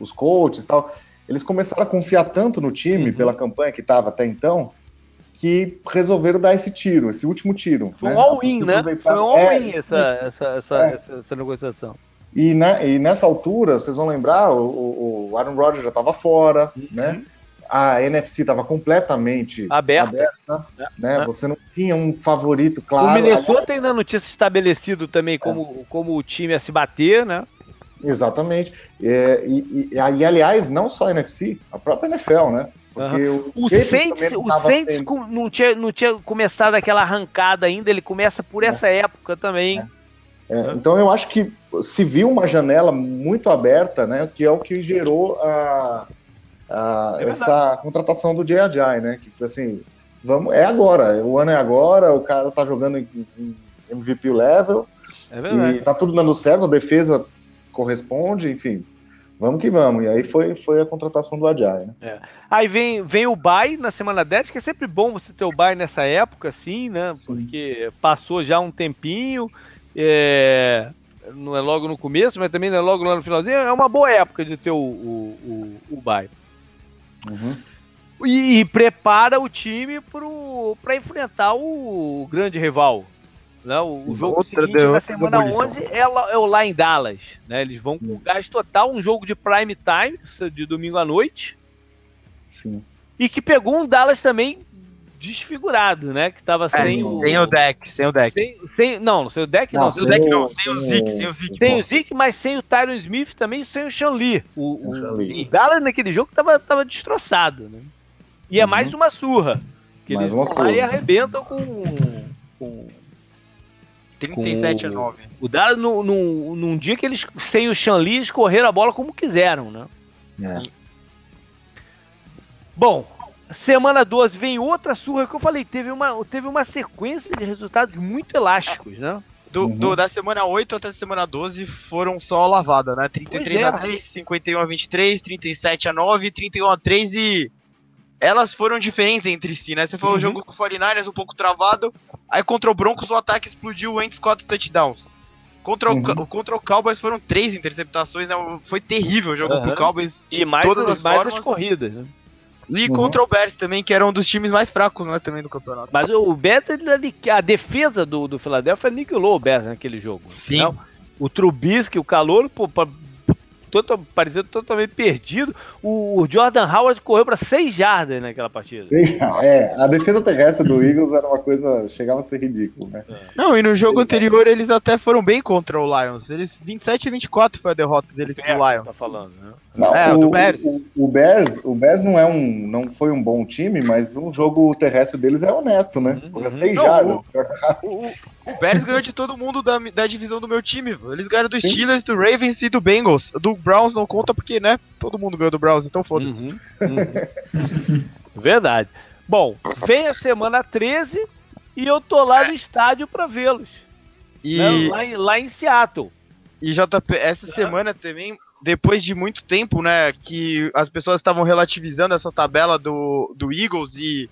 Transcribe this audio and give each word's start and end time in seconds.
os 0.00 0.12
coaches 0.12 0.64
e 0.64 0.68
tal, 0.68 0.94
eles 1.28 1.42
começaram 1.42 1.82
a 1.82 1.86
confiar 1.86 2.24
tanto 2.24 2.60
no 2.60 2.70
time, 2.72 3.10
Uhum. 3.10 3.16
pela 3.16 3.34
campanha 3.34 3.72
que 3.72 3.80
estava 3.80 4.08
até 4.08 4.24
então, 4.24 4.72
que 5.40 5.78
resolveram 5.92 6.40
dar 6.40 6.54
esse 6.54 6.70
tiro, 6.70 7.10
esse 7.10 7.26
último 7.26 7.52
tiro. 7.54 7.94
Foi 7.98 8.10
um 8.10 8.14
né? 8.14 8.20
all-in, 8.20 8.64
né? 8.64 8.82
Foi 9.02 9.12
um 9.14 9.36
É, 9.36 9.54
all-in 9.54 9.70
essa, 9.76 10.18
essa, 10.22 10.44
essa, 10.56 10.76
É. 10.86 10.94
essa, 10.94 11.20
essa 11.20 11.36
negociação. 11.36 11.94
E, 12.34 12.52
né, 12.54 12.86
e 12.88 12.98
nessa 12.98 13.24
altura, 13.26 13.74
vocês 13.74 13.96
vão 13.96 14.06
lembrar, 14.06 14.50
o, 14.52 15.30
o- 15.30 15.38
Aaron 15.38 15.54
Rodgers 15.54 15.82
já 15.84 15.88
estava 15.90 16.12
fora, 16.12 16.70
Uhum. 16.76 16.88
né? 16.90 17.22
A 17.68 18.00
NFC 18.02 18.42
estava 18.42 18.62
completamente 18.62 19.66
Aberta. 19.68 20.30
né? 20.98 21.22
É. 21.22 21.24
Você 21.26 21.48
não 21.48 21.56
tinha 21.74 21.96
um 21.96 22.12
favorito 22.12 22.80
claro. 22.80 23.08
o 23.08 23.12
Minnesota 23.12 23.72
ainda 23.72 23.92
não 23.92 24.04
tinha 24.04 24.20
se 24.20 24.28
estabelecido 24.28 25.08
também 25.08 25.36
como, 25.38 25.84
como 25.88 26.16
o 26.16 26.22
time 26.22 26.54
a 26.54 26.60
se 26.60 26.70
bater, 26.70 27.26
né? 27.26 27.44
Exatamente. 28.04 28.72
É, 29.02 29.44
e, 29.46 29.58
e, 29.58 29.94
e, 29.94 29.98
aliás, 29.98 30.68
não 30.68 30.88
só 30.88 31.06
a 31.08 31.10
NFC, 31.10 31.58
a 31.72 31.78
própria 31.78 32.08
NFL, 32.08 32.50
né? 32.50 32.68
Porque 32.96 33.28
o, 33.28 33.52
O 33.54 33.68
Saints, 33.68 34.32
o 34.32 34.50
Saints 34.62 34.94
sendo- 34.94 35.04
com- 35.04 35.26
não, 35.26 35.50
tinha, 35.50 35.74
não 35.74 35.92
tinha 35.92 36.14
começado 36.14 36.74
aquela 36.74 37.02
arrancada 37.02 37.66
ainda, 37.66 37.90
ele 37.90 38.00
começa 38.00 38.42
por 38.42 38.64
essa 38.64 38.88
época 38.88 39.36
também. 39.36 39.82
É, 40.48 40.72
então 40.72 40.98
eu 40.98 41.10
acho 41.10 41.28
que 41.28 41.52
se 41.82 42.04
viu 42.04 42.30
uma 42.30 42.46
janela 42.46 42.90
muito 42.90 43.50
aberta, 43.50 44.06
né? 44.06 44.30
Que 44.34 44.44
é 44.44 44.50
o 44.50 44.58
que 44.58 44.80
gerou 44.82 45.38
a, 45.42 46.06
a- 46.70 47.16
É 47.20 47.28
essa 47.28 47.76
contratação 47.82 48.34
do 48.34 48.42
J.J., 48.44 49.00
né? 49.00 49.18
Que 49.22 49.28
foi 49.30 49.46
assim, 49.46 49.82
vamos, 50.24 50.54
é 50.54 50.64
agora, 50.64 51.22
o 51.22 51.38
ano 51.38 51.50
é 51.50 51.56
agora, 51.56 52.14
o 52.14 52.20
cara 52.20 52.50
tá 52.50 52.64
jogando 52.64 52.96
em, 52.96 53.06
em 53.38 53.54
MVP 53.90 54.30
level 54.32 54.88
É 55.30 55.38
verdade. 55.40 55.78
e 55.78 55.82
tá 55.82 55.92
tudo 55.92 56.14
dando 56.14 56.32
certo, 56.34 56.64
a 56.64 56.68
defesa 56.68 57.24
corresponde, 57.72 58.50
enfim. 58.50 58.82
Vamos 59.38 59.60
que 59.60 59.70
vamos. 59.70 60.04
E 60.04 60.08
aí 60.08 60.22
foi, 60.22 60.54
foi 60.54 60.80
a 60.80 60.86
contratação 60.86 61.38
do 61.38 61.46
Ajay, 61.46 61.86
né? 61.86 62.20
Aí 62.50 62.66
vem, 62.66 63.02
vem 63.02 63.26
o 63.26 63.36
bye 63.36 63.76
na 63.76 63.90
semana 63.90 64.24
10, 64.24 64.50
que 64.50 64.58
é 64.58 64.60
sempre 64.60 64.86
bom 64.86 65.12
você 65.12 65.32
ter 65.32 65.44
o 65.44 65.52
bye 65.52 65.74
nessa 65.74 66.02
época, 66.02 66.48
assim, 66.48 66.88
né? 66.88 67.14
Porque 67.26 67.90
passou 68.00 68.42
já 68.42 68.58
um 68.58 68.70
tempinho, 68.70 69.50
é, 69.94 70.90
não 71.34 71.54
é 71.54 71.60
logo 71.60 71.86
no 71.86 71.98
começo, 71.98 72.38
mas 72.38 72.50
também 72.50 72.70
não 72.70 72.78
é 72.78 72.80
logo 72.80 73.04
lá 73.04 73.16
no 73.16 73.22
finalzinho. 73.22 73.56
É 73.56 73.72
uma 73.72 73.88
boa 73.88 74.10
época 74.10 74.44
de 74.44 74.56
ter 74.56 74.70
o, 74.70 74.76
o, 74.76 75.38
o, 75.90 75.96
o 75.96 76.00
bye. 76.00 76.30
Uhum. 77.28 77.56
E, 78.24 78.60
e 78.60 78.64
prepara 78.64 79.38
o 79.38 79.48
time 79.48 80.00
para 80.82 80.96
enfrentar 80.96 81.54
o 81.54 82.26
grande 82.30 82.58
rival. 82.58 83.04
Né? 83.66 83.80
O, 83.80 83.96
Sim, 83.98 84.16
jogo 84.16 84.42
seguinte 84.44 84.72
na 84.80 85.00
semana 85.00 85.38
demolição. 85.42 85.66
11 85.68 85.84
é 85.92 85.98
é 85.98 86.38
o 86.38 86.46
lá 86.46 86.64
em 86.64 86.72
Dallas. 86.72 87.18
Né? 87.48 87.62
Eles 87.62 87.80
vão 87.80 87.98
Sim. 87.98 88.06
com 88.16 88.18
gás 88.22 88.48
total, 88.48 88.92
um 88.94 89.02
jogo 89.02 89.26
de 89.26 89.34
prime 89.34 89.74
time, 89.76 90.50
de 90.50 90.64
domingo 90.64 90.96
à 90.98 91.04
noite. 91.04 91.58
Sim. 92.48 92.84
E 93.18 93.28
que 93.28 93.42
pegou 93.42 93.76
um 93.76 93.84
Dallas 93.86 94.22
também 94.22 94.58
desfigurado, 95.18 96.12
né? 96.12 96.30
Que 96.30 96.42
tava 96.42 96.66
É, 96.66 96.68
sem, 96.68 97.02
o, 97.02 97.18
sem 97.18 97.36
o 97.38 97.46
deck, 97.46 97.88
sem 97.90 98.06
o 98.06 98.12
deck. 98.12 98.32
sem, 98.34 98.56
sem- 98.68 98.98
não, 99.00 99.28
sem 99.28 99.42
o 99.42 99.46
deck 99.46 99.74
não. 99.74 99.86
Não, 99.86 99.90
sem, 99.92 100.02
o 100.02 100.06
deck 100.06 100.28
não, 100.28 100.46
sem 100.48 100.72
o 100.72 100.80
Zeke, 100.82 101.10
sem 101.10 101.26
o 101.26 101.32
Zeke. 101.32 101.58
sem 101.58 101.80
o 101.80 101.82
Zeke, 101.82 102.14
mas 102.14 102.34
sem 102.36 102.56
o 102.58 102.62
Tyron 102.62 102.94
Smith 102.94 103.34
também, 103.34 103.64
sem 103.64 103.86
o 103.86 103.90
Sean 103.90 104.10
Lee. 104.10 104.44
O, 104.54 104.74
O 104.74 104.90
o, 104.90 105.44
Dallas 105.46 105.82
naquele 105.82 106.12
jogo 106.12 106.30
tava, 106.32 106.56
tava 106.60 106.84
destroçado, 106.84 107.64
né? 107.68 107.80
E 108.48 108.60
é 108.60 108.64
Uhum. 108.64 108.70
mais 108.70 108.94
uma 108.94 109.10
surra. 109.10 109.60
Que 110.04 110.14
Mais 110.14 110.30
eles 110.30 110.34
uma 110.34 110.46
surra. 110.46 110.70
e 110.70 110.80
arrebentam 110.80 111.42
com, 111.44 111.56
com 112.60 112.86
37 114.18 114.86
a 114.86 114.88
com- 114.88 114.94
9. 114.94 115.22
o 115.40 115.48
Dallas 115.48 115.78
num, 115.78 116.02
num, 116.02 116.54
num 116.56 116.76
dia 116.78 116.96
que 116.96 117.04
eles, 117.04 117.26
sem 117.38 117.68
o 117.68 117.74
Sean 117.74 117.96
Lee, 117.96 118.16
eles 118.16 118.30
correram 118.30 118.68
a 118.68 118.72
bola 118.72 118.92
como 118.92 119.12
quiseram, 119.12 119.70
né? 119.70 119.86
É. 120.42 120.62
Bom, 122.74 123.06
semana 123.50 124.04
12 124.04 124.36
vem 124.36 124.58
outra 124.58 124.94
surra 124.94 125.26
que 125.26 125.34
eu 125.34 125.40
falei, 125.40 125.64
teve 125.64 125.90
uma, 125.90 126.24
teve 126.24 126.46
uma 126.46 126.64
sequência 126.64 127.34
de 127.36 127.44
resultados 127.44 127.96
muito 127.96 128.34
elásticos, 128.36 128.98
né? 128.98 129.22
Do, 129.50 129.62
Uhum. 129.66 129.76
do- 129.76 129.96
da 129.96 130.08
semana 130.08 130.44
8 130.44 130.76
até 130.76 130.88
a 130.88 130.92
semana 130.92 131.26
12 131.26 131.66
foram 131.66 132.18
só 132.20 132.46
lavada, 132.46 132.94
né? 132.96 133.08
33 133.08 133.48
Pois 133.48 133.60
é. 133.60 133.64
a 133.64 133.70
10, 133.70 134.04
51 134.04 134.58
a 134.60 134.66
23, 134.66 135.20
37 135.22 135.88
a 135.88 135.92
9, 135.92 136.30
31 136.30 136.66
a 136.68 136.76
3 136.76 137.12
e 137.14 137.50
elas 138.20 138.54
foram 138.54 138.78
diferentes 138.78 139.26
entre 139.26 139.54
si, 139.54 139.74
né? 139.74 139.86
Você 139.86 139.98
falou 139.98 140.14
Uhum. 140.14 140.18
o 140.18 140.22
jogo 140.22 140.44
com 140.44 140.52
o 140.52 140.54
49ers 140.54 141.06
um 141.08 141.12
pouco 141.12 141.34
travado, 141.34 141.92
aí 142.30 142.42
contra 142.42 142.70
o 142.70 142.74
Broncos 142.74 143.10
o 143.10 143.14
ataque 143.14 143.48
explodiu 143.48 144.00
entre 144.00 144.18
4 144.20 144.46
touchdowns. 144.46 145.06
Contra, 145.62 145.92
Uhum. 145.92 146.00
o, 146.18 146.26
contra 146.26 146.54
o 146.54 146.60
Cowboys 146.60 147.00
foram 147.00 147.18
três 147.18 147.52
interceptações, 147.54 148.28
né? 148.28 148.34
Foi 148.62 148.80
terrível 148.80 149.32
o 149.32 149.36
jogo 149.36 149.54
Aham. 149.54 149.62
pro 149.62 149.74
Cowboys. 149.76 150.14
E 150.30 150.36
de 150.38 150.44
mais, 150.44 150.66
todas 150.66 150.86
as, 150.88 151.02
mais 151.02 151.16
formas. 151.18 151.34
as 151.34 151.40
corridas, 151.40 151.92
né? 151.92 152.04
E 152.68 152.88
Uhum. 152.88 152.94
contra 152.96 153.22
o 153.22 153.26
Bears 153.28 153.54
também, 153.54 153.82
que 153.84 153.94
era 153.94 154.04
um 154.04 154.12
dos 154.12 154.26
times 154.26 154.50
mais 154.50 154.70
fracos, 154.70 155.06
né? 155.06 155.18
Também 155.20 155.42
do 155.42 155.48
campeonato. 155.48 155.90
Mas 155.92 156.08
o 156.10 156.34
Bears, 156.34 156.64
a 157.32 157.40
defesa 157.40 158.04
do, 158.04 158.26
do 158.26 158.38
Philadelphia 158.40 158.88
aniquilou 158.90 159.36
o 159.36 159.38
Bears 159.38 159.66
naquele 159.66 159.98
jogo. 159.98 160.32
Sim. 160.32 160.58
né? 160.64 160.74
O 161.18 161.28
Trubisky, 161.28 161.98
o 161.98 162.04
Calouro, 162.04 162.50
pô, 162.50 162.68
pa- 163.66 163.82
tota- 163.82 163.98
parecia 164.14 164.42
totalmente 164.44 164.90
perdido. 164.90 165.54
O, 165.82 166.20
o 166.22 166.26
Jordan 166.30 166.66
Howard 166.66 167.00
correu 167.00 167.24
para 167.24 167.36
6 167.36 167.74
jardas 167.74 168.20
naquela 168.22 168.48
partida. 168.50 168.86
É, 169.42 169.74
a 169.76 169.86
defesa 169.86 170.20
terrestre 170.20 170.66
do 170.66 170.82
Eagles 170.82 171.12
era 171.12 171.26
uma 171.26 171.38
coisa, 171.38 171.88
chegava 171.88 172.20
a 172.20 172.22
ser 172.22 172.40
ridículo, 172.40 172.88
né? 172.90 173.04
Não, 173.36 173.56
e 173.56 173.62
no 173.62 173.74
jogo 173.74 174.00
anterior 174.00 174.46
eles 174.46 174.70
até 174.70 174.98
foram 174.98 175.22
bem 175.22 175.40
contra 175.42 175.80
o 175.80 175.86
Lions. 175.86 176.30
Eles 176.30 176.58
27 176.62 177.08
a 177.08 177.10
24 177.10 177.60
foi 177.60 177.70
a 177.70 177.74
derrota 177.74 178.08
deles 178.14 178.34
pro 178.34 178.44
Lions. 178.72 178.84
Tá 178.86 178.92
falando, 178.92 179.32
né? 179.40 179.52
Não, 179.76 179.94
É, 179.94 180.12
o, 180.12 180.18
do 180.18 180.30
Bears. 180.30 180.60
O, 180.64 180.82
o 180.96 181.08
Bears, 181.08 181.64
o 181.64 181.74
Bears 181.74 182.02
não 182.02 182.18
é 182.18 182.24
um, 182.24 182.66
não 182.66 182.88
foi 182.90 183.10
um 183.10 183.22
bom 183.22 183.44
time, 183.44 183.82
mas 183.84 184.16
o 184.16 184.32
jogo 184.32 184.74
terrestre 184.74 185.20
deles 185.20 185.42
é 185.42 185.52
honesto, 185.52 186.00
né? 186.00 186.20
Uhum. 186.22 186.30
Porque 186.30 186.50
seis 186.50 186.74
Não, 186.74 186.84
jardas. 186.84 187.16
O, 187.82 188.06
o- 188.06 188.12
o 188.46 188.58
Bears 188.60 188.84
ganhou 188.84 189.02
de 189.02 189.12
todo 189.12 189.36
mundo 189.36 189.60
da, 189.62 189.78
da 189.78 190.06
divisão 190.06 190.40
do 190.40 190.46
meu 190.48 190.62
time. 190.62 190.96
Eles 191.12 191.26
ganharam 191.26 191.48
do 191.48 191.60
Steelers, 191.60 192.02
do 192.04 192.14
Ravens 192.16 192.62
e 192.62 192.68
do 192.68 192.80
Bengals. 192.80 193.30
Do 193.40 193.54
Browns 193.54 193.92
não 193.94 194.06
conta 194.06 194.32
porque, 194.32 194.60
né? 194.60 194.78
Todo 195.00 195.18
mundo 195.18 195.36
ganhou 195.36 195.50
do 195.50 195.58
Browns, 195.58 195.84
então 195.84 196.04
foda-se. 196.04 196.40
Uhum, 196.42 196.58
uhum. 196.82 198.04
Verdade. 198.34 198.88
Bom, 199.28 199.56
vem 199.86 200.06
a 200.06 200.14
semana 200.14 200.62
13 200.62 201.18
e 201.76 201.86
eu 201.86 202.00
tô 202.00 202.22
lá 202.24 202.44
no 202.46 202.54
estádio 202.54 203.06
para 203.08 203.26
vê-los. 203.26 203.68
E, 204.44 204.58
né? 204.58 204.88
Lá, 204.88 205.04
em- 205.04 205.16
lá 205.16 205.38
em 205.40 205.48
Seattle. 205.48 206.10
e 206.62 206.72
JP, 206.72 207.14
essa 207.16 207.46
semana 207.48 207.92
também, 207.92 208.38
depois 208.62 209.02
de 209.02 209.14
muito 209.14 209.44
tempo, 209.44 209.82
né? 209.82 210.12
Que 210.12 210.70
as 210.74 210.88
pessoas 210.88 211.20
estavam 211.20 211.42
relativizando 211.44 212.14
essa 212.14 212.32
tabela 212.32 212.78
do, 212.78 213.34
do 213.36 213.52
Eagles 213.52 213.94
e 213.96 214.28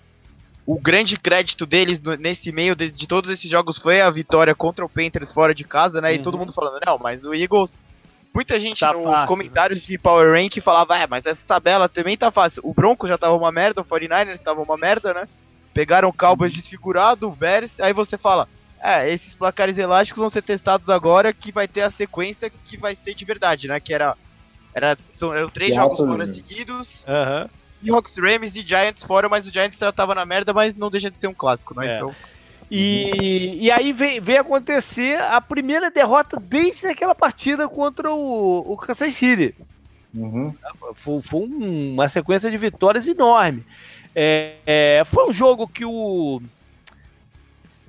o 0.65 0.79
grande 0.79 1.17
crédito 1.17 1.65
deles 1.65 2.01
nesse 2.19 2.51
meio 2.51 2.75
de, 2.75 2.89
de 2.91 3.07
todos 3.07 3.29
esses 3.29 3.49
jogos 3.49 3.77
foi 3.77 4.01
a 4.01 4.09
vitória 4.09 4.55
contra 4.55 4.83
o 4.83 4.89
Panthers 4.89 5.31
fora 5.31 5.53
de 5.53 5.63
casa, 5.63 6.01
né? 6.01 6.13
E 6.13 6.17
Uhum. 6.17 6.23
todo 6.23 6.37
mundo 6.37 6.53
falando, 6.53 6.79
não, 6.85 6.97
mas 6.97 7.25
o 7.25 7.33
Eagles. 7.33 7.73
Muita 8.33 8.59
gente 8.59 8.81
Tá 8.81 8.91
nos 8.91 9.03
fácil, 9.05 9.27
comentários 9.27 9.81
de 9.81 9.97
Power 9.97 10.33
Rank 10.33 10.57
falava, 10.61 10.97
é, 10.97 11.07
mas 11.07 11.25
essa 11.25 11.45
tabela 11.47 11.87
também 11.87 12.17
tá 12.17 12.29
fácil. 12.31 12.61
O 12.65 12.73
Broncos 12.73 13.07
já 13.07 13.17
tava 13.17 13.33
uma 13.33 13.49
merda, 13.49 13.79
o 13.79 13.85
49ers 13.85 14.39
tava 14.39 14.61
uma 14.61 14.75
merda, 14.75 15.13
né? 15.13 15.23
Pegaram 15.73 16.09
o 16.09 16.13
Cowboys 16.13 16.51
desfigurado, 16.51 17.29
o 17.29 17.35
Bears, 17.35 17.79
aí 17.79 17.93
você 17.93 18.17
fala, 18.17 18.49
é, 18.83 19.11
esses 19.11 19.33
placares 19.35 19.77
elásticos 19.77 20.21
vão 20.21 20.29
ser 20.29 20.41
testados 20.43 20.89
agora 20.89 21.33
que 21.33 21.51
vai 21.51 21.67
ter 21.67 21.81
a 21.81 21.91
sequência 21.91 22.49
que 22.49 22.77
vai 22.77 22.95
ser 22.95 23.13
de 23.15 23.25
verdade, 23.25 23.67
né? 23.67 23.79
Que 23.79 23.93
era 23.93 24.15
Era, 24.73 24.97
são, 25.15 25.33
eram 25.33 25.49
três 25.49 25.73
jogos 25.75 25.97
fora 25.97 26.25
Rams. 26.25 26.35
seguidos. 26.35 26.87
Aham. 27.07 27.49
Seahawks, 27.83 28.17
Rams 28.17 28.55
e 28.55 28.61
Giants 28.61 29.03
fora, 29.03 29.29
mas 29.29 29.47
o 29.47 29.51
Giants 29.53 29.77
já 29.79 29.91
tava 29.91 30.15
na 30.15 30.25
merda, 30.25 30.53
mas 30.53 30.75
não 30.75 30.89
deixa 30.89 31.09
de 31.11 31.17
ser 31.19 31.27
um 31.27 31.33
clássico, 31.33 31.73
né? 31.79 31.91
É. 31.91 31.95
Então, 31.95 32.15
E, 32.69 33.57
e 33.61 33.71
aí 33.71 33.93
vem, 33.93 34.19
vem 34.19 34.37
acontecer 34.37 35.19
a 35.19 35.39
primeira 35.39 35.91
derrota 35.91 36.37
desde 36.41 36.87
aquela 36.87 37.13
partida 37.13 37.69
contra 37.69 38.11
o, 38.11 38.73
o 38.73 38.77
Kansas 38.77 39.15
City. 39.15 39.53
Uhum. 40.13 40.53
Foi, 40.95 41.21
foi 41.21 41.39
um- 41.41 41.93
uma 41.93 42.09
sequência 42.09 42.49
de 42.49 42.57
vitórias 42.57 43.07
enorme. 43.07 43.63
É, 44.15 44.55
é, 44.65 45.03
foi 45.05 45.29
um 45.29 45.33
jogo 45.33 45.67
que 45.67 45.85
o. 45.85 46.41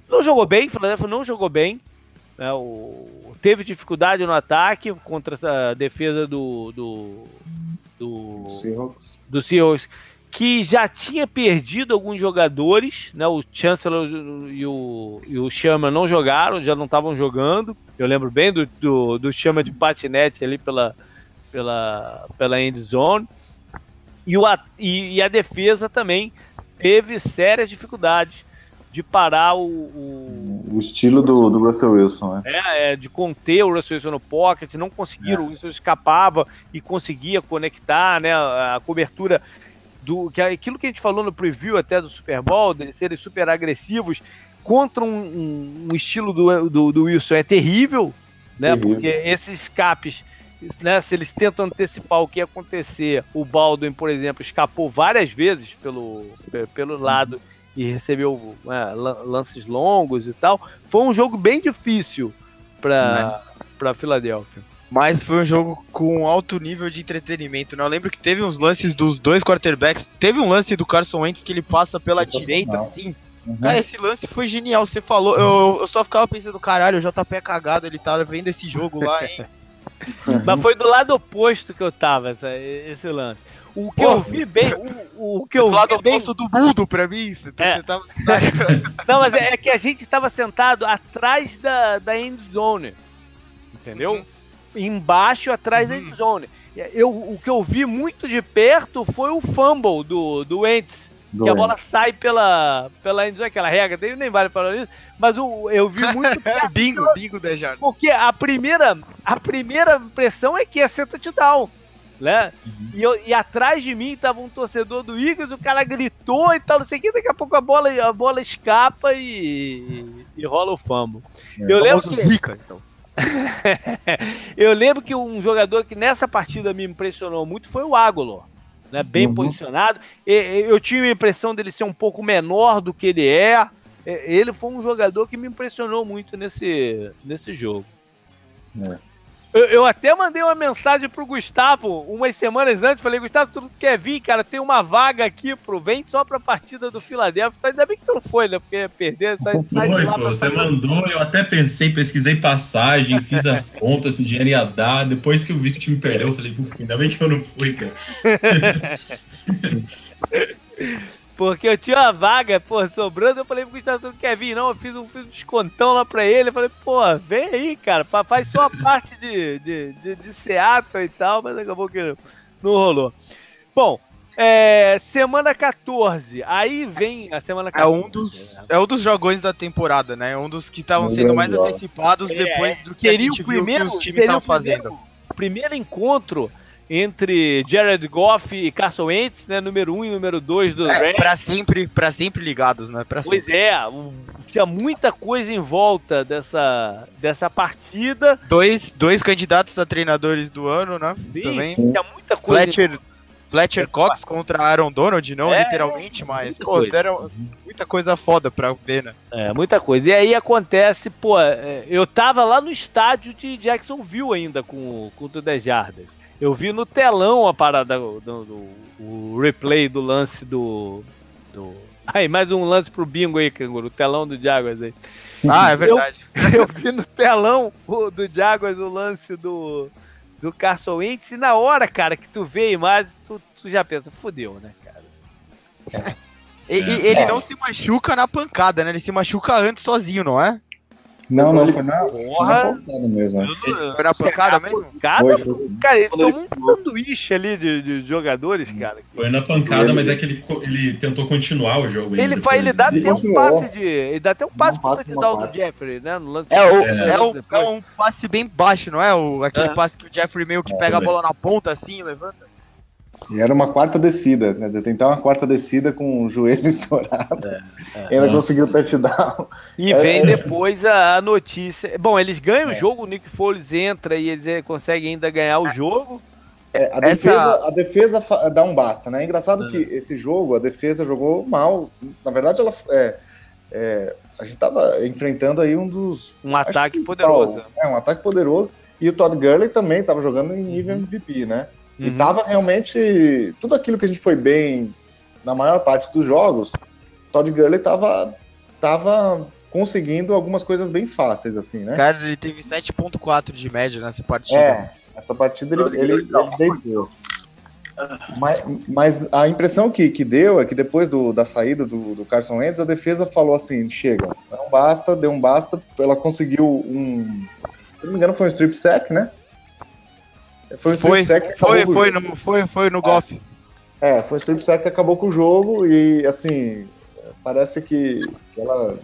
Não 0.09 0.23
jogou 0.23 0.47
bem, 0.47 0.69
o 0.69 0.71
Philadelphia 0.71 1.07
não 1.09 1.25
jogou 1.25 1.49
bem. 1.49 1.81
né, 2.39 2.53
o- 2.53 3.35
teve 3.41 3.65
dificuldade 3.65 4.25
no 4.27 4.33
ataque 4.33 4.93
contra 5.05 5.39
a 5.71 5.75
defesa 5.75 6.27
do. 6.27 6.73
do, 6.73 7.25
do 7.99 8.51
Seahawks. 8.61 9.19
do 9.29 9.43
Seahawks, 9.43 9.89
que 10.31 10.63
já 10.63 10.87
tinha 10.87 11.27
perdido 11.27 11.95
alguns 11.95 12.21
jogadores, 12.21 13.11
né? 13.15 13.27
O 13.27 13.43
Chancellor 13.53 14.07
e 14.51 14.67
o, 14.67 15.21
e 15.27 15.39
o 15.39 15.49
Chama 15.49 15.91
não 15.91 16.07
jogaram, 16.07 16.63
já 16.63 16.75
não 16.75 16.85
estavam 16.85 17.17
jogando. 17.17 17.75
Eu 17.99 18.07
lembro 18.07 18.31
bem 18.31 18.53
do, 18.53 18.67
do, 18.81 19.19
do 19.19 19.33
Chama 19.33 19.65
de 19.65 19.73
patinete 19.73 20.45
ali 20.45 20.59
pela, 20.59 20.95
pela, 21.51 22.27
pela 22.37 22.61
end 22.61 22.79
zone. 22.81 23.27
E, 24.27 24.37
o, 24.37 24.43
e, 24.79 25.15
e 25.15 25.23
a 25.23 25.29
defesa 25.29 25.89
também 25.89 26.33
teve 26.79 27.19
sérias 27.19 27.71
dificuldades 27.71 28.45
de 28.97 29.03
parar 29.03 29.55
o, 29.55 29.67
o- 29.67 30.65
O 30.75 30.79
estilo 30.79 31.21
do, 31.21 31.51
do 31.51 31.59
Russell 31.59 31.93
Wilson, 31.93 32.37
né? 32.37 32.43
é, 32.47 32.93
é, 32.93 32.97
de 32.97 33.11
conter 33.11 33.63
o 33.63 33.75
Russell 33.75 33.97
Wilson 33.97 34.11
no 34.11 34.19
pocket, 34.21 34.73
não 34.75 34.89
conseguiram, 34.89 35.45
o 35.45 35.49
Wilson 35.51 35.69
escapava 35.69 36.47
e 36.73 36.81
conseguia 36.81 37.43
conectar, 37.43 38.19
né, 38.23 38.33
a, 38.35 38.81
cobertura 38.87 39.43
do 40.03 40.31
que 40.31 40.41
aquilo 40.41 40.79
que 40.79 40.87
a 40.87 40.89
gente 40.89 41.01
falou 41.03 41.23
no 41.23 41.31
preview 41.31 41.77
até 41.77 42.01
do 42.01 42.09
Super 42.09 42.41
Bowl, 42.41 42.73
deles 42.73 42.97
serem 42.97 43.19
super 43.19 43.51
agressivos 43.51 44.23
contra 44.63 45.05
um, 45.05 45.09
um- 45.27 45.89
um 45.93 45.95
estilo 45.95 46.33
do, 46.33 46.71
do, 46.71 46.91
do 46.93 47.05
Wilson 47.05 47.35
é 47.35 47.43
terrível, 47.43 48.15
né, 48.59 48.71
Terrível. 48.71 48.89
porque 48.95 49.09
esses 49.09 49.61
escapes 49.61 50.25
né, 50.83 51.03
se 51.03 51.15
eles 51.15 51.31
tentam 51.33 51.67
antecipar 51.67 52.21
o 52.23 52.27
que 52.29 52.41
ia 52.41 52.45
acontecer, 52.45 53.23
o 53.35 53.45
Baldwin, 53.45 53.93
por 53.93 54.09
exemplo, 54.09 54.43
escapou 54.43 54.89
várias 54.89 55.31
vezes 55.31 55.75
pelo, 55.75 56.35
pe- 56.51 56.67
pelo 56.69 56.97
lado 56.97 57.39
e 57.77 57.85
recebeu 57.93 58.55
é, 58.67 58.95
lan- 58.95 59.19
lances 59.25 59.67
longos 59.67 60.27
e 60.27 60.33
tal. 60.33 60.61
Foi 60.87 61.03
um 61.03 61.13
jogo 61.13 61.37
bem 61.37 61.61
difícil 61.61 62.33
para 62.81 63.43
para 63.79 63.93
Filadélfia. 63.95 64.63
Mas 64.91 65.23
foi 65.23 65.43
um 65.43 65.45
jogo 65.45 65.85
com 65.93 66.27
alto 66.27 66.59
nível 66.61 66.89
de 66.89 67.01
entretenimento, 67.01 67.77
né? 67.77 67.83
Eu 67.85 67.89
lembro 67.89 68.09
que 68.11 68.19
teve 68.19 68.43
uns 68.43 68.57
lances 68.59 68.95
dos 68.95 69.19
dois 69.19 69.43
quarterbacks. 69.43 70.07
Teve 70.21 70.39
um 70.39 70.49
lance 70.49 70.77
do 70.77 70.87
Carson 70.87 71.21
Wentz 71.21 71.43
que 71.43 71.53
ele 71.53 71.61
passa 71.61 71.99
pela 71.99 72.25
Sensacional. 72.25 72.47
direita, 72.47 72.81
assim. 72.81 73.15
Uhum. 73.45 73.57
Cara, 73.59 73.79
esse 73.79 73.97
lance 73.99 74.27
foi 74.29 74.47
genial. 74.49 74.87
Você 74.87 75.01
falou, 75.01 75.37
eu, 75.37 75.79
eu 75.81 75.89
só 75.89 76.05
ficava 76.05 76.27
pensando, 76.29 76.59
caralho, 76.61 76.99
o 76.99 77.01
JP 77.01 77.35
é 77.35 77.41
cagado, 77.41 77.87
ele 77.87 77.99
tá 77.99 78.17
vendo 78.23 78.49
esse 78.49 78.69
jogo 78.69 79.05
lá, 79.05 79.25
hein? 79.25 79.45
Mas 80.45 80.61
foi 80.63 80.75
do 80.75 80.87
lado 80.89 81.15
oposto 81.15 81.75
que 81.75 81.83
eu 81.83 81.91
tava 81.93 82.31
essa- 82.31 82.55
esse 82.57 83.09
lance. 83.09 83.43
O 83.77 83.93
que 83.93 84.03
Pô. 84.03 84.11
eu 84.13 84.21
vi 84.23 84.45
bem, 84.47 84.73
o, 85.17 85.43
o 85.43 85.47
que 85.47 85.59
eu 85.59 85.69
Do 85.69 85.77
lado 85.77 85.97
vi 85.99 86.03
bem, 86.03 86.15
oposto 86.15 86.33
do 86.33 86.49
mundo 86.51 86.87
pra 86.87 87.07
mim. 87.07 87.35
Você, 87.35 87.53
É. 87.59 87.77
você 87.77 87.83
tava... 87.83 88.03
não, 89.07 89.21
mas 89.21 89.35
é, 89.35 89.53
é 89.53 89.57
que 89.59 89.69
a 89.69 89.77
gente 89.77 90.03
estava 90.03 90.31
sentado 90.31 90.87
atrás 90.87 91.59
da, 91.59 91.99
da 91.99 92.19
end 92.19 92.43
zone, 92.51 92.95
entendeu? 93.75 94.25
Embaixo, 94.75 95.53
atrás 95.53 95.89
da 95.89 95.95
Uhum. 95.95 96.01
end 96.01 96.15
zone. 96.15 96.49
Eu, 96.93 97.11
o 97.11 97.39
que 97.43 97.49
eu 97.51 97.63
vi 97.63 97.85
muito 97.87 98.27
de 98.29 98.41
perto 98.43 99.05
foi 99.05 99.31
o 99.31 99.41
fumble 99.41 100.03
do, 100.05 100.45
do 100.45 100.61
Wentz. 100.61 101.11
Que 101.43 101.51
a 101.51 101.55
bola 101.55 101.77
sai 101.77 102.15
pela, 102.15 102.91
pela 103.03 103.29
end 103.29 103.37
zone, 103.37 103.49
aquela 103.49 103.69
regra, 103.69 104.17
nem 104.17 104.31
vale 104.31 104.49
falar 104.49 104.75
isso, 104.75 104.89
mas 105.19 105.37
o, 105.37 105.69
eu 105.71 105.87
vi 105.87 106.01
muito 106.15 106.41
perto, 106.41 106.71
bingo, 106.71 107.07
bingo 107.15 107.39
da 107.39 107.51
porque 107.79 108.11
a 108.11 108.33
primeira, 108.33 108.97
a 109.23 109.39
primeira 109.39 109.97
impressão 109.97 110.57
é 110.57 110.65
que 110.65 110.79
ia 110.79 110.89
ser 110.89 111.07
touchdown, 111.07 111.69
né? 112.21 112.53
E, 112.95 113.03
eu- 113.03 113.19
e 113.27 113.33
atrás 113.35 113.83
de 113.83 113.95
mim 113.95 114.17
tava 114.17 114.41
um 114.41 114.49
torcedor 114.49 115.03
do 115.03 115.19
Eagles, 115.19 115.51
o 115.53 115.59
cara 115.59 115.85
gritou 115.85 116.55
e 116.55 116.61
tal, 116.61 116.79
não 116.79 116.87
sei 116.87 116.99
o 116.99 117.03
que, 117.03 117.13
daqui 117.13 117.29
a 117.29 117.35
pouco 117.35 117.55
a 117.57 117.61
bola, 117.61 117.91
a 118.03 118.13
bola 118.13 118.41
escapa 118.41 119.13
e, 119.15 120.27
e 120.37 120.47
rola 120.47 120.73
o 120.73 120.77
fumble. 120.77 121.23
Eu 121.59 121.79
lembro 121.81 122.09
que, 122.09 122.17
Zica, 122.29 122.59
então. 122.65 122.81
eu 124.57 124.73
lembro 124.73 125.03
que 125.03 125.15
um 125.15 125.41
jogador 125.41 125.85
que 125.85 125.95
nessa 125.95 126.29
partida 126.29 126.73
me 126.73 126.85
impressionou 126.85 127.45
muito 127.47 127.69
foi 127.69 127.83
o 127.85 127.95
Agolor. 127.97 128.45
Né, 128.91 129.03
bem 129.03 129.27
Uhum. 129.27 129.35
posicionado. 129.35 129.99
Eu 130.25 130.79
tinha 130.79 131.03
a 131.03 131.11
impressão 131.11 131.53
dele 131.53 131.73
ser 131.73 131.83
um 131.83 131.93
pouco 131.93 132.23
menor 132.23 132.81
do 132.81 132.95
que 132.95 133.09
ele 133.09 133.27
é. 133.27 133.69
Ele 134.05 134.53
foi 134.53 134.71
um 134.71 134.81
jogador 134.81 135.27
que 135.27 135.37
me 135.37 135.49
impressionou 135.49 136.05
muito 136.05 136.37
nesse, 136.37 137.11
nesse 137.25 137.53
jogo. 137.53 137.85
É. 138.89 138.99
Eu, 139.57 139.65
eu 139.65 139.85
até 139.87 140.15
mandei 140.15 140.43
uma 140.43 140.55
mensagem 140.55 141.09
pro 141.09 141.25
Gustavo 141.25 142.03
umas 142.13 142.37
semanas 142.37 142.83
antes. 142.83 143.03
Falei, 143.03 143.19
Gustavo, 143.19 143.51
tu 143.51 143.63
não 143.63 143.71
quer 143.81 143.99
vir, 143.99 144.21
cara? 144.21 144.45
Tem 144.45 144.61
uma 144.61 144.83
vaga 144.83 145.25
aqui 145.25 145.57
pro. 145.57 145.81
Vem 145.81 146.05
só 146.05 146.27
pra 146.27 146.39
partida 146.39 146.91
do 146.91 147.01
Philadelphia. 147.01 147.59
Ainda 147.63 147.87
bem 147.87 147.97
que 147.97 148.05
tu 148.05 148.13
não 148.13 148.21
foi, 148.21 148.49
né? 148.49 148.59
Porque 148.59 148.87
perder. 148.99 149.39
Sai, 149.39 149.55
sai 149.73 149.89
de 149.89 149.95
Foi, 149.95 150.05
pô, 150.05 150.25
você 150.25 150.51
mandou, 150.51 151.07
eu 151.07 151.19
até 151.19 151.43
pensei, 151.43 151.91
pesquisei 151.91 152.37
passagem, 152.37 153.23
fiz 153.23 153.47
as 153.47 153.71
contas, 153.71 154.17
se 154.17 154.23
o 154.23 154.27
dinheiro 154.27 154.51
ia 154.51 154.65
dar. 154.65 155.05
Depois 155.05 155.43
que 155.43 155.53
eu 155.53 155.59
vi 155.59 155.71
que 155.71 155.79
o 155.79 155.81
time 155.81 155.97
perdeu, 155.97 156.29
eu 156.29 156.35
falei, 156.35 156.53
"Pô, 156.53 156.63
ainda 156.79 156.99
bem 156.99 157.09
que 157.09 157.23
eu 157.23 157.29
não 157.29 157.43
fui, 157.43 157.73
cara. 157.73 157.95
Porque 161.37 161.69
eu 161.69 161.77
tinha 161.77 161.99
uma 161.99 162.13
vaga, 162.13 162.59
pô, 162.59 162.87
sobrando. 162.89 163.41
Eu 163.41 163.45
falei 163.45 163.65
pro 163.65 163.75
Gustavo, 163.75 163.99
tu 164.01 164.07
não 164.07 164.13
quer 164.15 164.37
vir, 164.37 164.55
não? 164.57 164.69
Eu 164.71 164.75
fiz 164.75 164.95
um, 164.97 165.07
fiz 165.07 165.25
um 165.27 165.29
descontão 165.29 165.93
lá 165.93 166.05
pra 166.05 166.25
ele. 166.25 166.49
Eu 166.49 166.53
falei, 166.53 166.71
pô, 166.83 167.01
vem 167.19 167.49
aí, 167.51 167.77
cara. 167.77 168.05
fa- 168.05 168.25
Faz 168.25 168.49
só 168.49 168.63
a 168.63 168.71
parte 168.71 169.15
de, 169.21 169.59
de, 169.59 169.93
de, 169.95 170.17
de 170.17 170.35
Seattle 170.35 171.05
e 171.05 171.09
tal, 171.11 171.43
mas 171.43 171.59
acabou 171.59 171.89
que 171.89 172.17
não 172.63 172.71
rolou. 172.73 173.13
Bom, 173.75 174.01
é, 174.35 174.97
semana 174.99 175.55
14. 175.55 176.43
Aí 176.45 176.87
vem 176.87 177.31
a 177.33 177.39
semana 177.41 177.69
É 177.69 177.73
14. 177.73 178.03
um 178.07 178.09
dos, 178.09 178.53
né? 178.55 178.65
é 178.71 178.79
um 178.79 178.87
dos 178.87 179.03
jogões 179.03 179.41
da 179.43 179.53
temporada, 179.53 180.17
né? 180.17 180.33
É 180.33 180.39
um 180.39 180.49
dos 180.49 180.71
que 180.71 180.81
estavam 180.81 181.07
sendo 181.07 181.35
mais 181.35 181.53
antecipados 181.53 182.31
É, 182.31 182.35
depois 182.35 182.79
do 182.83 182.95
que 182.95 183.09
a 183.09 183.13
gente 183.13 183.43
o 183.43 183.47
viu 183.47 183.57
primeiro, 183.57 183.91
que 183.91 183.97
os 183.99 184.03
times 184.03 184.21
estavam 184.23 184.39
o 184.39 184.43
primeiro- 184.43 184.83
fazendo. 184.83 184.99
primeiro 185.37 185.75
encontro 185.75 186.51
entre 186.89 187.63
Jared 187.69 188.07
Goff 188.09 188.55
e 188.55 188.71
Carson 188.71 189.07
Wentz, 189.07 189.47
né? 189.47 189.61
Número 189.61 189.93
1 189.95 189.99
um 189.99 190.05
e 190.05 190.11
número 190.11 190.41
2 190.41 190.75
do 190.75 190.89
É, 190.89 190.99
Rams. 190.99 191.17
pra 191.17 191.37
sempre, 191.37 191.87
pra 191.89 192.13
sempre 192.13 192.45
ligados, 192.45 192.89
né? 192.91 193.05
Pra 193.09 193.23
sempre. 193.23 193.41
Pois 193.41 193.49
é, 193.49 193.77
o- 193.89 194.13
tinha 194.47 194.65
muita 194.65 195.11
coisa 195.13 195.53
em 195.53 195.59
volta 195.61 196.25
dessa, 196.25 197.09
dessa 197.19 197.51
partida. 197.51 198.39
Dois, 198.49 198.91
dois 198.91 199.23
candidatos 199.23 199.79
a 199.79 199.85
treinadores 199.85 200.49
do 200.51 200.67
ano, 200.69 200.99
né? 200.99 201.15
Sim, 201.33 201.41
Também. 201.43 201.75
tinha 201.75 202.03
muita 202.13 202.37
coisa. 202.37 202.63
Fletcher, 202.65 202.99
Fletcher 203.51 203.89
Cox 203.89 204.25
contra 204.25 204.63
Aaron 204.63 204.91
Donald, 204.93 205.35
não 205.35 205.53
É, 205.53 205.65
literalmente, 205.65 206.25
mas 206.25 206.47
muita 206.47 206.65
pô, 206.65 206.71
coisa. 206.73 206.97
era 206.97 207.17
muita 207.65 207.87
coisa 207.87 208.17
foda 208.17 208.51
pra 208.51 208.73
ver, 208.73 209.03
né? 209.05 209.15
É, 209.33 209.53
muita 209.53 209.81
coisa. 209.81 210.11
E 210.11 210.13
aí 210.15 210.35
acontece, 210.35 211.11
pô, 211.11 211.39
é, 211.41 211.85
eu 211.89 212.07
tava 212.07 212.45
lá 212.45 212.61
no 212.61 212.71
estádio 212.71 213.35
de 213.35 213.57
Jacksonville 213.57 214.33
ainda 214.35 214.63
com, 214.63 214.77
o- 214.77 215.13
com 215.17 215.25
o 215.27 215.29
do 215.29 215.43
10 215.43 215.65
Jardas. 215.65 216.07
Eu 216.41 216.53
vi 216.53 216.73
no 216.73 216.85
telão 216.85 217.47
a 217.49 217.55
parada, 217.55 217.99
do, 217.99 218.21
do- 218.21 218.77
o 218.99 219.39
replay 219.41 219.89
do 219.89 220.01
lance 220.01 220.45
do, 220.45 221.03
do... 221.53 221.75
Aí, 222.15 222.29
mais 222.29 222.53
um 222.53 222.65
lance 222.65 222.91
pro 222.91 223.05
bingo 223.05 223.39
aí, 223.39 223.51
Canguru, 223.51 223.89
o 223.89 223.91
telão 223.91 224.27
do 224.27 224.39
Jaguars 224.41 224.81
aí. 224.81 224.95
Ah, 225.49 225.71
é 225.71 225.77
verdade. 225.77 226.21
Eu 226.55 226.67
vi 226.67 226.93
no 226.93 227.05
telão 227.05 227.73
o, 227.87 228.11
do 228.11 228.29
Jaguars 228.29 228.79
o 228.79 228.89
lance 228.89 229.37
do, 229.37 229.91
do 230.41 230.53
Carson 230.53 230.97
Wentz 230.97 231.33
e 231.33 231.37
na 231.37 231.55
hora, 231.55 231.89
cara, 231.89 232.17
que 232.17 232.29
tu 232.29 232.45
vê 232.45 232.69
a 232.69 232.71
imagem, 232.71 233.13
tu, 233.27 233.41
tu 233.61 233.69
já 233.69 233.85
pensa, 233.85 234.11
fudeu, 234.23 234.55
né, 234.61 234.73
cara? 234.85 236.17
E, 236.69 236.79
e 236.79 237.07
ele 237.07 237.27
não 237.27 237.41
se 237.41 237.57
machuca 237.57 238.15
na 238.15 238.29
pancada, 238.29 238.85
né? 238.85 238.91
Ele 238.91 239.01
se 239.01 239.11
machuca 239.11 239.57
antes 239.57 239.83
sozinho, 239.83 240.23
não 240.25 240.41
é? 240.41 240.61
Não, 241.29 241.53
não, 241.53 241.67
foi 241.69 241.83
na, 241.83 241.99
foi 242.09 242.25
Porra. 242.25 242.55
na 242.55 242.63
pancada 242.73 243.09
mesmo. 243.09 243.41
acho. 243.43 243.57
Foi 243.57 244.05
na 244.05 244.15
pancada 244.15 244.61
mesmo? 244.61 244.87
Cada, 245.03 245.37
Foi, 245.39 245.55
foi. 245.55 245.71
cara, 245.81 245.99
ele 245.99 246.05
ele 246.05 246.33
tomou 246.49 246.69
um 246.71 246.77
sanduíche 246.77 247.35
ali 247.35 247.57
de, 247.57 247.83
de 247.83 248.07
jogadores, 248.07 248.71
cara. 248.71 248.99
Foi 249.15 249.29
na 249.29 249.43
pancada, 249.43 249.93
mas 249.93 250.07
é 250.09 250.15
que 250.15 250.25
ele, 250.25 250.45
ele 250.63 250.95
tentou 250.95 251.27
continuar 251.27 251.81
o 251.81 251.89
jogo. 251.89 252.11
ainda 252.15 252.23
Ele, 252.23 252.37
faz, 252.41 252.61
ele 252.61 252.73
dá 252.73 252.91
né? 252.93 253.01
até 253.01 253.13
um 253.13 253.33
passe 253.35 253.69
de. 253.71 253.83
Ele 253.83 254.21
dá 254.21 254.31
até 254.31 254.47
um 254.47 254.51
passe 254.51 254.79
pro 254.81 254.95
touchdown 254.97 255.47
do. 255.49 255.53
Jeffrey, 255.55 256.01
né? 256.01 256.19
No 256.19 256.31
lance 256.31 256.55
É, 256.55 256.63
o, 256.63 256.81
É. 256.85 257.11
é, 257.11 257.21
o- 257.21 257.37
é 257.53 257.69
um 257.71 257.83
passe 257.97 258.29
bem 258.29 258.47
baixo, 258.47 258.91
não 258.93 259.03
é? 259.03 259.13
O, 259.15 259.43
aquele 259.43 259.67
É. 259.67 259.75
passe 259.75 259.97
que 259.97 260.07
o 260.07 260.09
Jeffrey 260.13 260.47
meio 260.47 260.63
que 260.63 260.77
pega 260.79 260.99
a 260.99 261.03
é. 261.03 261.05
bola 261.05 261.23
na 261.23 261.35
ponta 261.35 261.73
assim, 261.73 262.03
levanta. 262.05 262.46
E 263.31 263.41
era 263.41 263.53
uma 263.53 263.73
quarta 263.73 263.99
descida, 263.99 264.55
quer 264.55 264.69
dizer, 264.69 264.83
tentar 264.83 265.09
uma 265.09 265.17
quarta 265.17 265.47
descida 265.47 265.93
com 265.93 266.25
o 266.25 266.29
joelho 266.31 266.69
estourado. 266.69 267.49
é. 267.49 267.61
Ainda 268.11 268.21
Nossa. 268.27 268.33
conseguiu 268.37 268.69
touchdown. 268.71 269.47
E 269.79 269.93
É, 269.93 269.99
vem 269.99 270.21
é. 270.21 270.27
depois 270.27 270.85
a, 270.85 271.17
a 271.17 271.23
notícia. 271.23 271.97
Bom, 271.99 272.19
eles 272.21 272.39
ganham 272.39 272.69
o 272.69 272.73
É. 272.73 272.75
jogo, 272.75 273.03
o 273.03 273.07
Nick 273.07 273.29
Foles 273.29 273.73
entra 273.73 274.17
e 274.17 274.29
eles 274.29 274.47
eh, 274.47 274.63
conseguem 274.63 275.11
ainda 275.15 275.31
ganhar 275.31 275.59
o 275.61 275.69
jogo. 275.71 276.21
É, 276.75 276.85
a, 276.93 276.99
Essa- 276.99 277.01
defesa, 277.09 277.67
a 277.67 277.71
defesa 277.71 278.51
dá 278.51 278.63
um 278.63 278.75
basta, 278.75 279.11
né? 279.11 279.23
É 279.23 279.25
engraçado 279.25 279.65
É. 279.67 279.71
que 279.71 279.77
esse 279.79 280.17
jogo, 280.17 280.55
a 280.55 280.59
defesa 280.59 281.05
jogou 281.05 281.45
mal. 281.47 281.91
Na 282.25 282.31
verdade, 282.31 282.61
ela 282.61 282.73
é, 282.91 283.17
é, 283.73 284.15
a 284.39 284.45
gente 284.45 284.59
tava 284.59 285.05
enfrentando 285.07 285.63
aí 285.63 285.75
um 285.75 285.89
dos. 285.89 286.35
Um 286.45 286.55
ataque 286.55 286.99
que 286.99 287.05
poderoso. 287.05 287.63
É, 287.79 287.89
um 287.89 287.97
ataque 287.97 288.23
poderoso. 288.23 288.71
E 289.01 289.09
o 289.09 289.13
Todd 289.13 289.35
Gurley 289.37 289.69
também 289.71 290.03
tava 290.03 290.21
jogando 290.21 290.55
em 290.55 290.63
nível 290.63 290.97
MVP, 290.97 291.47
né? 291.47 291.67
E 291.99 292.09
Uhum. 292.11 292.17
tava 292.17 292.45
realmente. 292.45 293.55
Tudo 293.61 293.75
aquilo 293.75 293.99
que 293.99 294.05
a 294.05 294.09
gente 294.09 294.21
foi 294.21 294.37
bem 294.37 294.93
na 295.45 295.55
maior 295.55 295.79
parte 295.81 296.13
dos 296.13 296.27
jogos, 296.27 296.73
Todd 297.33 297.51
Gurley 297.51 297.79
tava, 297.79 298.35
tava 298.81 299.47
conseguindo 299.71 300.35
algumas 300.35 300.65
coisas 300.65 300.91
bem 300.91 301.07
fáceis, 301.07 301.57
assim, 301.57 301.79
né? 301.79 301.97
Cara, 301.97 302.19
ele 302.27 302.37
teve 302.37 302.63
7.4 302.63 303.53
de 303.53 303.71
média 303.71 304.01
nessa 304.01 304.23
partida. 304.25 304.59
É, 304.61 304.91
essa 305.17 305.35
partida 305.35 305.75
ele, 305.75 305.99
ele, 305.99 306.13
ele 306.13 306.27
deitou. 306.59 307.09
Mas, 308.39 308.63
mas 308.89 309.33
a 309.33 309.49
impressão 309.49 309.91
que, 309.91 310.11
que 310.11 310.25
deu 310.25 310.61
é 310.61 310.65
que 310.67 310.75
depois 310.75 311.09
do- 311.09 311.33
da 311.33 311.45
saída 311.45 311.87
do, 311.87 312.15
do 312.15 312.25
Carson 312.27 312.59
Wentz, 312.59 312.79
a 312.81 312.85
defesa 312.85 313.25
falou 313.25 313.55
assim: 313.55 313.89
chega, 313.89 314.29
não 314.51 314.69
basta, 314.71 315.17
deu 315.17 315.31
um 315.31 315.41
basta. 315.41 315.81
Ela 315.99 316.17
conseguiu 316.17 316.67
um. 316.67 317.25
Se 318.01 318.05
não 318.05 318.13
me 318.13 318.19
engano, 318.19 318.35
foi 318.35 318.47
um 318.47 318.49
strip 318.49 318.75
sack, 318.75 319.13
né? 319.13 319.31
Foi 320.77 320.93
um 320.93 320.95
strip 320.95 321.11
Foi, 321.11 321.25
sack 321.25 321.53
que 321.53 321.59
foi, 321.59 321.87
foi, 321.87 322.11
no, 322.11 322.37
foi, 322.37 322.67
foi 322.67 322.91
no 322.91 323.01
golfe. 323.01 323.41
É, 324.01 324.23
foi 324.23 324.37
um 324.37 324.39
strip 324.41 324.63
sack 324.63 324.83
que 324.83 324.89
acabou 324.89 325.17
com 325.17 325.29
o 325.29 325.33
jogo 325.33 325.87
e, 325.87 326.27
assim, 326.27 326.89
parece 327.45 327.81
que, 327.83 328.21
que 328.55 328.61
ela 328.61 328.99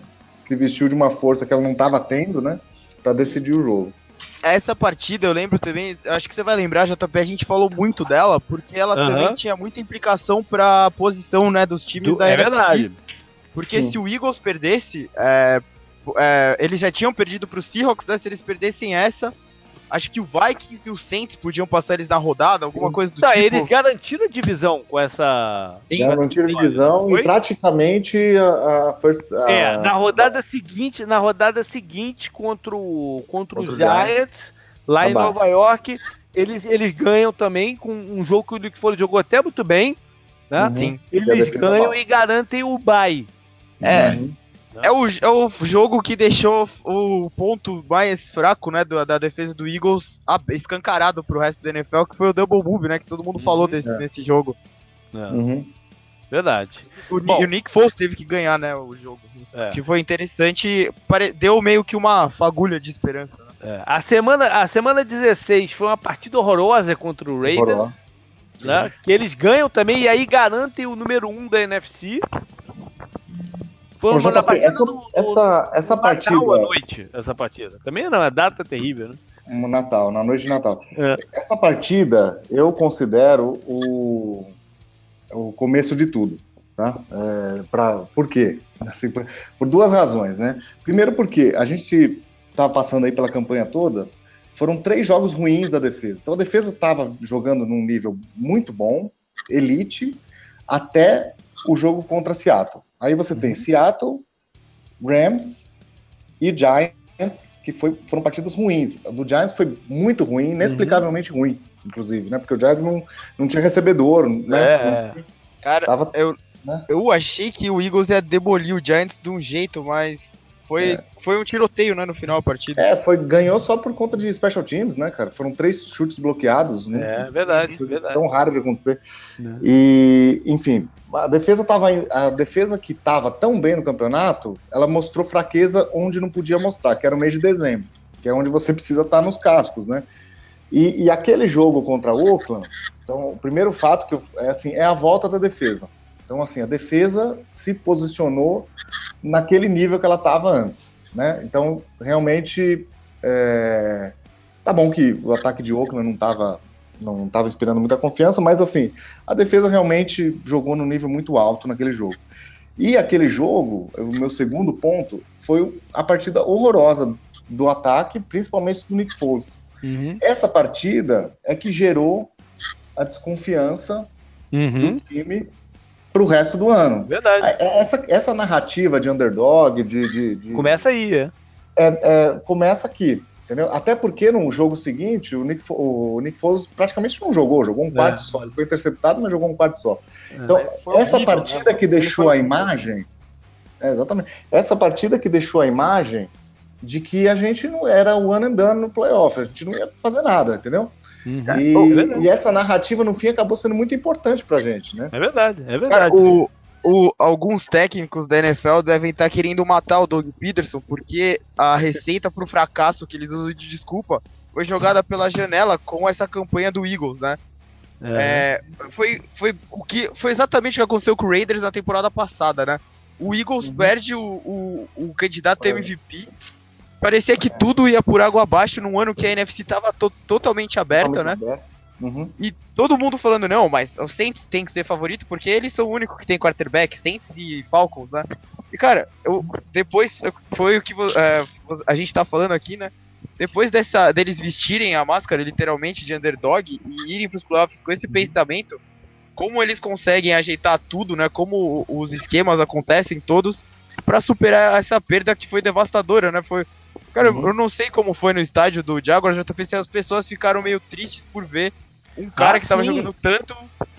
que 0.47 0.57
vestiu 0.57 0.89
de 0.89 0.95
uma 0.95 1.09
força 1.11 1.47
que 1.47 1.53
ela 1.53 1.63
não 1.63 1.73
estava 1.73 2.01
tendo, 2.01 2.41
né? 2.41 2.59
Pra 3.03 3.13
decidir 3.13 3.53
o 3.53 3.63
jogo. 3.63 3.93
Essa 4.43 4.75
partida 4.75 5.27
eu 5.27 5.33
lembro 5.33 5.57
também, 5.59 5.97
acho 6.07 6.29
que 6.29 6.35
você 6.35 6.43
vai 6.43 6.57
lembrar, 6.57 6.87
JP, 6.87 7.17
a 7.19 7.25
gente 7.25 7.45
falou 7.45 7.71
muito 7.71 8.05
dela, 8.05 8.41
porque 8.41 8.77
ela 8.77 8.97
também 8.97 9.33
tinha 9.35 9.57
muita 9.57 9.79
implicação 9.79 10.43
pra 10.43 10.91
posição, 10.91 11.49
né, 11.49 11.65
dos 11.65 11.85
times 11.85 12.11
Do- 12.11 12.17
da 12.19 12.29
é 12.29 12.35
NFC. 12.35 12.51
verdade. 12.51 12.93
Porque 13.55 13.83
Sim. 13.83 13.93
se 13.93 13.99
o 13.99 14.09
Eagles 14.09 14.41
perdesse, 14.41 15.09
é, 15.17 15.61
é, 16.19 16.57
eles 16.59 16.81
já 16.81 16.91
tinham 16.91 17.15
perdido 17.15 17.47
pro 17.47 17.63
Seahawks, 17.63 18.07
né? 18.07 18.19
Se 18.19 18.27
eles 18.27 18.43
perdessem 18.43 18.97
essa, 18.97 19.33
acho 19.95 20.11
que 20.11 20.21
o 20.21 20.25
Vikings 20.25 20.89
e 20.89 20.91
o 20.91 20.97
Saints 20.97 21.37
podiam 21.37 21.67
passar 21.67 21.95
eles 21.95 22.09
na 22.09 22.17
rodada, 22.17 22.65
alguma 22.65 22.89
Sim. 22.89 22.93
coisa 22.95 23.13
do 23.13 23.21
Tá, 23.21 23.29
tipo. 23.29 23.41
eles 23.41 23.67
garantiram 23.69 24.25
a 24.25 24.29
divisão 24.29 24.83
com 24.89 24.99
essa. 24.99 25.77
Sim, 25.91 25.99
Garantiram 26.09 26.47
divisão 26.47 27.09
Foi? 27.09 27.21
e 27.21 27.23
praticamente 27.23 28.19
a, 28.39 28.89
a 28.89 28.95
first. 28.95 29.33
a- 29.33 29.51
É, 29.53 29.77
na 29.79 29.93
rodada 29.93 30.41
seguinte, 30.43 31.05
na 31.05 31.19
rodada 31.19 31.63
seguinte 31.63 32.31
contra 32.31 32.75
o 32.75 33.23
contra, 33.29 33.57
Contra 33.57 33.61
os 33.61 33.69
o 33.75 33.77
Giants. 33.77 34.07
Giants, 34.09 34.55
lá 34.89 35.09
em 35.09 35.13
Tá 35.13 35.21
Nova 35.23 35.47
York, 35.47 35.99
eles, 36.35 36.65
eles 36.65 36.93
ganham 36.93 37.33
também 37.33 37.77
com 37.77 37.93
um 37.93 38.25
jogo 38.25 38.49
que 38.49 38.55
o 38.55 38.59
Nick 38.59 38.79
Foley 38.79 38.99
jogou 38.99 39.19
até 39.19 39.43
muito 39.43 39.63
bem, 39.63 39.95
né? 40.51 40.69
Uhum. 40.69 40.77
Sim. 40.77 41.01
E 41.13 41.19
a 41.19 41.23
Eles 41.35 41.51
ganham 41.55 41.85
mal. 41.87 41.95
e 41.95 42.03
garantem 42.05 42.65
o 42.65 42.79
bye. 42.79 43.27
É. 43.81 44.11
Uhum. 44.13 44.33
É 44.83 44.91
o, 44.91 45.07
é 45.07 45.29
o 45.29 45.51
jogo 45.63 46.01
que 46.01 46.17
deixou 46.17 46.69
o 46.85 47.29
ponto 47.31 47.85
mais 47.89 48.31
fraco, 48.31 48.71
né, 48.71 48.85
do- 48.85 49.05
da 49.05 49.19
defesa 49.19 49.53
do 49.53 49.67
Eagles 49.69 50.19
escancarado 50.51 51.23
pro 51.23 51.41
resto 51.41 51.63
da 51.63 51.71
NFL, 51.71 52.05
que 52.05 52.17
foi 52.17 52.31
o 52.31 52.33
double 52.33 52.63
move, 52.63 52.89
né, 52.89 52.99
que 52.99 53.05
todo 53.07 53.25
mundo 53.25 53.39
falou 53.39 53.67
desse, 53.69 53.89
é. 53.89 53.99
nesse 53.99 54.23
jogo. 54.23 54.57
Uhum. 55.13 55.67
Verdade. 56.31 56.87
O, 57.11 57.21
Bom. 57.21 57.43
e 57.43 57.45
o 57.45 57.49
Nick 57.49 57.71
Foles 57.71 57.95
teve 57.95 58.17
que 58.17 58.25
ganhar, 58.25 58.59
né, 58.59 58.75
o 58.75 58.97
jogo. 58.97 59.21
É. 59.53 59.69
Que 59.69 59.83
foi 59.83 60.01
interessante, 60.01 60.91
pare- 61.07 61.33
deu 61.33 61.61
meio 61.61 61.85
que 61.85 61.95
uma 61.95 62.31
fagulha 62.31 62.81
de 62.81 62.91
esperança. 62.91 63.37
Né? 63.39 63.51
É, 63.61 63.83
A, 63.85 64.01
semana, 64.01 64.47
a 64.47 64.67
semana 64.67 65.05
16 65.05 65.73
foi 65.73 65.89
uma 65.89 65.99
partida 65.99 66.39
horrorosa 66.39 66.97
contra 66.97 67.31
o 67.31 67.39
Raiders, 67.39 67.93
né? 68.63 68.91
Que 69.05 69.13
eles 69.13 69.35
ganham 69.35 69.69
também 69.69 69.99
e 70.01 70.09
aí 70.09 70.25
garantem 70.25 70.87
o 70.87 70.97
número 70.97 71.29
1 71.29 71.49
da 71.49 71.61
NFC. 71.61 72.21
Foi 74.03 74.11
uma 74.11 74.21
JP, 74.21 74.43
partida 74.43 74.67
essa, 74.67 74.79
do- 74.85 74.93
do- 74.93 75.07
essa, 75.15 75.71
essa 75.75 75.97
do 75.97 76.03
partida. 76.03 76.35
Natal 76.35 76.53
à 76.55 76.59
noite, 76.63 77.09
essa 77.13 77.35
partida. 77.35 77.79
Também 77.85 78.11
não, 78.11 78.21
a 78.21 78.31
data 78.31 78.63
é 78.63 78.65
terrível, 78.65 79.09
né? 79.09 79.15
No 79.47 79.69
Natal, 79.69 80.11
na 80.11 80.25
noite 80.25 80.43
de 80.43 80.49
Natal. 80.49 80.81
É. 80.99 81.17
Essa 81.33 81.57
partida 81.57 82.43
eu 82.51 82.73
considero 82.73 83.61
o, 83.67 84.47
o 85.33 85.53
começo 85.53 85.95
de 85.95 86.07
tudo. 86.07 86.37
Tá? 86.77 86.99
É, 87.11 87.63
pra, 87.71 87.99
por 88.15 88.27
quê? 88.29 88.59
Assim, 88.81 89.09
por, 89.11 89.25
por 89.59 89.69
duas 89.69 89.93
razões, 89.93 90.39
né? 90.39 90.61
Primeiro 90.83 91.13
porque 91.13 91.53
a 91.57 91.65
gente 91.65 92.21
tá 92.57 92.69
passando 92.69 93.07
aí 93.07 93.13
pela 93.13 93.29
campanha 93.29 93.65
toda, 93.65 94.09
foram 94.53 94.77
três 94.77 95.07
jogos 95.07 95.33
ruins 95.33 95.71
da 95.71 95.79
defesa. 95.79 96.19
Então 96.21 96.35
a 96.35 96.37
defesa 96.37 96.71
estava 96.71 97.13
jogando 97.21 97.65
num 97.65 97.85
nível 97.87 98.19
muito 98.35 98.73
bom, 98.73 99.11
elite, 99.49 100.19
até 100.67 101.35
o 101.69 101.77
jogo 101.77 102.03
contra 102.03 102.35
Seattle. 102.35 102.83
Aí 103.03 103.15
você 103.17 103.35
tem 103.35 103.53
Seattle, 103.55 104.21
Rams 105.05 105.67
e 106.41 106.57
Giants, 106.57 107.59
que 107.65 107.73
foi, 107.73 107.99
foram 108.07 108.23
partidas 108.23 108.55
ruins. 108.55 108.97
A 109.05 109.11
do 109.11 109.29
Giants 109.29 109.55
foi 109.57 109.77
muito 109.89 110.23
ruim, 110.25 110.51
inexplicavelmente 110.51 111.33
ruim, 111.33 111.59
inclusive, 111.85 112.31
né? 112.31 112.39
Porque 112.39 112.55
o 112.55 112.61
Giants 112.61 112.83
não, 112.85 113.03
não 113.39 113.49
tinha 113.49 113.63
recebedor, 113.63 114.29
né? 114.29 114.63
É, 114.63 114.75
é. 115.19 115.25
Cara, 115.61 115.87
Tava, 115.87 116.11
eu, 116.15 116.37
né? 116.65 116.85
eu 116.89 117.11
achei 117.11 117.51
que 117.51 117.69
o 117.69 117.81
Eagles 117.81 118.09
ia 118.09 118.23
demolir 118.23 118.75
o 118.75 118.85
Giants 118.85 119.17
de 119.21 119.31
um 119.31 119.41
jeito, 119.41 119.83
mas 119.85 120.21
foi, 120.69 120.93
É. 120.93 121.05
foi 121.23 121.41
um 121.41 121.45
tiroteio, 121.45 121.95
né, 121.95 122.07
no 122.07 122.15
final 122.15 122.37
da 122.37 122.43
partida. 122.43 122.81
É, 122.81 122.97
foi, 122.97 123.17
ganhou 123.17 123.59
só 123.61 123.77
por 123.77 123.93
conta 123.95 124.17
de 124.17 124.33
special 124.33 124.65
teams, 124.65 124.97
né, 124.97 125.11
cara? 125.11 125.31
Foram 125.31 125.53
três 125.53 125.85
chutes 125.87 126.19
bloqueados. 126.19 126.87
não- 126.87 127.01
É, 127.01 127.31
verdade, 127.31 127.77
Foi 127.77 127.87
verdade. 127.87 128.15
tão 128.15 128.27
raro 128.29 128.51
de 128.53 128.59
acontecer. 128.59 129.01
Né. 129.39 129.59
E, 129.63 130.43
enfim, 130.47 130.89
a 131.15 131.27
defesa 131.27 131.65
tava, 131.65 131.89
a 132.11 132.31
defesa 132.31 132.79
que 132.79 132.93
estava 132.93 133.31
tão 133.31 133.61
bem 133.61 133.77
no 133.77 133.83
campeonato, 133.83 134.55
ela 134.73 134.87
mostrou 134.87 135.25
fraqueza 135.25 135.89
onde 135.93 136.21
não 136.21 136.31
podia 136.31 136.59
mostrar, 136.59 136.97
que 136.97 137.07
era 137.07 137.15
o 137.15 137.19
mês 137.19 137.35
de 137.35 137.41
dezembro, 137.41 137.87
que 138.21 138.29
é 138.29 138.33
onde 138.33 138.49
você 138.49 138.73
precisa 138.73 139.03
estar 139.03 139.21
nos 139.21 139.37
cascos, 139.37 139.87
né? 139.87 140.03
E, 140.71 141.05
e 141.05 141.11
aquele 141.11 141.47
jogo 141.47 141.83
contra 141.83 142.15
o 142.15 142.33
Oakland, 142.33 142.67
então, 143.05 143.31
o 143.31 143.37
primeiro 143.37 143.73
fato 143.73 144.07
que 144.07 144.15
eu, 144.15 144.23
é 144.39 144.49
assim, 144.49 144.73
é 144.73 144.85
a 144.85 144.95
volta 144.95 145.29
da 145.29 145.37
defesa. 145.37 145.89
Então, 146.25 146.41
assim, 146.41 146.63
a 146.63 146.67
defesa 146.67 147.39
se 147.49 147.75
posicionou 147.75 148.67
naquele 149.23 149.69
nível 149.69 150.01
que 150.01 150.07
ela 150.07 150.15
estava 150.15 150.51
antes, 150.51 150.99
né? 151.15 151.43
Então, 151.45 151.83
realmente, 152.01 152.87
é, 153.23 154.13
tá 154.65 154.73
bom 154.73 154.91
que 154.91 155.13
o 155.23 155.33
ataque 155.35 155.63
de 155.63 155.75
Oakland 155.75 156.07
não 156.07 156.15
estava 156.15 156.59
não 157.01 157.27
estava 157.27 157.49
inspirando 157.49 157.81
muita 157.81 157.97
confiança, 157.97 158.41
mas 158.41 158.61
assim, 158.61 158.93
a 159.27 159.35
defesa 159.35 159.69
realmente 159.69 160.41
jogou 160.45 160.77
no 160.77 160.87
nível 160.87 161.09
muito 161.09 161.37
alto 161.37 161.67
naquele 161.67 161.93
jogo. 161.93 162.15
E 162.77 162.97
aquele 162.97 163.29
jogo, 163.29 163.91
o 163.99 164.19
meu 164.19 164.31
segundo 164.31 164.73
ponto, 164.75 165.23
foi 165.39 165.73
a 165.93 166.03
partida 166.03 166.43
horrorosa 166.43 167.15
do 167.49 167.69
ataque, 167.69 168.19
principalmente 168.21 168.87
do 168.89 168.97
Nick 168.97 169.15
Foles. 169.15 169.47
Uhum. 169.83 170.17
Essa 170.23 170.49
partida 170.49 171.37
é 171.45 171.55
que 171.55 171.71
gerou 171.71 172.31
a 172.97 173.05
desconfiança 173.05 174.07
Uhum. 174.53 174.97
do 174.97 175.01
time 175.01 175.49
para 176.13 176.23
o 176.23 176.27
resto 176.27 176.59
do 176.59 176.71
ano. 176.71 177.07
Verdade. 177.07 177.57
Essa, 177.59 178.05
essa 178.09 178.35
narrativa 178.35 179.01
de 179.01 179.09
underdog, 179.11 179.83
de, 179.83 180.03
de- 180.03 180.37
de- 180.37 180.53
Começa 180.53 180.91
aí, 180.91 181.15
é. 181.15 181.31
é, 181.79 182.41
começa 182.45 182.87
aqui, 182.87 183.23
entendeu? 183.45 183.73
Até 183.73 183.95
porque 183.95 184.31
no 184.31 184.51
jogo 184.51 184.77
seguinte, 184.77 185.35
o 185.37 185.45
Nick, 185.45 185.63
o 185.71 186.21
Nick 186.21 186.39
Foles 186.39 186.67
praticamente 186.67 187.21
não 187.21 187.33
jogou, 187.33 187.65
jogou 187.65 187.85
um 187.85 187.91
quarto 187.91 188.21
só. 188.21 188.43
Ele 188.43 188.51
foi 188.51 188.65
interceptado, 188.65 189.21
mas 189.21 189.31
jogou 189.31 189.51
um 189.51 189.57
quarto 189.57 189.79
só. 189.79 189.99
Então, 190.33 190.57
Mas 190.57 190.83
foi 190.83 190.97
essa 190.97 191.17
horrível, 191.17 191.35
partida 191.37 191.73
né? 191.73 191.75
que 191.79 191.87
deixou 191.87 192.31
a 192.31 192.37
imagem. 192.37 193.05
É, 193.81 193.91
exatamente. 193.91 194.33
Essa 194.51 194.77
partida 194.77 195.19
que 195.19 195.29
deixou 195.29 195.61
a 195.61 195.67
imagem 195.67 196.29
de 196.83 197.01
que 197.01 197.29
a 197.29 197.35
gente 197.35 197.67
não 197.69 197.87
era 197.87 198.17
o 198.17 198.33
ano 198.33 198.47
andando 198.47 198.81
no 198.81 198.91
playoff, 198.91 199.39
a 199.41 199.45
gente 199.45 199.65
não 199.65 199.73
ia 199.73 199.89
fazer 200.03 200.23
nada, 200.23 200.55
entendeu? 200.57 200.91
Uhum. 201.25 201.45
E, 201.59 201.75
É 201.93 201.95
verdade. 201.95 202.25
e 202.25 202.29
essa 202.29 202.51
narrativa, 202.51 203.05
no 203.05 203.15
fim, 203.15 203.29
acabou 203.29 203.57
sendo 203.57 203.75
muito 203.75 203.95
importante 203.95 204.45
pra 204.45 204.59
gente, 204.59 204.97
né? 204.97 205.09
É 205.13 205.19
verdade, 205.19 205.63
é 205.63 205.67
Cara, 205.67 205.79
verdade. 205.79 206.17
o, 206.17 206.51
o- 206.85 207.13
alguns 207.19 207.65
técnicos 207.67 208.27
da 208.27 208.39
NFL 208.39 208.83
devem 208.83 209.11
estar 209.11 209.29
querendo 209.31 209.65
matar 209.65 210.01
o 210.01 210.07
Doug 210.07 210.27
Peterson, 210.39 210.81
porque 210.87 211.41
a 211.57 211.77
receita 211.77 212.31
pro 212.31 212.47
fracasso 212.47 213.07
que 213.07 213.17
eles 213.17 213.31
usam 213.31 213.53
de 213.53 213.69
desculpa 213.69 214.21
foi 214.53 214.65
jogada 214.65 215.03
pela 215.03 215.31
janela 215.31 215.79
com 215.79 216.09
essa 216.09 216.27
campanha 216.29 216.71
do 216.73 216.85
Eagles, 216.87 217.19
né? 217.21 217.37
É, 218.05 218.61
foi, 218.91 219.21
foi, 219.39 219.55
o 219.71 219.85
que, 219.85 220.11
foi 220.15 220.33
exatamente 220.33 220.75
o 220.75 220.77
que 220.77 220.83
aconteceu 220.83 221.17
com 221.17 221.27
o 221.27 221.31
Raiders 221.31 221.63
na 221.63 221.71
temporada 221.71 222.11
passada, 222.11 222.67
né? 222.67 222.79
O 223.19 223.35
Eagles 223.35 223.67
Uhum. 223.67 223.77
perde 223.77 224.15
o, 224.15 224.21
o, 224.45 224.89
o 224.97 225.15
candidato 225.15 225.65
MVP. 225.67 226.29
Parecia 227.01 227.37
que 227.37 227.49
tudo 227.49 227.89
ia 227.89 228.03
por 228.03 228.21
água 228.21 228.43
abaixo 228.43 228.81
num 228.81 228.99
ano 228.99 229.15
que 229.15 229.27
a 229.27 229.31
NFC 229.31 229.65
tava 229.65 229.93
to- 229.93 230.13
totalmente 230.27 230.79
aberta, 230.79 231.23
né? 231.23 231.33
Aberto. 231.33 231.72
Uhum. 232.03 232.33
E 232.41 232.53
todo 232.75 232.99
mundo 232.99 233.17
falando, 233.19 233.49
não, 233.49 233.69
mas 233.69 233.97
o 233.99 234.09
Saints 234.09 234.47
tem 234.51 234.65
que 234.65 234.73
ser 234.73 234.85
favorito 234.85 235.27
porque 235.29 235.49
eles 235.49 235.73
são 235.73 235.87
o 235.87 235.95
único 235.95 236.17
que 236.17 236.27
tem 236.27 236.39
quarterback, 236.39 236.97
Saints 236.99 237.29
e 237.37 237.63
Falcons, 237.71 238.11
né? 238.11 238.25
E 238.73 238.77
cara, 238.77 239.07
eu, 239.25 239.43
depois 239.73 240.19
foi 240.57 240.79
o 240.79 240.83
que 240.83 240.95
é, 241.17 241.45
a 241.89 241.95
gente 241.95 242.13
tá 242.13 242.25
falando 242.25 242.53
aqui, 242.53 242.77
né? 242.77 242.91
depois 243.39 243.71
dessa 243.71 244.13
deles 244.13 244.41
vestirem 244.41 244.95
a 244.97 245.05
máscara 245.05 245.43
literalmente 245.43 246.05
de 246.05 246.15
underdog 246.15 246.65
e 246.71 247.15
irem 247.15 247.29
pros 247.31 247.45
playoffs 247.45 247.81
com 247.83 247.93
esse 247.93 248.09
pensamento, 248.09 248.81
como 249.35 249.63
eles 249.63 249.81
conseguem 249.81 250.35
ajeitar 250.35 250.81
tudo, 250.89 251.17
né? 251.17 251.29
Como 251.33 251.85
os 251.89 252.13
esquemas 252.13 252.61
acontecem 252.61 253.21
todos 253.21 253.65
pra 254.05 254.21
superar 254.21 254.79
essa 254.79 255.01
perda 255.01 255.37
que 255.37 255.49
foi 255.49 255.63
devastadora, 255.63 256.33
né? 256.33 256.43
Foi 256.47 256.65
Cara, 257.13 257.29
eu- 257.29 257.47
eu 257.49 257.55
não 257.55 257.69
sei 257.69 257.91
como 257.91 258.15
foi 258.15 258.33
no 258.33 258.41
estádio 258.41 258.83
do 258.83 259.01
Jaguars, 259.05 259.37
eu 259.37 259.45
tô 259.45 259.55
pensando, 259.55 259.81
as 259.81 259.89
pessoas 259.89 260.27
ficaram 260.27 260.63
meio 260.63 260.81
tristes 260.91 261.27
por 261.33 261.47
ver 261.49 261.73
um 262.17 262.31
cara 262.31 262.57
Ah, 262.57 262.61
que 262.61 262.69
tava 262.69 262.83
sim. 262.83 262.89
jogando 262.89 263.13
tanto 263.15 263.55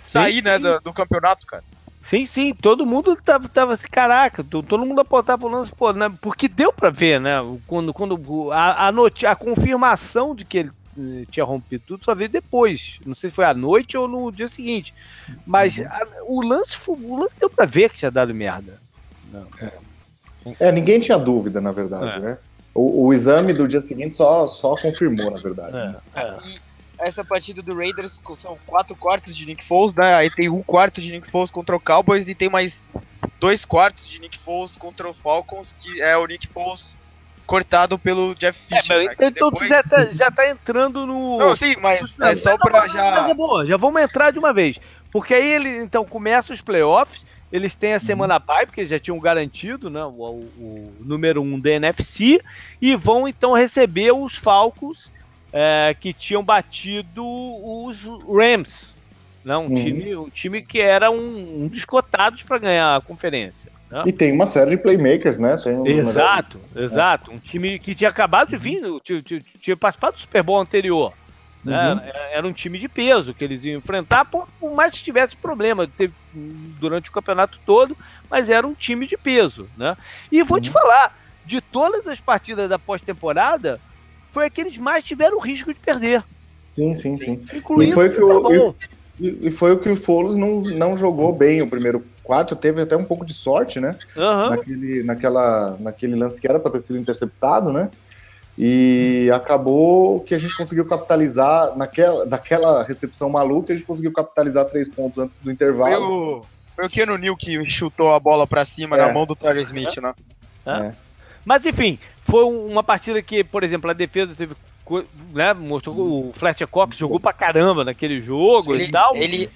sair, 0.05 0.43
né, 0.43 0.57
sim. 0.57 0.63
do, 0.63 0.79
do 0.81 0.93
campeonato, 0.93 1.45
cara. 1.47 1.63
Sim, 2.05 2.25
sim, 2.25 2.53
todo 2.53 2.85
mundo 2.85 3.15
tava, 3.15 3.47
tava 3.47 3.73
assim, 3.75 3.87
caraca, 3.89 4.43
to- 4.43 4.61
todo 4.61 4.85
mundo 4.85 4.99
apontava 4.99 5.39
pro 5.39 5.47
lance, 5.47 5.71
pô, 5.75 5.93
né? 5.93 6.13
Porque 6.21 6.47
deu 6.49 6.73
pra 6.73 6.89
ver, 6.89 7.19
né? 7.19 7.37
Quando, 7.65 7.93
quando 7.93 8.51
a, 8.51 8.87
a, 8.87 8.91
noti- 8.91 9.25
a 9.25 9.35
confirmação 9.35 10.35
de 10.35 10.45
que 10.45 10.57
ele 10.57 10.71
eh, 10.97 11.25
tinha 11.31 11.45
rompido 11.45 11.81
tudo 11.87 12.03
só 12.03 12.13
veio 12.13 12.29
depois. 12.29 12.97
Não 13.05 13.15
sei 13.15 13.29
se 13.29 13.35
foi 13.35 13.45
à 13.45 13.53
noite 13.53 13.97
ou 13.97 14.07
no 14.07 14.31
dia 14.33 14.49
seguinte. 14.49 14.93
Mas 15.45 15.79
a- 15.79 16.05
o, 16.27 16.41
lance, 16.45 16.75
o 16.87 17.15
lance 17.17 17.35
deu 17.39 17.49
pra 17.49 17.65
ver 17.65 17.89
que 17.89 17.99
tinha 17.99 18.11
dado 18.11 18.33
merda. 18.35 18.81
É, 20.59 20.71
ninguém 20.71 20.99
tinha 20.99 21.17
dúvida, 21.17 21.61
na 21.61 21.71
verdade, 21.71 22.17
É. 22.17 22.19
né? 22.19 22.37
O, 22.75 23.05
o 23.07 23.13
exame 23.13 23.53
do 23.53 23.67
dia 23.67 23.79
seguinte 23.79 24.15
só, 24.15 24.45
só 24.47 24.73
confirmou, 24.75 25.31
na 25.31 25.37
verdade. 25.37 25.71
né? 25.71 25.95
É, 26.15 26.21
é. 26.21 26.37
E 26.47 26.72
essa 27.05 27.23
partida 27.23 27.61
do 27.61 27.75
Raiders 27.75 28.21
são 28.37 28.57
quatro 28.65 28.95
quartos 28.95 29.35
de 29.35 29.45
Nick 29.45 29.63
Foles, 29.65 29.93
né? 29.95 30.15
Aí 30.15 30.29
tem 30.29 30.49
um 30.49 30.63
quarto 30.63 31.01
de 31.01 31.11
Nick 31.11 31.29
Foles 31.29 31.51
contra 31.51 31.75
o 31.75 31.79
Cowboys 31.79 32.27
e 32.27 32.35
tem 32.35 32.49
mais 32.49 32.83
dois 33.39 33.65
quartos 33.65 34.07
de 34.07 34.19
Nick 34.19 34.37
Foles 34.39 34.77
contra 34.77 35.09
o 35.09 35.13
Falcons, 35.13 35.73
que 35.73 36.01
é 36.01 36.15
o 36.17 36.25
Nick 36.25 36.47
Foles 36.47 36.97
cortado 37.45 37.99
pelo 37.99 38.33
Jeff 38.35 38.57
É, 38.71 38.79
Fisher. 38.79 38.97
mas 38.97 39.05
né? 39.07 39.13
então, 39.13 39.27
então 39.27 39.49
tu 39.51 39.53
depois- 39.61 39.69
já 39.69 39.83
tá, 39.83 40.05
já 40.11 40.31
tá 40.31 40.49
entrando 40.49 41.05
no. 41.05 41.37
Não, 41.37 41.55
sim, 41.55 41.75
mas 41.81 42.17
é 42.21 42.35
só 42.35 42.57
pra 42.57 42.87
já... 42.87 43.11
Mas 43.11 43.29
é 43.31 43.33
boa, 43.33 43.65
já 43.65 43.75
vamos 43.77 44.01
entrar 44.01 44.31
de 44.31 44.39
uma 44.39 44.53
vez. 44.53 44.79
Porque 45.11 45.33
aí 45.33 45.45
ele, 45.51 45.69
então, 45.77 46.05
começa 46.05 46.53
os 46.53 46.61
playoffs, 46.61 47.23
eles 47.51 47.75
têm 47.75 47.93
a 47.93 47.99
semana 47.99 48.39
bye, 48.39 48.65
porque 48.65 48.81
eles 48.81 48.89
já 48.89 48.99
tinham 48.99 49.19
garantido, 49.19 49.89
né, 49.89 50.03
o, 50.03 50.09
o- 50.09 50.97
o 51.01 51.03
número 51.05 51.41
1 51.41 51.53
um 51.53 51.59
da 51.59 51.69
NFC, 51.71 52.41
e 52.81 52.95
vão 52.95 53.27
então 53.27 53.53
receber 53.53 54.11
os 54.13 54.35
Falcons, 54.35 55.11
é, 55.53 55.95
que 55.99 56.13
tinham 56.13 56.43
batido 56.43 57.23
os 57.23 58.03
Rams. 58.03 58.93
Né, 59.45 59.57
um, 59.57 59.67
Uhum. 59.67 59.75
time, 59.75 60.15
um 60.15 60.29
time 60.29 60.61
que 60.65 60.79
era 60.79 61.11
um, 61.11 61.63
um 61.65 61.67
dos 61.67 61.83
cotados 61.83 62.43
para 62.43 62.57
ganhar 62.59 62.95
a 62.95 63.01
conferência. 63.01 63.69
né? 63.91 64.03
E 64.05 64.13
tem 64.13 64.31
uma 64.31 64.45
série 64.45 64.71
de 64.71 64.77
playmakers, 64.77 65.37
né? 65.37 65.57
Tem 65.57 65.75
dos 65.75 65.83
melhores- 65.85 66.09
Exato, 66.09 66.69
exato. 66.77 67.29
Um 67.31 67.39
time 67.39 67.77
que 67.77 67.93
tinha 67.93 68.09
acabado 68.09 68.49
de 68.51 68.55
vir, 68.57 68.81
tinha, 69.61 69.75
participado 69.75 70.13
do 70.13 70.19
Super 70.21 70.41
Bowl 70.43 70.59
anterior. 70.59 71.13
né? 71.61 71.73
Uhum. 71.93 71.99
Era- 71.99 72.29
Era 72.35 72.47
um 72.47 72.53
time 72.53 72.79
de 72.79 72.87
peso 72.87 73.33
que 73.35 73.43
eles 73.43 73.63
iam 73.65 73.77
enfrentar, 73.79 74.23
por, 74.25 74.47
por 74.57 74.73
mais 74.73 74.97
que 74.97 75.03
tivesse 75.03 75.35
problema 75.37 75.85
teve, 75.87 76.13
durante 76.31 77.09
o 77.09 77.13
campeonato 77.13 77.59
todo, 77.65 77.97
mas 78.29 78.49
era 78.49 78.65
um 78.65 78.73
time 78.73 79.05
de 79.05 79.17
peso. 79.17 79.69
Né? 79.75 79.93
E 80.31 80.41
vou 80.41 80.59
te 80.61 80.67
Uhum. 80.69 80.73
falar, 80.73 81.11
de 81.43 81.59
todas 81.61 82.07
as 82.07 82.21
partidas 82.21 82.69
da 82.69 82.79
pós-temporada, 82.79 83.81
foi 84.33 84.47
a 84.47 84.49
que 84.49 84.59
eles 84.59 84.77
mais 84.77 85.03
tiveram 85.03 85.39
risco 85.39 85.73
de 85.73 85.79
perder. 85.79 86.23
Sim, 86.73 86.95
sim, 86.95 87.15
sim. 87.15 87.45
Incluindo 87.53 87.91
E 87.91 87.93
foi 87.93 88.09
que 88.09 88.21
o-. 88.21 88.75
E, 89.19 89.47
e 89.47 89.51
foi 89.51 89.71
o 89.71 89.79
que 89.79 89.89
o 89.89 89.95
Foles 89.95 90.35
não, 90.35 90.61
não 90.61 90.97
jogou 90.97 91.31
bem 91.31 91.61
o 91.61 91.69
primeiro 91.69 92.03
quarto, 92.23 92.55
teve 92.55 92.81
até 92.81 92.97
um 92.97 93.05
pouco 93.05 93.23
de 93.23 93.33
sorte, 93.33 93.79
né? 93.79 93.95
Aham. 94.17 94.49
Naquele, 94.49 95.03
naquela, 95.03 95.77
naquele 95.79 96.15
lance 96.15 96.41
que 96.41 96.47
era 96.47 96.59
para 96.59 96.71
ter 96.71 96.79
sido 96.79 96.97
interceptado, 96.97 97.71
né? 97.71 97.91
E 98.57 99.29
acabou 99.33 100.19
que 100.21 100.33
a 100.33 100.39
gente 100.39 100.55
conseguiu 100.55 100.87
capitalizar 100.87 101.75
naquela 101.77 102.25
daquela 102.25 102.83
recepção 102.83 103.29
maluca, 103.29 103.71
a 103.71 103.75
gente 103.75 103.85
conseguiu 103.85 104.11
capitalizar 104.11 104.65
três 104.65 104.89
pontos 104.89 105.17
antes 105.19 105.39
do 105.39 105.45
Foi 105.45 105.53
intervalo. 105.53 106.39
o, 106.39 106.41
foi 106.75 106.85
o 106.85 106.89
Keanu 106.89 107.17
Neal 107.17 107.35
que 107.35 107.63
chutou 107.65 108.13
a 108.13 108.19
bola 108.19 108.47
pra 108.47 108.65
cima 108.65 108.95
É. 108.95 108.99
na 108.99 109.13
mão 109.13 109.25
do 109.25 109.35
Tyler 109.35 109.63
Smith, 109.63 109.97
né? 110.65 110.95
Mas 111.45 111.65
enfim, 111.65 111.97
foi 112.23 112.43
um- 112.43 112.67
uma 112.67 112.83
partida 112.83 113.21
que, 113.21 113.43
por 113.43 113.63
exemplo, 113.63 113.89
a 113.89 113.93
defesa 113.93 114.33
teve. 114.35 114.55
Né, 115.33 115.53
mostrou 115.53 115.95
o 116.29 116.33
Fletcher 116.33 116.67
Cox 116.67 116.97
jogou 116.97 117.17
pra 117.19 117.31
caramba 117.31 117.85
naquele 117.85 118.19
jogo 118.19 118.75
Ele, 118.75 118.83
e 118.85 118.91
tal. 118.91 119.15
ele- 119.15 119.49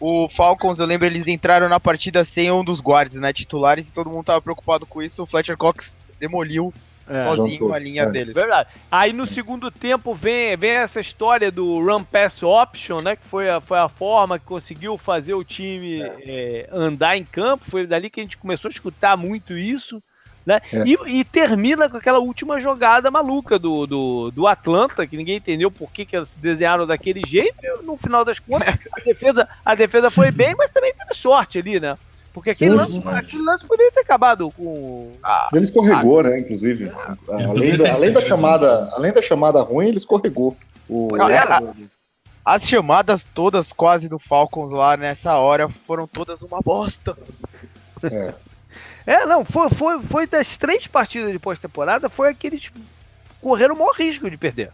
o 0.00 0.28
Falcons, 0.28 0.80
eu 0.80 0.86
lembro, 0.86 1.06
eles 1.06 1.26
entraram 1.28 1.68
na 1.68 1.78
partida 1.78 2.24
sem 2.24 2.50
um 2.50 2.64
dos 2.64 2.80
guards, 2.80 3.16
né, 3.18 3.32
titulares, 3.32 3.88
e 3.88 3.92
todo 3.92 4.10
mundo 4.10 4.24
tava 4.24 4.42
preocupado 4.42 4.84
com 4.84 5.00
isso. 5.00 5.22
O 5.22 5.26
Fletcher 5.26 5.56
Cox 5.56 5.96
demoliu 6.18 6.74
É, 7.08 7.28
sozinho 7.28 7.50
juntou. 7.60 7.72
a 7.72 7.78
linha 7.78 8.02
É. 8.02 8.10
deles. 8.10 8.34
verdade. 8.34 8.68
Aí 8.90 9.12
no 9.12 9.24
segundo 9.24 9.70
tempo 9.70 10.12
vem, 10.12 10.56
vem 10.56 10.72
essa 10.72 11.00
história 11.00 11.52
do 11.52 11.78
Run 11.78 12.02
Pass 12.02 12.42
Option, 12.42 13.00
né? 13.00 13.14
Que 13.14 13.24
foi 13.24 13.48
a, 13.48 13.60
foi 13.60 13.78
a 13.78 13.88
forma 13.88 14.36
que 14.40 14.44
conseguiu 14.44 14.98
fazer 14.98 15.34
o 15.34 15.44
time 15.44 16.00
é, 16.02 16.68
andar 16.72 17.16
em 17.16 17.24
campo. 17.24 17.64
Foi 17.70 17.86
dali 17.86 18.10
que 18.10 18.18
a 18.18 18.24
gente 18.24 18.36
começou 18.36 18.68
a 18.68 18.72
escutar 18.72 19.16
muito 19.16 19.56
isso. 19.56 20.02
Né? 20.46 20.60
É. 20.72 20.84
E, 20.86 21.18
e 21.18 21.24
termina 21.24 21.90
com 21.90 21.96
aquela 21.96 22.20
última 22.20 22.60
jogada 22.60 23.10
maluca 23.10 23.58
do, 23.58 23.84
do, 23.84 24.30
do 24.30 24.46
Atlanta, 24.46 25.04
que 25.04 25.16
ninguém 25.16 25.38
entendeu 25.38 25.72
por 25.72 25.90
que, 25.90 26.06
que 26.06 26.14
elas 26.14 26.28
se 26.28 26.38
desenharam 26.38 26.86
daquele 26.86 27.20
jeito. 27.26 27.56
E 27.60 27.82
no 27.82 27.96
final 27.96 28.24
das 28.24 28.38
contas, 28.38 28.68
a 28.96 29.00
defesa, 29.04 29.48
a 29.64 29.74
defesa 29.74 30.08
foi 30.08 30.30
bem, 30.30 30.54
mas 30.56 30.70
também 30.70 30.94
teve 30.94 31.14
sorte 31.14 31.58
ali, 31.58 31.80
né? 31.80 31.98
Porque 32.32 32.50
aquele, 32.50 32.72
Sim, 32.72 32.76
lance, 32.76 33.02
aquele 33.08 33.42
lance 33.42 33.66
poderia 33.66 33.90
ter 33.90 34.00
acabado 34.00 34.50
com. 34.52 35.10
Ele 35.54 35.64
escorregou, 35.64 36.22
né? 36.22 36.38
Inclusive, 36.38 36.92
além 37.28 37.78
da, 37.78 37.92
além 37.94 38.12
da 38.12 38.20
chamada, 38.20 38.90
além 38.92 39.12
da 39.12 39.22
chamada 39.22 39.62
ruim, 39.62 39.88
ele 39.88 39.96
escorregou. 39.96 40.54
O, 40.86 41.08
As 42.44 42.62
chamadas 42.62 43.26
todas 43.34 43.72
quase 43.72 44.08
do 44.08 44.18
Falcons 44.18 44.70
lá 44.70 44.96
nessa 44.96 45.34
hora 45.36 45.68
foram 45.86 46.06
todas 46.06 46.42
uma 46.42 46.60
bosta. 46.60 47.16
É, 48.04 48.34
não, 49.26 49.44
foi, 49.44 49.68
foi, 49.70 50.00
foi 50.00 50.26
das 50.26 50.56
três 50.56 50.86
partidas 50.86 51.30
de 51.30 51.38
pós-temporada, 51.38 52.08
foi 52.08 52.30
aqueles 52.30 52.70
correram 53.40 53.74
o 53.74 53.78
maior 53.78 53.92
risco 53.92 54.28
de 54.28 54.36
perder. 54.36 54.70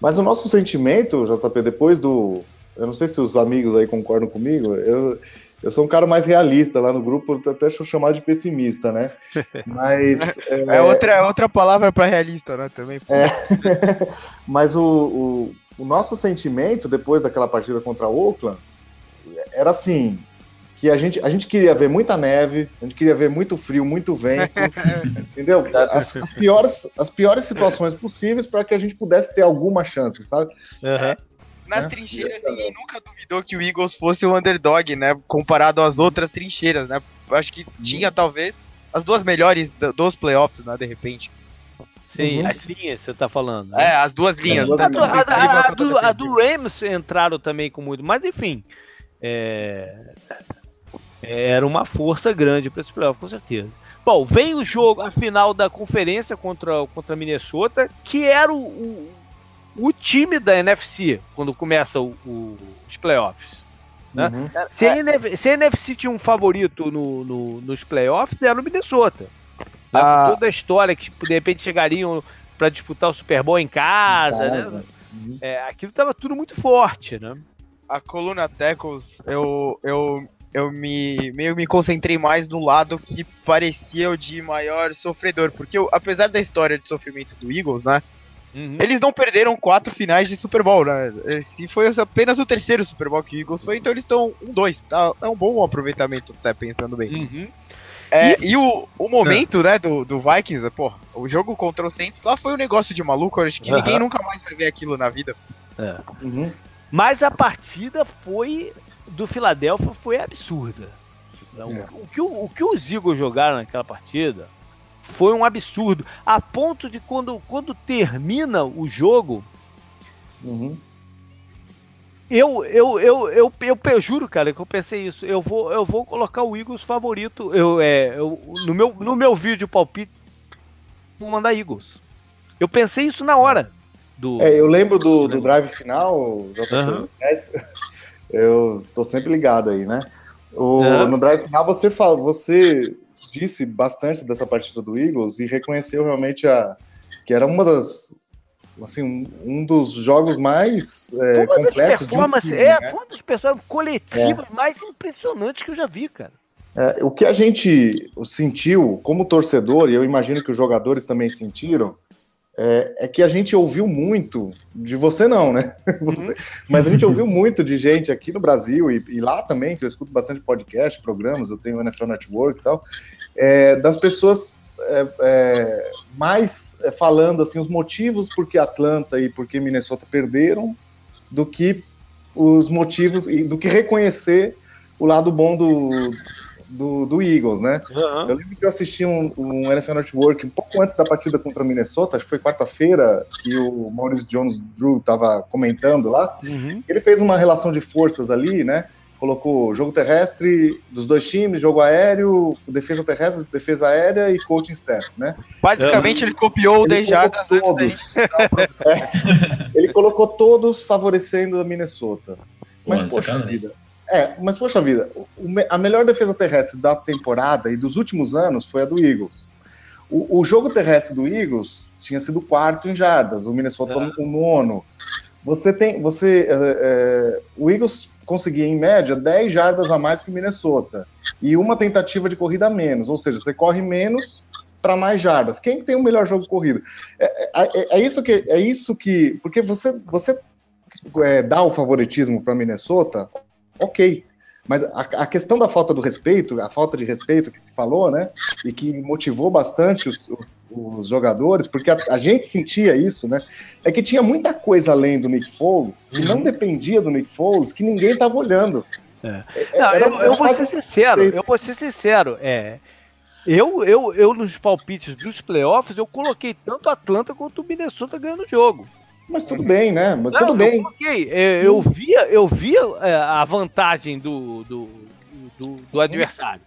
Mas 0.00 0.18
o 0.18 0.22
nosso 0.22 0.48
sentimento, 0.48 1.24
JP, 1.24 1.62
depois 1.62 1.98
do. 1.98 2.42
Eu 2.76 2.86
não 2.86 2.92
sei 2.92 3.08
se 3.08 3.20
os 3.20 3.36
amigos 3.36 3.76
aí 3.76 3.86
concordam 3.86 4.28
comigo, 4.28 4.74
eu, 4.74 5.18
eu 5.62 5.70
sou 5.70 5.84
um 5.84 5.88
cara 5.88 6.06
mais 6.06 6.26
realista 6.26 6.80
lá 6.80 6.92
no 6.92 7.00
grupo, 7.00 7.40
até 7.48 7.70
sou 7.70 7.86
chamado 7.86 8.14
de 8.14 8.20
pessimista, 8.20 8.90
né? 8.90 9.12
Mas. 9.64 10.38
É, 10.48 10.82
outra, 10.82 11.12
é 11.12 11.22
outra 11.22 11.48
palavra 11.48 11.92
pra 11.92 12.06
realista, 12.06 12.56
né, 12.56 12.68
também. 12.74 12.98
pô. 12.98 13.14
Mas 14.46 14.74
o, 14.74 14.82
o, 14.82 15.54
o 15.78 15.84
nosso 15.84 16.16
sentimento 16.16 16.88
depois 16.88 17.22
daquela 17.22 17.48
partida 17.48 17.80
contra 17.80 18.08
o 18.08 18.28
Oakland 18.28 18.58
era 19.52 19.70
assim. 19.70 20.18
Que 20.78 20.90
a 20.90 20.96
gente, 20.96 21.18
a 21.24 21.28
gente 21.30 21.46
queria 21.46 21.74
ver 21.74 21.88
muita 21.88 22.16
neve, 22.18 22.68
a 22.80 22.84
gente 22.84 22.94
queria 22.94 23.14
ver 23.14 23.30
muito 23.30 23.56
frio, 23.56 23.84
muito 23.84 24.14
vento, 24.14 24.52
entendeu? 25.32 25.64
As, 25.90 26.14
as 26.16 26.30
piores, 26.34 26.82
as 26.98 27.08
piores 27.10 27.44
situações 27.46 27.94
possíveis 27.94 28.46
para 28.46 28.62
que 28.64 28.74
a 28.74 28.78
gente 28.78 28.94
pudesse 28.94 29.34
ter 29.34 29.42
alguma 29.42 29.84
chance, 29.84 30.22
sabe? 30.24 30.50
Nas 31.66 31.86
É, 31.86 31.88
trincheiras, 31.88 32.42
ninguém 32.44 32.72
nunca 32.72 33.00
duvidou 33.00 33.42
que 33.42 33.56
o 33.56 33.62
Eagles 33.62 33.96
fosse 33.96 34.24
o 34.26 34.36
underdog, 34.36 34.94
né? 34.94 35.14
Comparado 35.26 35.80
às 35.82 35.98
outras 35.98 36.30
trincheiras, 36.30 36.88
né? 36.88 37.00
Eu 37.28 37.36
Acho 37.36 37.50
que 37.50 37.64
tinha, 37.82 38.12
talvez, 38.12 38.54
as 38.92 39.02
duas 39.02 39.24
melhores 39.24 39.70
do- 39.70 39.92
dos 39.92 40.14
playoffs, 40.14 40.64
né? 40.64 40.76
De 40.78 40.86
repente. 40.86 41.28
Sim, 42.10 42.42
Uhum. 42.42 42.46
as 42.48 42.58
linhas 42.64 43.00
você 43.00 43.12
tá 43.14 43.28
falando. 43.28 43.70
né? 43.70 43.84
É, 43.84 43.96
as 43.96 44.12
duas 44.14 44.38
linhas. 44.38 44.66
duas 44.66 44.80
A, 44.80 44.88
do, 44.88 44.98
a- 45.02 45.06
a- 45.26 45.68
a 45.68 45.74
do, 45.74 46.12
do 46.14 46.34
Rams 46.34 46.82
entraram 46.82 47.38
também 47.38 47.70
com 47.70 47.82
muito, 47.82 48.04
mas 48.04 48.22
enfim. 48.24 48.62
é, 49.20 49.92
era 51.22 51.66
uma 51.66 51.84
força 51.84 52.32
grande 52.32 52.70
para 52.70 52.80
esse 52.82 52.92
playoff, 52.92 53.18
com 53.18 53.28
certeza. 53.28 53.70
Bom, 54.04 54.24
vem 54.24 54.54
o 54.54 54.64
jogo, 54.64 55.00
a 55.00 55.10
final 55.10 55.52
da 55.52 55.68
conferência 55.68 56.36
contra, 56.36 56.86
contra 56.94 57.16
Minnesota, 57.16 57.88
que 58.04 58.24
era 58.24 58.52
o, 58.52 58.58
o, 58.58 59.12
o 59.78 59.92
time 59.92 60.38
da 60.38 60.56
NFC 60.56 61.20
quando 61.34 61.52
começa 61.52 62.00
o- 62.00 62.14
o- 62.24 62.56
os 62.88 62.96
playoffs. 62.96 63.58
Né? 64.14 64.28
Uhum. 64.28 64.48
Se 64.70 64.86
a, 64.86 64.96
NF 64.98 65.36
se 65.36 65.48
a 65.50 65.52
NFC 65.54 65.94
tinha 65.94 66.10
um 66.10 66.18
favorito 66.18 66.90
no, 66.90 67.24
no- 67.24 67.60
nos 67.60 67.82
playoffs, 67.82 68.40
era 68.40 68.58
o 68.58 68.62
Minnesota. 68.62 69.24
Né? 69.92 70.00
Ah. 70.00 70.26
Com 70.28 70.34
toda 70.34 70.46
a 70.46 70.50
história 70.50 70.94
que 70.96 71.10
de 71.10 71.34
repente 71.34 71.62
chegariam 71.62 72.22
para 72.56 72.68
disputar 72.68 73.10
o 73.10 73.14
Super 73.14 73.42
Bowl 73.42 73.58
em 73.58 73.68
casa, 73.68 74.48
né? 74.50 74.58
Casa. 74.62 74.84
Uhum. 75.12 75.38
É, 75.40 75.60
aquilo 75.68 75.92
tava 75.92 76.14
tudo 76.14 76.34
muito 76.36 76.54
forte, 76.60 77.18
né? 77.18 77.36
a 77.88 78.00
coluna 78.00 78.48
Tackles, 78.48 79.18
eu, 79.26 79.78
eu, 79.82 80.28
eu 80.54 80.70
me 80.70 81.32
meio 81.32 81.54
me 81.54 81.66
concentrei 81.66 82.18
mais 82.18 82.48
no 82.48 82.58
lado 82.64 82.98
que 83.04 83.24
parecia 83.44 84.10
o 84.10 84.16
de 84.16 84.40
maior 84.42 84.94
sofredor, 84.94 85.52
porque 85.56 85.78
eu- 85.78 85.88
apesar 85.92 86.28
da 86.28 86.40
história 86.40 86.78
de 86.78 86.88
sofrimento 86.88 87.36
do 87.40 87.52
Eagles, 87.52 87.82
né, 87.84 88.00
eles 88.80 89.00
não 89.00 89.12
perderam 89.12 89.56
quatro 89.56 89.94
finais 89.94 90.28
de 90.28 90.36
Super 90.36 90.62
Bowl, 90.62 90.84
né, 90.84 91.12
esse 91.26 91.68
foi 91.68 91.88
apenas 91.98 92.38
o 92.38 92.46
terceiro 92.46 92.84
Super 92.84 93.08
Bowl 93.08 93.22
que 93.22 93.36
o 93.36 93.40
Eagles 93.40 93.62
foi, 93.62 93.76
então 93.78 93.92
eles 93.92 94.04
estão 94.04 94.32
um 94.42 94.52
dois, 94.54 94.82
tá, 94.88 95.12
é 95.22 95.28
um 95.28 95.36
bom 95.36 95.62
aproveitamento 95.62 96.34
até 96.38 96.54
pensando 96.54 96.96
bem. 96.96 97.12
Uhum. 97.14 97.48
É, 98.12 98.36
e 98.40 98.56
o, 98.56 98.88
o 98.98 99.08
momento, 99.10 99.62
né, 99.62 99.78
do, 99.78 100.04
do 100.04 100.20
Vikings, 100.20 100.70
pô, 100.70 100.92
o 101.14 101.28
jogo 101.28 101.56
contra 101.56 101.86
o 101.86 101.90
Saints 101.90 102.22
lá 102.24 102.36
foi 102.36 102.54
um 102.54 102.56
negócio 102.56 102.94
de 102.94 103.02
maluco, 103.02 103.40
eu 103.40 103.46
acho 103.46 103.60
que 103.60 103.70
Aham. 103.70 103.78
ninguém 103.82 103.98
nunca 103.98 104.22
mais 104.22 104.42
vai 104.42 104.54
ver 104.54 104.66
aquilo 104.68 104.96
na 104.96 105.10
vida. 105.10 105.34
Uhum. 106.22 106.52
Mas 106.90 107.22
a 107.22 107.30
partida 107.30 108.04
foi 108.04 108.72
do 109.08 109.26
Philadelphia 109.26 109.92
foi 109.94 110.18
absurda. 110.18 110.90
O, 111.54 111.72
É. 111.72 111.86
o 111.92 112.06
que, 112.06 112.20
o, 112.20 112.44
o 112.44 112.48
que 112.48 112.64
os 112.64 112.90
Eagles 112.90 113.18
jogaram 113.18 113.56
naquela 113.56 113.84
partida 113.84 114.48
foi 115.02 115.32
um 115.32 115.44
absurdo. 115.44 116.04
A 116.24 116.40
ponto 116.40 116.90
de 116.90 117.00
quando, 117.00 117.40
quando 117.48 117.74
termina 117.74 118.64
o 118.64 118.86
jogo, 118.86 119.42
Uhum. 120.44 120.76
eu, 122.28 122.64
eu, 122.64 123.00
eu, 123.00 123.28
eu, 123.30 123.52
eu, 123.60 123.78
eu 123.84 124.00
juro, 124.00 124.28
cara, 124.28 124.52
que 124.52 124.60
eu 124.60 124.66
pensei 124.66 125.06
isso. 125.06 125.24
Eu 125.24 125.40
vou, 125.40 125.72
eu 125.72 125.84
vou 125.84 126.04
colocar 126.04 126.42
o 126.42 126.56
Eagles 126.56 126.82
favorito. 126.82 127.54
Eu, 127.54 127.80
é, 127.80 128.18
eu, 128.18 128.38
no, 128.66 128.74
meu, 128.74 128.94
no 128.94 129.16
meu 129.16 129.34
vídeo 129.34 129.66
palpite, 129.66 130.12
vou 131.18 131.30
mandar 131.30 131.54
Eagles. 131.54 131.98
Eu 132.60 132.68
pensei 132.68 133.06
isso 133.06 133.24
na 133.24 133.36
hora. 133.36 133.72
Do, 134.18 134.40
É, 134.40 134.58
eu 134.58 134.66
lembro 134.66 134.98
do, 134.98 135.28
do 135.28 135.40
drive 135.40 135.68
final, 135.68 136.40
JP, 136.54 136.74
Aham. 136.74 137.08
eu 138.30 138.86
tô 138.94 139.04
sempre 139.04 139.32
ligado 139.32 139.70
aí, 139.70 139.84
né? 139.84 140.00
O, 140.52 140.82
Aham. 140.82 141.08
No 141.08 141.18
drive 141.18 141.44
final 141.44 141.64
você 141.64 141.90
fala, 141.90 142.16
você 142.16 142.96
disse 143.32 143.66
bastante 143.66 144.24
dessa 144.24 144.46
partida 144.46 144.80
do 144.80 144.98
Eagles 144.98 145.38
e 145.38 145.46
reconheceu 145.46 146.04
realmente 146.04 146.46
a 146.46 146.76
que 147.26 147.34
era 147.34 147.46
uma 147.46 147.64
das 147.64 148.14
assim 148.82 149.02
um, 149.02 149.24
um 149.44 149.64
dos 149.64 149.92
jogos 149.92 150.36
mais 150.36 151.12
é, 151.14 151.46
completos 151.46 152.06
de 152.06 152.14
um 152.14 152.18
performances, 152.18 152.50
time, 152.50 152.62
é, 152.62 152.80
né? 152.80 152.92
uma 152.92 153.06
das 153.06 153.22
pessoas 153.22 153.56
coletivas 153.66 154.46
mais 154.50 154.80
impressionantes 154.82 155.62
que 155.62 155.70
eu 155.70 155.74
já 155.74 155.86
vi, 155.86 156.08
cara. 156.08 156.32
É, 156.76 157.02
o 157.02 157.10
que 157.10 157.24
a 157.24 157.32
gente 157.32 158.12
sentiu 158.24 159.00
como 159.02 159.24
torcedor, 159.24 159.88
e 159.88 159.94
eu 159.94 160.04
imagino 160.04 160.44
que 160.44 160.50
os 160.50 160.56
jogadores 160.56 161.06
também 161.06 161.30
sentiram, 161.30 161.96
é, 162.58 162.94
é 163.00 163.08
que 163.08 163.22
a 163.22 163.28
gente 163.28 163.54
ouviu 163.54 163.86
muito, 163.86 164.50
de 164.74 164.96
você 164.96 165.28
não, 165.28 165.52
né? 165.52 165.76
Você- 166.00 166.34
mas 166.68 166.86
a 166.86 166.90
gente 166.90 167.04
ouviu 167.04 167.26
muito 167.26 167.62
de 167.62 167.76
gente 167.76 168.10
aqui 168.10 168.32
no 168.32 168.40
Brasil 168.40 168.90
e, 168.90 169.04
e 169.08 169.20
lá 169.20 169.42
também, 169.42 169.76
que 169.76 169.84
eu 169.84 169.88
escuto 169.88 170.10
bastante 170.10 170.40
podcast, 170.40 171.00
programas, 171.02 171.50
eu 171.50 171.58
tenho 171.58 171.76
o 171.76 171.80
NFL 171.82 172.06
Network 172.06 172.60
e 172.60 172.62
tal, 172.62 172.82
é, 173.36 173.76
das 173.76 173.98
pessoas 173.98 174.54
é, 174.80 175.08
é, 175.20 175.86
mais 176.16 176.78
é, 176.82 176.90
falando 176.90 177.42
assim 177.42 177.58
os 177.58 177.68
motivos 177.68 178.28
por 178.28 178.46
que 178.46 178.58
Atlanta 178.58 179.20
e 179.20 179.28
por 179.28 179.46
que 179.46 179.60
Minnesota 179.60 180.06
perderam 180.10 180.76
do 181.30 181.44
que 181.44 181.82
os 182.34 182.68
motivos 182.68 183.26
e 183.26 183.42
do 183.42 183.56
que 183.56 183.68
reconhecer 183.68 184.56
o 184.98 185.06
lado 185.06 185.30
bom 185.32 185.56
do, 185.56 186.10
do, 186.68 187.06
do 187.06 187.22
Eagles, 187.22 187.60
né? 187.60 187.80
Eu 187.90 188.34
lembro 188.34 188.56
que 188.56 188.64
eu 188.64 188.68
assisti 188.68 189.04
um, 189.04 189.32
um 189.36 189.72
NFL 189.72 189.94
Network 189.94 190.46
um 190.46 190.50
pouco 190.50 190.82
antes 190.82 190.96
da 190.96 191.04
partida 191.04 191.38
contra 191.38 191.62
a 191.62 191.66
Minnesota, 191.66 192.16
acho 192.16 192.26
que 192.26 192.30
foi 192.30 192.38
quarta-feira, 192.38 193.26
que 193.42 193.56
o 193.56 193.90
Maurice 193.90 194.26
Jones 194.26 194.58
Drew 194.76 194.98
estava 194.98 195.42
comentando 195.42 196.08
lá. 196.08 196.38
Uhum. 196.42 196.82
Ele 196.88 197.00
fez 197.00 197.20
uma 197.20 197.36
relação 197.36 197.72
de 197.72 197.80
forças 197.80 198.30
ali, 198.30 198.64
né? 198.64 198.84
Colocou 199.18 199.74
jogo 199.74 199.92
terrestre 199.92 200.78
dos 200.90 201.06
dois 201.06 201.26
times, 201.28 201.62
jogo 201.62 201.80
aéreo, 201.80 202.56
defesa 202.68 203.02
terrestre, 203.02 203.46
defesa 203.50 203.88
aérea 203.88 204.30
e 204.30 204.38
coaching 204.38 204.72
staff, 204.72 205.10
né? 205.16 205.34
Basicamente, 205.62 206.22
ele 206.22 206.34
copiou 206.34 206.80
o 206.80 206.84
Ele 206.84 206.96
10 206.96 207.08
jardas 207.08 207.48
colocou 207.48 207.78
antes 207.80 208.14
da 208.16 208.48
todos. 208.48 208.66
É. 208.86 209.70
ele 209.74 209.92
colocou 209.92 210.26
todos 210.28 210.82
favorecendo 210.82 211.58
a 211.58 211.64
Minnesota. 211.64 212.38
Mas, 212.86 213.02
Pô, 213.04 213.16
poxa 213.16 213.38
vida. 213.38 213.72
É, 214.08 214.34
mas 214.40 214.58
poxa 214.58 214.80
vida, 214.80 215.10
a 215.68 215.78
melhor 215.78 216.04
defesa 216.04 216.32
terrestre 216.32 216.78
da 216.78 216.94
temporada 216.94 217.70
e 217.70 217.76
dos 217.76 217.96
últimos 217.96 218.34
anos 218.34 218.64
foi 218.64 218.82
a 218.82 218.84
do 218.84 219.04
Eagles. 219.04 219.46
O, 220.08 220.40
o 220.40 220.44
jogo 220.44 220.70
terrestre 220.70 221.14
do 221.14 221.26
Eagles 221.26 221.88
tinha 222.00 222.20
sido 222.20 222.40
quarto 222.40 222.88
em 222.88 222.94
jardas, 222.94 223.46
o 223.46 223.52
Minnesota 223.52 223.98
o 223.98 224.26
nono. 224.26 224.84
Você 225.42 225.72
tem, 225.72 226.00
você, 226.00 226.46
é, 226.48 226.54
é, 226.54 227.40
o 227.56 227.70
Eagles 227.70 228.08
conseguia 228.24 228.66
em 228.66 228.78
média 228.78 229.16
10 229.16 229.52
jardas 229.52 229.90
a 229.90 229.98
mais 229.98 230.20
que 230.20 230.30
o 230.30 230.34
Minnesota 230.34 231.06
e 231.40 231.56
uma 231.56 231.76
tentativa 231.76 232.28
de 232.28 232.36
corrida 232.36 232.66
a 232.66 232.70
menos, 232.70 233.08
ou 233.08 233.16
seja, 233.16 233.40
você 233.40 233.54
corre 233.54 233.82
menos 233.82 234.44
para 234.82 234.96
mais 234.96 235.20
jardas. 235.20 235.58
Quem 235.58 235.78
que 235.78 235.84
tem 235.84 235.96
o 235.96 236.02
melhor 236.02 236.26
jogo 236.26 236.46
corrido? 236.46 236.80
É, 237.18 237.24
é- 237.26 237.62
é- 237.62 237.98
é 237.98 238.00
isso 238.00 238.22
que 238.22 238.44
é 238.48 238.58
isso 238.58 238.94
que 238.94 239.38
porque 239.42 239.62
você 239.62 239.98
você 240.06 240.38
é, 241.22 241.42
dá 241.42 241.62
o 241.62 241.70
favoritismo 241.70 242.42
para 242.42 242.54
Minnesota, 242.54 243.28
ok. 243.78 244.24
Mas 244.68 244.82
a, 244.82 245.00
a 245.22 245.26
questão 245.26 245.56
da 245.56 245.68
falta 245.68 245.94
do 245.94 246.00
respeito, 246.00 246.60
a 246.60 246.68
falta 246.68 246.96
de 246.96 247.04
respeito 247.04 247.52
que 247.52 247.60
se 247.60 247.70
falou, 247.70 248.10
né? 248.10 248.30
E 248.64 248.72
que 248.72 248.92
motivou 249.00 249.48
bastante 249.48 250.08
os, 250.08 250.28
os- 250.28 250.66
os 250.68 251.08
jogadores, 251.08 251.68
porque 251.68 251.88
a, 251.88 251.96
a 252.10 252.18
gente 252.18 252.46
sentia 252.46 252.96
isso, 252.96 253.28
né? 253.28 253.38
É 253.84 253.92
que 253.92 254.02
tinha 254.02 254.22
muita 254.24 254.52
coisa 254.52 254.90
além 254.90 255.20
do 255.20 255.28
Nick 255.28 255.52
Foles, 255.52 256.10
que 256.10 256.20
não 256.26 256.42
dependia 256.42 257.00
do 257.00 257.10
Nick 257.10 257.30
Foles, 257.30 257.72
que 257.72 257.84
ninguém 257.84 258.10
estava 258.10 258.36
olhando. 258.36 258.84
É. 259.22 259.44
É- 259.54 259.78
Não, 259.78 259.90
era- 259.92 260.06
eu, 260.08 260.20
eu 260.20 260.34
vou 260.34 260.48
ser 260.52 260.66
sincero, 260.66 261.22
eu 261.22 261.44
vou 261.46 261.56
ser 261.58 261.74
sincero. 261.76 262.36
É, 262.40 262.80
eu, 263.46 263.84
eu, 263.84 264.12
eu 264.14 264.34
nos 264.34 264.58
palpites 264.58 265.14
dos 265.14 265.40
playoffs, 265.40 265.96
eu 265.96 266.06
coloquei 266.08 266.52
tanto 266.52 266.88
Atlanta 266.88 267.32
quanto 267.36 267.62
o 267.62 267.64
Minnesota 267.64 268.18
ganhando 268.18 268.42
o 268.42 268.48
jogo. 268.48 268.88
Mas 269.28 269.44
tudo 269.44 269.62
bem, 269.62 269.90
né? 269.92 270.14
Mas 270.14 270.32
Não, 270.32 270.38
tudo 270.40 270.50
eu 270.52 270.56
bem. 270.56 270.84
é, 271.30 271.66
eu 271.66 271.80
via, 271.82 272.26
eu 272.26 272.46
via 272.46 272.80
é, 273.00 273.14
a 273.14 273.44
vantagem 273.44 274.18
do, 274.18 274.62
do, 274.64 274.88
do, 275.58 275.76
do 275.92 276.00
adversário. 276.00 276.60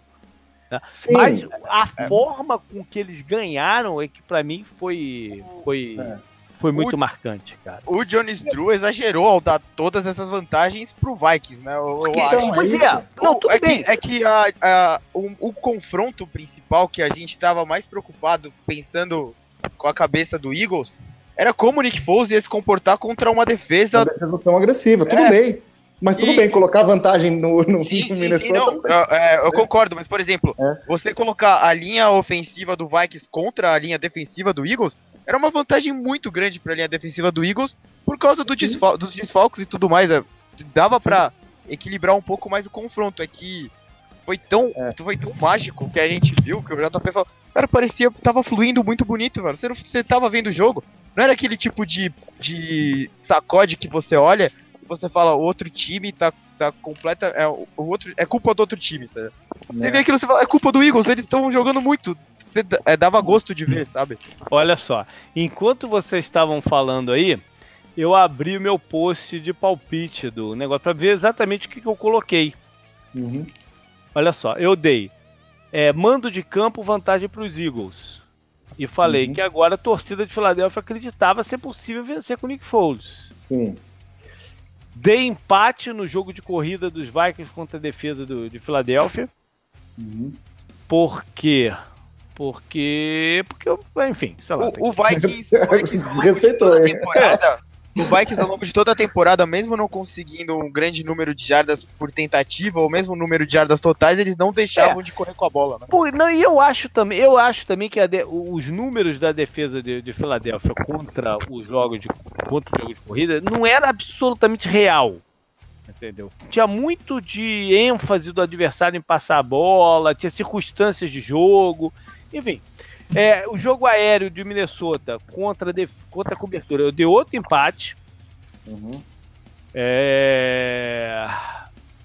Sim, 0.92 1.12
Mas 1.14 1.44
a 1.68 1.84
forma 2.06 2.58
com 2.58 2.84
que 2.84 2.98
eles 3.00 3.22
ganharam 3.22 4.00
é 4.00 4.06
que 4.06 4.22
pra 4.22 4.40
mim 4.42 4.64
foi, 4.78 5.42
foi, 5.64 5.96
É. 5.98 6.18
foi 6.60 6.70
muito 6.70 6.96
marcante, 6.96 7.56
cara. 7.64 7.82
O 7.84 8.04
Jones 8.04 8.40
Drew 8.40 8.70
exagerou 8.70 9.26
ao 9.26 9.40
dar 9.40 9.60
todas 9.74 10.06
essas 10.06 10.28
vantagens 10.28 10.92
pro 10.92 11.16
Vikings, 11.16 11.64
né? 11.64 11.74
Eu, 11.74 12.04
eu 12.06 12.22
acho. 12.22 12.52
pois 12.54 12.72
isso. 12.72 12.84
é, 12.84 13.02
não, 13.20 13.32
O- 13.32 13.34
tudo 13.36 13.52
é, 13.52 13.58
bem. 13.58 13.82
que, 13.82 13.90
é 13.90 13.96
que 13.96 14.24
a, 14.24 14.52
a- 14.60 15.00
o, 15.12 15.48
o 15.48 15.52
confronto 15.52 16.24
principal 16.24 16.88
que 16.88 17.02
a 17.02 17.08
gente 17.10 17.36
tava 17.36 17.64
mais 17.64 17.88
preocupado 17.88 18.52
pensando 18.64 19.34
com 19.76 19.88
a 19.88 19.94
cabeça 19.94 20.38
do 20.38 20.54
Eagles 20.54 20.94
era 21.40 21.54
como 21.54 21.80
o 21.80 21.82
Nick 21.82 22.00
Foles 22.02 22.30
ia 22.30 22.40
se 22.40 22.48
comportar 22.48 22.98
contra 22.98 23.30
uma 23.30 23.40
uma 23.40 23.46
defesa. 23.46 24.04
defesa 24.04 24.38
tão 24.38 24.56
agressiva, 24.56 25.06
tudo 25.06 25.22
É. 25.22 25.30
bem. 25.30 25.62
Mas 26.02 26.16
tudo 26.16 26.32
E- 26.32 26.36
bem, 26.36 26.48
colocar 26.50 26.82
vantagem 26.82 27.30
no, 27.30 27.58
no 27.62 27.84
Sim, 27.84 28.12
Minnesota. 28.14 28.44
sim, 28.44 28.52
não. 28.52 28.82
Eu, 28.84 29.04
é, 29.10 29.46
eu 29.46 29.52
concordo, 29.52 29.94
mas 29.96 30.06
por 30.08 30.18
exemplo, 30.20 30.54
É. 30.58 30.86
você 30.86 31.12
colocar 31.14 31.64
a 31.64 31.72
linha 31.74 32.10
ofensiva 32.10 32.74
do 32.76 32.86
Vikings 32.88 33.26
contra 33.30 33.72
a 33.74 33.78
linha 33.78 33.98
defensiva 33.98 34.52
do 34.52 34.66
Eagles 34.66 34.94
era 35.26 35.36
uma 35.38 35.50
vantagem 35.50 35.92
muito 35.92 36.30
grande 36.30 36.58
pra 36.60 36.74
linha 36.74 36.88
defensiva 36.88 37.30
do 37.32 37.44
Eagles 37.44 37.76
por 38.04 38.18
causa 38.18 38.44
do 38.44 38.54
desfal- 38.56 38.96
dos 38.98 39.12
desfalques 39.12 39.62
e 39.62 39.66
tudo 39.66 39.88
mais. 39.88 40.10
é. 40.10 40.22
Dava 40.74 40.98
pra 41.00 41.32
equilibrar 41.68 42.14
um 42.16 42.22
pouco 42.22 42.50
mais 42.50 42.66
o 42.66 42.70
confronto. 42.70 43.22
É 43.22 43.26
que 43.26 43.70
foi 44.26 44.36
tão, 44.38 44.72
É. 44.76 44.92
foi 44.98 45.16
tão 45.16 45.32
mágico 45.40 45.88
que 45.90 46.00
a 46.00 46.08
gente 46.08 46.34
viu 46.42 46.62
que 46.62 46.72
o 46.72 46.76
JP 46.76 47.12
falou. 47.12 47.28
Cara, 47.54 47.66
parecia 47.68 48.10
tava 48.22 48.42
fluindo 48.42 48.82
muito 48.84 49.04
bonito, 49.04 49.42
velho. 49.42 49.56
Você, 49.56 49.68
não, 49.68 49.74
você 49.74 50.02
tava 50.04 50.28
vendo 50.30 50.46
o 50.48 50.52
jogo. 50.52 50.82
Não 51.16 51.24
era 51.24 51.32
aquele 51.32 51.56
tipo 51.56 51.84
de, 51.84 52.12
de 52.38 53.10
sacode 53.24 53.76
que 53.76 53.88
você 53.88 54.16
olha 54.16 54.50
e 54.82 54.86
você 54.86 55.08
fala, 55.08 55.34
o 55.34 55.40
outro 55.40 55.68
time 55.68 56.12
tá, 56.12 56.32
tá 56.58 56.72
completa. 56.72 57.26
É, 57.26 57.46
o 57.46 57.66
outro, 57.76 58.12
é 58.16 58.24
culpa 58.24 58.54
do 58.54 58.60
outro 58.60 58.78
time, 58.78 59.08
tá? 59.08 59.30
Você 59.66 59.86
né? 59.86 59.90
vê 59.90 59.98
aquilo, 59.98 60.18
você 60.18 60.26
fala, 60.26 60.42
é 60.42 60.46
culpa 60.46 60.72
do 60.72 60.82
Eagles, 60.82 61.06
eles 61.06 61.24
estão 61.24 61.50
jogando 61.50 61.80
muito. 61.80 62.16
Você, 62.48 62.64
é, 62.84 62.96
dava 62.96 63.20
gosto 63.20 63.54
de 63.54 63.64
ver, 63.64 63.86
sabe? 63.86 64.18
Olha 64.50 64.76
só, 64.76 65.06
enquanto 65.34 65.88
vocês 65.88 66.24
estavam 66.24 66.60
falando 66.60 67.12
aí, 67.12 67.38
eu 67.96 68.14
abri 68.14 68.56
o 68.56 68.60
meu 68.60 68.78
post 68.78 69.38
de 69.38 69.52
palpite 69.52 70.30
do 70.30 70.54
negócio 70.54 70.80
pra 70.80 70.92
ver 70.92 71.14
exatamente 71.14 71.66
o 71.66 71.70
que, 71.70 71.80
que 71.80 71.86
eu 71.86 71.96
coloquei. 71.96 72.54
Uhum. 73.14 73.46
Olha 74.14 74.32
só, 74.32 74.54
eu 74.54 74.74
dei 74.74 75.10
é, 75.72 75.92
mando 75.92 76.30
de 76.30 76.42
campo 76.42 76.82
vantagem 76.82 77.28
para 77.28 77.42
os 77.42 77.58
Eagles. 77.58 78.19
E 78.78 78.86
falei 78.86 79.26
Uhum. 79.26 79.34
que 79.34 79.40
agora 79.40 79.74
a 79.74 79.78
torcida 79.78 80.24
de 80.26 80.32
Filadélfia 80.32 80.80
acreditava 80.80 81.42
ser 81.42 81.58
possível 81.58 82.02
vencer 82.04 82.38
com 82.38 82.46
o 82.46 82.48
Nick 82.48 82.64
Foles. 82.64 83.30
Sim. 83.48 83.76
Dei 84.94 85.26
empate 85.26 85.92
no 85.92 86.06
jogo 86.06 86.32
de 86.32 86.42
corrida 86.42 86.90
dos 86.90 87.08
Vikings 87.08 87.52
contra 87.52 87.76
a 87.78 87.80
defesa 87.80 88.24
do- 88.26 88.48
de 88.48 88.58
Filadélfia. 88.58 89.28
Uhum. 89.98 90.32
Por 90.88 91.24
quê? 91.34 91.72
Porque. 92.34 93.44
Porque, 93.48 93.68
enfim, 94.08 94.34
sei 94.46 94.56
lá. 94.56 94.70
O, 94.78 94.92
Vikings, 94.92 95.50
o 95.56 95.70
Vikings 95.70 96.20
Respeitou, 96.20 96.84
hein? 96.86 96.96
O 97.96 98.04
Vikings 98.04 98.40
ao 98.40 98.48
longo 98.48 98.64
de 98.64 98.72
toda 98.72 98.92
a 98.92 98.96
temporada, 98.96 99.44
mesmo 99.46 99.76
não 99.76 99.88
conseguindo 99.88 100.56
um 100.56 100.70
grande 100.70 101.04
número 101.04 101.34
de 101.34 101.44
jardas 101.46 101.84
por 101.98 102.12
tentativa, 102.12 102.80
ou 102.80 102.88
mesmo 102.88 103.14
um 103.14 103.18
número 103.18 103.44
de 103.44 103.52
jardas 103.52 103.80
totais, 103.80 104.18
eles 104.18 104.36
não 104.36 104.52
deixavam 104.52 105.02
de 105.02 105.12
correr 105.12 105.34
com 105.34 105.44
a 105.44 105.50
bola, 105.50 105.78
né? 105.78 105.86
Pô, 105.90 106.08
não, 106.10 106.30
e 106.30 106.40
eu 106.42 106.60
acho 106.60 106.88
também, 106.88 107.18
eu 107.18 107.36
acho 107.36 107.66
também 107.66 107.88
que 107.88 107.98
a 107.98 108.06
de- 108.06 108.24
os 108.24 108.68
números 108.68 109.18
da 109.18 109.32
defesa 109.32 109.82
de, 109.82 110.00
de 110.00 110.12
Filadélfia 110.12 110.72
contra 110.86 111.38
os 111.50 111.66
jogos 111.66 111.98
de 112.00 112.08
contra 112.48 112.74
o 112.74 112.78
jogo 112.78 112.94
de 112.94 113.00
corrida 113.00 113.40
não 113.40 113.66
era 113.66 113.88
absolutamente 113.88 114.68
real. 114.68 115.16
Entendeu? 115.88 116.30
Tinha 116.48 116.66
muito 116.68 117.20
de 117.20 117.74
ênfase 117.74 118.32
do 118.32 118.40
adversário 118.40 118.96
em 118.96 119.02
passar 119.02 119.38
a 119.38 119.42
bola, 119.42 120.14
tinha 120.14 120.30
circunstâncias 120.30 121.10
de 121.10 121.18
jogo, 121.20 121.92
enfim. 122.32 122.60
É, 123.14 123.44
o 123.48 123.58
jogo 123.58 123.86
aéreo 123.86 124.30
de 124.30 124.44
Minnesota 124.44 125.18
contra, 125.32 125.72
def- 125.72 126.04
contra 126.10 126.34
a 126.34 126.36
cobertura, 126.36 126.84
eu 126.84 126.92
dei 126.92 127.06
outro 127.06 127.36
empate. 127.36 127.96
Uhum. 128.66 129.02
É... 129.74 131.26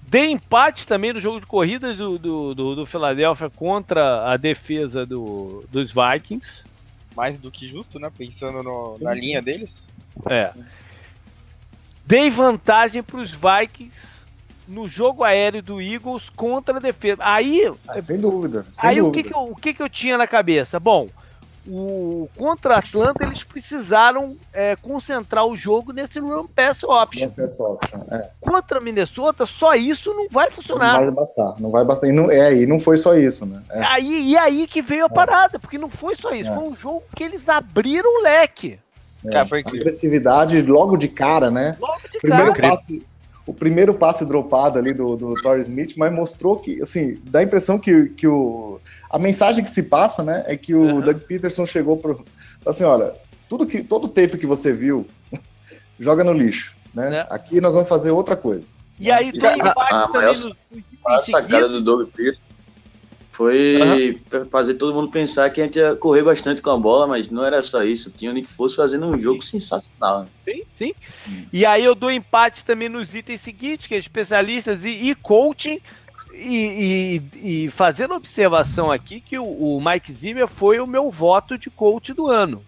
Dei 0.02 0.30
empate 0.30 0.86
também 0.86 1.12
no 1.12 1.20
jogo 1.20 1.40
de 1.40 1.46
corridas 1.46 1.96
do, 1.96 2.18
do, 2.18 2.54
do, 2.54 2.74
do 2.76 2.86
Philadelphia 2.86 3.50
contra 3.50 4.24
a 4.30 4.36
defesa 4.36 5.04
do, 5.04 5.64
dos 5.70 5.92
Vikings. 5.92 6.64
Mais 7.14 7.38
do 7.38 7.50
que 7.50 7.66
justo, 7.66 7.98
né? 7.98 8.10
Pensando 8.16 8.62
no- 8.62 8.98
na 9.00 9.14
linha 9.14 9.42
deles. 9.42 9.86
É. 10.28 10.52
Dei 12.04 12.30
vantagem 12.30 13.02
para 13.02 13.16
os 13.18 13.32
Vikings 13.32 14.15
no 14.66 14.88
jogo 14.88 15.22
aéreo 15.24 15.62
do 15.62 15.80
Eagles 15.80 16.28
contra 16.28 16.76
a 16.78 16.80
defesa. 16.80 17.22
Aí, 17.24 17.72
Ah, 17.88 18.00
sem 18.00 18.18
dúvida. 18.18 18.64
Sem 18.72 18.88
aí 18.90 19.00
o, 19.00 19.06
dúvida. 19.06 19.22
que, 19.22 19.28
que, 19.30 19.34
eu, 19.36 19.42
o 19.50 19.56
que, 19.56 19.74
que 19.74 19.82
eu 19.82 19.88
tinha 19.88 20.18
na 20.18 20.26
cabeça? 20.26 20.78
Bom, 20.80 21.08
o 21.68 22.28
contra 22.36 22.76
a 22.76 22.78
Atlanta 22.78 23.24
eles 23.24 23.42
precisaram 23.42 24.36
é, 24.52 24.76
concentrar 24.76 25.44
o 25.46 25.56
jogo 25.56 25.92
nesse 25.92 26.20
run 26.20 26.46
pass 26.46 26.82
option. 26.84 27.26
Não 27.26 27.44
pass 27.44 27.58
option, 27.58 28.00
é. 28.10 28.30
Contra 28.40 28.80
Minnesota, 28.80 29.44
só 29.46 29.74
isso 29.74 30.14
não 30.14 30.28
vai 30.30 30.46
Não 30.46 30.52
funcionar. 30.52 30.96
vai 31.00 31.10
bastar, 31.10 31.54
não 31.58 31.70
vai 31.70 31.84
bastar. 31.84 32.06
E 32.08 32.12
não, 32.12 32.30
é, 32.30 32.54
e 32.54 32.66
não 32.66 32.78
foi 32.78 32.96
só 32.96 33.14
isso, 33.16 33.44
né? 33.44 33.62
É. 33.70 33.82
Aí, 33.84 34.30
e 34.30 34.38
aí 34.38 34.66
que 34.68 34.80
veio 34.80 35.06
a 35.06 35.08
parada, 35.08 35.58
porque 35.58 35.76
não 35.76 35.90
foi 35.90 36.14
só 36.14 36.30
isso, 36.32 36.50
É. 36.50 36.54
foi 36.54 36.64
um 36.68 36.76
jogo 36.76 37.02
que 37.16 37.24
eles 37.24 37.48
abriram 37.48 38.20
o 38.20 38.22
leque. 38.22 38.78
É. 39.24 39.42
Incrível. 39.42 39.80
Agressividade 39.80 40.62
logo 40.62 40.96
de 40.96 41.08
cara, 41.08 41.50
né? 41.50 41.76
Logo 41.80 42.08
de 42.12 42.20
Primeiro 42.20 42.52
cara. 42.54 42.70
passe, 42.70 43.04
o 43.46 43.54
primeiro 43.54 43.94
passe 43.94 44.24
dropado 44.24 44.78
ali 44.78 44.92
do, 44.92 45.16
do 45.16 45.34
Torrey 45.34 45.62
Smith, 45.62 45.94
mas 45.96 46.12
mostrou 46.12 46.56
que, 46.58 46.82
assim, 46.82 47.16
dá 47.24 47.38
a 47.38 47.42
impressão 47.42 47.78
que, 47.78 48.06
que 48.10 48.26
o, 48.26 48.80
a 49.08 49.18
mensagem 49.18 49.62
que 49.62 49.70
se 49.70 49.84
passa, 49.84 50.22
né, 50.22 50.42
é 50.46 50.56
que 50.56 50.74
o 50.74 50.80
Uhum. 50.82 51.00
Doug 51.00 51.18
Peterson 51.22 51.64
chegou 51.64 51.96
pro, 51.96 52.24
assim, 52.66 52.82
olha, 52.84 53.14
tudo 53.48 53.64
que, 53.66 53.82
todo 53.84 54.04
o 54.06 54.08
tape 54.08 54.36
que 54.36 54.46
você 54.46 54.72
viu, 54.72 55.06
joga 56.00 56.24
no 56.24 56.32
lixo, 56.32 56.74
né? 56.92 57.08
Né? 57.10 57.26
Aqui 57.30 57.60
nós 57.60 57.72
vamos 57.74 57.88
fazer 57.88 58.10
outra 58.10 58.34
coisa. 58.36 58.64
E 58.98 59.10
aí, 59.12 59.28
E 59.28 59.38
do 59.38 59.46
a- 59.46 59.54
empate 59.56 59.78
a 59.78 60.06
também 60.06 60.12
maior 60.12 60.32
nos 60.36 60.56
itens 60.72 60.84
A 61.04 61.18
sacada 61.22 61.68
do 61.68 61.82
Doug 61.82 62.08
Peterson 62.08 62.40
foi 63.36 64.18
pra 64.30 64.44
fazer 64.46 64.74
todo 64.74 64.94
mundo 64.94 65.10
pensar 65.10 65.50
que 65.50 65.60
a 65.60 65.64
gente 65.64 65.78
ia 65.78 65.94
correr 65.94 66.22
bastante 66.22 66.62
com 66.62 66.70
a 66.70 66.78
bola, 66.78 67.06
mas 67.06 67.28
não 67.28 67.44
era 67.44 67.62
só 67.62 67.82
isso. 67.84 68.10
Tinha 68.10 68.30
o 68.30 68.34
Nick 68.34 68.48
Fosse 68.50 68.76
fazendo 68.76 69.06
um 69.06 69.20
jogo 69.20 69.42
sensacional. 69.42 70.22
né? 70.22 70.26
Sim, 70.46 70.62
sim. 70.74 70.94
E 71.52 71.66
aí 71.66 71.84
eu 71.84 71.94
dou 71.94 72.10
empate 72.10 72.64
também 72.64 72.88
nos 72.88 73.14
itens 73.14 73.40
seguintes, 73.42 73.86
que 73.86 73.94
é 73.94 73.98
especialistas 73.98 74.82
e, 74.84 74.88
e 75.10 75.14
coaching. 75.14 75.78
E, 76.38 77.20
e- 77.34 77.64
e 77.64 77.70
fazendo 77.70 78.14
observação 78.14 78.90
aqui 78.92 79.20
que 79.20 79.38
o, 79.38 79.44
o 79.44 79.80
Mike 79.84 80.12
Zimmer 80.12 80.46
foi 80.46 80.78
o 80.80 80.86
meu 80.86 81.10
voto 81.10 81.56
de 81.58 81.70
coach 81.70 82.12
do 82.12 82.26
ano. 82.28 82.62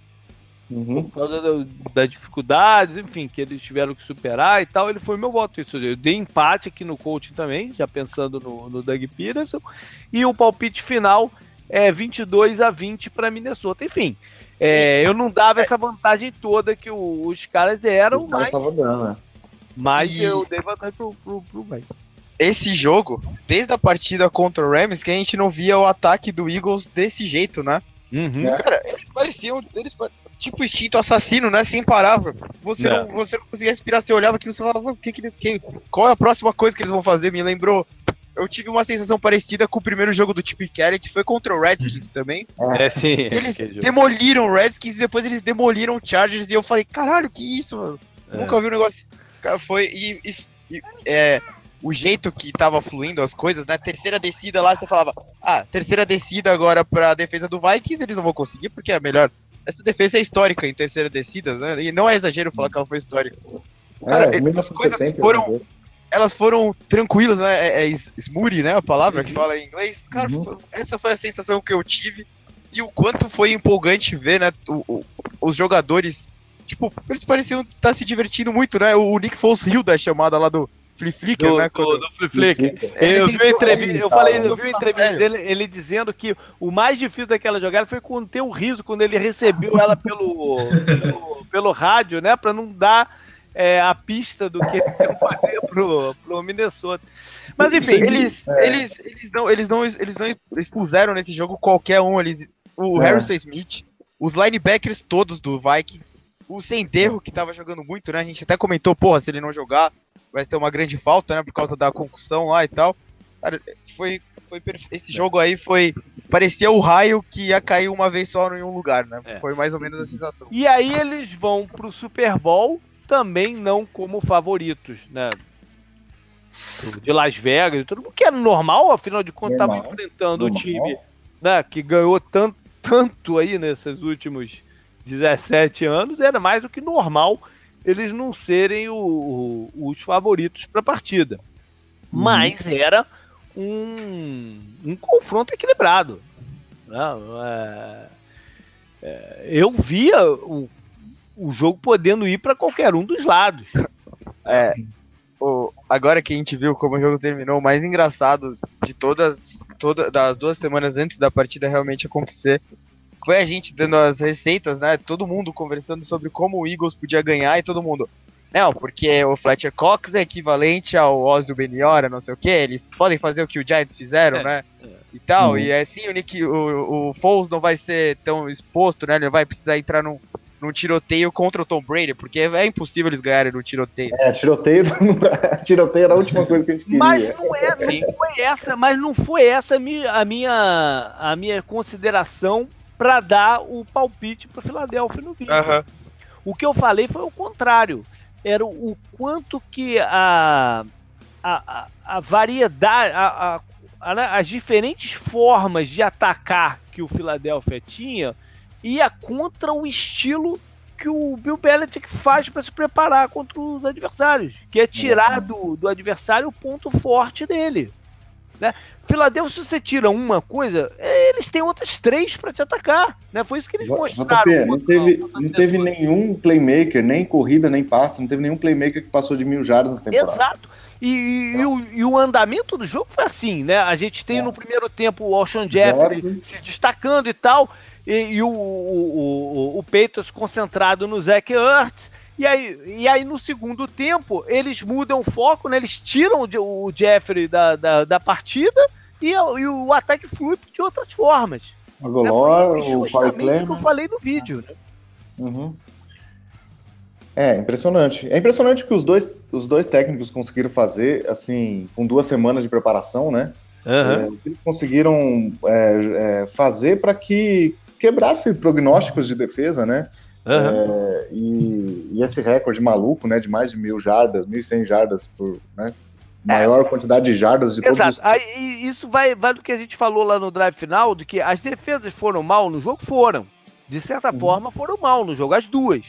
Uhum. 0.70 1.04
Por 1.04 1.12
causa 1.14 1.40
da- 1.40 1.66
das 1.94 2.10
dificuldades, 2.10 2.98
enfim, 2.98 3.26
que 3.26 3.40
eles 3.40 3.62
tiveram 3.62 3.94
que 3.94 4.02
superar 4.02 4.60
e 4.62 4.66
tal, 4.66 4.90
ele 4.90 4.98
foi 4.98 5.16
meu 5.16 5.32
voto. 5.32 5.60
Isso, 5.60 5.76
Eu 5.78 5.96
dei 5.96 6.14
empate 6.14 6.68
aqui 6.68 6.84
no 6.84 6.96
coaching 6.96 7.32
também, 7.32 7.72
já 7.74 7.88
pensando 7.88 8.38
no, 8.38 8.68
no 8.68 8.82
Doug 8.82 9.02
Peterson. 9.16 9.60
E 10.12 10.24
o 10.26 10.34
palpite 10.34 10.82
final 10.82 11.30
é 11.70 11.90
22 11.90 12.60
a 12.60 12.70
20 12.70 13.08
para 13.08 13.30
Minnesota. 13.30 13.84
Enfim, 13.84 14.14
é, 14.60 15.02
eu 15.06 15.14
não 15.14 15.30
dava 15.30 15.60
essa 15.62 15.78
vantagem 15.78 16.30
toda 16.32 16.76
que 16.76 16.90
o- 16.90 17.26
os 17.26 17.46
caras 17.46 17.80
deram, 17.80 18.18
Os 18.18 18.26
caras 18.30 18.50
mas, 18.52 18.62
dando, 18.76 19.04
né? 19.04 19.16
mas 19.76 20.10
E- 20.18 20.22
eu 20.24 20.44
dei 20.48 20.60
vantagem 20.60 20.94
pro, 20.94 21.14
pro, 21.24 21.42
pro 21.50 21.62
Vikings. 21.62 21.86
Esse 22.38 22.72
jogo, 22.74 23.20
desde 23.48 23.72
a 23.72 23.78
partida 23.78 24.28
contra 24.30 24.64
o 24.64 24.70
Rams, 24.70 25.02
que 25.02 25.10
a 25.10 25.14
gente 25.14 25.36
não 25.36 25.50
via 25.50 25.76
o 25.78 25.86
ataque 25.86 26.30
do 26.30 26.48
Eagles 26.48 26.86
desse 26.86 27.26
jeito, 27.26 27.62
né? 27.64 27.80
Uhum. 28.12 28.46
É. 28.48 28.62
Cara, 28.62 28.80
eles 28.84 29.04
pareciam. 29.12 29.60
Eles, 29.74 29.96
tipo 30.38 30.64
instinto 30.64 30.96
assassino, 30.98 31.50
né? 31.50 31.64
Sem 31.64 31.82
parar. 31.82 32.20
Você, 32.62 32.86
É. 32.88 32.90
não, 33.00 33.08
você 33.08 33.36
não 33.36 33.44
conseguia 33.46 33.70
respirar, 33.72 34.00
você 34.02 34.12
olhava 34.12 34.36
aquilo 34.36 34.52
e 34.52 34.54
você 34.54 34.62
falava, 34.62 34.90
o 34.92 34.96
que 34.96 35.12
que, 35.12 35.30
que- 35.30 35.60
qual 35.90 36.08
é 36.08 36.12
a 36.12 36.16
próxima 36.16 36.52
coisa 36.52 36.76
que 36.76 36.82
eles 36.82 36.92
vão 36.92 37.02
fazer? 37.02 37.32
Me 37.32 37.42
lembrou. 37.42 37.86
Eu 38.36 38.46
tive 38.46 38.68
uma 38.70 38.84
sensação 38.84 39.18
parecida 39.18 39.66
com 39.66 39.80
o 39.80 39.82
primeiro 39.82 40.12
jogo 40.12 40.32
do 40.32 40.46
Chip 40.48 40.68
Kelly, 40.68 41.00
que 41.00 41.08
foi 41.12 41.24
contra 41.24 41.52
o 41.52 41.60
Redskins 41.60 42.06
também. 42.14 42.46
É 42.78 42.88
sim. 42.88 43.08
Eles 43.18 43.56
jogo. 43.56 43.80
demoliram 43.80 44.46
o 44.46 44.54
Redskins 44.54 44.94
e 44.94 44.98
depois 45.00 45.24
eles 45.24 45.42
demoliram 45.42 45.96
o 45.96 46.00
Chargers 46.02 46.48
e 46.48 46.52
eu 46.52 46.62
falei, 46.62 46.84
caralho, 46.84 47.28
que 47.28 47.58
isso, 47.58 47.76
mano? 47.76 47.98
É. 48.32 48.36
Nunca 48.36 48.54
ouvi 48.54 48.68
um 48.68 48.70
negócio. 48.70 49.04
Cara, 49.42 49.58
foi. 49.58 49.86
E, 49.86 50.20
e- 50.24 50.76
e, 50.76 50.82
é, 51.04 51.42
o 51.82 51.92
jeito 51.92 52.30
que 52.30 52.52
tava 52.52 52.80
fluindo 52.80 53.22
as 53.22 53.34
coisas, 53.34 53.66
né? 53.66 53.76
Terceira 53.76 54.20
descida 54.20 54.62
lá, 54.62 54.76
você 54.76 54.86
falava, 54.86 55.12
ah, 55.42 55.64
terceira 55.68 56.06
descida 56.06 56.52
agora 56.52 56.84
pra 56.84 57.14
defesa 57.14 57.48
do 57.48 57.60
Vikings, 57.60 58.00
eles 58.02 58.16
não 58.16 58.22
vão 58.22 58.32
conseguir, 58.32 58.68
porque 58.68 58.92
é 58.92 59.00
melhor. 59.00 59.30
Essa 59.68 59.82
defesa 59.82 60.16
é 60.16 60.22
histórica 60.22 60.66
em 60.66 60.72
terceira 60.72 61.10
descida, 61.10 61.54
né? 61.58 61.82
E 61.84 61.92
não 61.92 62.08
é 62.08 62.16
exagero 62.16 62.50
falar 62.50 62.70
que 62.70 62.78
ela 62.78 62.86
foi 62.86 62.96
histórica. 62.96 63.36
Cara, 64.02 64.24
é, 64.24 64.36
as 64.36 64.40
1970, 64.40 64.96
coisas 64.96 65.16
foram-? 65.18 65.60
Elas 66.10 66.32
foram 66.32 66.74
tranquilas, 66.88 67.38
né? 67.38 67.68
É, 67.68 67.90
é 67.92 67.98
smoothie, 68.18 68.62
né? 68.62 68.74
A 68.74 68.80
palavra 68.80 69.22
que 69.22 69.34
fala 69.34 69.58
em 69.58 69.66
inglês. 69.66 70.08
Cara, 70.08 70.30
Uhum. 70.32 70.42
foi- 70.42 70.56
essa 70.72 70.98
foi 70.98 71.12
a 71.12 71.16
sensação 71.18 71.60
que 71.60 71.74
eu 71.74 71.84
tive. 71.84 72.26
E 72.72 72.80
o 72.80 72.88
quanto 72.88 73.28
foi 73.28 73.52
empolgante 73.52 74.16
ver, 74.16 74.40
né? 74.40 74.50
o- 74.70 74.82
o- 74.88 75.04
os 75.42 75.54
jogadores. 75.54 76.26
Tipo, 76.66 76.90
eles 77.10 77.24
pareciam 77.24 77.60
estar 77.60 77.92
se 77.94 78.06
divertindo 78.06 78.50
muito, 78.50 78.78
né? 78.78 78.96
O 78.96 79.18
Nick 79.18 79.36
Foles 79.36 79.60
riu 79.62 79.82
da 79.82 79.98
chamada 79.98 80.38
lá 80.38 80.48
do 80.48 80.66
Flea 80.98 81.12
Flicker, 81.12 81.50
do, 81.50 81.58
né? 81.58 81.70
do, 81.72 81.98
do 81.98 82.08
Flip 82.16 82.30
Flicker. 82.32 82.92
Ele 82.96 83.18
Eu 83.20 83.26
vi, 83.26 83.32
entrevista, 83.34 83.64
ele 83.70 84.02
eu, 84.02 84.10
falei, 84.10 84.36
eu 84.38 84.56
vi 84.56 84.62
a 84.62 84.70
entrevista 84.70 84.92
Sério? 84.94 85.18
dele, 85.18 85.38
ele 85.42 85.66
dizendo 85.66 86.12
que 86.12 86.36
o 86.58 86.70
mais 86.70 86.98
difícil 86.98 87.26
daquela 87.26 87.60
jogada 87.60 87.86
foi 87.86 88.00
conter 88.00 88.42
o 88.42 88.50
riso 88.50 88.82
quando 88.82 89.02
ele 89.02 89.16
recebeu 89.16 89.78
ela 89.78 89.94
pelo, 89.96 90.58
pelo, 90.84 91.44
pelo 91.50 91.72
rádio, 91.72 92.20
né? 92.20 92.36
Pra 92.36 92.52
não 92.52 92.72
dar 92.72 93.16
é, 93.54 93.80
a 93.80 93.94
pista 93.94 94.48
do 94.50 94.58
que 94.60 94.76
eles 94.76 95.00
iam 95.00 95.16
fazer 95.16 95.60
pro, 95.68 96.14
pro 96.24 96.42
Minnesota. 96.42 97.02
Mas 97.56 97.72
enfim, 97.72 97.94
eles, 97.96 98.46
É. 98.46 98.66
eles, 98.66 99.00
eles, 99.00 99.30
não, 99.32 99.50
eles, 99.50 99.68
não, 99.68 99.84
eles 99.84 100.16
não 100.16 100.26
expuseram 100.58 101.14
nesse 101.14 101.32
jogo 101.32 101.56
qualquer 101.58 102.00
um. 102.00 102.20
Eles, 102.20 102.46
o 102.76 103.00
É. 103.00 103.06
Harrison 103.06 103.32
Smith, 103.34 103.84
os 104.20 104.34
linebackers 104.34 105.00
todos 105.00 105.40
do 105.40 105.58
Vikings, 105.60 106.06
o 106.48 106.60
Senderro, 106.62 107.20
que 107.20 107.30
tava 107.30 107.52
jogando 107.52 107.84
muito, 107.84 108.10
né? 108.12 108.20
A 108.20 108.24
gente 108.24 108.44
até 108.44 108.56
comentou, 108.56 108.94
porra, 108.94 109.20
se 109.20 109.30
ele 109.30 109.40
não 109.40 109.52
jogar, 109.52 109.92
vai 110.32 110.44
ser 110.44 110.56
uma 110.56 110.70
grande 110.70 110.96
falta, 110.98 111.34
né? 111.36 111.42
Por 111.42 111.52
causa 111.52 111.76
da 111.76 111.90
concussão 111.92 112.46
lá 112.46 112.64
e 112.64 112.68
tal. 112.68 112.96
Cara, 113.40 113.60
foi. 113.96 114.20
foi 114.48 114.60
perfe- 114.60 114.88
Esse 114.90 115.12
jogo 115.12 115.38
aí 115.38 115.56
foi. 115.56 115.94
Parecia 116.30 116.70
o 116.70 116.80
raio 116.80 117.22
que 117.22 117.46
ia 117.48 117.60
cair 117.60 117.88
uma 117.88 118.10
vez 118.10 118.28
só 118.30 118.54
em 118.54 118.62
um 118.62 118.74
lugar, 118.74 119.06
né? 119.06 119.20
É. 119.24 119.40
Foi 119.40 119.54
mais 119.54 119.72
ou 119.74 119.80
menos 119.80 119.98
a 120.00 120.06
sensação. 120.06 120.48
E 120.50 120.66
aí 120.66 120.92
eles 120.94 121.32
vão 121.32 121.66
pro 121.66 121.90
Super 121.92 122.38
Bowl 122.38 122.80
também 123.06 123.54
não 123.56 123.86
como 123.86 124.20
favoritos, 124.20 125.06
né? 125.10 125.30
De 127.02 127.12
Las 127.12 127.36
Vegas 127.36 127.82
e 127.82 127.84
tudo, 127.84 128.02
o 128.08 128.12
que 128.12 128.24
era 128.24 128.36
normal, 128.36 128.90
afinal 128.90 129.22
de 129.22 129.30
contas, 129.32 129.54
estava 129.56 129.74
Normal. 129.74 129.92
enfrentando 129.92 130.44
o 130.46 130.48
Normal. 130.48 130.62
time 130.62 130.96
né, 131.42 131.62
que 131.62 131.82
ganhou 131.82 132.18
tanto, 132.18 132.56
tanto 132.82 133.38
aí 133.38 133.58
nesses 133.58 134.02
últimos 134.02 134.62
17 135.04 135.84
anos, 135.84 136.20
era 136.20 136.40
mais 136.40 136.62
do 136.62 136.68
que 136.68 136.80
normal 136.80 137.38
eles 137.88 138.12
não 138.12 138.32
serem 138.34 138.88
o- 138.90 138.94
o- 139.74 139.88
os 139.88 140.00
favoritos 140.02 140.66
para 140.66 140.80
a 140.80 140.84
partida. 140.84 141.40
Mas 142.12 142.66
era 142.66 143.06
um, 143.56 144.60
um 144.84 144.96
confronto 144.96 145.54
equilibrado. 145.54 146.20
né? 146.86 146.98
É, 147.42 148.06
é, 149.02 149.46
eu 149.50 149.70
via 149.72 150.22
o, 150.30 150.68
o 151.36 151.52
jogo 151.52 151.78
podendo 151.80 152.26
ir 152.28 152.38
para 152.38 152.54
qualquer 152.54 152.94
um 152.94 153.04
dos 153.04 153.24
lados. 153.24 153.68
É, 154.44 154.74
o, 155.40 155.72
agora 155.88 156.20
que 156.20 156.34
a 156.34 156.36
gente 156.36 156.56
viu 156.56 156.74
como 156.74 156.96
o 156.96 157.00
jogo 157.00 157.18
terminou, 157.18 157.58
o 157.58 157.62
mais 157.62 157.82
engraçado 157.82 158.58
de 158.84 158.92
todas, 158.92 159.38
toda, 159.78 160.10
das 160.10 160.36
duas 160.36 160.58
semanas 160.58 160.96
antes 160.96 161.16
da 161.16 161.30
partida 161.30 161.68
realmente 161.68 162.06
acontecer 162.06 162.60
foi 163.24 163.38
a 163.38 163.44
gente 163.44 163.74
dando 163.74 163.96
as 163.96 164.18
receitas, 164.20 164.78
né? 164.78 164.96
Todo 164.96 165.26
mundo 165.26 165.52
conversando 165.52 166.04
sobre 166.04 166.30
como 166.30 166.58
o 166.58 166.66
Eagles 166.66 166.94
podia 166.94 167.22
ganhar 167.22 167.58
e 167.58 167.62
todo 167.62 167.82
mundo. 167.82 168.08
Não, 168.52 168.72
porque 168.72 169.22
o 169.24 169.36
Fletcher 169.36 169.70
Cox 169.72 170.14
é 170.14 170.22
equivalente 170.22 170.96
ao 170.96 171.20
Oz 171.20 171.44
do 171.44 171.54
Beniora, 171.54 172.08
não 172.08 172.20
sei 172.20 172.32
o 172.32 172.36
que, 172.36 172.48
eles 172.48 172.88
podem 172.96 173.18
fazer 173.18 173.42
o 173.42 173.46
que 173.46 173.58
o 173.58 173.66
Giants 173.66 173.96
fizeram, 173.96 174.38
É, 174.38 174.44
né? 174.44 174.64
E 175.12 175.18
tal, 175.18 175.52
Uhum. 175.52 175.58
e 175.58 175.72
assim 175.72 176.08
o 176.08 176.12
Nick, 176.12 176.42
o, 176.42 177.10
o 177.10 177.14
Foles 177.14 177.48
não 177.50 177.60
vai 177.60 177.76
ser 177.76 178.16
tão 178.24 178.48
exposto, 178.48 179.06
né? 179.06 179.16
Ele 179.16 179.26
não 179.26 179.32
vai 179.32 179.44
precisar 179.44 179.76
entrar 179.76 180.02
num, 180.02 180.18
num 180.60 180.72
tiroteio 180.72 181.30
contra 181.30 181.60
o 181.60 181.64
Tom 181.66 181.82
Brady, 181.82 182.14
porque 182.14 182.40
é 182.40 182.66
impossível 182.66 183.10
eles 183.10 183.20
ganharem 183.20 183.52
no 183.52 183.62
tiroteio. 183.62 184.10
É, 184.18 184.32
tiroteio, 184.32 184.84
tiroteio 185.64 186.04
era 186.04 186.14
a 186.14 186.16
última 186.16 186.46
coisa 186.46 186.64
que 186.64 186.70
a 186.70 186.74
gente 186.74 186.84
queria. 186.84 186.98
Mas 186.98 187.36
não, 187.36 187.54
é, 187.56 188.00
não 188.00 188.12
foi 188.14 188.40
essa, 188.42 188.76
mas 188.76 188.98
não 188.98 189.14
foi 189.14 189.44
essa 189.44 189.76
a 189.76 189.78
minha, 189.78 190.10
a 190.10 190.24
minha, 190.24 191.14
a 191.18 191.36
minha 191.36 191.62
consideração 191.62 192.68
para 192.98 193.20
dar 193.20 193.60
o 193.62 193.84
palpite 193.84 194.48
para 194.48 194.60
Filadélfia 194.60 195.22
no 195.22 195.32
vídeo. 195.32 195.54
Aham. 195.54 195.84
O 196.44 196.54
que 196.54 196.66
eu 196.66 196.74
falei 196.74 197.06
foi 197.08 197.22
o 197.22 197.30
contrário. 197.30 198.04
Era 198.44 198.64
o 198.66 198.96
quanto 199.12 199.60
que 199.70 199.98
a, 200.00 200.84
a, 201.42 201.86
a, 202.04 202.20
variedade, 202.20 203.14
a, 203.14 203.26
a- 203.56 203.60
a- 204.00 204.14
né, 204.14 204.24
as 204.30 204.46
diferentes 204.48 205.12
formas 205.12 205.88
de 205.88 206.02
atacar 206.02 206.80
que 206.92 207.02
o 207.02 207.08
Philadelphia 207.08 207.80
tinha 207.80 208.34
ia 208.82 209.08
contra 209.10 209.72
o 209.72 209.86
estilo 209.86 210.60
que 210.96 211.08
o 211.08 211.36
Bill 211.36 211.56
Belichick 211.56 212.08
faz 212.08 212.48
para 212.48 212.62
se 212.62 212.72
preparar 212.72 213.28
contra 213.28 213.60
os 213.60 213.84
adversários, 213.84 214.54
que 214.70 214.80
é 214.80 214.86
tirar 214.86 215.40
do, 215.40 215.76
do 215.76 215.86
adversário 215.88 216.48
o 216.48 216.52
ponto 216.52 216.90
forte 216.90 217.46
dele. 217.46 217.92
Né? 218.60 218.74
Philadelphia, 219.06 219.50
se 219.52 219.68
você 219.68 219.80
tira 219.80 220.10
uma 220.10 220.42
coisa, 220.42 220.92
eles 220.98 221.48
têm 221.48 221.62
outras 221.62 221.96
três 221.98 222.36
para 222.36 222.52
te 222.52 222.60
atacar. 222.60 223.16
Né? 223.32 223.42
Foi 223.44 223.58
isso 223.58 223.68
que 223.68 223.76
eles 223.76 223.88
mostraram. 223.88 224.52
JP, 224.52 224.66
não 224.66 224.78
teve, 224.78 225.24
não 225.32 225.48
teve 225.48 225.78
nenhum 225.78 226.34
playmaker, 226.34 227.02
nem 227.02 227.24
corrida, 227.24 227.70
nem 227.70 227.82
passe, 227.82 228.20
não 228.20 228.28
teve 228.28 228.42
nenhum 228.42 228.56
playmaker 228.56 229.02
que 229.02 229.08
passou 229.08 229.36
de 229.36 229.44
mil 229.44 229.62
jardas 229.62 229.94
na 229.94 230.00
temporada. 230.00 230.32
Exato. 230.32 230.68
E, 231.00 231.54
e 231.56 231.64
o, 231.64 231.86
e 231.92 232.04
o 232.04 232.18
andamento 232.18 232.76
do 232.76 232.84
jogo 232.84 233.06
foi 233.08 233.24
assim, 233.24 233.62
né? 233.62 233.78
A 233.78 233.94
gente 233.94 234.24
tem 234.24 234.40
É. 234.40 234.42
no 234.42 234.52
primeiro 234.52 234.88
tempo 234.90 235.24
o 235.24 235.34
Alshon 235.34 235.68
Jeffrey 235.70 236.42
se 236.44 236.60
destacando 236.60 237.28
e 237.28 237.32
tal, 237.32 237.70
e, 238.04 238.12
e 238.12 238.42
o, 238.42 238.48
o, 238.48 239.76
o, 239.76 239.78
o 239.78 239.82
Patriots 239.84 240.30
concentrado 240.30 241.06
no 241.06 241.20
Zach 241.20 241.52
Ertz. 241.52 242.10
E 242.38 242.46
aí, 242.46 242.80
e 242.86 243.08
aí 243.08 243.24
no 243.24 243.38
segundo 243.38 243.88
tempo 243.88 244.44
eles 244.46 244.80
mudam 244.82 245.20
o 245.20 245.30
foco, 245.30 245.68
né? 245.68 245.76
Eles 245.76 245.98
tiram 245.98 246.42
o, 246.42 246.46
Je- 246.50 246.58
o 246.58 246.92
Jeffrey 246.94 247.48
da, 247.48 247.74
da, 247.74 248.04
da 248.04 248.20
partida 248.20 248.80
e, 249.20 249.36
o- 249.36 249.58
e 249.58 249.66
o 249.66 249.92
ataque 249.92 250.26
flui 250.28 250.56
de 250.72 250.80
outras 250.80 251.12
formas. 251.12 251.62
A 252.02 252.06
né? 252.08 252.10
O 252.70 252.82
justamente 253.08 253.62
o 253.62 253.66
que 253.66 253.72
eu 253.72 253.76
falei 253.78 254.06
no 254.08 254.18
vídeo. 254.20 254.64
Né? 254.68 254.74
Uhum. 255.38 255.74
É, 257.34 257.56
impressionante. 257.56 258.28
É 258.32 258.36
impressionante 258.38 258.82
o 258.82 258.86
que 258.86 258.94
os 258.94 259.04
dois, 259.04 259.28
os 259.52 259.66
dois 259.68 259.86
técnicos 259.86 260.30
conseguiram 260.30 260.70
fazer, 260.70 261.28
assim, 261.28 261.88
com 261.94 262.06
duas 262.06 262.26
semanas 262.26 262.62
de 262.62 262.68
preparação, 262.68 263.30
né? 263.30 263.52
É, 264.24 264.26
o 264.26 264.32
que 264.36 264.48
eles 264.48 264.58
conseguiram 264.64 265.52
é, 265.66 266.42
é, 266.42 266.46
fazer 266.46 267.00
para 267.00 267.14
que 267.14 267.74
quebrasse 267.98 268.52
prognósticos 268.54 269.26
de 269.26 269.34
defesa, 269.34 269.86
né? 269.86 270.08
Aham. 270.48 270.72
É, 270.72 271.28
e, 271.30 272.10
e 272.14 272.22
esse 272.22 272.40
recorde 272.40 272.80
maluco, 272.80 273.28
né, 273.28 273.38
de 273.38 273.48
mais 273.48 273.70
de 273.70 273.76
mil 273.76 274.00
jardas, 274.00 274.46
1.100 274.46 274.84
jardas 274.86 275.26
por, 275.26 275.58
né, 275.76 275.92
maior 276.44 276.84
quantidade 276.88 277.26
de 277.30 277.36
jardas 277.36 277.74
de 277.74 277.82
todos 277.82 277.98
Exato. 277.98 278.12
os... 278.12 278.20
Aí, 278.24 278.40
e 278.56 278.88
isso 278.88 279.08
vai, 279.08 279.34
vai 279.34 279.52
do 279.52 279.62
que 279.62 279.72
a 279.72 279.76
gente 279.76 279.96
falou 279.96 280.24
lá 280.24 280.38
no 280.38 280.50
drive 280.50 280.74
final, 280.74 281.14
de 281.14 281.24
que 281.24 281.40
as 281.40 281.60
defesas 281.60 282.12
foram 282.14 282.42
mal 282.42 282.70
no 282.70 282.80
jogo, 282.80 282.98
foram. 283.04 283.46
De 283.88 284.00
certa 284.00 284.32
Uhum. 284.32 284.38
forma, 284.40 284.70
foram 284.70 284.96
mal 284.98 285.24
no 285.24 285.34
jogo, 285.36 285.54
as 285.54 285.66
duas. 285.66 286.04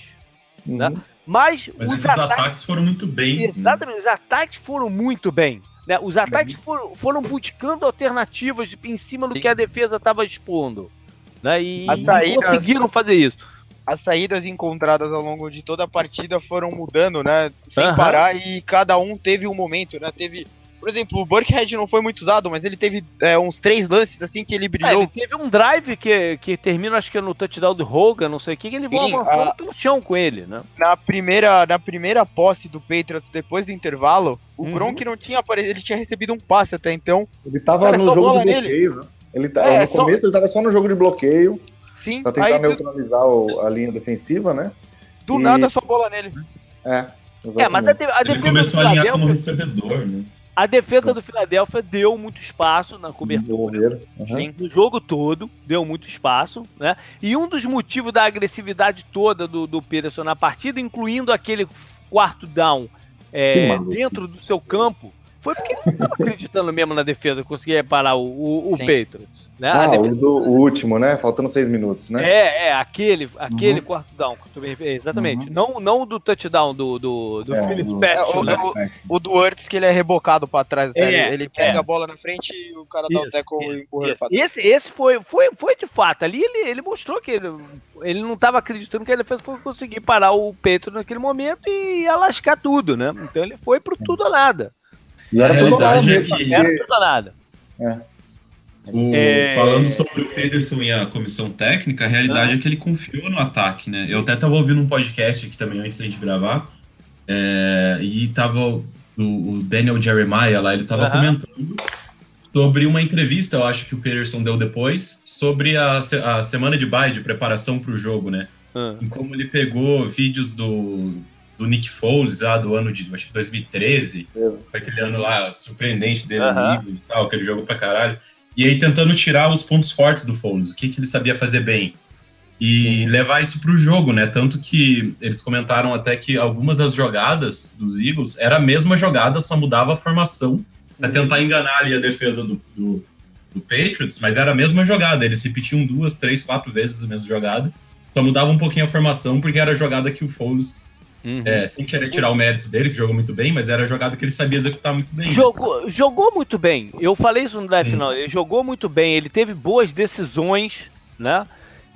Uhum. 0.66 0.78
né? 0.78 0.94
Mas, 1.26 1.70
Mas 1.78 1.88
os 1.88 1.94
esses 1.94 2.06
ataques. 2.06 2.32
ataques 2.40 2.64
foram 2.64 2.82
muito 2.82 3.06
bem. 3.06 3.38
né? 3.38 3.44
Exatamente, 3.46 4.00
os 4.00 4.08
ataques 4.08 4.58
foram 4.60 4.90
muito 4.90 5.32
bem. 5.32 5.62
né? 5.88 5.98
Os 6.02 6.18
ataques 6.18 6.56
foram, 6.56 6.94
foram 6.96 7.22
buscando 7.22 7.86
alternativas 7.86 8.76
em 8.84 8.98
cima 8.98 9.28
do 9.28 9.36
Sim. 9.36 9.42
que 9.42 9.48
a 9.48 9.54
defesa 9.54 9.96
estava 9.98 10.26
expondo. 10.26 10.92
Né? 11.42 11.62
E, 11.64 11.88
e 11.88 12.36
conseguiram 12.36 12.88
fazer 12.88 13.14
isso. 13.16 13.38
As 13.90 14.02
saídas 14.02 14.46
encontradas 14.46 15.12
ao 15.12 15.20
longo 15.22 15.50
de 15.50 15.64
toda 15.64 15.84
a 15.86 15.88
partida 15.88 16.40
foram 16.40 16.70
mudando, 16.70 17.24
né? 17.24 17.50
Sem 17.68 17.84
Aham. 17.86 17.96
parar 17.96 18.36
e 18.36 18.62
cada 18.62 18.96
um 19.00 19.18
teve 19.18 19.48
um 19.48 19.56
momento, 19.56 20.00
né? 20.00 20.12
Teve, 20.16 20.46
por 20.80 20.88
exemplo, 20.90 21.20
o 21.20 21.26
Burkhead 21.26 21.76
não 21.76 21.88
foi 21.88 22.00
muito 22.00 22.22
usado, 22.22 22.52
mas 22.52 22.64
ele 22.64 22.78
teve 22.78 23.04
é, 23.20 23.36
uns 23.40 23.60
três 23.60 23.88
lances 23.90 24.22
assim 24.22 24.46
que 24.46 24.54
ele 24.54 24.66
É, 24.66 24.70
brilhou. 24.70 25.02
ele 25.02 25.12
teve 25.12 25.36
um 25.36 25.50
drive 25.50 25.98
que, 25.98 26.38
que 26.38 26.56
termina, 26.56 26.98
acho 26.98 27.12
que 27.12 27.18
é 27.18 27.22
no 27.22 27.34
touchdown 27.34 27.74
do 27.74 27.84
Hogan, 27.84 28.30
não 28.30 28.38
sei 28.38 28.54
o 28.54 28.58
que, 28.58 28.70
que 28.70 28.76
ele 28.76 28.88
Sim, 28.90 29.16
avançando 29.16 29.50
a- 29.50 29.56
pelo 29.56 29.74
chão 29.74 30.00
com 30.00 30.16
ele, 30.16 30.46
né? 30.46 30.62
Na 30.78 30.96
primeira, 30.96 31.66
na 31.66 31.80
primeira 31.80 32.24
posse 32.28 32.70
do 32.70 32.80
Patriots 32.80 33.32
depois 33.34 33.66
do 33.66 33.72
intervalo, 33.72 34.40
o 34.56 34.66
Uhum. 34.66 34.74
Gronk 34.74 35.04
não 35.04 35.18
tinha 35.18 35.40
aparecido, 35.40 35.74
ele 35.74 35.84
tinha 35.84 35.98
recebido 35.98 36.32
um 36.32 36.38
passe 36.40 36.76
até 36.76 36.94
então. 36.94 37.28
Ele 37.44 37.60
tava 37.60 37.86
Cara, 37.86 37.98
no 37.98 38.06
só 38.06 38.14
jogo 38.14 38.38
de 38.38 38.46
nele. 38.46 38.62
bloqueio, 38.62 38.96
né? 38.98 39.04
Ele 39.34 39.50
tá, 39.50 39.66
É, 39.68 39.82
no 39.82 39.88
só- 39.88 40.04
começo 40.06 40.26
ele 40.28 40.34
tava 40.34 40.48
só 40.48 40.62
no 40.62 40.70
jogo 40.70 40.88
de 40.88 40.94
bloqueio, 40.96 41.60
Sim, 42.04 42.24
pra 42.24 42.32
tentar 42.32 42.60
neutralizar 42.60 43.26
o- 43.26 43.60
a 43.62 43.70
linha 43.70 43.92
defensiva, 43.92 44.54
né? 44.54 44.72
do 45.26 45.40
e- 45.40 45.44
nada 45.44 45.70
só 45.70 45.80
bola 45.82 46.10
nele. 46.10 46.34
É, 46.86 47.06
É, 47.58 47.70
mas 47.70 47.88
a, 47.88 47.92
exatamente. 47.92 47.98
de- 47.98 48.04
a 48.06 48.20
Ele 48.22 48.24
defesa 48.24 48.40
do 48.40 48.42
começou 48.48 48.80
a 48.80 48.90
alinhar 48.90 49.12
como 49.12 49.28
recebedor, 49.28 50.08
né? 50.08 50.24
a 50.56 50.66
defesa 50.66 51.14
do 51.14 51.22
Philadelphia 51.22 51.82
deu 51.82 52.18
muito 52.18 52.42
espaço 52.42 52.98
na 52.98 53.14
cobertura. 53.14 54.02
Uhum. 54.18 54.26
Sim. 54.26 54.54
No 54.60 54.68
jogo 54.70 55.00
todo, 55.00 55.50
deu 55.66 55.86
muito 55.86 56.08
espaço, 56.08 56.64
né? 56.78 56.98
E 57.22 57.38
um 57.38 57.48
dos 57.48 57.64
motivos 57.64 58.12
da 58.12 58.24
agressividade 58.26 59.06
toda 59.14 59.48
do, 59.48 59.66
do 59.68 59.82
Peterson 59.82 60.24
na 60.24 60.36
partida, 60.36 60.80
incluindo 60.80 61.32
aquele 61.32 61.66
quarto 62.10 62.46
down 62.48 62.90
é, 63.32 63.78
dentro 63.88 64.28
do 64.28 64.42
seu 64.42 64.60
campo, 64.60 65.14
foi 65.42 65.56
porque 65.56 65.74
ele 65.74 65.82
não 65.86 65.94
estava 65.94 66.14
acreditando 66.14 66.74
mesmo 66.74 66.94
na 66.94 67.04
defesa, 67.04 67.44
conseguia 67.44 67.84
parar 67.84 68.16
o, 68.16 68.26
o, 68.26 68.74
o. 68.74 68.78
Patriots. 68.78 69.50
Né? 69.60 69.70
Ah, 69.70 69.88
defesa- 69.88 70.12
o, 70.12 70.16
do- 70.16 70.38
o 70.38 70.52
último, 70.62 70.98
né? 70.98 71.18
Faltando 71.18 71.50
seis 71.50 71.68
minutos, 71.68 72.10
né? 72.10 72.24
É, 72.30 72.68
é, 72.70 72.74
aquele, 72.74 73.30
aquele 73.38 73.80
Uhum. 73.82 73.86
quarto 73.86 74.14
down, 74.16 74.38
exatamente. 74.80 75.50
Não, 75.50 75.80
não 75.82 76.04
o 76.04 76.06
do 76.06 76.18
touchdown 76.20 76.74
do, 76.74 76.98
do, 76.98 77.44
do 77.44 77.54
É, 77.56 77.68
Phillips 77.68 77.92
do- 77.94 78.06
É, 78.06 78.24
o- 78.26 78.44
né? 78.44 78.54
é 78.54 78.58
o- 79.12 79.16
O 79.16 79.20
do 79.20 79.32
Hurts 79.34 79.68
que 79.68 79.76
ele 79.76 79.86
é 79.86 79.92
rebocado 79.92 80.48
pra 80.48 80.64
trás. 80.64 80.92
né? 80.96 81.02
É, 81.02 81.08
ele, 81.26 81.34
ele 81.34 81.50
pega 81.50 81.78
é. 81.78 81.80
a 81.80 81.84
bola 81.84 82.08
na 82.08 82.16
frente 82.16 82.54
e 82.54 82.78
o 82.78 82.86
cara 82.86 83.08
dá 83.10 83.20
o 83.20 83.24
Isso, 83.24 83.32
tackle 83.32 83.58
e 83.66 83.82
empurra 83.82 84.04
ele 84.06 84.12
Isso. 84.14 84.20
pra 84.20 84.30
trás. 84.30 84.42
Esse, 84.44 84.66
esse 84.66 84.90
foi, 84.92 85.22
foi, 85.22 85.50
foi 85.56 85.76
de 85.76 85.88
fato. 85.88 86.24
Ali 86.24 86.42
ele, 86.42 86.70
ele 86.70 86.82
mostrou 86.82 87.20
que 87.20 87.32
ele, 87.32 87.50
ele 88.02 88.22
não 88.22 88.34
estava 88.36 88.60
acreditando 88.60 89.04
que 89.04 89.12
a 89.12 89.16
defesa 89.18 89.44
foi 89.44 89.58
conseguir 89.58 90.00
parar 90.00 90.32
o 90.32 90.54
Petro 90.54 90.94
naquele 90.94 91.20
momento 91.20 91.62
e 91.68 92.04
ia 92.04 92.16
lascar 92.16 92.56
tudo, 92.58 92.96
né? 92.96 93.12
Então 93.24 93.44
ele 93.44 93.58
foi 93.58 93.80
pro 93.82 93.98
tudo 93.98 94.24
ou 94.24 94.30
nada. 94.32 94.72
E 95.32 95.42
era 95.42 95.54
tudo 95.60 95.84
é 95.84 96.54
Era 96.54 96.78
tudo 96.78 97.00
nada. 97.00 97.34
O- 98.92 99.14
É. 99.14 99.54
Falando 99.56 99.90
sobre 99.90 100.22
o 100.22 100.26
Pederson 100.30 100.82
e 100.82 100.92
a 100.92 101.06
comissão 101.06 101.50
técnica, 101.52 102.06
a 102.06 102.08
realidade 102.08 102.54
é 102.54 102.58
que 102.58 102.68
ele 102.68 102.78
confiou 102.78 103.30
no 103.30 103.38
ataque, 103.38 103.90
né? 103.90 104.08
Eu 104.10 104.20
até 104.22 104.36
tava 104.36 104.56
ouvindo 104.56 104.82
um 104.82 104.88
podcast 104.88 105.46
aqui 105.46 105.56
também 105.58 105.80
antes 105.80 105.98
da 105.98 106.06
gente 106.06 106.18
gravar, 106.18 106.68
é, 107.28 108.00
e 108.02 108.28
tava 108.30 108.60
o, 108.60 108.84
o 109.18 109.60
Daniel 109.64 110.02
Jeremiah 110.02 110.60
lá, 110.60 110.74
ele 110.74 110.86
tava 110.86 111.04
Aham. 111.04 111.12
comentando 111.12 111.76
sobre 112.52 112.88
uma 112.88 113.00
entrevista, 113.02 113.58
eu 113.58 113.64
acho 113.66 113.86
que 113.86 113.94
o 113.94 114.00
Pederson 114.00 114.42
deu 114.42 114.58
depois, 114.58 115.22
sobre 115.26 115.78
a, 115.78 116.00
a 116.00 116.42
semana 116.42 116.76
de 116.78 116.86
base 116.88 117.16
de 117.16 117.22
preparação 117.22 117.78
para 117.78 117.92
o 117.94 117.98
jogo, 117.98 118.32
né? 118.32 118.48
Ah, 118.74 118.96
Em 119.00 119.08
como 119.08 119.36
ele 119.36 119.46
pegou 119.46 120.08
vídeos 120.08 120.54
do, 120.54 121.14
do 121.60 121.68
Nick 121.68 121.90
Foles 121.90 122.40
lá 122.40 122.58
do 122.58 122.74
ano 122.74 122.92
de 122.94 123.14
acho 123.14 123.28
que 123.28 123.34
2013, 123.34 124.30
Mesmo. 124.34 124.64
foi 124.72 124.80
aquele 124.80 125.02
ano 125.02 125.20
lá 125.20 125.54
surpreendente 125.54 126.26
dele 126.26 126.46
Eagles 126.46 127.00
e 127.00 127.02
tal, 127.02 127.28
que 127.28 127.36
ele 127.36 127.44
jogou 127.44 127.66
pra 127.66 127.76
caralho. 127.76 128.18
E 128.56 128.64
aí 128.64 128.80
tentando 128.80 129.14
tirar 129.14 129.52
os 129.52 129.62
pontos 129.62 129.92
fortes 129.92 130.24
do 130.24 130.34
Foles, 130.34 130.72
o 130.72 130.76
que, 130.76 130.88
que 130.88 131.00
ele 131.00 131.06
sabia 131.06 131.36
fazer 131.36 131.60
bem. 131.60 131.94
E 132.62 133.06
levar 133.08 133.42
isso 133.42 133.60
pro 133.60 133.76
jogo, 133.76 134.14
né? 134.14 134.26
Tanto 134.26 134.60
que 134.60 135.14
eles 135.20 135.42
comentaram 135.42 135.94
até 135.94 136.16
que 136.16 136.38
algumas 136.38 136.78
das 136.78 136.94
jogadas 136.94 137.76
dos 137.78 138.00
Eagles 138.00 138.38
era 138.38 138.56
a 138.56 138.62
mesma 138.62 138.96
jogada, 138.96 139.42
só 139.42 139.58
mudava 139.58 139.94
a 139.94 139.98
formação 139.98 140.64
pra 140.98 141.10
tentar 141.10 141.42
enganar 141.42 141.78
ali 141.80 141.94
a 141.94 142.00
defesa 142.00 142.44
do, 142.44 142.62
do, 142.76 143.04
do 143.54 143.62
Patriots, 143.62 144.20
mas 144.22 144.38
era 144.38 144.52
a 144.52 144.56
mesma 144.56 144.86
jogada. 144.86 145.26
Eles 145.26 145.42
repetiam 145.42 145.86
duas, 145.86 146.16
três, 146.16 146.42
quatro 146.42 146.72
vezes 146.72 147.04
a 147.04 147.08
mesma 147.08 147.28
jogada, 147.28 147.72
só 148.12 148.22
mudava 148.22 148.50
um 148.50 148.58
pouquinho 148.58 148.86
a 148.86 148.88
formação, 148.88 149.42
porque 149.42 149.60
era 149.60 149.72
a 149.72 149.76
jogada 149.76 150.10
que 150.10 150.24
o 150.24 150.30
Foles 150.30 150.90
uhum. 151.24 151.44
é, 151.46 151.66
sem 151.68 151.86
querer 151.86 152.10
tirar 152.10 152.30
o 152.30 152.36
mérito 152.36 152.68
dele, 152.68 152.90
que 152.90 152.96
jogou 152.96 153.14
muito 153.14 153.34
bem, 153.34 153.52
mas 153.52 153.70
era 153.70 153.84
a 153.84 153.86
jogada 153.86 154.16
que 154.16 154.24
ele 154.24 154.32
sabia 154.32 154.58
executar 154.58 154.94
muito 154.94 155.14
bem. 155.14 155.28
né? 155.28 155.34
Jogou, 155.34 155.90
jogou 155.90 156.32
muito 156.34 156.58
bem. 156.58 156.92
Eu 157.00 157.16
falei 157.16 157.44
isso 157.44 157.60
no 157.60 157.68
drive 157.68 157.86
Sim. 157.86 157.92
final. 157.92 158.14
Ele 158.14 158.28
jogou 158.28 158.64
muito 158.64 158.88
bem. 158.88 159.16
Ele 159.16 159.30
teve 159.30 159.54
boas 159.54 159.92
decisões, 159.92 160.90
né? 161.18 161.46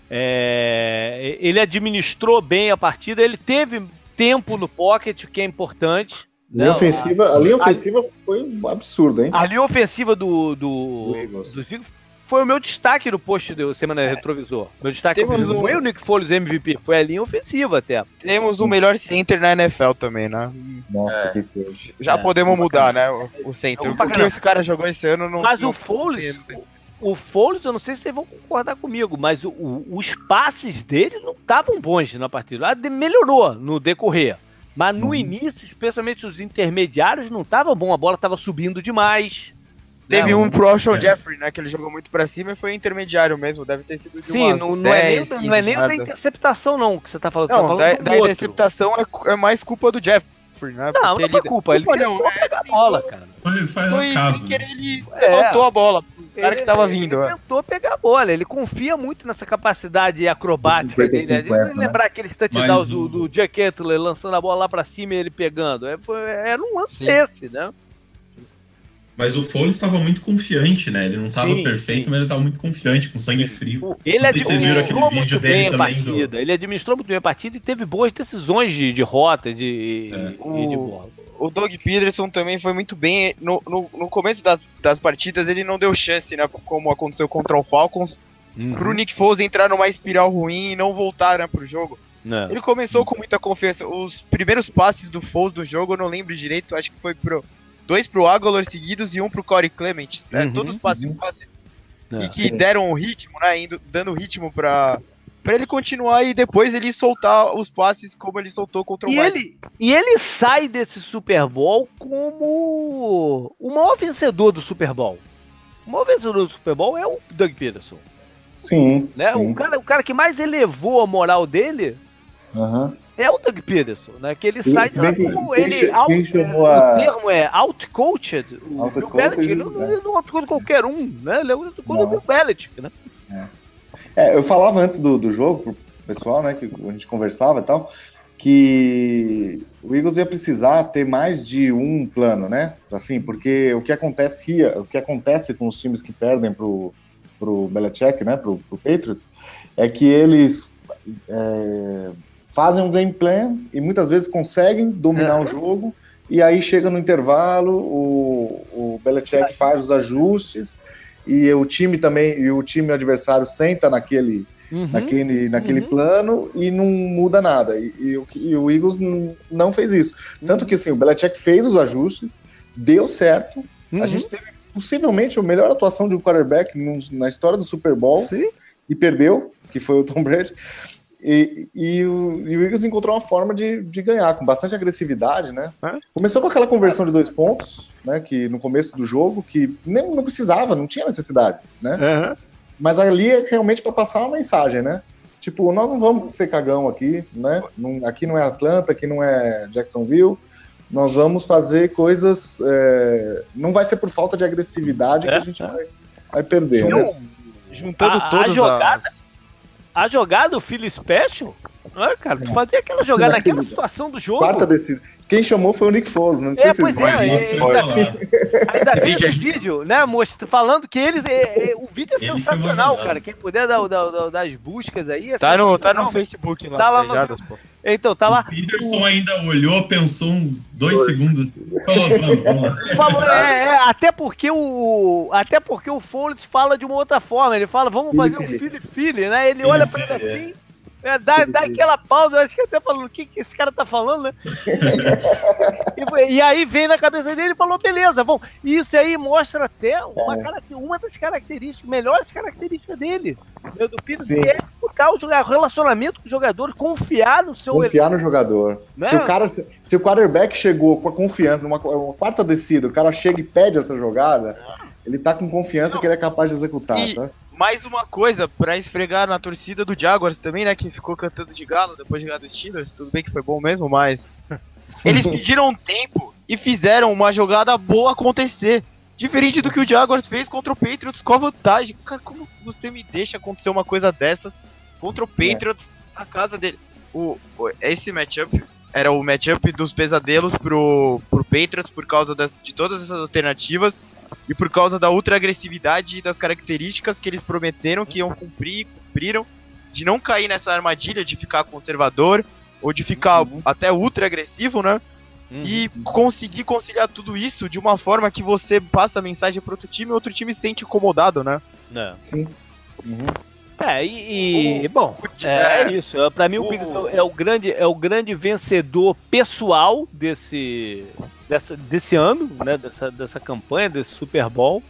É, 0.09 1.37
ele 1.39 1.59
administrou 1.59 2.41
bem 2.41 2.71
a 2.71 2.77
partida. 2.77 3.21
Ele 3.21 3.37
teve 3.37 3.81
tempo 4.15 4.57
no 4.57 4.67
pocket, 4.67 5.23
o 5.23 5.27
que 5.27 5.41
é 5.41 5.45
importante. 5.45 6.27
Linha 6.53 6.65
né? 6.65 6.71
ofensiva, 6.71 7.35
a 7.35 7.39
linha 7.39 7.55
ofensiva 7.55 8.01
foi 8.23 8.43
um 8.43 8.67
absurdo, 8.67 9.23
hein? 9.23 9.31
A, 9.33 9.41
a 9.41 9.45
linha 9.47 9.63
ofensiva 9.63 10.15
do, 10.15 10.55
do, 10.55 11.11
Do 11.11 11.15
Eagles. 11.15 11.57
Eagles 11.57 11.91
foi 12.25 12.41
o 12.43 12.45
meu 12.45 12.59
destaque 12.59 13.11
do 13.11 13.19
post 13.19 13.53
do 13.53 13.73
Semana 13.73 14.07
Retrovisor. 14.07 14.67
Meu 14.81 14.91
destaque 14.91 15.21
Temos 15.21 15.49
um- 15.49 15.57
foi 15.57 15.75
o 15.75 15.79
Nick 15.81 15.99
Foles 16.03 16.31
MVP, 16.31 16.79
foi 16.83 16.97
a 16.97 17.03
linha 17.03 17.21
ofensiva 17.21 17.77
até. 17.79 18.03
Temos 18.19 18.59
o 18.59 18.67
melhor 18.67 18.97
center 18.97 19.39
na 19.39 19.51
NFL 19.53 19.91
também, 19.99 20.27
né? 20.29 20.51
Nossa, 20.89 21.27
É. 21.27 21.31
que 21.31 21.43
coisa. 21.43 21.77
Já 21.99 22.13
É. 22.13 22.17
podemos 22.17 22.57
mudar, 22.57 22.93
né? 22.93 23.09
O, 23.09 23.29
o 23.45 23.53
center. 23.53 23.95
Pra 23.95 24.05
O 24.05 24.09
que 24.09 24.21
esse 24.21 24.39
cara 24.41 24.63
jogou 24.63 24.87
esse 24.87 25.05
ano 25.07 25.29
não. 25.29 25.41
Mas 25.41 25.59
não 25.59 25.69
o 25.69 25.73
Foles, 25.73 26.39
o 26.99 27.13
Foles, 27.15 27.65
eu 27.65 27.73
não 27.73 27.79
sei 27.79 27.95
se 27.95 28.01
vocês 28.03 28.15
vão 28.15 28.25
concordar 28.25 28.75
comigo, 28.77 29.17
mas 29.17 29.43
o- 29.43 29.49
o- 29.49 29.85
os 29.91 30.15
passes 30.27 30.83
dele 30.83 31.19
não 31.19 31.33
estavam 31.33 31.79
bons 31.81 32.13
na 32.15 32.29
partida. 32.29 32.69
Ah, 32.69 32.73
de- 32.73 32.89
Melhorou 32.89 33.53
no 33.53 33.79
decorrer. 33.79 34.37
Mas 34.75 34.95
no 34.95 35.07
Uhum. 35.07 35.13
início, 35.15 35.65
especialmente 35.65 36.25
os 36.25 36.39
intermediários, 36.39 37.29
não 37.29 37.43
tava 37.43 37.75
bom. 37.75 37.93
A 37.93 37.97
bola 37.97 38.17
tava 38.17 38.35
subindo 38.37 38.81
demais. 38.81 39.53
Teve 40.15 40.31
Não, 40.31 40.41
um 40.43 40.49
pro 40.49 40.67
Alshon 40.67 40.95
é. 40.95 41.01
Jeffrey, 41.01 41.37
né? 41.37 41.49
Que 41.51 41.59
ele 41.59 41.69
jogou 41.69 41.89
muito 41.91 42.09
pra 42.11 42.27
cima 42.27 42.51
e 42.51 42.55
foi 42.55 42.73
intermediário 42.73 43.37
mesmo. 43.37 43.65
Deve 43.65 43.83
ter 43.83 43.97
sido 43.97 44.21
de 44.21 44.31
Sim, 44.31 44.47
umas 44.49 44.59
não, 44.59 44.75
não 44.75 44.93
é 44.93 45.03
nem, 45.15 45.25
10, 45.25 45.43
não 45.43 45.53
é 45.55 45.61
nem 45.61 45.75
15 45.75 45.87
da 45.87 45.95
interceptação, 45.95 46.77
não, 46.77 46.99
que 46.99 47.09
você 47.09 47.17
tá 47.19 47.31
falando. 47.31 47.49
Não, 47.49 47.61
tá 47.61 47.67
falando 47.67 47.79
da, 47.79 47.93
do 47.95 48.03
da 48.03 48.11
outro. 48.11 48.25
interceptação 48.31 48.93
é, 48.95 49.31
é 49.31 49.35
mais 49.35 49.63
culpa 49.63 49.91
do 49.91 50.03
Jeffrey, 50.03 50.73
né? 50.73 50.85
Não, 50.85 50.91
Porque 50.91 51.07
não 51.07 51.19
ele- 51.19 51.29
foi 51.29 51.41
culpa, 51.41 51.75
ele 51.75 51.83
Culpa 51.85 51.99
tentou 51.99 52.19
não, 52.19 52.27
é, 52.29 52.39
pegar 52.39 52.59
a 52.59 52.63
bola, 52.63 53.01
cara. 53.01 53.27
Foi, 53.41 53.67
foi 53.67 53.89
Foi 53.89 54.09
né? 54.13 54.33
querer, 54.47 54.71
ele 54.71 55.03
É. 55.15 55.29
levantou 55.35 55.63
a 55.63 55.71
bola 55.71 56.03
cara 56.35 56.47
Ele- 56.47 56.55
que 56.61 56.65
tava 56.65 56.85
ele 56.85 56.93
vindo. 56.99 57.21
é. 57.23 57.27
tentou 57.35 57.61
pegar 57.61 57.93
a 57.93 57.97
bola, 57.97 58.31
ele 58.31 58.43
confia 58.45 58.97
muito 58.97 59.27
nessa 59.27 59.45
capacidade 59.45 60.27
acrobática 60.27 61.07
dele. 61.07 61.27
né? 61.27 61.41
50-50, 61.43 61.73
De 61.73 61.79
lembrar 61.79 62.05
aqueles 62.05 62.35
touchdowns 62.35 62.67
Mas 62.79 62.87
do, 62.89 63.01
o- 63.03 63.07
do 63.07 63.29
Jack 63.29 63.61
Etler 63.61 63.99
lançando 64.01 64.35
a 64.35 64.41
bola 64.41 64.55
lá 64.61 64.69
pra 64.69 64.83
cima 64.83 65.13
e 65.13 65.17
ele 65.17 65.29
pegando. 65.29 65.85
É, 65.87 65.95
foi- 65.97 66.21
era 66.27 66.59
um 66.61 66.79
lance 66.79 66.95
Sim. 66.95 67.05
desse, 67.05 67.49
né? 67.49 67.71
Mas 69.15 69.35
o 69.37 69.43
Foles 69.43 69.75
estava 69.75 69.99
muito 69.99 70.21
confiante, 70.21 70.89
né? 70.89 71.05
Ele 71.05 71.17
não 71.17 71.27
estava 71.27 71.53
perfeito, 71.61 72.05
sim. 72.05 72.09
mas 72.09 72.15
ele 72.17 72.25
estava 72.25 72.41
muito 72.41 72.57
confiante, 72.59 73.09
com 73.09 73.19
sangue 73.19 73.47
frio. 73.47 73.95
Ele 74.03 74.25
administrou 74.25 74.83
vídeo 74.83 75.11
muito 75.15 75.39
dele 75.39 75.53
bem 75.53 75.67
a 75.67 75.71
também 75.71 75.93
do- 75.95 76.03
partida. 76.05 76.41
Ele 76.41 76.51
administrou 76.51 76.97
muito 76.97 77.07
bem 77.07 77.17
a 77.17 77.21
partida 77.21 77.57
e 77.57 77.59
teve 77.59 77.85
boas 77.85 78.11
decisões 78.11 78.73
de, 78.73 78.91
de 78.91 79.03
rota 79.03 79.53
de, 79.53 80.09
É. 80.11 80.17
e 80.29 80.67
de 80.67 80.75
O- 80.75 80.87
bola. 80.87 81.09
O 81.39 81.49
Doug 81.49 81.71
Peterson 81.83 82.29
também 82.29 82.59
foi 82.59 82.73
muito 82.73 82.95
bem. 82.95 83.35
No, 83.41 83.61
no, 83.67 83.89
no 83.97 84.07
começo 84.09 84.43
das, 84.43 84.61
das 84.81 84.99
partidas 84.99 85.47
ele 85.47 85.63
não 85.63 85.77
deu 85.77 85.93
chance, 85.93 86.35
né? 86.35 86.47
Como 86.65 86.89
aconteceu 86.91 87.27
contra 87.27 87.57
o 87.57 87.63
Falcons. 87.63 88.17
Uhum. 88.57 88.73
Pro 88.73 88.93
Nick 88.93 89.13
Foles 89.13 89.39
entrar 89.43 89.67
numa 89.67 89.87
espiral 89.87 90.29
ruim 90.31 90.71
e 90.71 90.75
não 90.75 90.93
voltar 90.93 91.39
né, 91.39 91.47
pro 91.47 91.65
jogo. 91.65 91.99
Não. 92.23 92.49
Ele 92.49 92.61
começou 92.61 93.03
com 93.03 93.17
muita 93.17 93.37
confiança. 93.37 93.85
Os 93.85 94.21
primeiros 94.21 94.69
passes 94.69 95.09
do 95.09 95.21
Foles 95.21 95.53
do 95.53 95.65
jogo, 95.65 95.93
eu 95.93 95.97
não 95.97 96.07
lembro 96.07 96.35
direito, 96.35 96.75
acho 96.75 96.91
que 96.91 96.99
foi 97.01 97.13
pro. 97.13 97.43
Dois 97.85 98.07
pro 98.07 98.25
Aguilar 98.27 98.63
seguidos 98.69 99.15
e 99.15 99.21
um 99.21 99.29
pro 99.29 99.43
Corey 99.43 99.69
Clement. 99.69 100.23
né, 100.31 100.45
Uhum, 100.45 100.53
todos 100.53 100.75
passes 100.75 101.15
fáceis. 101.17 101.49
É. 102.11 102.25
E 102.25 102.29
que 102.29 102.49
Sim. 102.49 102.57
deram 102.57 102.91
o 102.91 102.93
ritmo, 102.93 103.39
né? 103.41 103.59
Indo, 103.59 103.81
dando 103.91 104.13
ritmo 104.13 104.51
pra, 104.51 104.99
pra 105.43 105.55
ele 105.55 105.65
continuar 105.65 106.23
e 106.23 106.33
depois 106.33 106.73
ele 106.73 106.93
soltar 106.93 107.55
os 107.55 107.69
passes 107.69 108.13
como 108.15 108.39
ele 108.39 108.49
soltou 108.49 108.85
contra 108.85 109.09
o 109.09 109.11
E 109.11 109.19
ele, 109.19 109.57
e 109.79 109.93
ele 109.93 110.17
sai 110.19 110.67
desse 110.67 111.01
Super 111.01 111.47
Bowl 111.47 111.89
como 111.97 113.53
o 113.59 113.69
maior 113.69 113.97
vencedor 113.97 114.51
do 114.51 114.61
Super 114.61 114.93
Bowl. 114.93 115.19
O 115.85 115.91
maior 115.91 116.05
vencedor 116.05 116.45
do 116.45 116.49
Super 116.49 116.75
Bowl 116.75 116.97
é 116.97 117.05
o 117.05 117.19
Doug 117.31 117.53
Peterson. 117.53 117.97
Sim. 118.57 119.09
Né? 119.15 119.33
sim. 119.33 119.51
O, 119.51 119.55
cara, 119.55 119.77
o 119.79 119.83
cara 119.83 120.03
que 120.03 120.13
mais 120.13 120.39
elevou 120.39 121.01
a 121.01 121.07
moral 121.07 121.45
dele 121.45 121.97
Aham. 122.55 122.93
É 123.17 123.29
o 123.29 123.37
Doug 123.37 123.59
Peterson, 123.65 124.13
né? 124.19 124.35
Que 124.35 124.47
ele 124.47 124.63
Se- 124.63 124.71
sai 124.71 124.89
como 125.15 125.51
quem 125.53 125.63
ele 125.63 125.71
che- 125.73 125.91
out- 125.91 126.07
quem 126.13 126.25
chamou 126.25 126.61
o 126.61 126.65
a- 126.65 126.95
termo 126.97 127.29
é 127.29 127.49
outcoached. 127.53 128.57
O 128.63 128.67
Bill 128.69 128.79
Outcoached, 128.81 129.35
Belichick, 129.35 129.51
ele 129.51 129.63
não, 129.63 129.83
é. 129.83 130.01
não 130.03 130.15
outcoached 130.15 130.47
qualquer 130.47 130.85
um, 130.85 131.07
né? 131.21 131.39
Ele 131.41 131.51
é 131.51 131.55
o 131.55 131.63
outcoached 131.63 131.85
do 131.85 132.03
Não. 132.03 132.09
Bill 132.09 132.21
Belichick, 132.27 132.81
né? 132.81 132.89
É, 134.15 134.35
eu 134.35 134.41
falava 134.43 134.79
antes 134.79 134.99
do, 134.99 135.17
do 135.17 135.31
jogo 135.31 135.63
pro 135.63 135.77
pessoal, 136.07 136.41
né, 136.43 136.53
que 136.53 136.65
a 136.65 136.91
gente 136.91 137.07
conversava 137.07 137.59
e 137.59 137.63
tal, 137.63 137.89
que 138.37 139.61
o 139.81 139.95
Eagles 139.95 140.17
ia 140.17 140.25
precisar 140.25 140.83
ter 140.85 141.05
mais 141.05 141.47
de 141.47 141.71
um 141.71 142.05
plano, 142.07 142.49
né? 142.49 142.75
Assim, 142.91 143.21
porque 143.21 143.73
o 143.73 143.81
que 143.81 143.91
acontecia, 143.91 144.79
o 144.79 144.85
que 144.85 144.97
acontece 144.97 145.53
com 145.53 145.67
os 145.67 145.79
times 145.79 146.01
que 146.01 146.11
perdem 146.11 146.53
pro, 146.53 146.93
pro 147.39 147.67
Belichick, 147.69 148.23
né, 148.23 148.35
pro, 148.35 148.57
pro 148.67 148.77
Patriots, 148.77 149.27
é 149.77 149.87
que 149.87 150.05
eles 150.05 150.73
é, 151.29 152.11
fazem 152.53 152.83
um 152.83 152.91
game 152.91 153.11
plan 153.11 153.57
e 153.73 153.81
muitas 153.81 154.09
vezes 154.09 154.27
conseguem 154.27 154.89
dominar 154.89 155.41
o 155.41 155.47
jogo 155.47 155.93
e 156.29 156.41
aí 156.41 156.61
chega 156.61 156.89
no 156.89 156.97
intervalo, 156.97 157.75
o, 157.77 158.65
o 158.71 159.01
Belichick 159.03 159.53
faz 159.53 159.81
os 159.83 159.91
ajustes 159.91 160.77
e 161.27 161.51
o 161.53 161.65
time 161.65 161.97
também, 161.97 162.39
e 162.39 162.51
o 162.51 162.61
time 162.63 162.91
adversário 162.91 163.45
senta 163.45 163.89
naquele, 163.89 164.45
naquele, 164.91 165.49
naquele 165.49 165.81
uhum. 165.81 165.87
plano 165.87 166.51
e 166.55 166.69
não 166.71 166.85
muda 166.85 167.41
nada. 167.41 167.77
E, 167.77 167.93
e 167.99 168.17
o- 168.17 168.27
e 168.35 168.55
o 168.55 168.71
Eagles 168.71 168.97
não 169.49 169.71
fez 169.71 169.91
isso. 169.93 170.15
Tanto 170.45 170.65
que 170.65 170.75
assim, 170.75 170.91
o 170.91 170.95
Belichick 170.95 171.37
fez 171.37 171.65
os 171.67 171.77
ajustes, 171.77 172.37
deu 172.75 173.07
certo. 173.07 173.63
Uhum. 173.91 174.03
A 174.03 174.07
gente 174.07 174.27
teve 174.27 174.43
possivelmente 174.73 175.37
a 175.37 175.43
melhor 175.43 175.71
atuação 175.71 176.07
de 176.09 176.15
um 176.15 176.19
quarterback 176.19 176.77
no- 176.77 176.99
na 177.11 177.27
história 177.27 177.57
do 177.57 177.63
Super 177.63 177.95
Bowl 177.95 178.25
Sim. 178.27 178.47
e 178.89 178.95
perdeu, 178.95 179.53
que 179.71 179.79
foi 179.79 179.99
o 179.99 180.03
Tom 180.03 180.23
Brady. 180.23 180.53
E, 181.25 181.69
e 181.73 182.03
o, 182.05 182.45
e 182.47 182.57
o 182.57 182.63
Eagles 182.63 182.83
encontrou 182.83 183.15
uma 183.15 183.21
forma 183.21 183.53
de, 183.53 183.81
de 183.83 184.01
ganhar, 184.01 184.33
com 184.35 184.43
bastante 184.45 184.75
agressividade, 184.75 185.51
né? 185.53 185.71
É. 185.81 185.93
Começou 186.13 186.41
com 186.41 186.49
aquela 186.49 186.67
conversão 186.67 187.05
de 187.05 187.11
dois 187.13 187.29
pontos, 187.29 187.89
né? 188.03 188.19
Que 188.19 188.49
no 188.49 188.59
começo 188.59 188.97
do 188.97 189.05
jogo, 189.05 189.41
que 189.41 189.73
nem, 189.85 190.13
não 190.13 190.21
precisava, 190.23 190.75
não 190.75 190.85
tinha 190.85 191.05
necessidade, 191.05 191.59
né? 191.81 191.93
Aham. 191.95 192.37
Mas 192.79 192.99
ali 192.99 193.29
é 193.29 193.39
realmente 193.49 193.81
para 193.81 193.91
passar 193.93 194.19
uma 194.19 194.31
mensagem, 194.35 194.81
né? 194.81 195.01
Tipo, 195.39 195.71
nós 195.71 195.87
não 195.89 195.99
vamos 195.99 196.35
ser 196.35 196.47
cagão 196.47 196.87
aqui, 196.89 197.23
né? 197.33 197.61
Não- 197.77 198.05
aqui 198.05 198.25
não 198.27 198.37
é 198.37 198.43
Atlanta, 198.43 198.91
aqui 198.91 199.07
não 199.07 199.23
é 199.23 199.67
Jacksonville. 199.69 200.37
Nós 200.91 201.13
vamos 201.13 201.45
fazer 201.45 201.93
coisas. 201.93 202.59
é, 202.65 203.43
Não 203.55 203.71
vai 203.71 203.85
ser 203.85 203.95
por 203.97 204.09
falta 204.09 204.35
de 204.35 204.43
agressividade 204.43 205.27
que 205.27 205.33
É, 205.33 205.37
a 205.37 205.39
gente 205.39 205.63
é. 205.63 205.67
vai, 205.67 205.85
vai 206.31 206.43
perder, 206.43 206.89
Eu- 206.89 206.97
né? 206.97 207.21
Juntando 207.71 208.11
A- 208.17 208.27
a 208.27 208.29
todas 208.29 208.53
jogada- 208.53 209.07
as- 209.07 209.22
A 209.93 210.07
jogada 210.07 210.49
do 210.49 210.59
Philly 210.59 210.89
Special, 210.89 211.55
né, 211.95 212.15
cara? 212.19 212.39
Tu 212.39 212.53
fazia 212.53 212.79
aquela 212.79 213.03
jogada 213.03 213.33
naquela 213.33 213.61
situação 213.63 214.09
do 214.09 214.19
jogo. 214.19 214.39
Quarta 214.39 214.65
descida. 214.65 215.01
Quem 215.33 215.43
chamou 215.43 215.73
foi 215.73 215.87
o 215.87 215.91
Nick 215.91 216.09
Foles, 216.09 216.39
né? 216.41 216.49
Não 216.49 216.55
sei 216.55 216.63
É, 216.65 216.73
se 216.73 216.81
pois 216.81 216.95
vocês 216.95 217.07
é, 217.09 217.55
é, 217.55 217.59
Mostra 217.59 217.81
ainda, 217.83 218.17
ainda 218.73 219.05
vi 219.05 219.11
esse 219.13 219.39
vídeo, 219.39 219.83
né, 219.83 220.05
moço, 220.05 220.37
falando 220.45 220.87
que 220.87 220.99
eles. 220.99 221.25
é, 221.25 221.71
é, 221.71 221.75
o 221.75 221.87
vídeo 221.91 222.15
é 222.19 222.23
Ele 222.23 222.33
sensacional, 222.33 222.97
cara. 222.97 223.19
Quem 223.19 223.33
puder 223.33 223.67
dar, 223.67 223.85
dar- 223.87 224.09
dar- 224.11 224.29
dar 224.29 224.45
as 224.45 224.55
buscas 224.55 225.09
aí. 225.09 225.31
É 225.31 225.37
Tá 225.37 225.57
no, 225.57 225.77
tá 225.79 225.93
no 225.93 226.11
Facebook 226.11 226.67
lá, 226.69 226.77
Tá 226.77 226.89
lá 226.89 227.25
das 227.25 227.39
no- 227.39 227.45
pô. 227.47 227.57
Então, 227.85 228.15
tá 228.15 228.29
O 228.29 228.31
lá. 228.31 228.43
Peterson 228.43 229.03
ainda 229.03 229.41
olhou, 229.43 229.83
pensou 229.87 230.29
uns 230.29 230.61
dois 230.71 231.03
segundos. 231.05 231.51
Falou, 231.85 232.09
vamos, 232.09 232.43
vamos 232.43 232.61
lá. 232.63 232.95
Falou, 232.95 233.23
é, 233.23 233.63
é, 233.65 233.75
até 233.89 234.11
porque 234.11 234.49
o. 234.49 235.29
Até 235.33 235.59
porque 235.59 235.89
o 235.89 235.99
Foles 235.99 236.45
fala 236.45 236.77
de 236.77 236.85
uma 236.85 236.95
outra 236.95 237.19
forma. 237.19 237.55
Ele 237.55 237.67
fala, 237.67 237.89
vamos 237.89 238.15
fazer 238.15 238.37
um 238.37 238.47
filho. 238.47 238.59
filho 238.59 238.81
filho, 238.93 239.29
né? 239.29 239.49
Ele 239.49 239.65
olha 239.65 239.85
pra 239.85 240.01
ele 240.01 240.13
é. 240.13 240.15
assim. 240.15 240.53
É, 241.03 241.19
dá, 241.19 241.45
dá 241.45 241.59
aquela 241.61 241.97
pausa, 241.97 242.37
eu 242.37 242.41
acho 242.41 242.55
que 242.55 242.61
até 242.61 242.79
falando, 242.79 243.05
o 243.05 243.09
que, 243.09 243.25
que 243.25 243.39
esse 243.41 243.55
cara 243.55 243.71
tá 243.71 243.85
falando, 243.85 244.23
né? 244.23 244.33
e, 246.29 246.33
e 246.35 246.41
aí 246.41 246.65
vem 246.65 246.87
na 246.87 246.97
cabeça 246.97 247.35
dele 247.35 247.53
e 247.53 247.55
falou, 247.55 247.77
beleza, 247.77 248.23
bom. 248.23 248.39
E 248.63 248.75
isso 248.77 248.95
aí 248.97 249.17
mostra 249.17 249.65
até 249.65 250.03
uma, 250.05 250.35
É. 250.37 250.53
uma 250.71 250.97
das 250.99 251.17
características, 251.17 251.89
melhores 251.89 252.31
características 252.31 252.97
dele. 252.97 253.37
né, 253.63 253.87
Do 253.87 253.97
Pires, 254.03 254.27
Sim. 254.27 254.41
que 254.41 254.49
é 254.49 254.57
botar 254.81 255.11
o 255.13 255.19
joga- 255.19 255.41
relacionamento 255.43 256.21
com 256.21 256.27
o 256.27 256.29
jogador, 256.29 256.73
confiar 256.73 257.43
no 257.43 257.55
seu 257.55 257.73
Confiar 257.73 258.09
no 258.09 258.17
jogador. 258.19 258.81
Né? 258.97 259.09
Se, 259.09 259.15
o 259.15 259.25
cara, 259.25 259.49
se, 259.49 259.67
se 259.83 259.95
o 259.95 259.99
quarterback 259.99 260.55
chegou 260.57 260.99
com 261.01 261.09
a 261.09 261.11
confiança, 261.11 261.63
numa 261.63 261.77
uma 261.77 262.13
quarta 262.13 262.43
descida, 262.43 262.87
o 262.87 262.91
cara 262.91 263.11
chega 263.11 263.39
e 263.39 263.43
pede 263.43 263.77
essa 263.77 263.97
jogada, 263.97 264.57
ele 265.05 265.17
tá 265.17 265.33
com 265.33 265.49
confiança 265.49 265.95
Não. 265.95 266.01
que 266.01 266.07
ele 266.07 266.13
é 266.13 266.17
capaz 266.17 266.49
de 266.49 266.55
executar, 266.55 266.97
E- 266.99 267.13
sabe? 267.15 267.31
Mais 267.57 267.85
uma 267.85 268.05
coisa 268.05 268.47
pra 268.47 268.77
esfregar 268.77 269.27
na 269.27 269.37
torcida 269.39 269.85
do 269.85 269.97
Jaguars 269.97 270.37
também, 270.37 270.65
né? 270.65 270.75
Que 270.75 270.89
ficou 270.89 271.15
cantando 271.15 271.53
de 271.53 271.65
galo 271.65 271.95
depois 271.95 272.21
de 272.21 272.27
ganhar 272.27 272.39
dos 272.39 272.51
Steelers. 272.53 272.93
Tudo 272.93 273.11
bem 273.11 273.23
que 273.23 273.31
foi 273.31 273.41
bom 273.43 273.59
mesmo, 273.61 273.87
mas. 273.87 274.25
Eles 275.05 275.25
pediram 275.25 275.69
um 275.69 275.75
tempo 275.75 276.33
e 276.47 276.57
fizeram 276.57 277.11
uma 277.11 277.31
jogada 277.31 277.77
boa 277.77 278.11
acontecer. 278.11 278.83
Diferente 279.15 279.61
do 279.61 279.71
que 279.71 279.79
o 279.79 279.87
Jaguars 279.87 280.27
fez 280.27 280.49
contra 280.49 280.73
o 280.73 280.75
Patriots 280.75 281.21
com 281.21 281.33
a 281.33 281.37
vantagem. 281.37 281.95
Cara, 282.03 282.19
como 282.23 282.47
você 282.65 282.89
me 282.89 283.03
deixa 283.03 283.37
acontecer 283.37 283.69
uma 283.69 283.83
coisa 283.83 284.11
dessas 284.11 284.53
contra 284.99 285.23
o 285.23 285.27
Patriots 285.27 285.89
na 286.17 286.25
casa 286.25 286.57
dele? 286.57 286.79
O, 287.13 287.37
o- 287.57 287.71
esse 287.79 288.11
matchup 288.11 288.63
era 288.91 289.11
o 289.11 289.23
matchup 289.23 289.71
dos 289.71 289.93
pesadelos 289.93 290.51
pro, 290.57 291.21
pro 291.29 291.43
Patriots 291.43 291.91
por 291.91 292.05
causa 292.07 292.33
das- 292.33 292.53
de 292.63 292.73
todas 292.73 293.03
essas 293.03 293.19
alternativas 293.21 293.93
e 294.49 294.53
por 294.55 294.69
causa 294.69 294.99
da 294.99 295.09
ultra 295.09 295.35
agressividade 295.35 296.17
e 296.17 296.21
das 296.21 296.37
características 296.37 297.19
que 297.19 297.29
eles 297.29 297.41
prometeram 297.41 298.05
que 298.05 298.19
iam 298.19 298.29
cumprir 298.33 298.81
e 298.81 298.85
cumpriram, 298.85 299.45
de 299.91 300.03
não 300.03 300.19
cair 300.19 300.47
nessa 300.47 300.71
armadilha 300.71 301.23
de 301.23 301.35
ficar 301.35 301.63
conservador 301.63 302.43
ou 302.81 302.91
de 302.91 303.03
ficar 303.03 303.41
Uhum. 303.43 303.61
até 303.63 303.91
ultra 303.91 304.25
agressivo, 304.25 304.81
né? 304.81 304.99
E 305.63 305.89
conseguir 306.03 306.63
conciliar 306.63 307.07
tudo 307.07 307.37
isso 307.37 307.69
de 307.69 307.77
uma 307.77 307.95
forma 307.97 308.31
que 308.31 308.41
você 308.41 308.81
passa 308.81 309.19
a 309.19 309.21
mensagem 309.21 309.61
pro 309.61 309.73
outro 309.73 309.87
time 309.87 310.09
e 310.09 310.11
o 310.11 310.15
outro 310.15 310.33
time 310.33 310.53
se 310.55 310.61
sente 310.61 310.83
incomodado, 310.83 311.43
né? 311.43 311.61
Não. 311.91 312.17
Sim. 312.23 312.47
Uhum. 313.05 313.27
É, 313.85 314.05
e, 314.05 314.83
e, 314.85 314.87
bom, 314.87 315.17
o- 315.21 315.47
é, 315.47 315.83
é, 315.83 315.91
isso. 315.91 316.19
É, 316.21 316.29
Pra 316.29 316.47
mim, 316.47 316.57
o 316.57 316.65
o- 316.65 316.69
Pickens 316.69 316.89
é 317.13 317.21
o 317.21 317.29
grande, 317.29 317.71
é 317.71 317.85
o 317.85 317.95
grande 317.95 318.33
vencedor 318.33 319.15
pessoal 319.29 320.07
desse, 320.11 321.05
dessa, 321.49 321.75
desse 321.75 322.15
ano, 322.15 322.49
né? 322.63 322.77
Dessa, 322.77 323.11
dessa 323.11 323.39
campanha, 323.39 323.89
desse 323.89 324.11
Super 324.15 324.49
Bowl. 324.49 324.81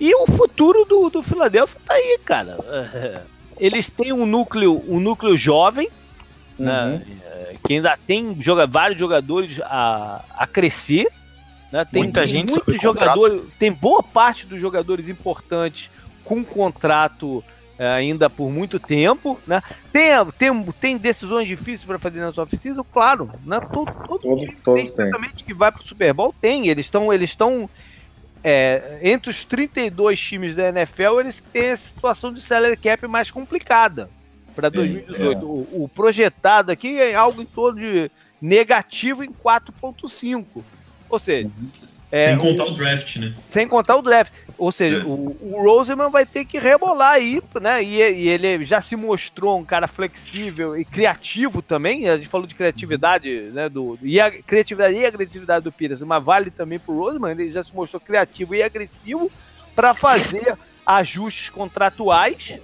E 0.00 0.14
o 0.14 0.26
futuro 0.26 0.84
do, 0.84 1.10
do 1.10 1.22
Philadelphia 1.22 1.80
tá 1.84 1.94
aí, 1.94 2.18
cara. 2.24 2.58
É, 2.94 3.22
Eles 3.58 3.90
têm 3.90 4.12
um 4.12 4.24
núcleo, 4.24 4.84
um 4.88 5.00
núcleo 5.00 5.36
jovem, 5.36 5.88
né? 6.56 7.02
É, 7.24 7.56
que 7.66 7.74
ainda 7.74 7.98
tem 8.06 8.36
joga, 8.40 8.66
vários 8.66 8.98
jogadores 9.00 9.60
a, 9.62 10.22
a 10.36 10.46
crescer. 10.46 11.08
Né? 11.72 11.84
Tem 11.84 12.04
Muita 12.04 12.26
gente 12.26 12.50
muitos 12.50 12.80
jogadores, 12.80 13.42
tem 13.58 13.72
boa 13.72 14.02
parte 14.02 14.46
dos 14.46 14.60
jogadores 14.60 15.08
importantes 15.08 15.90
com 16.24 16.44
contrato 16.44 17.42
é, 17.42 17.57
ainda 17.78 18.28
por 18.28 18.50
muito 18.50 18.78
tempo, 18.80 19.38
né? 19.46 19.62
Tem, 19.92 20.12
tem, 20.36 20.64
tem 20.80 20.96
decisões 20.96 21.46
difíceis 21.46 21.84
para 21.84 21.98
fazer 21.98 22.20
na 22.20 22.32
sua 22.32 22.44
off-season? 22.44 22.84
Claro, 22.92 23.30
né? 23.44 23.60
Todo, 23.72 23.92
todo 24.06 24.18
Todos- 24.20 24.44
time 24.44 24.56
todos 24.64 24.90
tem, 24.94 25.30
que 25.46 25.54
vai 25.54 25.70
pro 25.70 25.82
Super 25.82 26.12
Bowl 26.12 26.34
tem, 26.40 26.68
eles 26.68 26.86
estão 26.86 27.12
eles 27.12 27.30
estão 27.30 27.68
é, 28.42 28.98
entre 29.02 29.30
os 29.30 29.44
32 29.44 30.20
times 30.20 30.54
da 30.54 30.68
NFL, 30.68 31.20
eles 31.20 31.42
têm 31.52 31.70
a 31.70 31.76
situação 31.76 32.32
de 32.32 32.40
salary 32.40 32.76
cap 32.76 33.06
mais 33.06 33.30
complicada 33.30 34.08
para 34.54 34.68
2018. 34.68 35.46
O, 35.46 35.84
o 35.84 35.88
projetado 35.88 36.72
aqui 36.72 37.00
é 37.00 37.14
algo 37.14 37.40
em 37.40 37.46
torno 37.46 37.80
de 37.80 38.10
negativo 38.40 39.24
em 39.24 39.30
4.5. 39.32 40.62
Ou 41.08 41.18
seja, 41.18 41.50
é, 42.10 42.28
Sem 42.30 42.38
contar 42.38 42.64
o 42.64 42.70
draft, 42.72 43.16
né? 43.16 43.34
sem 43.50 43.68
contar 43.68 43.96
o 43.96 44.02
draft. 44.02 44.32
Ou 44.56 44.72
seja, 44.72 44.98
É. 44.98 45.04
o, 45.04 45.36
o 45.40 45.62
Roseman 45.62 46.10
vai 46.10 46.26
ter 46.26 46.44
que 46.44 46.58
rebolar 46.58 47.12
aí, 47.12 47.40
né? 47.60 47.82
E, 47.82 47.96
e 47.96 48.28
ele 48.28 48.64
já 48.64 48.80
se 48.80 48.96
mostrou 48.96 49.58
um 49.58 49.64
cara 49.64 49.86
flexível 49.86 50.76
e 50.76 50.84
criativo 50.84 51.62
também. 51.62 52.08
A 52.08 52.16
gente 52.16 52.28
falou 52.28 52.46
de 52.46 52.54
criatividade, 52.54 53.50
né? 53.52 53.68
Do, 53.68 53.98
e 54.02 54.20
a 54.20 54.30
criatividade 54.30 54.96
e 54.96 55.06
agressividade 55.06 55.64
do 55.64 55.70
Pires, 55.72 56.00
mas 56.00 56.24
vale 56.24 56.50
também 56.50 56.78
pro 56.78 56.96
Roseman. 56.96 57.30
Ele 57.30 57.50
já 57.52 57.62
se 57.62 57.74
mostrou 57.74 58.00
criativo 58.00 58.54
e 58.54 58.62
agressivo 58.62 59.30
para 59.76 59.94
fazer 59.94 60.56
ajustes 60.84 61.50
contratuais. 61.50 62.58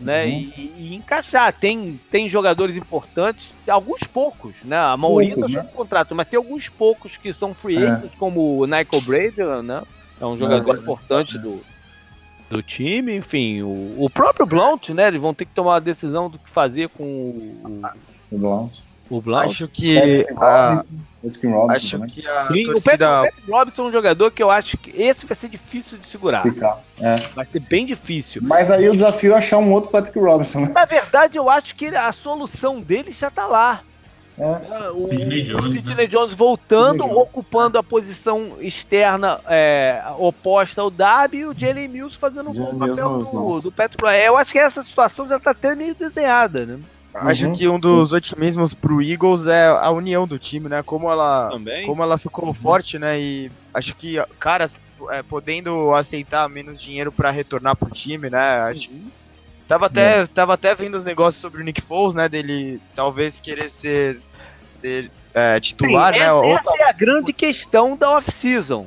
Né, 0.00 0.26
Uhum. 0.26 0.52
e, 0.56 0.72
e 0.78 0.94
encaixar. 0.94 1.52
Tem, 1.52 2.00
tem 2.10 2.28
jogadores 2.28 2.76
importantes, 2.76 3.52
alguns 3.68 4.04
poucos, 4.04 4.62
né? 4.62 4.76
A 4.78 4.96
maioria 4.96 5.34
Poucos, 5.34 5.52
tá 5.52 5.58
né? 5.58 5.64
sob 5.64 5.76
contrato, 5.76 6.14
mas 6.14 6.28
tem 6.28 6.36
alguns 6.36 6.68
poucos 6.68 7.16
que 7.16 7.32
são 7.32 7.52
free 7.52 7.82
É. 7.84 7.88
agents, 7.88 8.14
como 8.16 8.58
o 8.58 8.60
Michael 8.62 9.02
Brady, 9.04 9.42
né? 9.64 9.82
É 10.20 10.24
um 10.24 10.38
jogador 10.38 10.76
É. 10.76 10.78
importante 10.78 11.36
do, 11.38 11.60
do 12.48 12.62
time, 12.62 13.16
enfim, 13.16 13.62
o, 13.62 14.04
o 14.04 14.08
próprio 14.08 14.46
Blount, 14.46 14.90
né? 14.90 15.08
Eles 15.08 15.20
vão 15.20 15.34
ter 15.34 15.46
que 15.46 15.54
tomar 15.54 15.72
uma 15.74 15.80
decisão 15.80 16.30
do 16.30 16.38
que 16.38 16.48
fazer 16.48 16.88
com 16.90 17.04
o, 17.04 17.82
O 18.30 18.38
Blount. 18.38 18.78
O, 19.10 19.16
o 19.16 19.20
Blount. 19.20 19.46
Acho 19.46 19.68
que 19.68 20.26
a, 20.36 20.84
Edkin 21.22 21.48
Robinson 21.48 21.72
acho 21.72 21.90
também. 21.90 22.08
que 22.10 22.26
a 22.26 22.42
Sim, 22.42 22.46
o 22.46 22.48
Patrick, 22.48 22.82
torcida 22.82 23.20
o 23.20 23.24
Patrick 23.24 23.50
Robinson 23.50 23.82
é 23.82 23.88
um 23.88 23.92
jogador 23.92 24.30
que 24.30 24.42
eu 24.42 24.50
acho 24.50 24.78
que 24.78 24.90
esse 25.00 25.26
vai 25.26 25.36
ser 25.36 25.48
difícil 25.48 25.98
de 25.98 26.06
segurar. 26.06 26.42
Ficar. 26.42 26.80
É. 27.00 27.16
Vai 27.34 27.44
ser 27.46 27.60
bem 27.60 27.84
difícil. 27.84 28.40
Mas 28.44 28.70
aí 28.70 28.88
o 28.88 28.92
desafio 28.92 29.32
é 29.32 29.36
achar 29.36 29.58
um 29.58 29.72
outro 29.72 29.90
Patrick 29.90 30.18
Robinson, 30.18 30.60
né? 30.60 30.72
Na 30.72 30.84
verdade, 30.84 31.36
eu 31.36 31.50
acho 31.50 31.74
que 31.74 31.86
a 31.86 32.12
solução 32.12 32.80
dele 32.80 33.10
já 33.10 33.30
tá 33.30 33.46
lá. 33.46 33.82
É. 34.38 34.90
O 34.94 35.04
Sidney 35.04 35.42
Jones, 35.42 35.64
o 35.64 35.68
Sidney 35.70 35.96
né? 35.96 36.06
Jones 36.06 36.32
voltando, 36.32 37.02
Sidney 37.02 37.08
Jones. 37.08 37.28
ocupando 37.28 37.76
a 37.76 37.82
posição 37.82 38.52
externa 38.60 39.40
é, 39.48 40.00
oposta 40.16 40.80
ao 40.80 40.90
Darby 40.90 41.38
e 41.38 41.46
o 41.46 41.58
Jalen 41.58 41.88
Mills 41.88 42.16
fazendo 42.16 42.50
um 42.50 42.52
bom 42.52 42.72
Mills 42.72 43.00
papel 43.00 43.24
do, 43.24 43.60
do 43.62 43.72
Patrick 43.72 44.00
Roy. 44.00 44.14
Eu 44.14 44.36
acho 44.36 44.52
que 44.52 44.58
essa 44.60 44.80
situação 44.84 45.28
já 45.28 45.40
tá 45.40 45.50
até 45.50 45.74
meio 45.74 45.92
desenhada, 45.92 46.64
né? 46.64 46.78
Acho 47.14 47.46
Uhum. 47.46 47.52
que 47.52 47.68
um 47.68 47.80
dos 47.80 48.12
otimismos 48.12 48.74
pro 48.74 49.02
Eagles 49.02 49.46
é 49.46 49.66
a 49.66 49.90
união 49.90 50.26
do 50.26 50.38
time, 50.38 50.68
né? 50.68 50.82
Como 50.82 51.10
ela, 51.10 51.48
Também. 51.50 51.86
como 51.86 52.02
ela 52.02 52.18
ficou 52.18 52.52
forte, 52.54 52.98
né? 52.98 53.18
E 53.18 53.50
acho 53.74 53.94
que 53.94 54.16
caras 54.38 54.78
é, 55.10 55.22
podendo 55.22 55.94
aceitar 55.94 56.48
menos 56.48 56.80
dinheiro 56.80 57.10
pra 57.10 57.30
retornar 57.30 57.76
pro 57.76 57.90
time, 57.90 58.28
né? 58.30 58.60
Acho, 58.60 58.90
tava 59.66 59.86
até 59.86 60.26
tava 60.26 60.54
até 60.54 60.74
vendo 60.74 60.96
os 60.96 61.04
negócios 61.04 61.40
sobre 61.40 61.60
o 61.60 61.64
Nick 61.64 61.80
Foles, 61.80 62.14
né? 62.14 62.28
Dele 62.28 62.80
talvez 62.94 63.40
querer 63.40 63.70
ser 63.70 64.20
ser 64.80 65.10
é, 65.34 65.54
Sim, 65.56 65.60
titular, 65.60 66.12
né? 66.12 66.18
essa, 66.18 66.34
Ou 66.34 66.44
essa 66.44 66.70
é 66.78 66.88
a 66.88 66.92
grande 66.92 67.32
questão 67.32 67.96
da 67.96 68.10
off-season. 68.10 68.86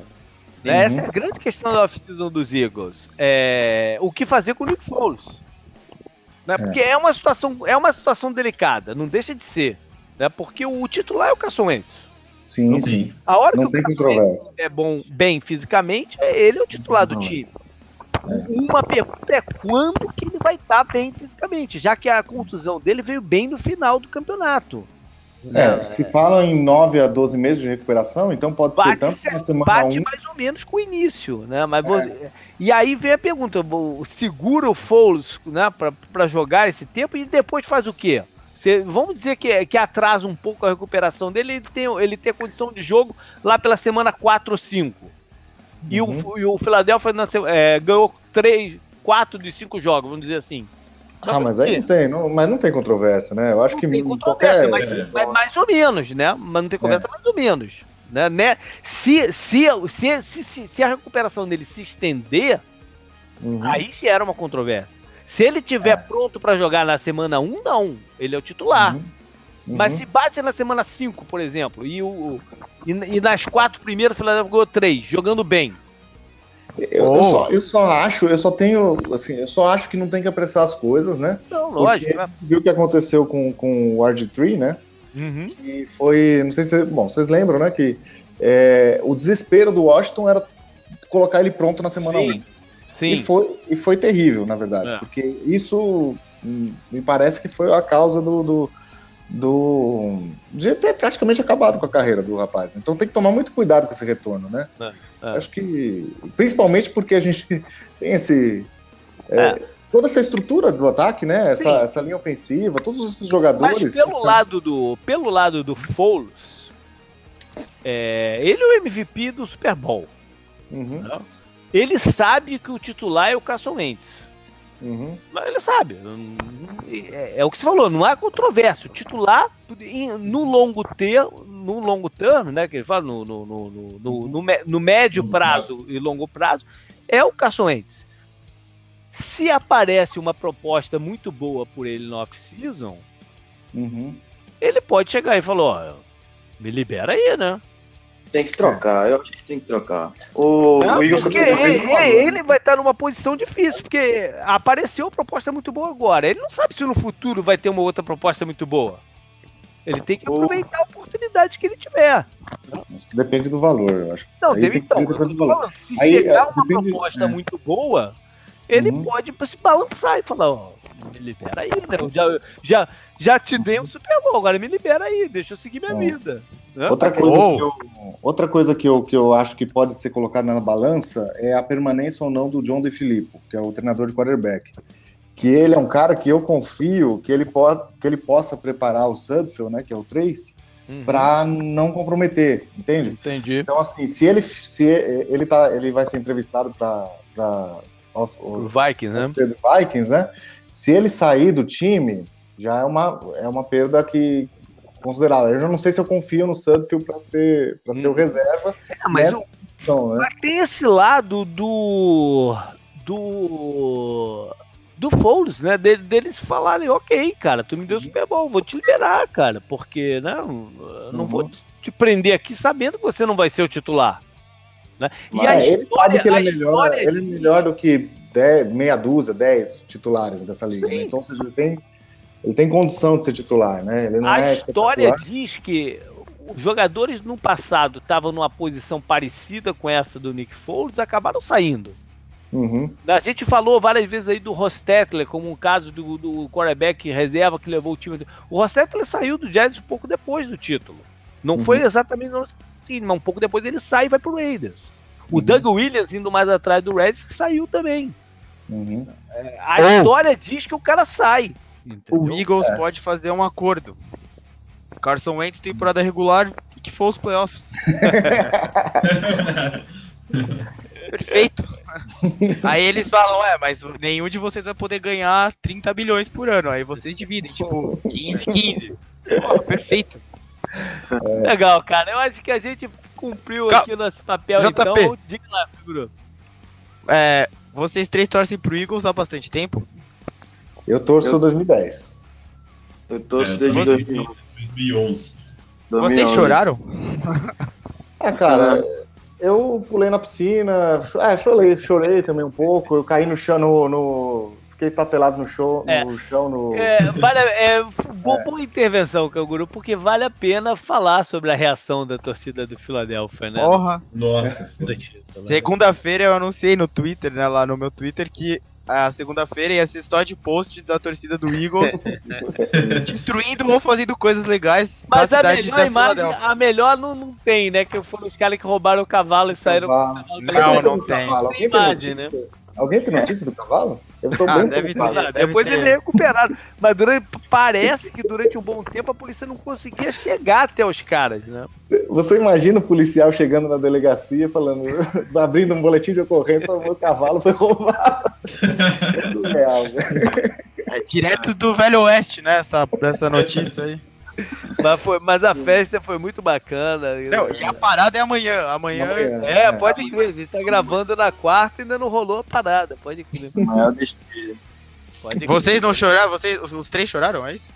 Né? 0.64 0.72
Uhum. 0.74 0.80
Essa 0.82 1.00
é 1.00 1.04
a 1.04 1.10
grande 1.10 1.40
questão 1.40 1.72
da 1.72 1.82
off-season 1.84 2.30
dos 2.30 2.54
Eagles. 2.54 3.10
É, 3.18 3.98
o 4.00 4.10
que 4.12 4.24
fazer 4.24 4.54
com 4.54 4.64
o 4.64 4.66
Nick 4.66 4.84
Foles? 4.84 5.20
Né? 6.46 6.56
Porque 6.56 6.80
é. 6.80 6.96
uma 6.96 7.12
situação, 7.12 7.58
é 7.66 7.76
uma 7.76 7.92
situação 7.92 8.32
delicada, 8.32 8.94
não 8.94 9.06
deixa 9.06 9.34
de 9.34 9.44
ser. 9.44 9.78
Né? 10.18 10.28
Porque 10.28 10.66
o 10.66 10.86
titular 10.88 11.28
é 11.28 11.32
o 11.32 11.36
Carson 11.36 11.64
Wentz. 11.64 12.12
Sim, 12.44 12.78
sim. 12.78 13.14
A 13.24 13.38
hora 13.38 13.56
Não 13.56 13.70
que 13.70 13.72
tem 13.72 13.80
o 13.80 13.96
Carson 13.96 14.54
é 14.58 14.68
bom, 14.68 15.02
bem 15.08 15.40
fisicamente, 15.40 16.18
é 16.20 16.38
ele 16.38 16.58
é 16.58 16.62
o 16.62 16.66
titular 16.66 17.06
do 17.06 17.18
time. 17.18 17.48
Uma 18.48 18.82
pergunta 18.82 19.34
é 19.34 19.40
quando 19.40 20.12
que 20.12 20.26
ele 20.26 20.38
vai 20.38 20.54
estar 20.54 20.84
bem 20.84 21.12
fisicamente, 21.12 21.78
já 21.78 21.96
que 21.96 22.08
a 22.08 22.22
contusão 22.22 22.80
dele 22.80 23.02
veio 23.02 23.20
bem 23.20 23.48
no 23.48 23.58
final 23.58 23.98
do 23.98 24.08
campeonato. 24.08 24.86
É, 25.54 25.82
se 25.82 26.04
fala 26.04 26.44
em 26.44 26.62
9 26.62 27.00
a 27.00 27.06
12 27.08 27.36
meses 27.36 27.60
de 27.62 27.68
recuperação, 27.68 28.32
então 28.32 28.52
pode 28.52 28.76
ser 28.76 28.82
Bate, 28.84 29.00
tanto 29.00 29.18
cer- 29.18 29.32
na 29.32 29.38
semana 29.40 29.64
bate 29.64 29.98
1. 29.98 30.02
mais 30.04 30.24
ou 30.26 30.34
menos 30.36 30.62
com 30.62 30.76
o 30.76 30.80
início, 30.80 31.38
né? 31.48 31.66
Mas 31.66 31.84
você- 31.84 32.30
E 32.60 32.70
aí 32.70 32.94
vem 32.94 33.12
a 33.12 33.18
pergunta: 33.18 33.58
segura 34.04 34.70
o 34.70 34.74
Foles 34.74 35.40
né, 35.44 35.68
para 36.12 36.26
jogar 36.28 36.68
esse 36.68 36.86
tempo 36.86 37.16
e 37.16 37.24
depois 37.24 37.66
faz 37.66 37.86
o 37.88 37.92
quê? 37.92 38.22
Você- 38.54 38.80
vamos 38.82 39.14
dizer 39.16 39.36
que, 39.36 39.66
que 39.66 39.76
atrasa 39.76 40.28
um 40.28 40.36
pouco 40.36 40.64
a 40.64 40.68
recuperação 40.70 41.32
dele, 41.32 41.54
ele 41.54 41.60
tem, 41.62 41.86
ele 42.00 42.16
tem 42.16 42.32
condição 42.32 42.72
de 42.72 42.80
jogo 42.80 43.16
lá 43.42 43.58
pela 43.58 43.76
semana 43.76 44.12
4 44.12 44.52
ou 44.52 44.58
5. 44.58 45.10
E, 45.90 46.00
Uhum. 46.00 46.22
o, 46.24 46.38
e 46.38 46.44
o 46.44 46.56
Philadelphia 46.58 47.12
na 47.12 47.26
se- 47.26 47.42
é, 47.46 47.80
ganhou 47.80 48.14
3, 48.32 48.78
4 49.02 49.36
de 49.40 49.50
5 49.50 49.80
jogos, 49.80 50.08
vamos 50.08 50.24
dizer 50.24 50.36
assim. 50.36 50.64
Ah, 51.22 51.38
mas 51.40 51.60
aí 51.60 51.76
não 51.78 51.86
tem, 51.86 52.08
não, 52.08 52.28
mas 52.28 52.48
não 52.48 52.58
tem 52.58 52.72
controvérsia, 52.72 53.34
né? 53.34 53.52
Eu 53.52 53.62
acho 53.62 53.74
Não 53.76 53.80
que 53.80 53.86
tem 53.88 54.00
em 54.00 54.04
controvérsia, 54.04 54.68
qualquer. 54.68 54.88
mas, 54.90 54.90
é, 54.92 55.08
mas 55.12 55.28
mais 55.32 55.56
ou 55.56 55.66
menos, 55.66 56.10
né? 56.10 56.34
Mas 56.38 56.62
não 56.62 56.68
tem 56.68 56.78
conversa 56.78 57.08
mais 57.08 57.24
ou 57.24 57.34
menos. 57.34 57.84
Né? 58.10 58.28
Né? 58.28 58.56
Se, 58.82 59.32
se, 59.32 59.66
se, 59.88 60.22
se, 60.44 60.68
se- 60.68 60.82
a 60.82 60.88
recuperação 60.88 61.46
dele 61.48 61.64
se 61.64 61.80
estender, 61.82 62.60
Uhum. 63.40 63.60
aí 63.64 63.90
gera 63.90 64.22
uma 64.22 64.34
controvérsia. 64.34 64.96
Se 65.26 65.42
ele 65.44 65.62
tiver 65.62 65.96
pronto 66.06 66.38
pra 66.38 66.56
jogar 66.56 66.84
na 66.84 66.98
semana 66.98 67.40
1, 67.40 67.62
não. 67.64 67.96
Ele 68.18 68.34
é 68.34 68.38
o 68.38 68.42
titular. 68.42 68.94
Uhum. 68.96 69.02
Mas 69.66 69.92
Uhum. 69.92 69.98
se 70.00 70.06
bate 70.06 70.42
na 70.42 70.52
semana 70.52 70.82
5, 70.84 71.24
por 71.24 71.40
exemplo, 71.40 71.86
e, 71.86 72.02
o, 72.02 72.40
e, 72.84 72.90
e 72.90 73.20
nas 73.20 73.46
quatro 73.46 73.80
primeiras, 73.80 74.16
o 74.16 74.18
Philadelphia 74.18 74.50
ganhou 74.50 74.66
3, 74.66 75.04
jogando 75.04 75.42
bem. 75.44 75.72
Eu, 76.78 77.14
eu 77.14 77.22
só, 77.22 77.48
eu 77.50 77.62
só 77.62 77.90
acho, 77.90 78.26
eu 78.26 78.38
só 78.38 78.50
tenho, 78.50 78.96
assim, 79.12 79.34
eu 79.34 79.46
só 79.46 79.68
acho 79.68 79.88
que 79.88 79.96
não 79.96 80.08
tem 80.08 80.22
que 80.22 80.28
apressar 80.28 80.62
as 80.62 80.74
coisas, 80.74 81.18
né? 81.18 81.38
Não, 81.50 81.70
lógico. 81.70 82.16
Né? 82.16 82.26
viu 82.40 82.58
o 82.58 82.62
que 82.62 82.68
aconteceu 82.68 83.26
com, 83.26 83.52
com 83.52 83.98
o 83.98 84.00
RG3, 84.00 84.56
né? 84.56 84.76
Uhum. 85.14 85.50
E 85.62 85.86
foi, 85.98 86.40
não 86.44 86.50
sei 86.50 86.64
se, 86.64 86.84
bom, 86.84 87.08
vocês 87.08 87.28
lembram, 87.28 87.58
né? 87.58 87.70
Que 87.70 87.98
é, 88.40 89.00
o 89.04 89.14
desespero 89.14 89.70
do 89.70 89.84
Washington 89.84 90.28
era 90.28 90.42
colocar 91.08 91.40
ele 91.40 91.50
pronto 91.50 91.82
na 91.82 91.90
semana 91.90 92.18
1. 92.18 92.30
Sim. 92.30 92.42
Sim. 92.96 93.12
E 93.12 93.22
foi, 93.22 93.60
e 93.68 93.76
foi 93.76 93.96
terrível, 93.96 94.46
na 94.46 94.54
verdade, 94.54 94.88
É. 94.88 94.98
porque 94.98 95.20
isso 95.44 96.14
hum, 96.44 96.72
me 96.90 97.02
parece 97.02 97.40
que 97.40 97.48
foi 97.48 97.72
a 97.72 97.82
causa 97.82 98.22
do, 98.22 98.42
do, 98.42 98.70
do- 99.32 100.28
de 100.52 100.74
ter 100.74 100.92
praticamente 100.92 101.40
acabado 101.40 101.78
com 101.78 101.86
a 101.86 101.88
carreira 101.88 102.22
do 102.22 102.36
rapaz. 102.36 102.76
Então 102.76 102.94
tem 102.94 103.08
que 103.08 103.14
tomar 103.14 103.30
muito 103.32 103.50
cuidado 103.52 103.86
com 103.86 103.92
esse 103.94 104.04
retorno, 104.04 104.50
né? 104.50 104.68
É, 104.78 104.92
é. 105.22 105.28
Acho 105.36 105.48
que, 105.48 106.14
principalmente 106.36 106.90
porque 106.90 107.14
a 107.14 107.20
gente 107.20 107.46
tem 107.98 108.12
esse 108.12 108.66
é, 109.30 109.62
toda 109.90 110.06
essa 110.06 110.20
estrutura 110.20 110.70
do 110.70 110.86
ataque, 110.86 111.24
né? 111.24 111.52
Essa, 111.52 111.62
Sim. 111.62 111.82
essa 111.82 112.00
linha 112.02 112.16
ofensiva, 112.16 112.78
todos 112.78 113.14
esses 113.14 113.28
jogadores. 113.28 113.82
Mas 113.82 113.94
pelo 113.94 114.22
lado 114.22 114.60
do, 114.60 114.98
pelo 115.06 115.30
lado 115.30 115.64
do 115.64 115.74
Foles, 115.74 116.70
é, 117.82 118.38
ele 118.42 118.62
é 118.62 118.66
o 118.66 118.72
MVP 118.82 119.32
do 119.32 119.46
Super 119.46 119.74
Bowl. 119.74 120.06
Uhum? 120.70 121.20
Ele 121.72 121.98
sabe 121.98 122.58
que 122.58 122.70
o 122.70 122.78
titular 122.78 123.30
é 123.30 123.36
o 123.36 123.40
Carson 123.40 123.74
Wentz. 123.74 124.22
Uhum. 124.82 125.18
Mas 125.32 125.46
ele 125.46 125.60
sabe. 125.60 125.96
É, 127.12 127.34
é 127.38 127.44
o 127.44 127.50
que 127.50 127.58
você 127.58 127.64
falou, 127.64 127.88
não 127.88 128.04
há 128.04 128.16
controvérsia. 128.16 128.90
O 128.90 128.92
titular, 128.92 129.50
no 130.20 130.44
longo 130.44 130.82
termo, 130.82 131.44
no 131.44 131.80
longo 131.80 132.10
termo, 132.10 132.50
né? 132.52 132.66
Que 132.68 132.76
ele 132.78 132.84
fala, 132.84 133.02
no, 133.02 133.24
no, 133.24 133.46
no, 133.46 133.70
no, 133.70 133.98
no, 133.98 134.28
no 134.28 134.42
mé- 134.42 134.62
no 134.66 134.78
médio 134.80 135.22
prazo 135.24 135.84
e 135.88 135.98
longo 135.98 136.26
prazo, 136.28 136.64
é 137.08 137.22
o 137.24 137.32
Carson 137.32 137.64
Wentz. 137.64 138.04
Se 139.10 139.50
aparece 139.50 140.18
uma 140.18 140.32
proposta 140.34 140.98
muito 140.98 141.30
boa 141.30 141.66
por 141.66 141.86
ele 141.86 142.06
no 142.06 142.16
off-season, 142.16 142.98
Uhum. 143.74 144.14
ele 144.60 144.80
pode 144.80 145.10
chegar 145.10 145.36
e 145.36 145.42
falar, 145.42 145.62
ó, 145.62 145.94
me 146.60 146.70
libera 146.70 147.12
aí, 147.12 147.36
né? 147.38 147.60
Tem 148.32 148.44
que 148.44 148.52
trocar, 148.56 149.10
eu 149.10 149.20
acho 149.20 149.30
que 149.30 149.44
tem 149.44 149.60
que 149.60 149.66
trocar. 149.66 150.10
O, 150.34 150.78
Não, 150.78 150.98
o 150.98 151.02
Eagles 151.04 151.22
porque 151.22 151.36
ele- 151.36 151.62
ele, 151.62 151.92
ele 152.28 152.42
vai 152.42 152.56
estar 152.56 152.76
numa 152.76 152.94
posição 152.94 153.36
difícil, 153.36 153.82
porque 153.82 154.32
apareceu 154.42 155.04
uma 155.04 155.10
proposta 155.10 155.52
muito 155.52 155.70
boa 155.70 155.90
agora. 155.90 156.26
Ele 156.26 156.40
não 156.40 156.48
sabe 156.48 156.74
se 156.74 156.82
no 156.82 156.94
futuro 156.94 157.42
vai 157.42 157.58
ter 157.58 157.68
uma 157.68 157.82
outra 157.82 158.02
proposta 158.02 158.46
muito 158.46 158.64
boa. 158.64 158.98
Ele 159.86 160.00
tem 160.00 160.16
que 160.16 160.30
O- 160.30 160.36
aproveitar 160.36 160.78
a 160.78 160.82
oportunidade 160.82 161.58
que 161.58 161.66
ele 161.66 161.76
tiver. 161.76 162.24
Acho 162.96 163.08
que 163.10 163.16
depende 163.16 163.50
do 163.50 163.58
valor, 163.60 163.90
eu 163.90 164.14
acho. 164.14 164.26
Não, 164.40 164.54
deve, 164.54 164.78
então, 164.78 164.98
depende 165.04 165.18
tô 165.18 165.26
do 165.28 165.36
valor. 165.36 165.54
falando, 165.56 165.72
se 165.76 166.00
Aí, 166.00 166.12
chegar 166.12 166.34
é, 166.34 166.42
uma 166.42 166.62
depende- 166.62 166.90
proposta 166.90 167.24
é. 167.24 167.26
muito 167.26 167.58
boa, 167.58 168.14
ele 168.68 168.90
Uhum. 168.90 169.02
pode 169.04 169.34
se 169.46 169.56
balançar 169.58 170.18
e 170.18 170.22
falar, 170.22 170.50
ó, 170.50 170.70
me 171.12 171.18
libera 171.18 171.62
aí, 171.62 171.70
né? 171.88 171.96
Eu 171.98 172.10
já, 172.10 172.40
já, 172.62 172.88
já 173.18 173.38
te 173.38 173.58
dei 173.58 173.80
um 173.80 173.86
Super 173.86 174.20
Bowl, 174.22 174.36
agora 174.36 174.58
me 174.58 174.66
libera 174.68 175.04
aí, 175.04 175.28
deixa 175.28 175.54
eu 175.54 175.58
seguir 175.58 175.80
minha 175.80 175.92
É. 175.92 175.98
vida. 175.98 176.42
né? 176.74 176.88
Outra 176.88 177.10
coisa, 177.10 177.36
Ou- 177.38 177.56
que 177.56 177.62
eu, 177.62 177.72
outra 178.22 178.48
coisa 178.48 178.74
que, 178.74 178.88
eu, 178.88 179.02
que 179.02 179.16
eu 179.16 179.34
acho 179.34 179.54
que 179.56 179.66
pode 179.66 180.00
ser 180.00 180.10
colocada 180.10 180.52
na 180.52 180.60
balança 180.60 181.30
é 181.36 181.52
a 181.52 181.62
permanência 181.62 182.24
ou 182.24 182.30
não 182.30 182.48
do 182.48 182.62
John 182.62 182.80
DeFilippo, 182.80 183.40
que 183.50 183.56
é 183.56 183.60
o 183.60 183.72
treinador 183.72 184.06
de 184.06 184.12
quarterback. 184.14 184.72
que 185.34 185.48
ele 185.48 185.74
é 185.74 185.78
um 185.78 185.88
cara 185.88 186.14
que 186.14 186.28
eu 186.28 186.42
confio 186.42 187.18
que 187.18 187.32
ele, 187.32 187.44
po 187.46 187.74
que 188.00 188.06
ele 188.06 188.18
possa 188.18 188.56
preparar 188.56 189.08
o 189.08 189.14
Sudfield, 189.14 189.72
né, 189.72 189.82
que 189.82 189.92
é 189.92 189.96
o 189.96 190.04
3, 190.04 190.54
Uhum. 190.88 191.04
para 191.04 191.44
não 191.44 191.92
comprometer, 191.92 192.68
entende? 192.76 193.10
Entendi. 193.10 193.58
Então, 193.58 193.78
assim, 193.78 194.06
se 194.06 194.26
ele, 194.26 194.42
se 194.42 194.84
ele, 194.84 195.46
tá, 195.46 195.74
ele 195.74 195.90
vai 195.92 196.04
ser 196.04 196.18
entrevistado 196.18 196.74
para 196.78 197.08
O 198.14 198.68
Vikings, 198.68 199.36
né? 199.40 199.46
Vikings, 199.78 200.10
né? 200.10 200.28
Se 200.72 200.90
ele 200.90 201.10
sair 201.10 201.52
do 201.52 201.64
time, 201.64 202.24
já 202.56 202.78
é 202.80 202.84
uma, 202.84 203.20
é 203.36 203.46
uma 203.46 203.62
perda 203.62 204.02
que 204.02 204.48
considerável. 205.02 205.52
Eu 205.52 205.60
já 205.60 205.68
não 205.68 205.76
sei 205.76 205.92
se 205.92 206.00
eu 206.00 206.04
confio 206.06 206.46
no 206.46 206.54
Sudfield 206.54 207.04
para 207.04 207.18
ser, 207.20 207.78
pra 207.84 207.94
ser 207.94 208.06
o 208.08 208.12
Hum. 208.12 208.14
reserva 208.14 208.74
É, 208.88 209.08
mas 209.10 209.30
nessa 209.30 209.36
o- 209.86 210.08
né? 210.14 210.16
Mas 210.20 210.34
tem 210.40 210.58
esse 210.60 210.86
lado 210.86 211.44
do. 211.44 212.56
do. 213.04 214.54
do 214.96 215.10
Foles, 215.10 215.60
né? 215.60 215.76
De- 215.76 215.96
deles 215.98 216.38
falarem, 216.38 216.88
ok, 216.88 217.34
cara, 217.38 217.62
tu 217.62 217.76
me 217.76 217.84
deu 217.84 218.00
Super 218.00 218.26
Bowl, 218.26 218.48
vou 218.48 218.62
te 218.62 218.76
liberar, 218.76 219.26
cara, 219.28 219.60
porque, 219.68 220.20
né? 220.22 220.36
eu 220.38 221.12
Não 221.12 221.20
Uhum. 221.20 221.26
vou 221.26 221.50
te 221.82 221.90
prender 221.90 222.32
aqui 222.32 222.54
sabendo 222.54 222.96
que 222.96 223.04
você 223.04 223.26
não 223.26 223.36
vai 223.36 223.50
ser 223.50 223.62
o 223.62 223.68
titular. 223.68 224.22
Né? 224.98 225.10
E 225.34 225.46
a 225.46 225.56
ele 225.56 225.82
história- 225.82 226.12
sabe 226.14 226.22
que 226.22 226.28
ele 226.28 226.48
é 226.48 226.52
melhor, 226.52 226.86
história 226.86 227.08
ele 227.08 227.18
é 227.18 227.22
melhor 227.22 227.62
do 227.64 227.74
que 227.74 228.08
dez, 228.32 228.72
meia 228.72 228.96
dúzia, 228.96 229.34
10 229.34 229.84
titulares 229.86 230.42
dessa 230.42 230.66
liga. 230.66 230.88
Né? 230.88 231.02
Então, 231.02 231.22
seja, 231.22 231.42
ele 231.42 231.52
tem, 231.52 231.78
ele 232.42 232.54
tem 232.54 232.68
condição 232.68 233.16
de 233.18 233.24
ser 233.24 233.32
titular, 233.32 233.84
né? 233.84 234.08
A 234.24 234.40
é 234.40 234.54
história 234.54 235.14
diz 235.24 235.58
que 235.58 236.00
os 236.48 236.60
jogadores 236.60 237.20
no 237.20 237.36
passado 237.36 237.98
estavam 237.98 238.32
numa 238.32 238.50
posição 238.50 239.00
parecida 239.00 239.72
com 239.72 239.88
essa 239.88 240.18
do 240.18 240.34
Nick 240.34 240.54
Foles, 240.54 240.98
acabaram 240.98 241.40
saindo. 241.40 241.94
Uhum, 242.52 242.90
A 243.08 243.18
gente 243.20 243.46
falou 243.46 243.80
várias 243.80 244.10
vezes 244.10 244.28
aí 244.28 244.38
do 244.38 244.52
Rostetler, 244.52 245.26
como 245.26 245.50
um 245.50 245.56
caso 245.56 245.90
do, 245.90 246.18
do 246.18 246.48
quarterback 246.50 247.10
reserva 247.10 247.58
que 247.58 247.70
levou 247.70 247.94
o 247.94 247.96
time. 247.96 248.26
O 248.50 248.58
Rostetler 248.58 249.06
saiu 249.06 249.38
do 249.38 249.48
Jazz 249.48 249.78
um 249.78 249.82
pouco 249.82 250.06
depois 250.06 250.46
do 250.46 250.56
título. 250.58 250.98
Não 251.42 251.54
Uhum. 251.54 251.64
foi 251.64 251.80
exatamente 251.80 252.34
assim, 252.36 253.00
mas 253.00 253.16
um 253.16 253.20
pouco 253.20 253.40
depois 253.40 253.64
ele 253.64 253.80
sai 253.80 254.04
e 254.04 254.08
vai 254.10 254.18
pro 254.18 254.34
Raiders. 254.34 254.80
O 255.30 255.36
Uhum. 255.36 255.42
Doug 255.42 255.66
Williams, 255.66 256.12
indo 256.12 256.30
mais 256.30 256.46
atrás 256.46 256.84
do 256.84 256.94
Reds, 256.94 257.26
saiu 257.30 257.66
também. 257.66 258.14
Uhum. 258.72 259.06
A 259.60 259.76
Oh. 259.80 259.88
história 259.98 260.36
diz 260.36 260.66
que 260.66 260.74
o 260.74 260.80
cara 260.80 261.04
sai. 261.04 261.52
O 261.86 261.92
entendeu? 261.92 262.38
Eagles 262.38 262.66
É. 262.68 262.76
pode 262.76 263.00
fazer 263.00 263.30
um 263.30 263.42
acordo. 263.42 263.96
Carson 265.00 265.36
Wentz, 265.36 265.58
temporada 265.60 266.00
regular, 266.02 266.52
e 266.76 266.80
que 266.80 266.90
for 266.90 267.08
os 267.08 267.18
playoffs. 267.18 267.70
Perfeito. 271.10 271.62
Aí 272.62 272.82
eles 272.84 273.10
falam, 273.10 273.44
é, 273.44 273.58
mas 273.58 273.82
nenhum 274.00 274.28
de 274.28 274.38
vocês 274.38 274.64
vai 274.64 274.74
poder 274.74 274.98
ganhar 274.98 275.52
30 275.60 275.92
bilhões 275.92 276.28
por 276.28 276.48
ano. 276.48 276.70
Aí 276.70 276.84
vocês 276.84 277.16
dividem, 277.16 277.50
tipo, 277.52 277.96
15, 278.08 278.44
15. 278.44 278.94
Porra, 279.40 279.62
perfeito. 279.62 280.20
Legal, 281.42 281.82
cara. 281.82 282.12
Eu 282.12 282.18
acho 282.20 282.42
que 282.42 282.50
a 282.50 282.58
gente 282.58 282.88
cumpriu 283.16 283.68
Cal- 283.68 283.82
aqui 283.82 283.94
nosso 283.96 284.22
papel, 284.22 284.60
JP. 284.60 284.80
então. 284.80 285.18
Diga 285.28 285.44
lá, 285.50 285.68
figura. 285.76 286.08
É, 287.08 287.48
vocês 287.72 288.08
três 288.08 288.28
torcem 288.28 288.58
pro 288.58 288.76
Eagles 288.76 289.04
há 289.04 289.12
bastante 289.12 289.50
tempo. 289.50 289.86
Eu 290.86 291.00
torço 291.00 291.28
Eu- 291.28 291.38
2010. 291.38 292.16
Eu 293.08 293.20
torço 293.20 293.52
É, 293.52 293.56
desde 293.56 293.84
torço 293.84 293.96
2011. 293.96 294.36
2011. 294.66 295.32
Vocês 295.90 296.30
choraram? 296.30 296.78
Ah, 298.18 298.32
cara, 298.32 298.82
eu 299.38 299.84
pulei 299.88 300.08
na 300.08 300.18
piscina, 300.18 301.02
é, 301.20 301.36
chorei, 301.36 301.76
chorei 301.76 302.22
também 302.22 302.44
um 302.44 302.50
pouco, 302.50 302.94
eu 302.94 303.04
caí 303.04 303.26
no 303.26 303.36
chão, 303.36 303.58
no, 303.58 303.88
no- 303.88 304.52
fiquei 304.82 304.88
estatelado 304.88 305.38
no 305.38 305.46
chão, 305.46 305.84
É. 305.86 306.04
no 306.04 306.18
chão, 306.18 306.48
no... 306.48 306.74
É, 306.74 306.98
vale, 307.12 307.38
é, 307.38 307.82
bo- 308.16 308.42
boa 308.44 308.60
intervenção, 308.60 309.28
Canguru, 309.28 309.66
porque 309.66 309.94
vale 309.94 310.24
a 310.24 310.30
pena 310.30 310.74
falar 310.74 311.24
sobre 311.24 311.52
a 311.52 311.54
reação 311.54 312.04
da 312.06 312.18
torcida 312.18 312.66
do 312.66 312.76
Philadelphia, 312.76 313.48
né? 313.50 313.60
Porra. 313.60 314.02
Nossa. 314.12 314.72
Né? 315.34 315.46
Segunda-feira 315.46 316.24
eu 316.24 316.34
anunciei 316.34 316.76
no 316.76 316.86
Twitter, 316.86 317.32
né, 317.32 317.48
lá 317.48 317.64
no 317.66 317.74
meu 317.74 317.90
Twitter, 317.90 318.28
que 318.30 318.60
a 318.86 319.10
segunda-feira 319.10 319.72
ia 319.72 319.86
ser 319.86 320.02
só 320.02 320.22
de 320.22 320.36
post 320.36 320.82
da 320.82 320.98
torcida 320.98 321.38
do 321.38 321.48
Eagles 321.48 322.04
destruindo 323.06 323.66
ou 323.70 323.80
fazendo 323.80 324.14
coisas 324.14 324.44
legais 324.44 324.90
Mas 325.08 325.32
a 325.32 325.42
melhor 325.42 325.74
da 325.76 325.86
imagem, 325.86 326.14
Filadélfia. 326.16 326.46
a 326.46 326.54
melhor 326.54 326.98
não, 326.98 327.14
não 327.14 327.34
tem, 327.42 327.70
né? 327.70 327.82
Que 327.86 328.02
foram 328.02 328.26
os 328.26 328.36
caras 328.36 328.58
que 328.58 328.66
roubaram 328.66 329.02
o 329.02 329.06
cavalo 329.06 329.52
e 329.52 329.56
saíram 329.56 329.88
com 329.88 329.94
o 329.94 330.46
Cavalo. 330.46 330.74
Não, 330.74 330.82
não 330.82 330.98
do 330.98 331.04
tem. 331.06 331.26
cavalo? 331.26 331.46
Alguém 331.46 331.70
tem 331.70 331.80
imagem, 331.80 332.14
né? 332.14 332.28
Alguém 332.76 333.00
tem 333.00 333.14
notícia 333.14 333.46
do 333.46 333.52
cavalo? 333.52 334.00
Eu 334.22 334.30
estou 334.30 334.48
Ah, 334.48 334.58
bem 334.58 334.68
deve 334.68 334.94
ter. 334.94 335.00
Ah, 335.02 335.30
depois 335.32 335.66
ter. 335.66 335.72
eles 335.72 335.84
recuperaram. 335.84 336.56
Mas 336.80 336.96
durante, 336.96 337.26
parece 337.50 338.10
que 338.10 338.22
durante 338.22 338.56
um 338.56 338.62
bom 338.62 338.82
tempo 338.84 339.10
a 339.10 339.14
polícia 339.14 339.46
não 339.46 339.56
conseguia 339.56 340.12
chegar 340.12 340.64
até 340.64 340.86
os 340.86 341.02
caras, 341.02 341.44
né? 341.44 341.66
Você 342.08 342.36
imagina 342.38 342.78
o 342.78 342.82
policial 342.82 343.32
chegando 343.32 343.68
na 343.68 343.76
delegacia 343.76 344.48
falando, 344.48 344.84
abrindo 345.36 345.74
um 345.74 345.82
boletim 345.82 346.12
de 346.12 346.20
ocorrência, 346.20 346.66
falando, 346.66 346.84
meu 346.84 346.94
cavalo 346.94 347.40
foi 347.40 347.52
roubado. 347.52 348.32
É 348.44 349.32
surreal, 349.32 349.82
velho. 349.84 350.54
É 350.88 351.00
direto 351.00 351.54
do 351.54 351.74
Velho 351.74 352.00
Oeste, 352.02 352.42
né, 352.42 352.58
essa, 352.58 352.86
essa 353.02 353.30
notícia 353.30 353.82
aí. 353.84 354.00
Mas, 354.82 355.00
foi, 355.00 355.18
mas 355.20 355.44
a 355.44 355.54
festa 355.54 356.00
foi 356.00 356.18
muito 356.18 356.40
bacana. 356.42 357.16
Não, 357.16 357.50
e 357.50 357.64
a 357.64 357.72
parada 357.72 358.16
é 358.18 358.20
amanhã. 358.20 358.66
Amanhã, 358.68 359.04
Amanhã. 359.04 359.44
É, 359.44 359.72
pode 359.72 360.08
crer, 360.10 360.28
a 360.28 360.32
gente 360.32 360.48
tá 360.48 360.62
gravando 360.62 361.14
na 361.14 361.30
quarta 361.30 361.80
e 361.80 361.82
ainda 361.82 361.98
não 361.98 362.08
rolou 362.08 362.38
a 362.38 362.44
parada, 362.44 362.96
pode 363.02 363.24
crer. 363.24 363.50
Maior 363.56 363.94
vocês 365.46 365.80
não 365.80 365.94
choraram? 365.94 366.30
Vocês, 366.30 366.60
os, 366.60 366.72
os 366.72 366.90
três 366.90 367.08
choraram, 367.08 367.46
é 367.46 367.54
isso? 367.54 367.72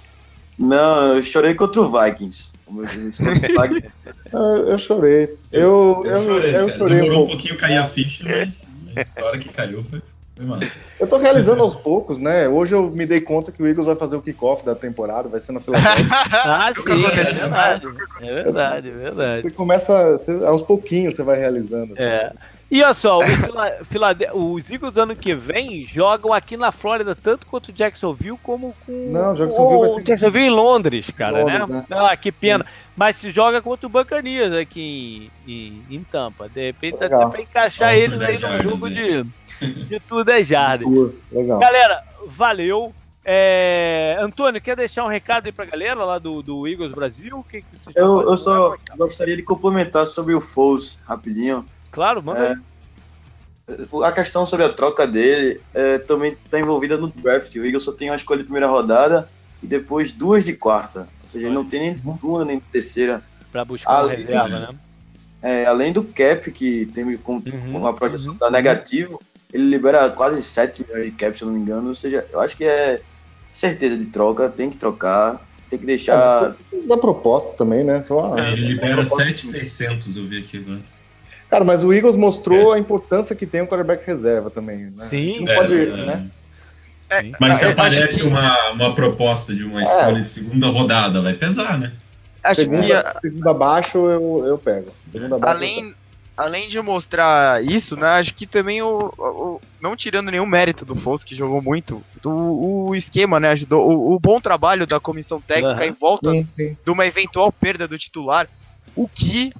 Não, 0.58 1.16
eu 1.16 1.22
chorei 1.22 1.54
contra 1.54 1.80
o 1.80 1.92
Vikings. 1.92 2.50
Como 2.64 2.82
eu 2.82 2.86
o 2.86 2.88
Vikings. 3.62 3.90
Eu, 4.32 4.68
eu 4.70 4.78
chorei. 4.78 5.36
Eu, 5.52 6.02
eu, 6.04 6.42
eu 6.42 6.72
chorei 6.72 7.00
Demorou 7.00 7.26
um 7.26 7.28
pouquinho 7.28 7.56
cair 7.56 7.76
a 7.76 7.86
ficha, 7.86 8.24
mas 8.24 8.72
a 9.16 9.24
hora 9.24 9.38
que 9.38 9.48
caiu 9.50 9.84
foi. 9.84 10.02
Eu 11.00 11.06
tô 11.06 11.16
realizando 11.16 11.62
aos 11.62 11.74
poucos, 11.74 12.18
né? 12.18 12.46
Hoje 12.46 12.74
eu 12.74 12.90
me 12.90 13.06
dei 13.06 13.20
conta 13.20 13.50
que 13.50 13.62
o 13.62 13.66
Eagles 13.66 13.86
vai 13.86 13.96
fazer 13.96 14.16
o 14.16 14.22
kickoff 14.22 14.64
da 14.64 14.74
temporada, 14.74 15.28
vai 15.30 15.40
ser 15.40 15.52
na 15.52 15.60
Filadélfia. 15.60 16.06
Ah, 16.44 16.70
sim, 16.74 17.04
é 17.06 17.32
verdade. 17.32 17.86
É 18.20 18.34
verdade, 18.34 18.88
é 18.88 18.92
verdade. 18.92 19.42
você 19.42 19.50
começa, 19.50 20.12
você- 20.12 20.44
aos 20.44 20.60
pouquinhos 20.62 21.14
você 21.16 21.22
vai 21.22 21.38
realizando. 21.38 21.94
assim. 21.94 22.02
É. 22.02 22.32
E 22.68 22.82
olha 22.82 22.92
só, 22.94 23.18
o 23.20 23.22
Fila- 23.22 23.72
Filade- 23.84 24.26
os 24.34 24.68
Eagles 24.70 24.98
ano 24.98 25.14
que 25.14 25.32
vem 25.34 25.86
jogam 25.86 26.32
aqui 26.32 26.56
na 26.56 26.72
Flórida, 26.72 27.14
tanto 27.14 27.46
quanto 27.46 27.72
Jacksonville, 27.72 28.38
como 28.42 28.74
com. 28.84 28.92
Não, 29.08 29.34
Jacksonville 29.34 29.80
vai 29.80 29.88
o 29.88 29.94
ser- 29.94 30.02
Jacksonville 30.02 30.46
em 30.46 30.50
Londres, 30.50 31.10
cara, 31.16 31.38
Londres, 31.44 31.68
né? 31.68 31.76
né? 31.88 31.96
Ah, 32.10 32.16
que 32.16 32.32
pena. 32.32 32.66
Mas 32.96 33.16
se 33.16 33.30
joga 33.30 33.62
contra 33.62 33.86
o 33.86 33.90
Buccaneers 33.90 34.52
aqui 34.52 35.30
em, 35.46 35.52
em, 35.52 35.96
em 35.96 36.02
Tampa. 36.02 36.48
De 36.48 36.66
repente 36.66 36.96
dá 36.98 37.04
Legal. 37.06 37.22
até 37.22 37.30
pra 37.30 37.40
encaixar 37.42 37.94
Vamos 37.94 38.02
eles 38.04 38.20
aí 38.22 38.38
10 38.38 38.40
num 38.40 38.70
jogo 38.70 38.90
de, 38.90 39.24
de 39.88 40.00
tudo 40.00 40.30
é. 40.30 40.78
Tour, 40.78 41.14
Legal. 41.30 41.58
Galera, 41.58 42.02
valeu. 42.26 42.94
É, 43.28 44.16
Antônio, 44.20 44.60
quer 44.60 44.76
deixar 44.76 45.04
um 45.04 45.08
recado 45.08 45.46
aí 45.46 45.52
pra 45.52 45.64
galera 45.64 46.04
lá 46.04 46.16
do, 46.16 46.42
do 46.42 46.68
Eagles 46.68 46.92
Brasil? 46.92 47.36
O 47.38 47.42
que, 47.42 47.60
que 47.60 47.66
Eu, 47.96 48.22
eu 48.22 48.38
só 48.38 48.76
gostaria 48.96 49.34
de 49.34 49.42
complementar 49.42 50.06
sobre 50.06 50.32
o 50.32 50.40
Foles, 50.40 50.96
rapidinho. 51.04 51.64
Claro, 51.90 52.22
manda 52.22 52.52
É. 52.52 52.76
A 54.04 54.12
questão 54.12 54.46
sobre 54.46 54.64
a 54.64 54.72
troca 54.72 55.04
dele 55.08 55.60
é, 55.74 55.98
também 55.98 56.32
está 56.44 56.60
envolvida 56.60 56.96
no 56.96 57.08
draft. 57.08 57.52
O 57.56 57.64
Eagles 57.64 57.82
só 57.82 57.90
tem 57.90 58.10
uma 58.10 58.16
escolha 58.16 58.38
de 58.38 58.44
primeira 58.44 58.68
rodada 58.68 59.28
e 59.60 59.66
depois 59.66 60.12
duas 60.12 60.44
de 60.44 60.52
quarta. 60.52 61.08
Ou 61.24 61.30
seja, 61.30 61.46
ele 61.46 61.54
não 61.54 61.64
tem 61.68 61.80
nem 61.80 61.94
de 61.94 62.02
segunda 62.02 62.44
nem 62.44 62.58
de 62.58 62.64
terceira. 62.66 63.24
Pra 63.50 63.64
buscar 63.64 63.90
uma 63.90 63.98
além- 63.98 64.18
reserva, 64.18 64.60
né? 64.60 64.68
É, 65.42 65.66
além 65.66 65.92
do 65.92 66.04
cap, 66.04 66.48
que 66.52 66.86
tem 66.86 67.16
com, 67.18 67.34
Uhum, 67.36 67.76
uma 67.76 67.92
projeção 67.92 68.32
uhum, 68.32 68.38
tá 68.38 68.50
negativo, 68.50 69.20
ele 69.56 69.68
libera 69.68 70.10
quase 70.10 70.42
7 70.42 70.84
milhões 70.86 71.10
de 71.10 71.16
cap, 71.16 71.36
se 71.36 71.42
eu 71.42 71.46
não 71.48 71.54
me 71.54 71.60
engano. 71.60 71.88
Ou 71.88 71.94
seja, 71.94 72.26
eu 72.32 72.40
acho 72.40 72.56
que 72.56 72.64
é 72.64 73.00
certeza 73.52 73.96
de 73.96 74.06
troca, 74.06 74.48
tem 74.48 74.70
que 74.70 74.76
trocar, 74.76 75.40
tem 75.70 75.78
que 75.78 75.84
É, 75.84 75.88
deixar. 75.88 76.54
Da 76.86 76.96
proposta 76.98 77.56
também, 77.56 77.82
né? 77.82 78.00
Só, 78.00 78.38
Ele 78.38 78.68
libera 78.68 79.04
7,600, 79.04 80.16
eu 80.16 80.26
vi 80.26 80.38
aqui 80.40 80.58
agora. 80.58 80.78
Cara, 81.50 81.64
mas 81.64 81.82
o 81.84 81.92
Eagles 81.92 82.16
mostrou 82.16 82.72
a 82.72 82.78
importância 82.78 83.34
que 83.34 83.46
tem 83.46 83.62
um 83.62 83.66
quarterback 83.66 84.04
reserva 84.06 84.50
também, 84.50 84.90
né? 84.90 85.06
Sim. 85.08 85.16
A 85.16 85.20
gente 85.20 85.40
não 85.40 85.48
É, 85.48 85.54
pode, 85.56 85.74
é. 85.74 85.86
né? 85.86 86.30
É, 87.08 87.30
Mas 87.40 87.56
se 87.58 87.64
aparece 87.64 88.16
que- 88.16 88.26
uma, 88.26 88.70
uma 88.72 88.94
proposta 88.94 89.54
de 89.54 89.62
uma 89.64 89.80
escolha 89.80 90.22
de 90.22 90.28
segunda 90.30 90.66
rodada, 90.66 91.22
vai 91.22 91.34
pesar, 91.34 91.78
né? 91.78 91.92
Acho 92.42 92.56
que 92.56 92.62
Segunda, 92.62 93.12
segunda 93.20 93.50
abaixo 93.50 93.98
eu, 93.98 94.44
eu 94.46 94.58
pego. 94.58 94.92
Segunda 95.04 95.36
abaixo 95.36 95.62
eu 95.62 95.68
além, 95.68 95.94
além 96.36 96.68
de 96.68 96.80
mostrar 96.80 97.62
isso, 97.64 97.96
né, 97.96 98.06
acho 98.08 98.34
que 98.34 98.46
também 98.46 98.82
o, 98.82 99.10
o- 99.18 99.60
não 99.80 99.96
tirando 99.96 100.30
nenhum 100.30 100.46
mérito 100.46 100.84
do 100.84 100.94
Foles, 100.96 101.24
que 101.24 101.34
jogou 101.34 101.62
muito, 101.62 102.02
o, 102.24 102.88
o 102.90 102.94
esquema, 102.94 103.38
né, 103.40 103.50
ajudou, 103.50 103.86
o, 103.88 104.14
o 104.14 104.18
bom 104.20 104.40
trabalho 104.40 104.86
da 104.86 104.98
comissão 105.00 105.40
técnica 105.40 105.74
Aham. 105.82 105.84
em 105.86 105.92
volta. 105.92 106.30
Sim, 106.30 106.46
sim. 106.54 106.76
de 106.84 106.90
uma 106.90 107.06
eventual 107.06 107.52
perda 107.52 107.86
do 107.88 107.98
titular, 107.98 108.48
o 108.94 109.06
que 109.08 109.52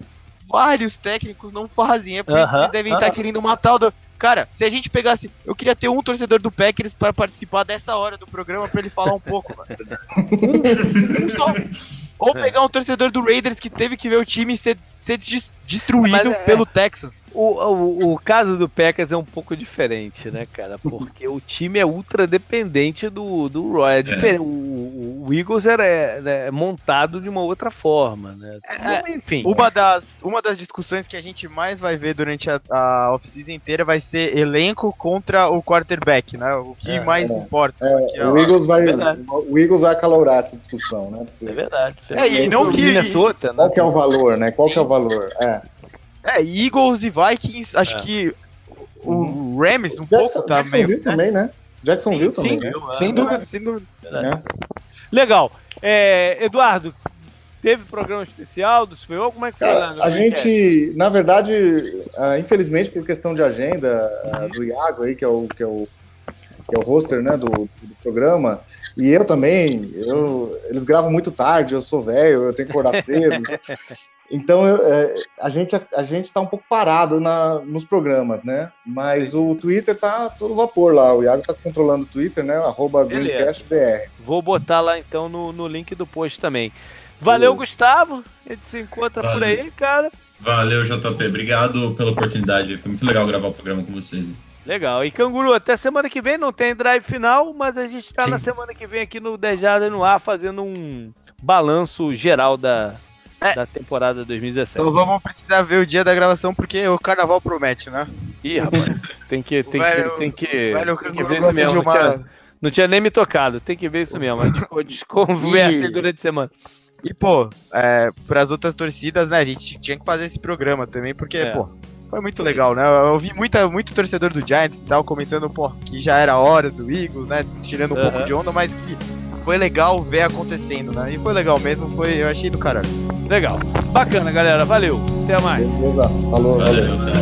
vários 0.49 0.97
técnicos 0.97 1.53
não 1.53 1.69
fazem, 1.69 2.19
é 2.19 2.23
por 2.23 2.39
isso 2.39 2.51
que 2.51 2.57
eles 2.57 2.71
devem 2.73 2.93
estar 2.95 3.07
aham. 3.07 3.15
querendo 3.15 3.43
matar 3.43 3.75
o... 3.75 3.79
do- 3.79 3.93
Cara, 4.19 4.49
se 4.57 4.65
a 4.65 4.71
gente 4.71 4.89
pegasse. 4.89 5.31
Eu 5.45 5.55
queria 5.55 5.77
ter 5.77 5.91
um 5.91 6.03
torcedor 6.03 6.41
do 6.41 6.51
Packers 6.51 6.95
pra 6.95 7.13
participar 7.13 7.65
dessa 7.65 7.97
hora 7.97 8.17
do 8.17 8.27
programa 8.27 8.67
pra 8.67 8.81
ele 8.81 8.89
falar 8.89 9.13
um 9.13 9.21
pouco, 9.21 9.55
mano. 9.55 9.69
Um, 10.43 11.27
um 11.27 11.29
só. 11.37 11.53
Ou 12.19 12.33
pegar 12.33 12.63
um 12.63 12.69
torcedor 12.69 13.11
do 13.11 13.23
Raiders 13.23 13.61
que 13.61 13.69
teve 13.71 13.97
que 13.97 14.09
ver 14.09 14.19
o 14.19 14.25
time 14.25 14.57
ser, 14.57 14.77
ser 15.01 15.19
des- 15.19 15.51
destruído 15.67 16.33
é- 16.33 16.45
pelo 16.45 16.65
Texas. 16.65 17.13
O, 17.37 18.09
o, 18.09 18.15
o 18.15 18.19
caso 18.19 18.57
do 18.57 18.69
Packers 18.69 19.13
é 19.13 19.17
um 19.17 19.25
pouco 19.25 19.55
diferente, 19.57 20.31
né, 20.31 20.47
cara? 20.53 20.77
Porque 20.79 21.29
o 21.29 21.39
time 21.41 21.79
é 21.79 21.85
ultra 21.85 22.27
dependente 22.27 23.09
do, 23.11 23.49
do 23.49 23.73
Roy. 23.73 23.95
É 23.99 24.03
diferente. 24.03 24.41
O, 24.41 24.45
o- 24.45 25.27
o 25.29 25.35
Eagles 25.35 25.67
era 25.67 25.85
é, 25.85 26.51
montado 26.53 27.21
de 27.21 27.29
uma 27.29 27.43
outra 27.43 27.71
forma, 27.71 28.33
né? 28.37 28.59
É, 28.69 29.13
Enfim. 29.17 29.43
Uma 29.45 29.71
das, 29.71 30.05
uma 30.23 30.41
das 30.41 30.57
discussões 30.57 31.07
que 31.09 31.17
a 31.17 31.21
gente 31.21 31.49
mais 31.49 31.81
vai 31.81 31.97
ver 31.97 32.15
durante 32.15 32.49
a, 32.49 32.61
a 32.71 33.13
off-season 33.13 33.51
inteira 33.51 33.85
vai 33.85 34.01
ser 34.01 34.37
elenco 34.39 34.95
contra 34.97 35.49
o 35.49 35.61
quarterback, 35.63 36.37
né? 36.37 36.55
O 36.55 36.75
que 36.77 36.93
É, 36.93 37.05
mais 37.05 37.29
é. 37.31 37.35
importa. 37.35 37.85
é 38.15 38.25
O 38.27 38.39
Eagles, 38.39 38.67
vai, 38.67 38.83
verdade. 38.83 39.21
o 39.27 39.59
Eagles 39.59 39.81
vai 39.81 39.93
acalorar 39.93 40.39
essa 40.39 40.57
discussão, 40.57 41.11
né? 41.11 41.27
Porque 41.27 41.49
É 41.49 41.53
verdade. 41.53 41.97
É, 42.11 42.29
e 42.45 42.49
não 42.49 42.71
que- 42.71 42.81
Minnesota, 42.83 43.49
né? 43.49 43.55
Qual 43.57 43.71
que 43.73 43.81
é 43.81 43.83
o 43.85 43.91
valor, 43.91 44.37
né? 44.37 44.51
Qual 44.53 44.71
que 44.71 44.79
é 44.79 44.83
o 44.83 44.87
valor? 44.87 45.29
É. 45.43 45.61
É, 46.27 46.43
Eagles 46.43 47.03
e 47.03 47.11
Vikings, 47.11 47.77
acho 47.77 47.97
É. 47.97 48.01
que 48.01 48.35
o 48.97 49.13
Uhum. 49.13 49.59
Rams 49.59 49.99
um 49.99 50.07
Jackson, 50.07 50.41
pouco 50.41 50.49
tá 50.49 50.57
Jacksonville 50.57 50.89
meio... 50.89 51.03
também, 51.03 51.31
né? 51.31 51.51
Jacksonville 51.83 52.31
Sim, 52.31 52.35
também, 52.37 52.61
sim, 52.61 52.67
né? 52.67 52.73
sem 52.99 53.15
dúvida, 53.15 53.45
sem 53.45 53.63
dúvida. 53.63 53.87
Né? 54.11 54.43
Legal. 55.13 55.53
É, 55.81 56.45
Eduardo, 56.45 56.93
teve 57.63 57.85
programa 57.85 58.25
especial 58.25 58.87
do 58.87 58.97
Super 58.97 59.19
Bowl? 59.19 59.33
Como 59.33 59.47
é 59.47 59.53
que 59.53 59.59
foi 59.59 59.69
lá? 59.69 59.95
Cara, 59.95 60.03
a 60.03 60.07
Weekend? 60.09 60.37
gente, 60.37 60.97
na 60.97 61.09
verdade, 61.09 61.55
ah, 62.17 62.39
infelizmente 62.39 62.91
por 62.91 63.05
questão 63.07 63.35
de 63.35 63.43
agenda 63.43 64.11
ah, 64.25 64.43
Uhum. 64.43 64.49
do 64.51 64.65
Iago 64.65 65.05
aí, 65.05 65.15
que 65.15 65.25
é 65.25 65.29
o 65.29 65.47
que 65.49 65.63
é 65.63 65.67
o 65.67 65.87
que 66.69 66.75
é 66.75 66.79
o 66.79 66.83
roster, 66.83 67.23
né, 67.23 67.37
do, 67.37 67.69
do 67.81 67.95
programa, 68.03 68.65
e 68.97 69.09
eu 69.09 69.25
também, 69.25 69.89
eu, 69.95 70.53
eles 70.69 70.83
gravam 70.85 71.13
muito 71.13 71.31
tarde, 71.31 71.75
eu 71.75 71.81
sou 71.81 72.03
velho, 72.03 72.45
eu 72.47 72.53
tenho 72.53 72.69
que 72.69 72.73
acordar 72.77 73.01
cedo. 73.03 73.37
Então 74.31 74.67
eu, 74.67 74.85
é, 74.87 75.15
a 75.41 75.49
gente 75.49 75.77
a, 75.95 76.03
gente 76.03 76.33
tá 76.33 76.41
um 76.41 76.47
pouco 76.47 76.65
parado 76.69 77.21
na, 77.21 77.61
nos 77.61 77.85
programas, 77.85 78.43
né? 78.43 78.71
Mas 78.85 79.35
o 79.35 79.55
Twitter 79.55 79.95
tá 79.97 80.29
todo 80.29 80.55
vapor 80.55 80.95
lá. 80.95 81.15
O 81.15 81.23
Iago 81.23 81.43
tá 81.43 81.55
controlando 81.55 82.05
o 82.05 82.09
Twitter, 82.09 82.45
né? 82.45 82.57
Arroba. 82.57 83.05
GreencastBR. 83.05 84.09
Vou 84.21 84.43
botar 84.43 84.81
lá 84.81 84.99
então 84.99 85.29
no, 85.29 85.53
no 85.53 85.69
link 85.69 85.95
do 85.95 86.07
post 86.07 86.41
também. 86.41 86.73
Valeu. 87.21 87.55
Gustavo. 87.55 88.23
A 88.45 88.53
gente 88.53 88.65
se 88.67 88.81
encontra 88.81 89.23
por 89.23 89.41
Valeu. 89.41 89.49
aí, 89.49 89.71
cara. 89.71 90.11
Valeu, 90.41 90.83
JP. 90.83 91.27
Obrigado 91.27 91.95
pela 91.95 92.11
oportunidade. 92.11 92.77
Foi 92.79 92.91
muito 92.91 93.07
legal 93.07 93.27
gravar 93.27 93.49
o 93.49 93.53
programa 93.53 93.83
com 93.83 93.93
vocês. 93.93 94.27
Legal. 94.67 95.05
E 95.05 95.11
Canguru, 95.11 95.55
até 95.55 95.77
semana 95.77 96.11
que 96.11 96.21
vem 96.21 96.37
não 96.37 96.53
tem 96.53 96.75
drive 96.75 97.03
final, 97.03 97.55
mas 97.55 97.77
a 97.79 97.87
gente 97.87 98.13
tá 98.13 98.25
Sim. 98.25 98.31
na 98.31 98.39
semana 98.39 98.75
que 98.75 98.87
vem 98.87 99.01
aqui 99.01 99.21
no 99.21 99.39
10 99.39 99.61
Jardas 99.61 99.93
no 99.93 100.03
ar 100.03 100.19
fazendo 100.19 100.63
um 100.63 101.13
balanço 101.41 102.13
geral 102.13 102.57
da, 102.57 102.97
É. 103.41 103.55
da 103.55 103.67
temporada 103.67 104.25
2017. 104.25 104.79
Então 104.81 104.93
vamos 104.93 105.23
precisar 105.23 105.63
ver 105.63 105.81
o 105.81 105.87
dia 105.87 106.03
da 106.03 106.15
gravação 106.15 106.55
porque 106.55 106.87
o 106.89 106.99
carnaval 106.99 107.41
promete, 107.41 107.91
né? 107.91 108.07
Ih, 108.43 108.59
rapaz, 108.59 108.91
tem 109.29 109.43
que, 109.43 109.63
tem 109.63 109.81
velho- 109.81 110.11
que, 110.13 110.19
tem 110.19 110.31
que, 110.31 110.47
Velho, 110.47 110.97
tem 110.97 111.13
que 111.13 111.23
ver 111.25 111.39
isso 111.43 111.53
mesmo. 111.53 111.75
Não 111.75 111.83
uma... 111.83 111.93
tinha, 111.93 112.25
não 112.63 112.71
tinha 112.71 112.89
nem 112.89 113.01
me 113.01 113.11
tocado, 113.11 113.61
tem 113.61 113.77
que 113.77 113.89
ver 113.89 114.03
isso 114.03 114.19
mesmo. 114.19 114.41
A 114.41 114.47
gente, 114.47 114.61
a 114.73 114.83
gente 114.83 115.05
conversa 115.05 115.69
aí 115.69 115.93
durante 115.93 116.19
a 116.19 116.23
semana. 116.23 116.51
E, 117.05 117.13
pô, 117.13 117.51
é, 117.75 118.11
pras 118.27 118.51
outras 118.51 118.75
torcidas, 118.75 119.29
né, 119.29 119.39
a 119.39 119.45
gente 119.45 119.79
tinha 119.79 119.99
que 119.99 120.05
fazer 120.05 120.25
esse 120.25 120.41
programa 120.41 120.87
também, 120.87 121.15
porque, 121.15 121.37
É. 121.37 121.51
pô, 121.53 121.69
foi 122.09 122.21
muito 122.21 122.43
legal, 122.43 122.75
né? 122.75 122.83
Eu 122.85 123.13
ouvi 123.13 123.33
muita, 123.35 123.69
muito 123.69 123.93
torcedor 123.95 124.33
do 124.33 124.45
Giants 124.47 124.79
e 124.79 124.85
tal 124.87 125.05
comentando, 125.05 125.49
pô, 125.51 125.69
que 125.71 126.01
já 126.01 126.17
era 126.17 126.39
hora 126.39 126.71
do 126.71 126.91
Eagles, 126.91 127.27
né? 127.29 127.45
Tirando 127.63 127.93
um 127.93 128.01
pouco 128.01 128.25
de 128.25 128.33
onda, 128.33 128.51
mas 128.51 128.73
que 128.73 128.97
foi 129.47 129.57
legal 129.57 130.03
ver 130.03 130.23
acontecendo, 130.23 130.93
né? 130.93 131.15
E 131.15 131.19
foi 131.21 131.33
legal 131.33 131.61
mesmo, 131.61 131.89
foi, 131.91 132.21
eu 132.21 132.29
achei 132.29 132.51
do 132.51 132.59
caralho. 132.59 132.89
Legal. 133.31 133.61
Bacana, 133.93 134.33
galera. 134.33 134.65
Valeu. 134.65 135.01
Até 135.23 135.41
mais. 135.41 135.65
Beleza? 135.65 136.09
Falou, 136.09 136.59
valeu. 136.59 136.99
Valeu, 136.99 137.15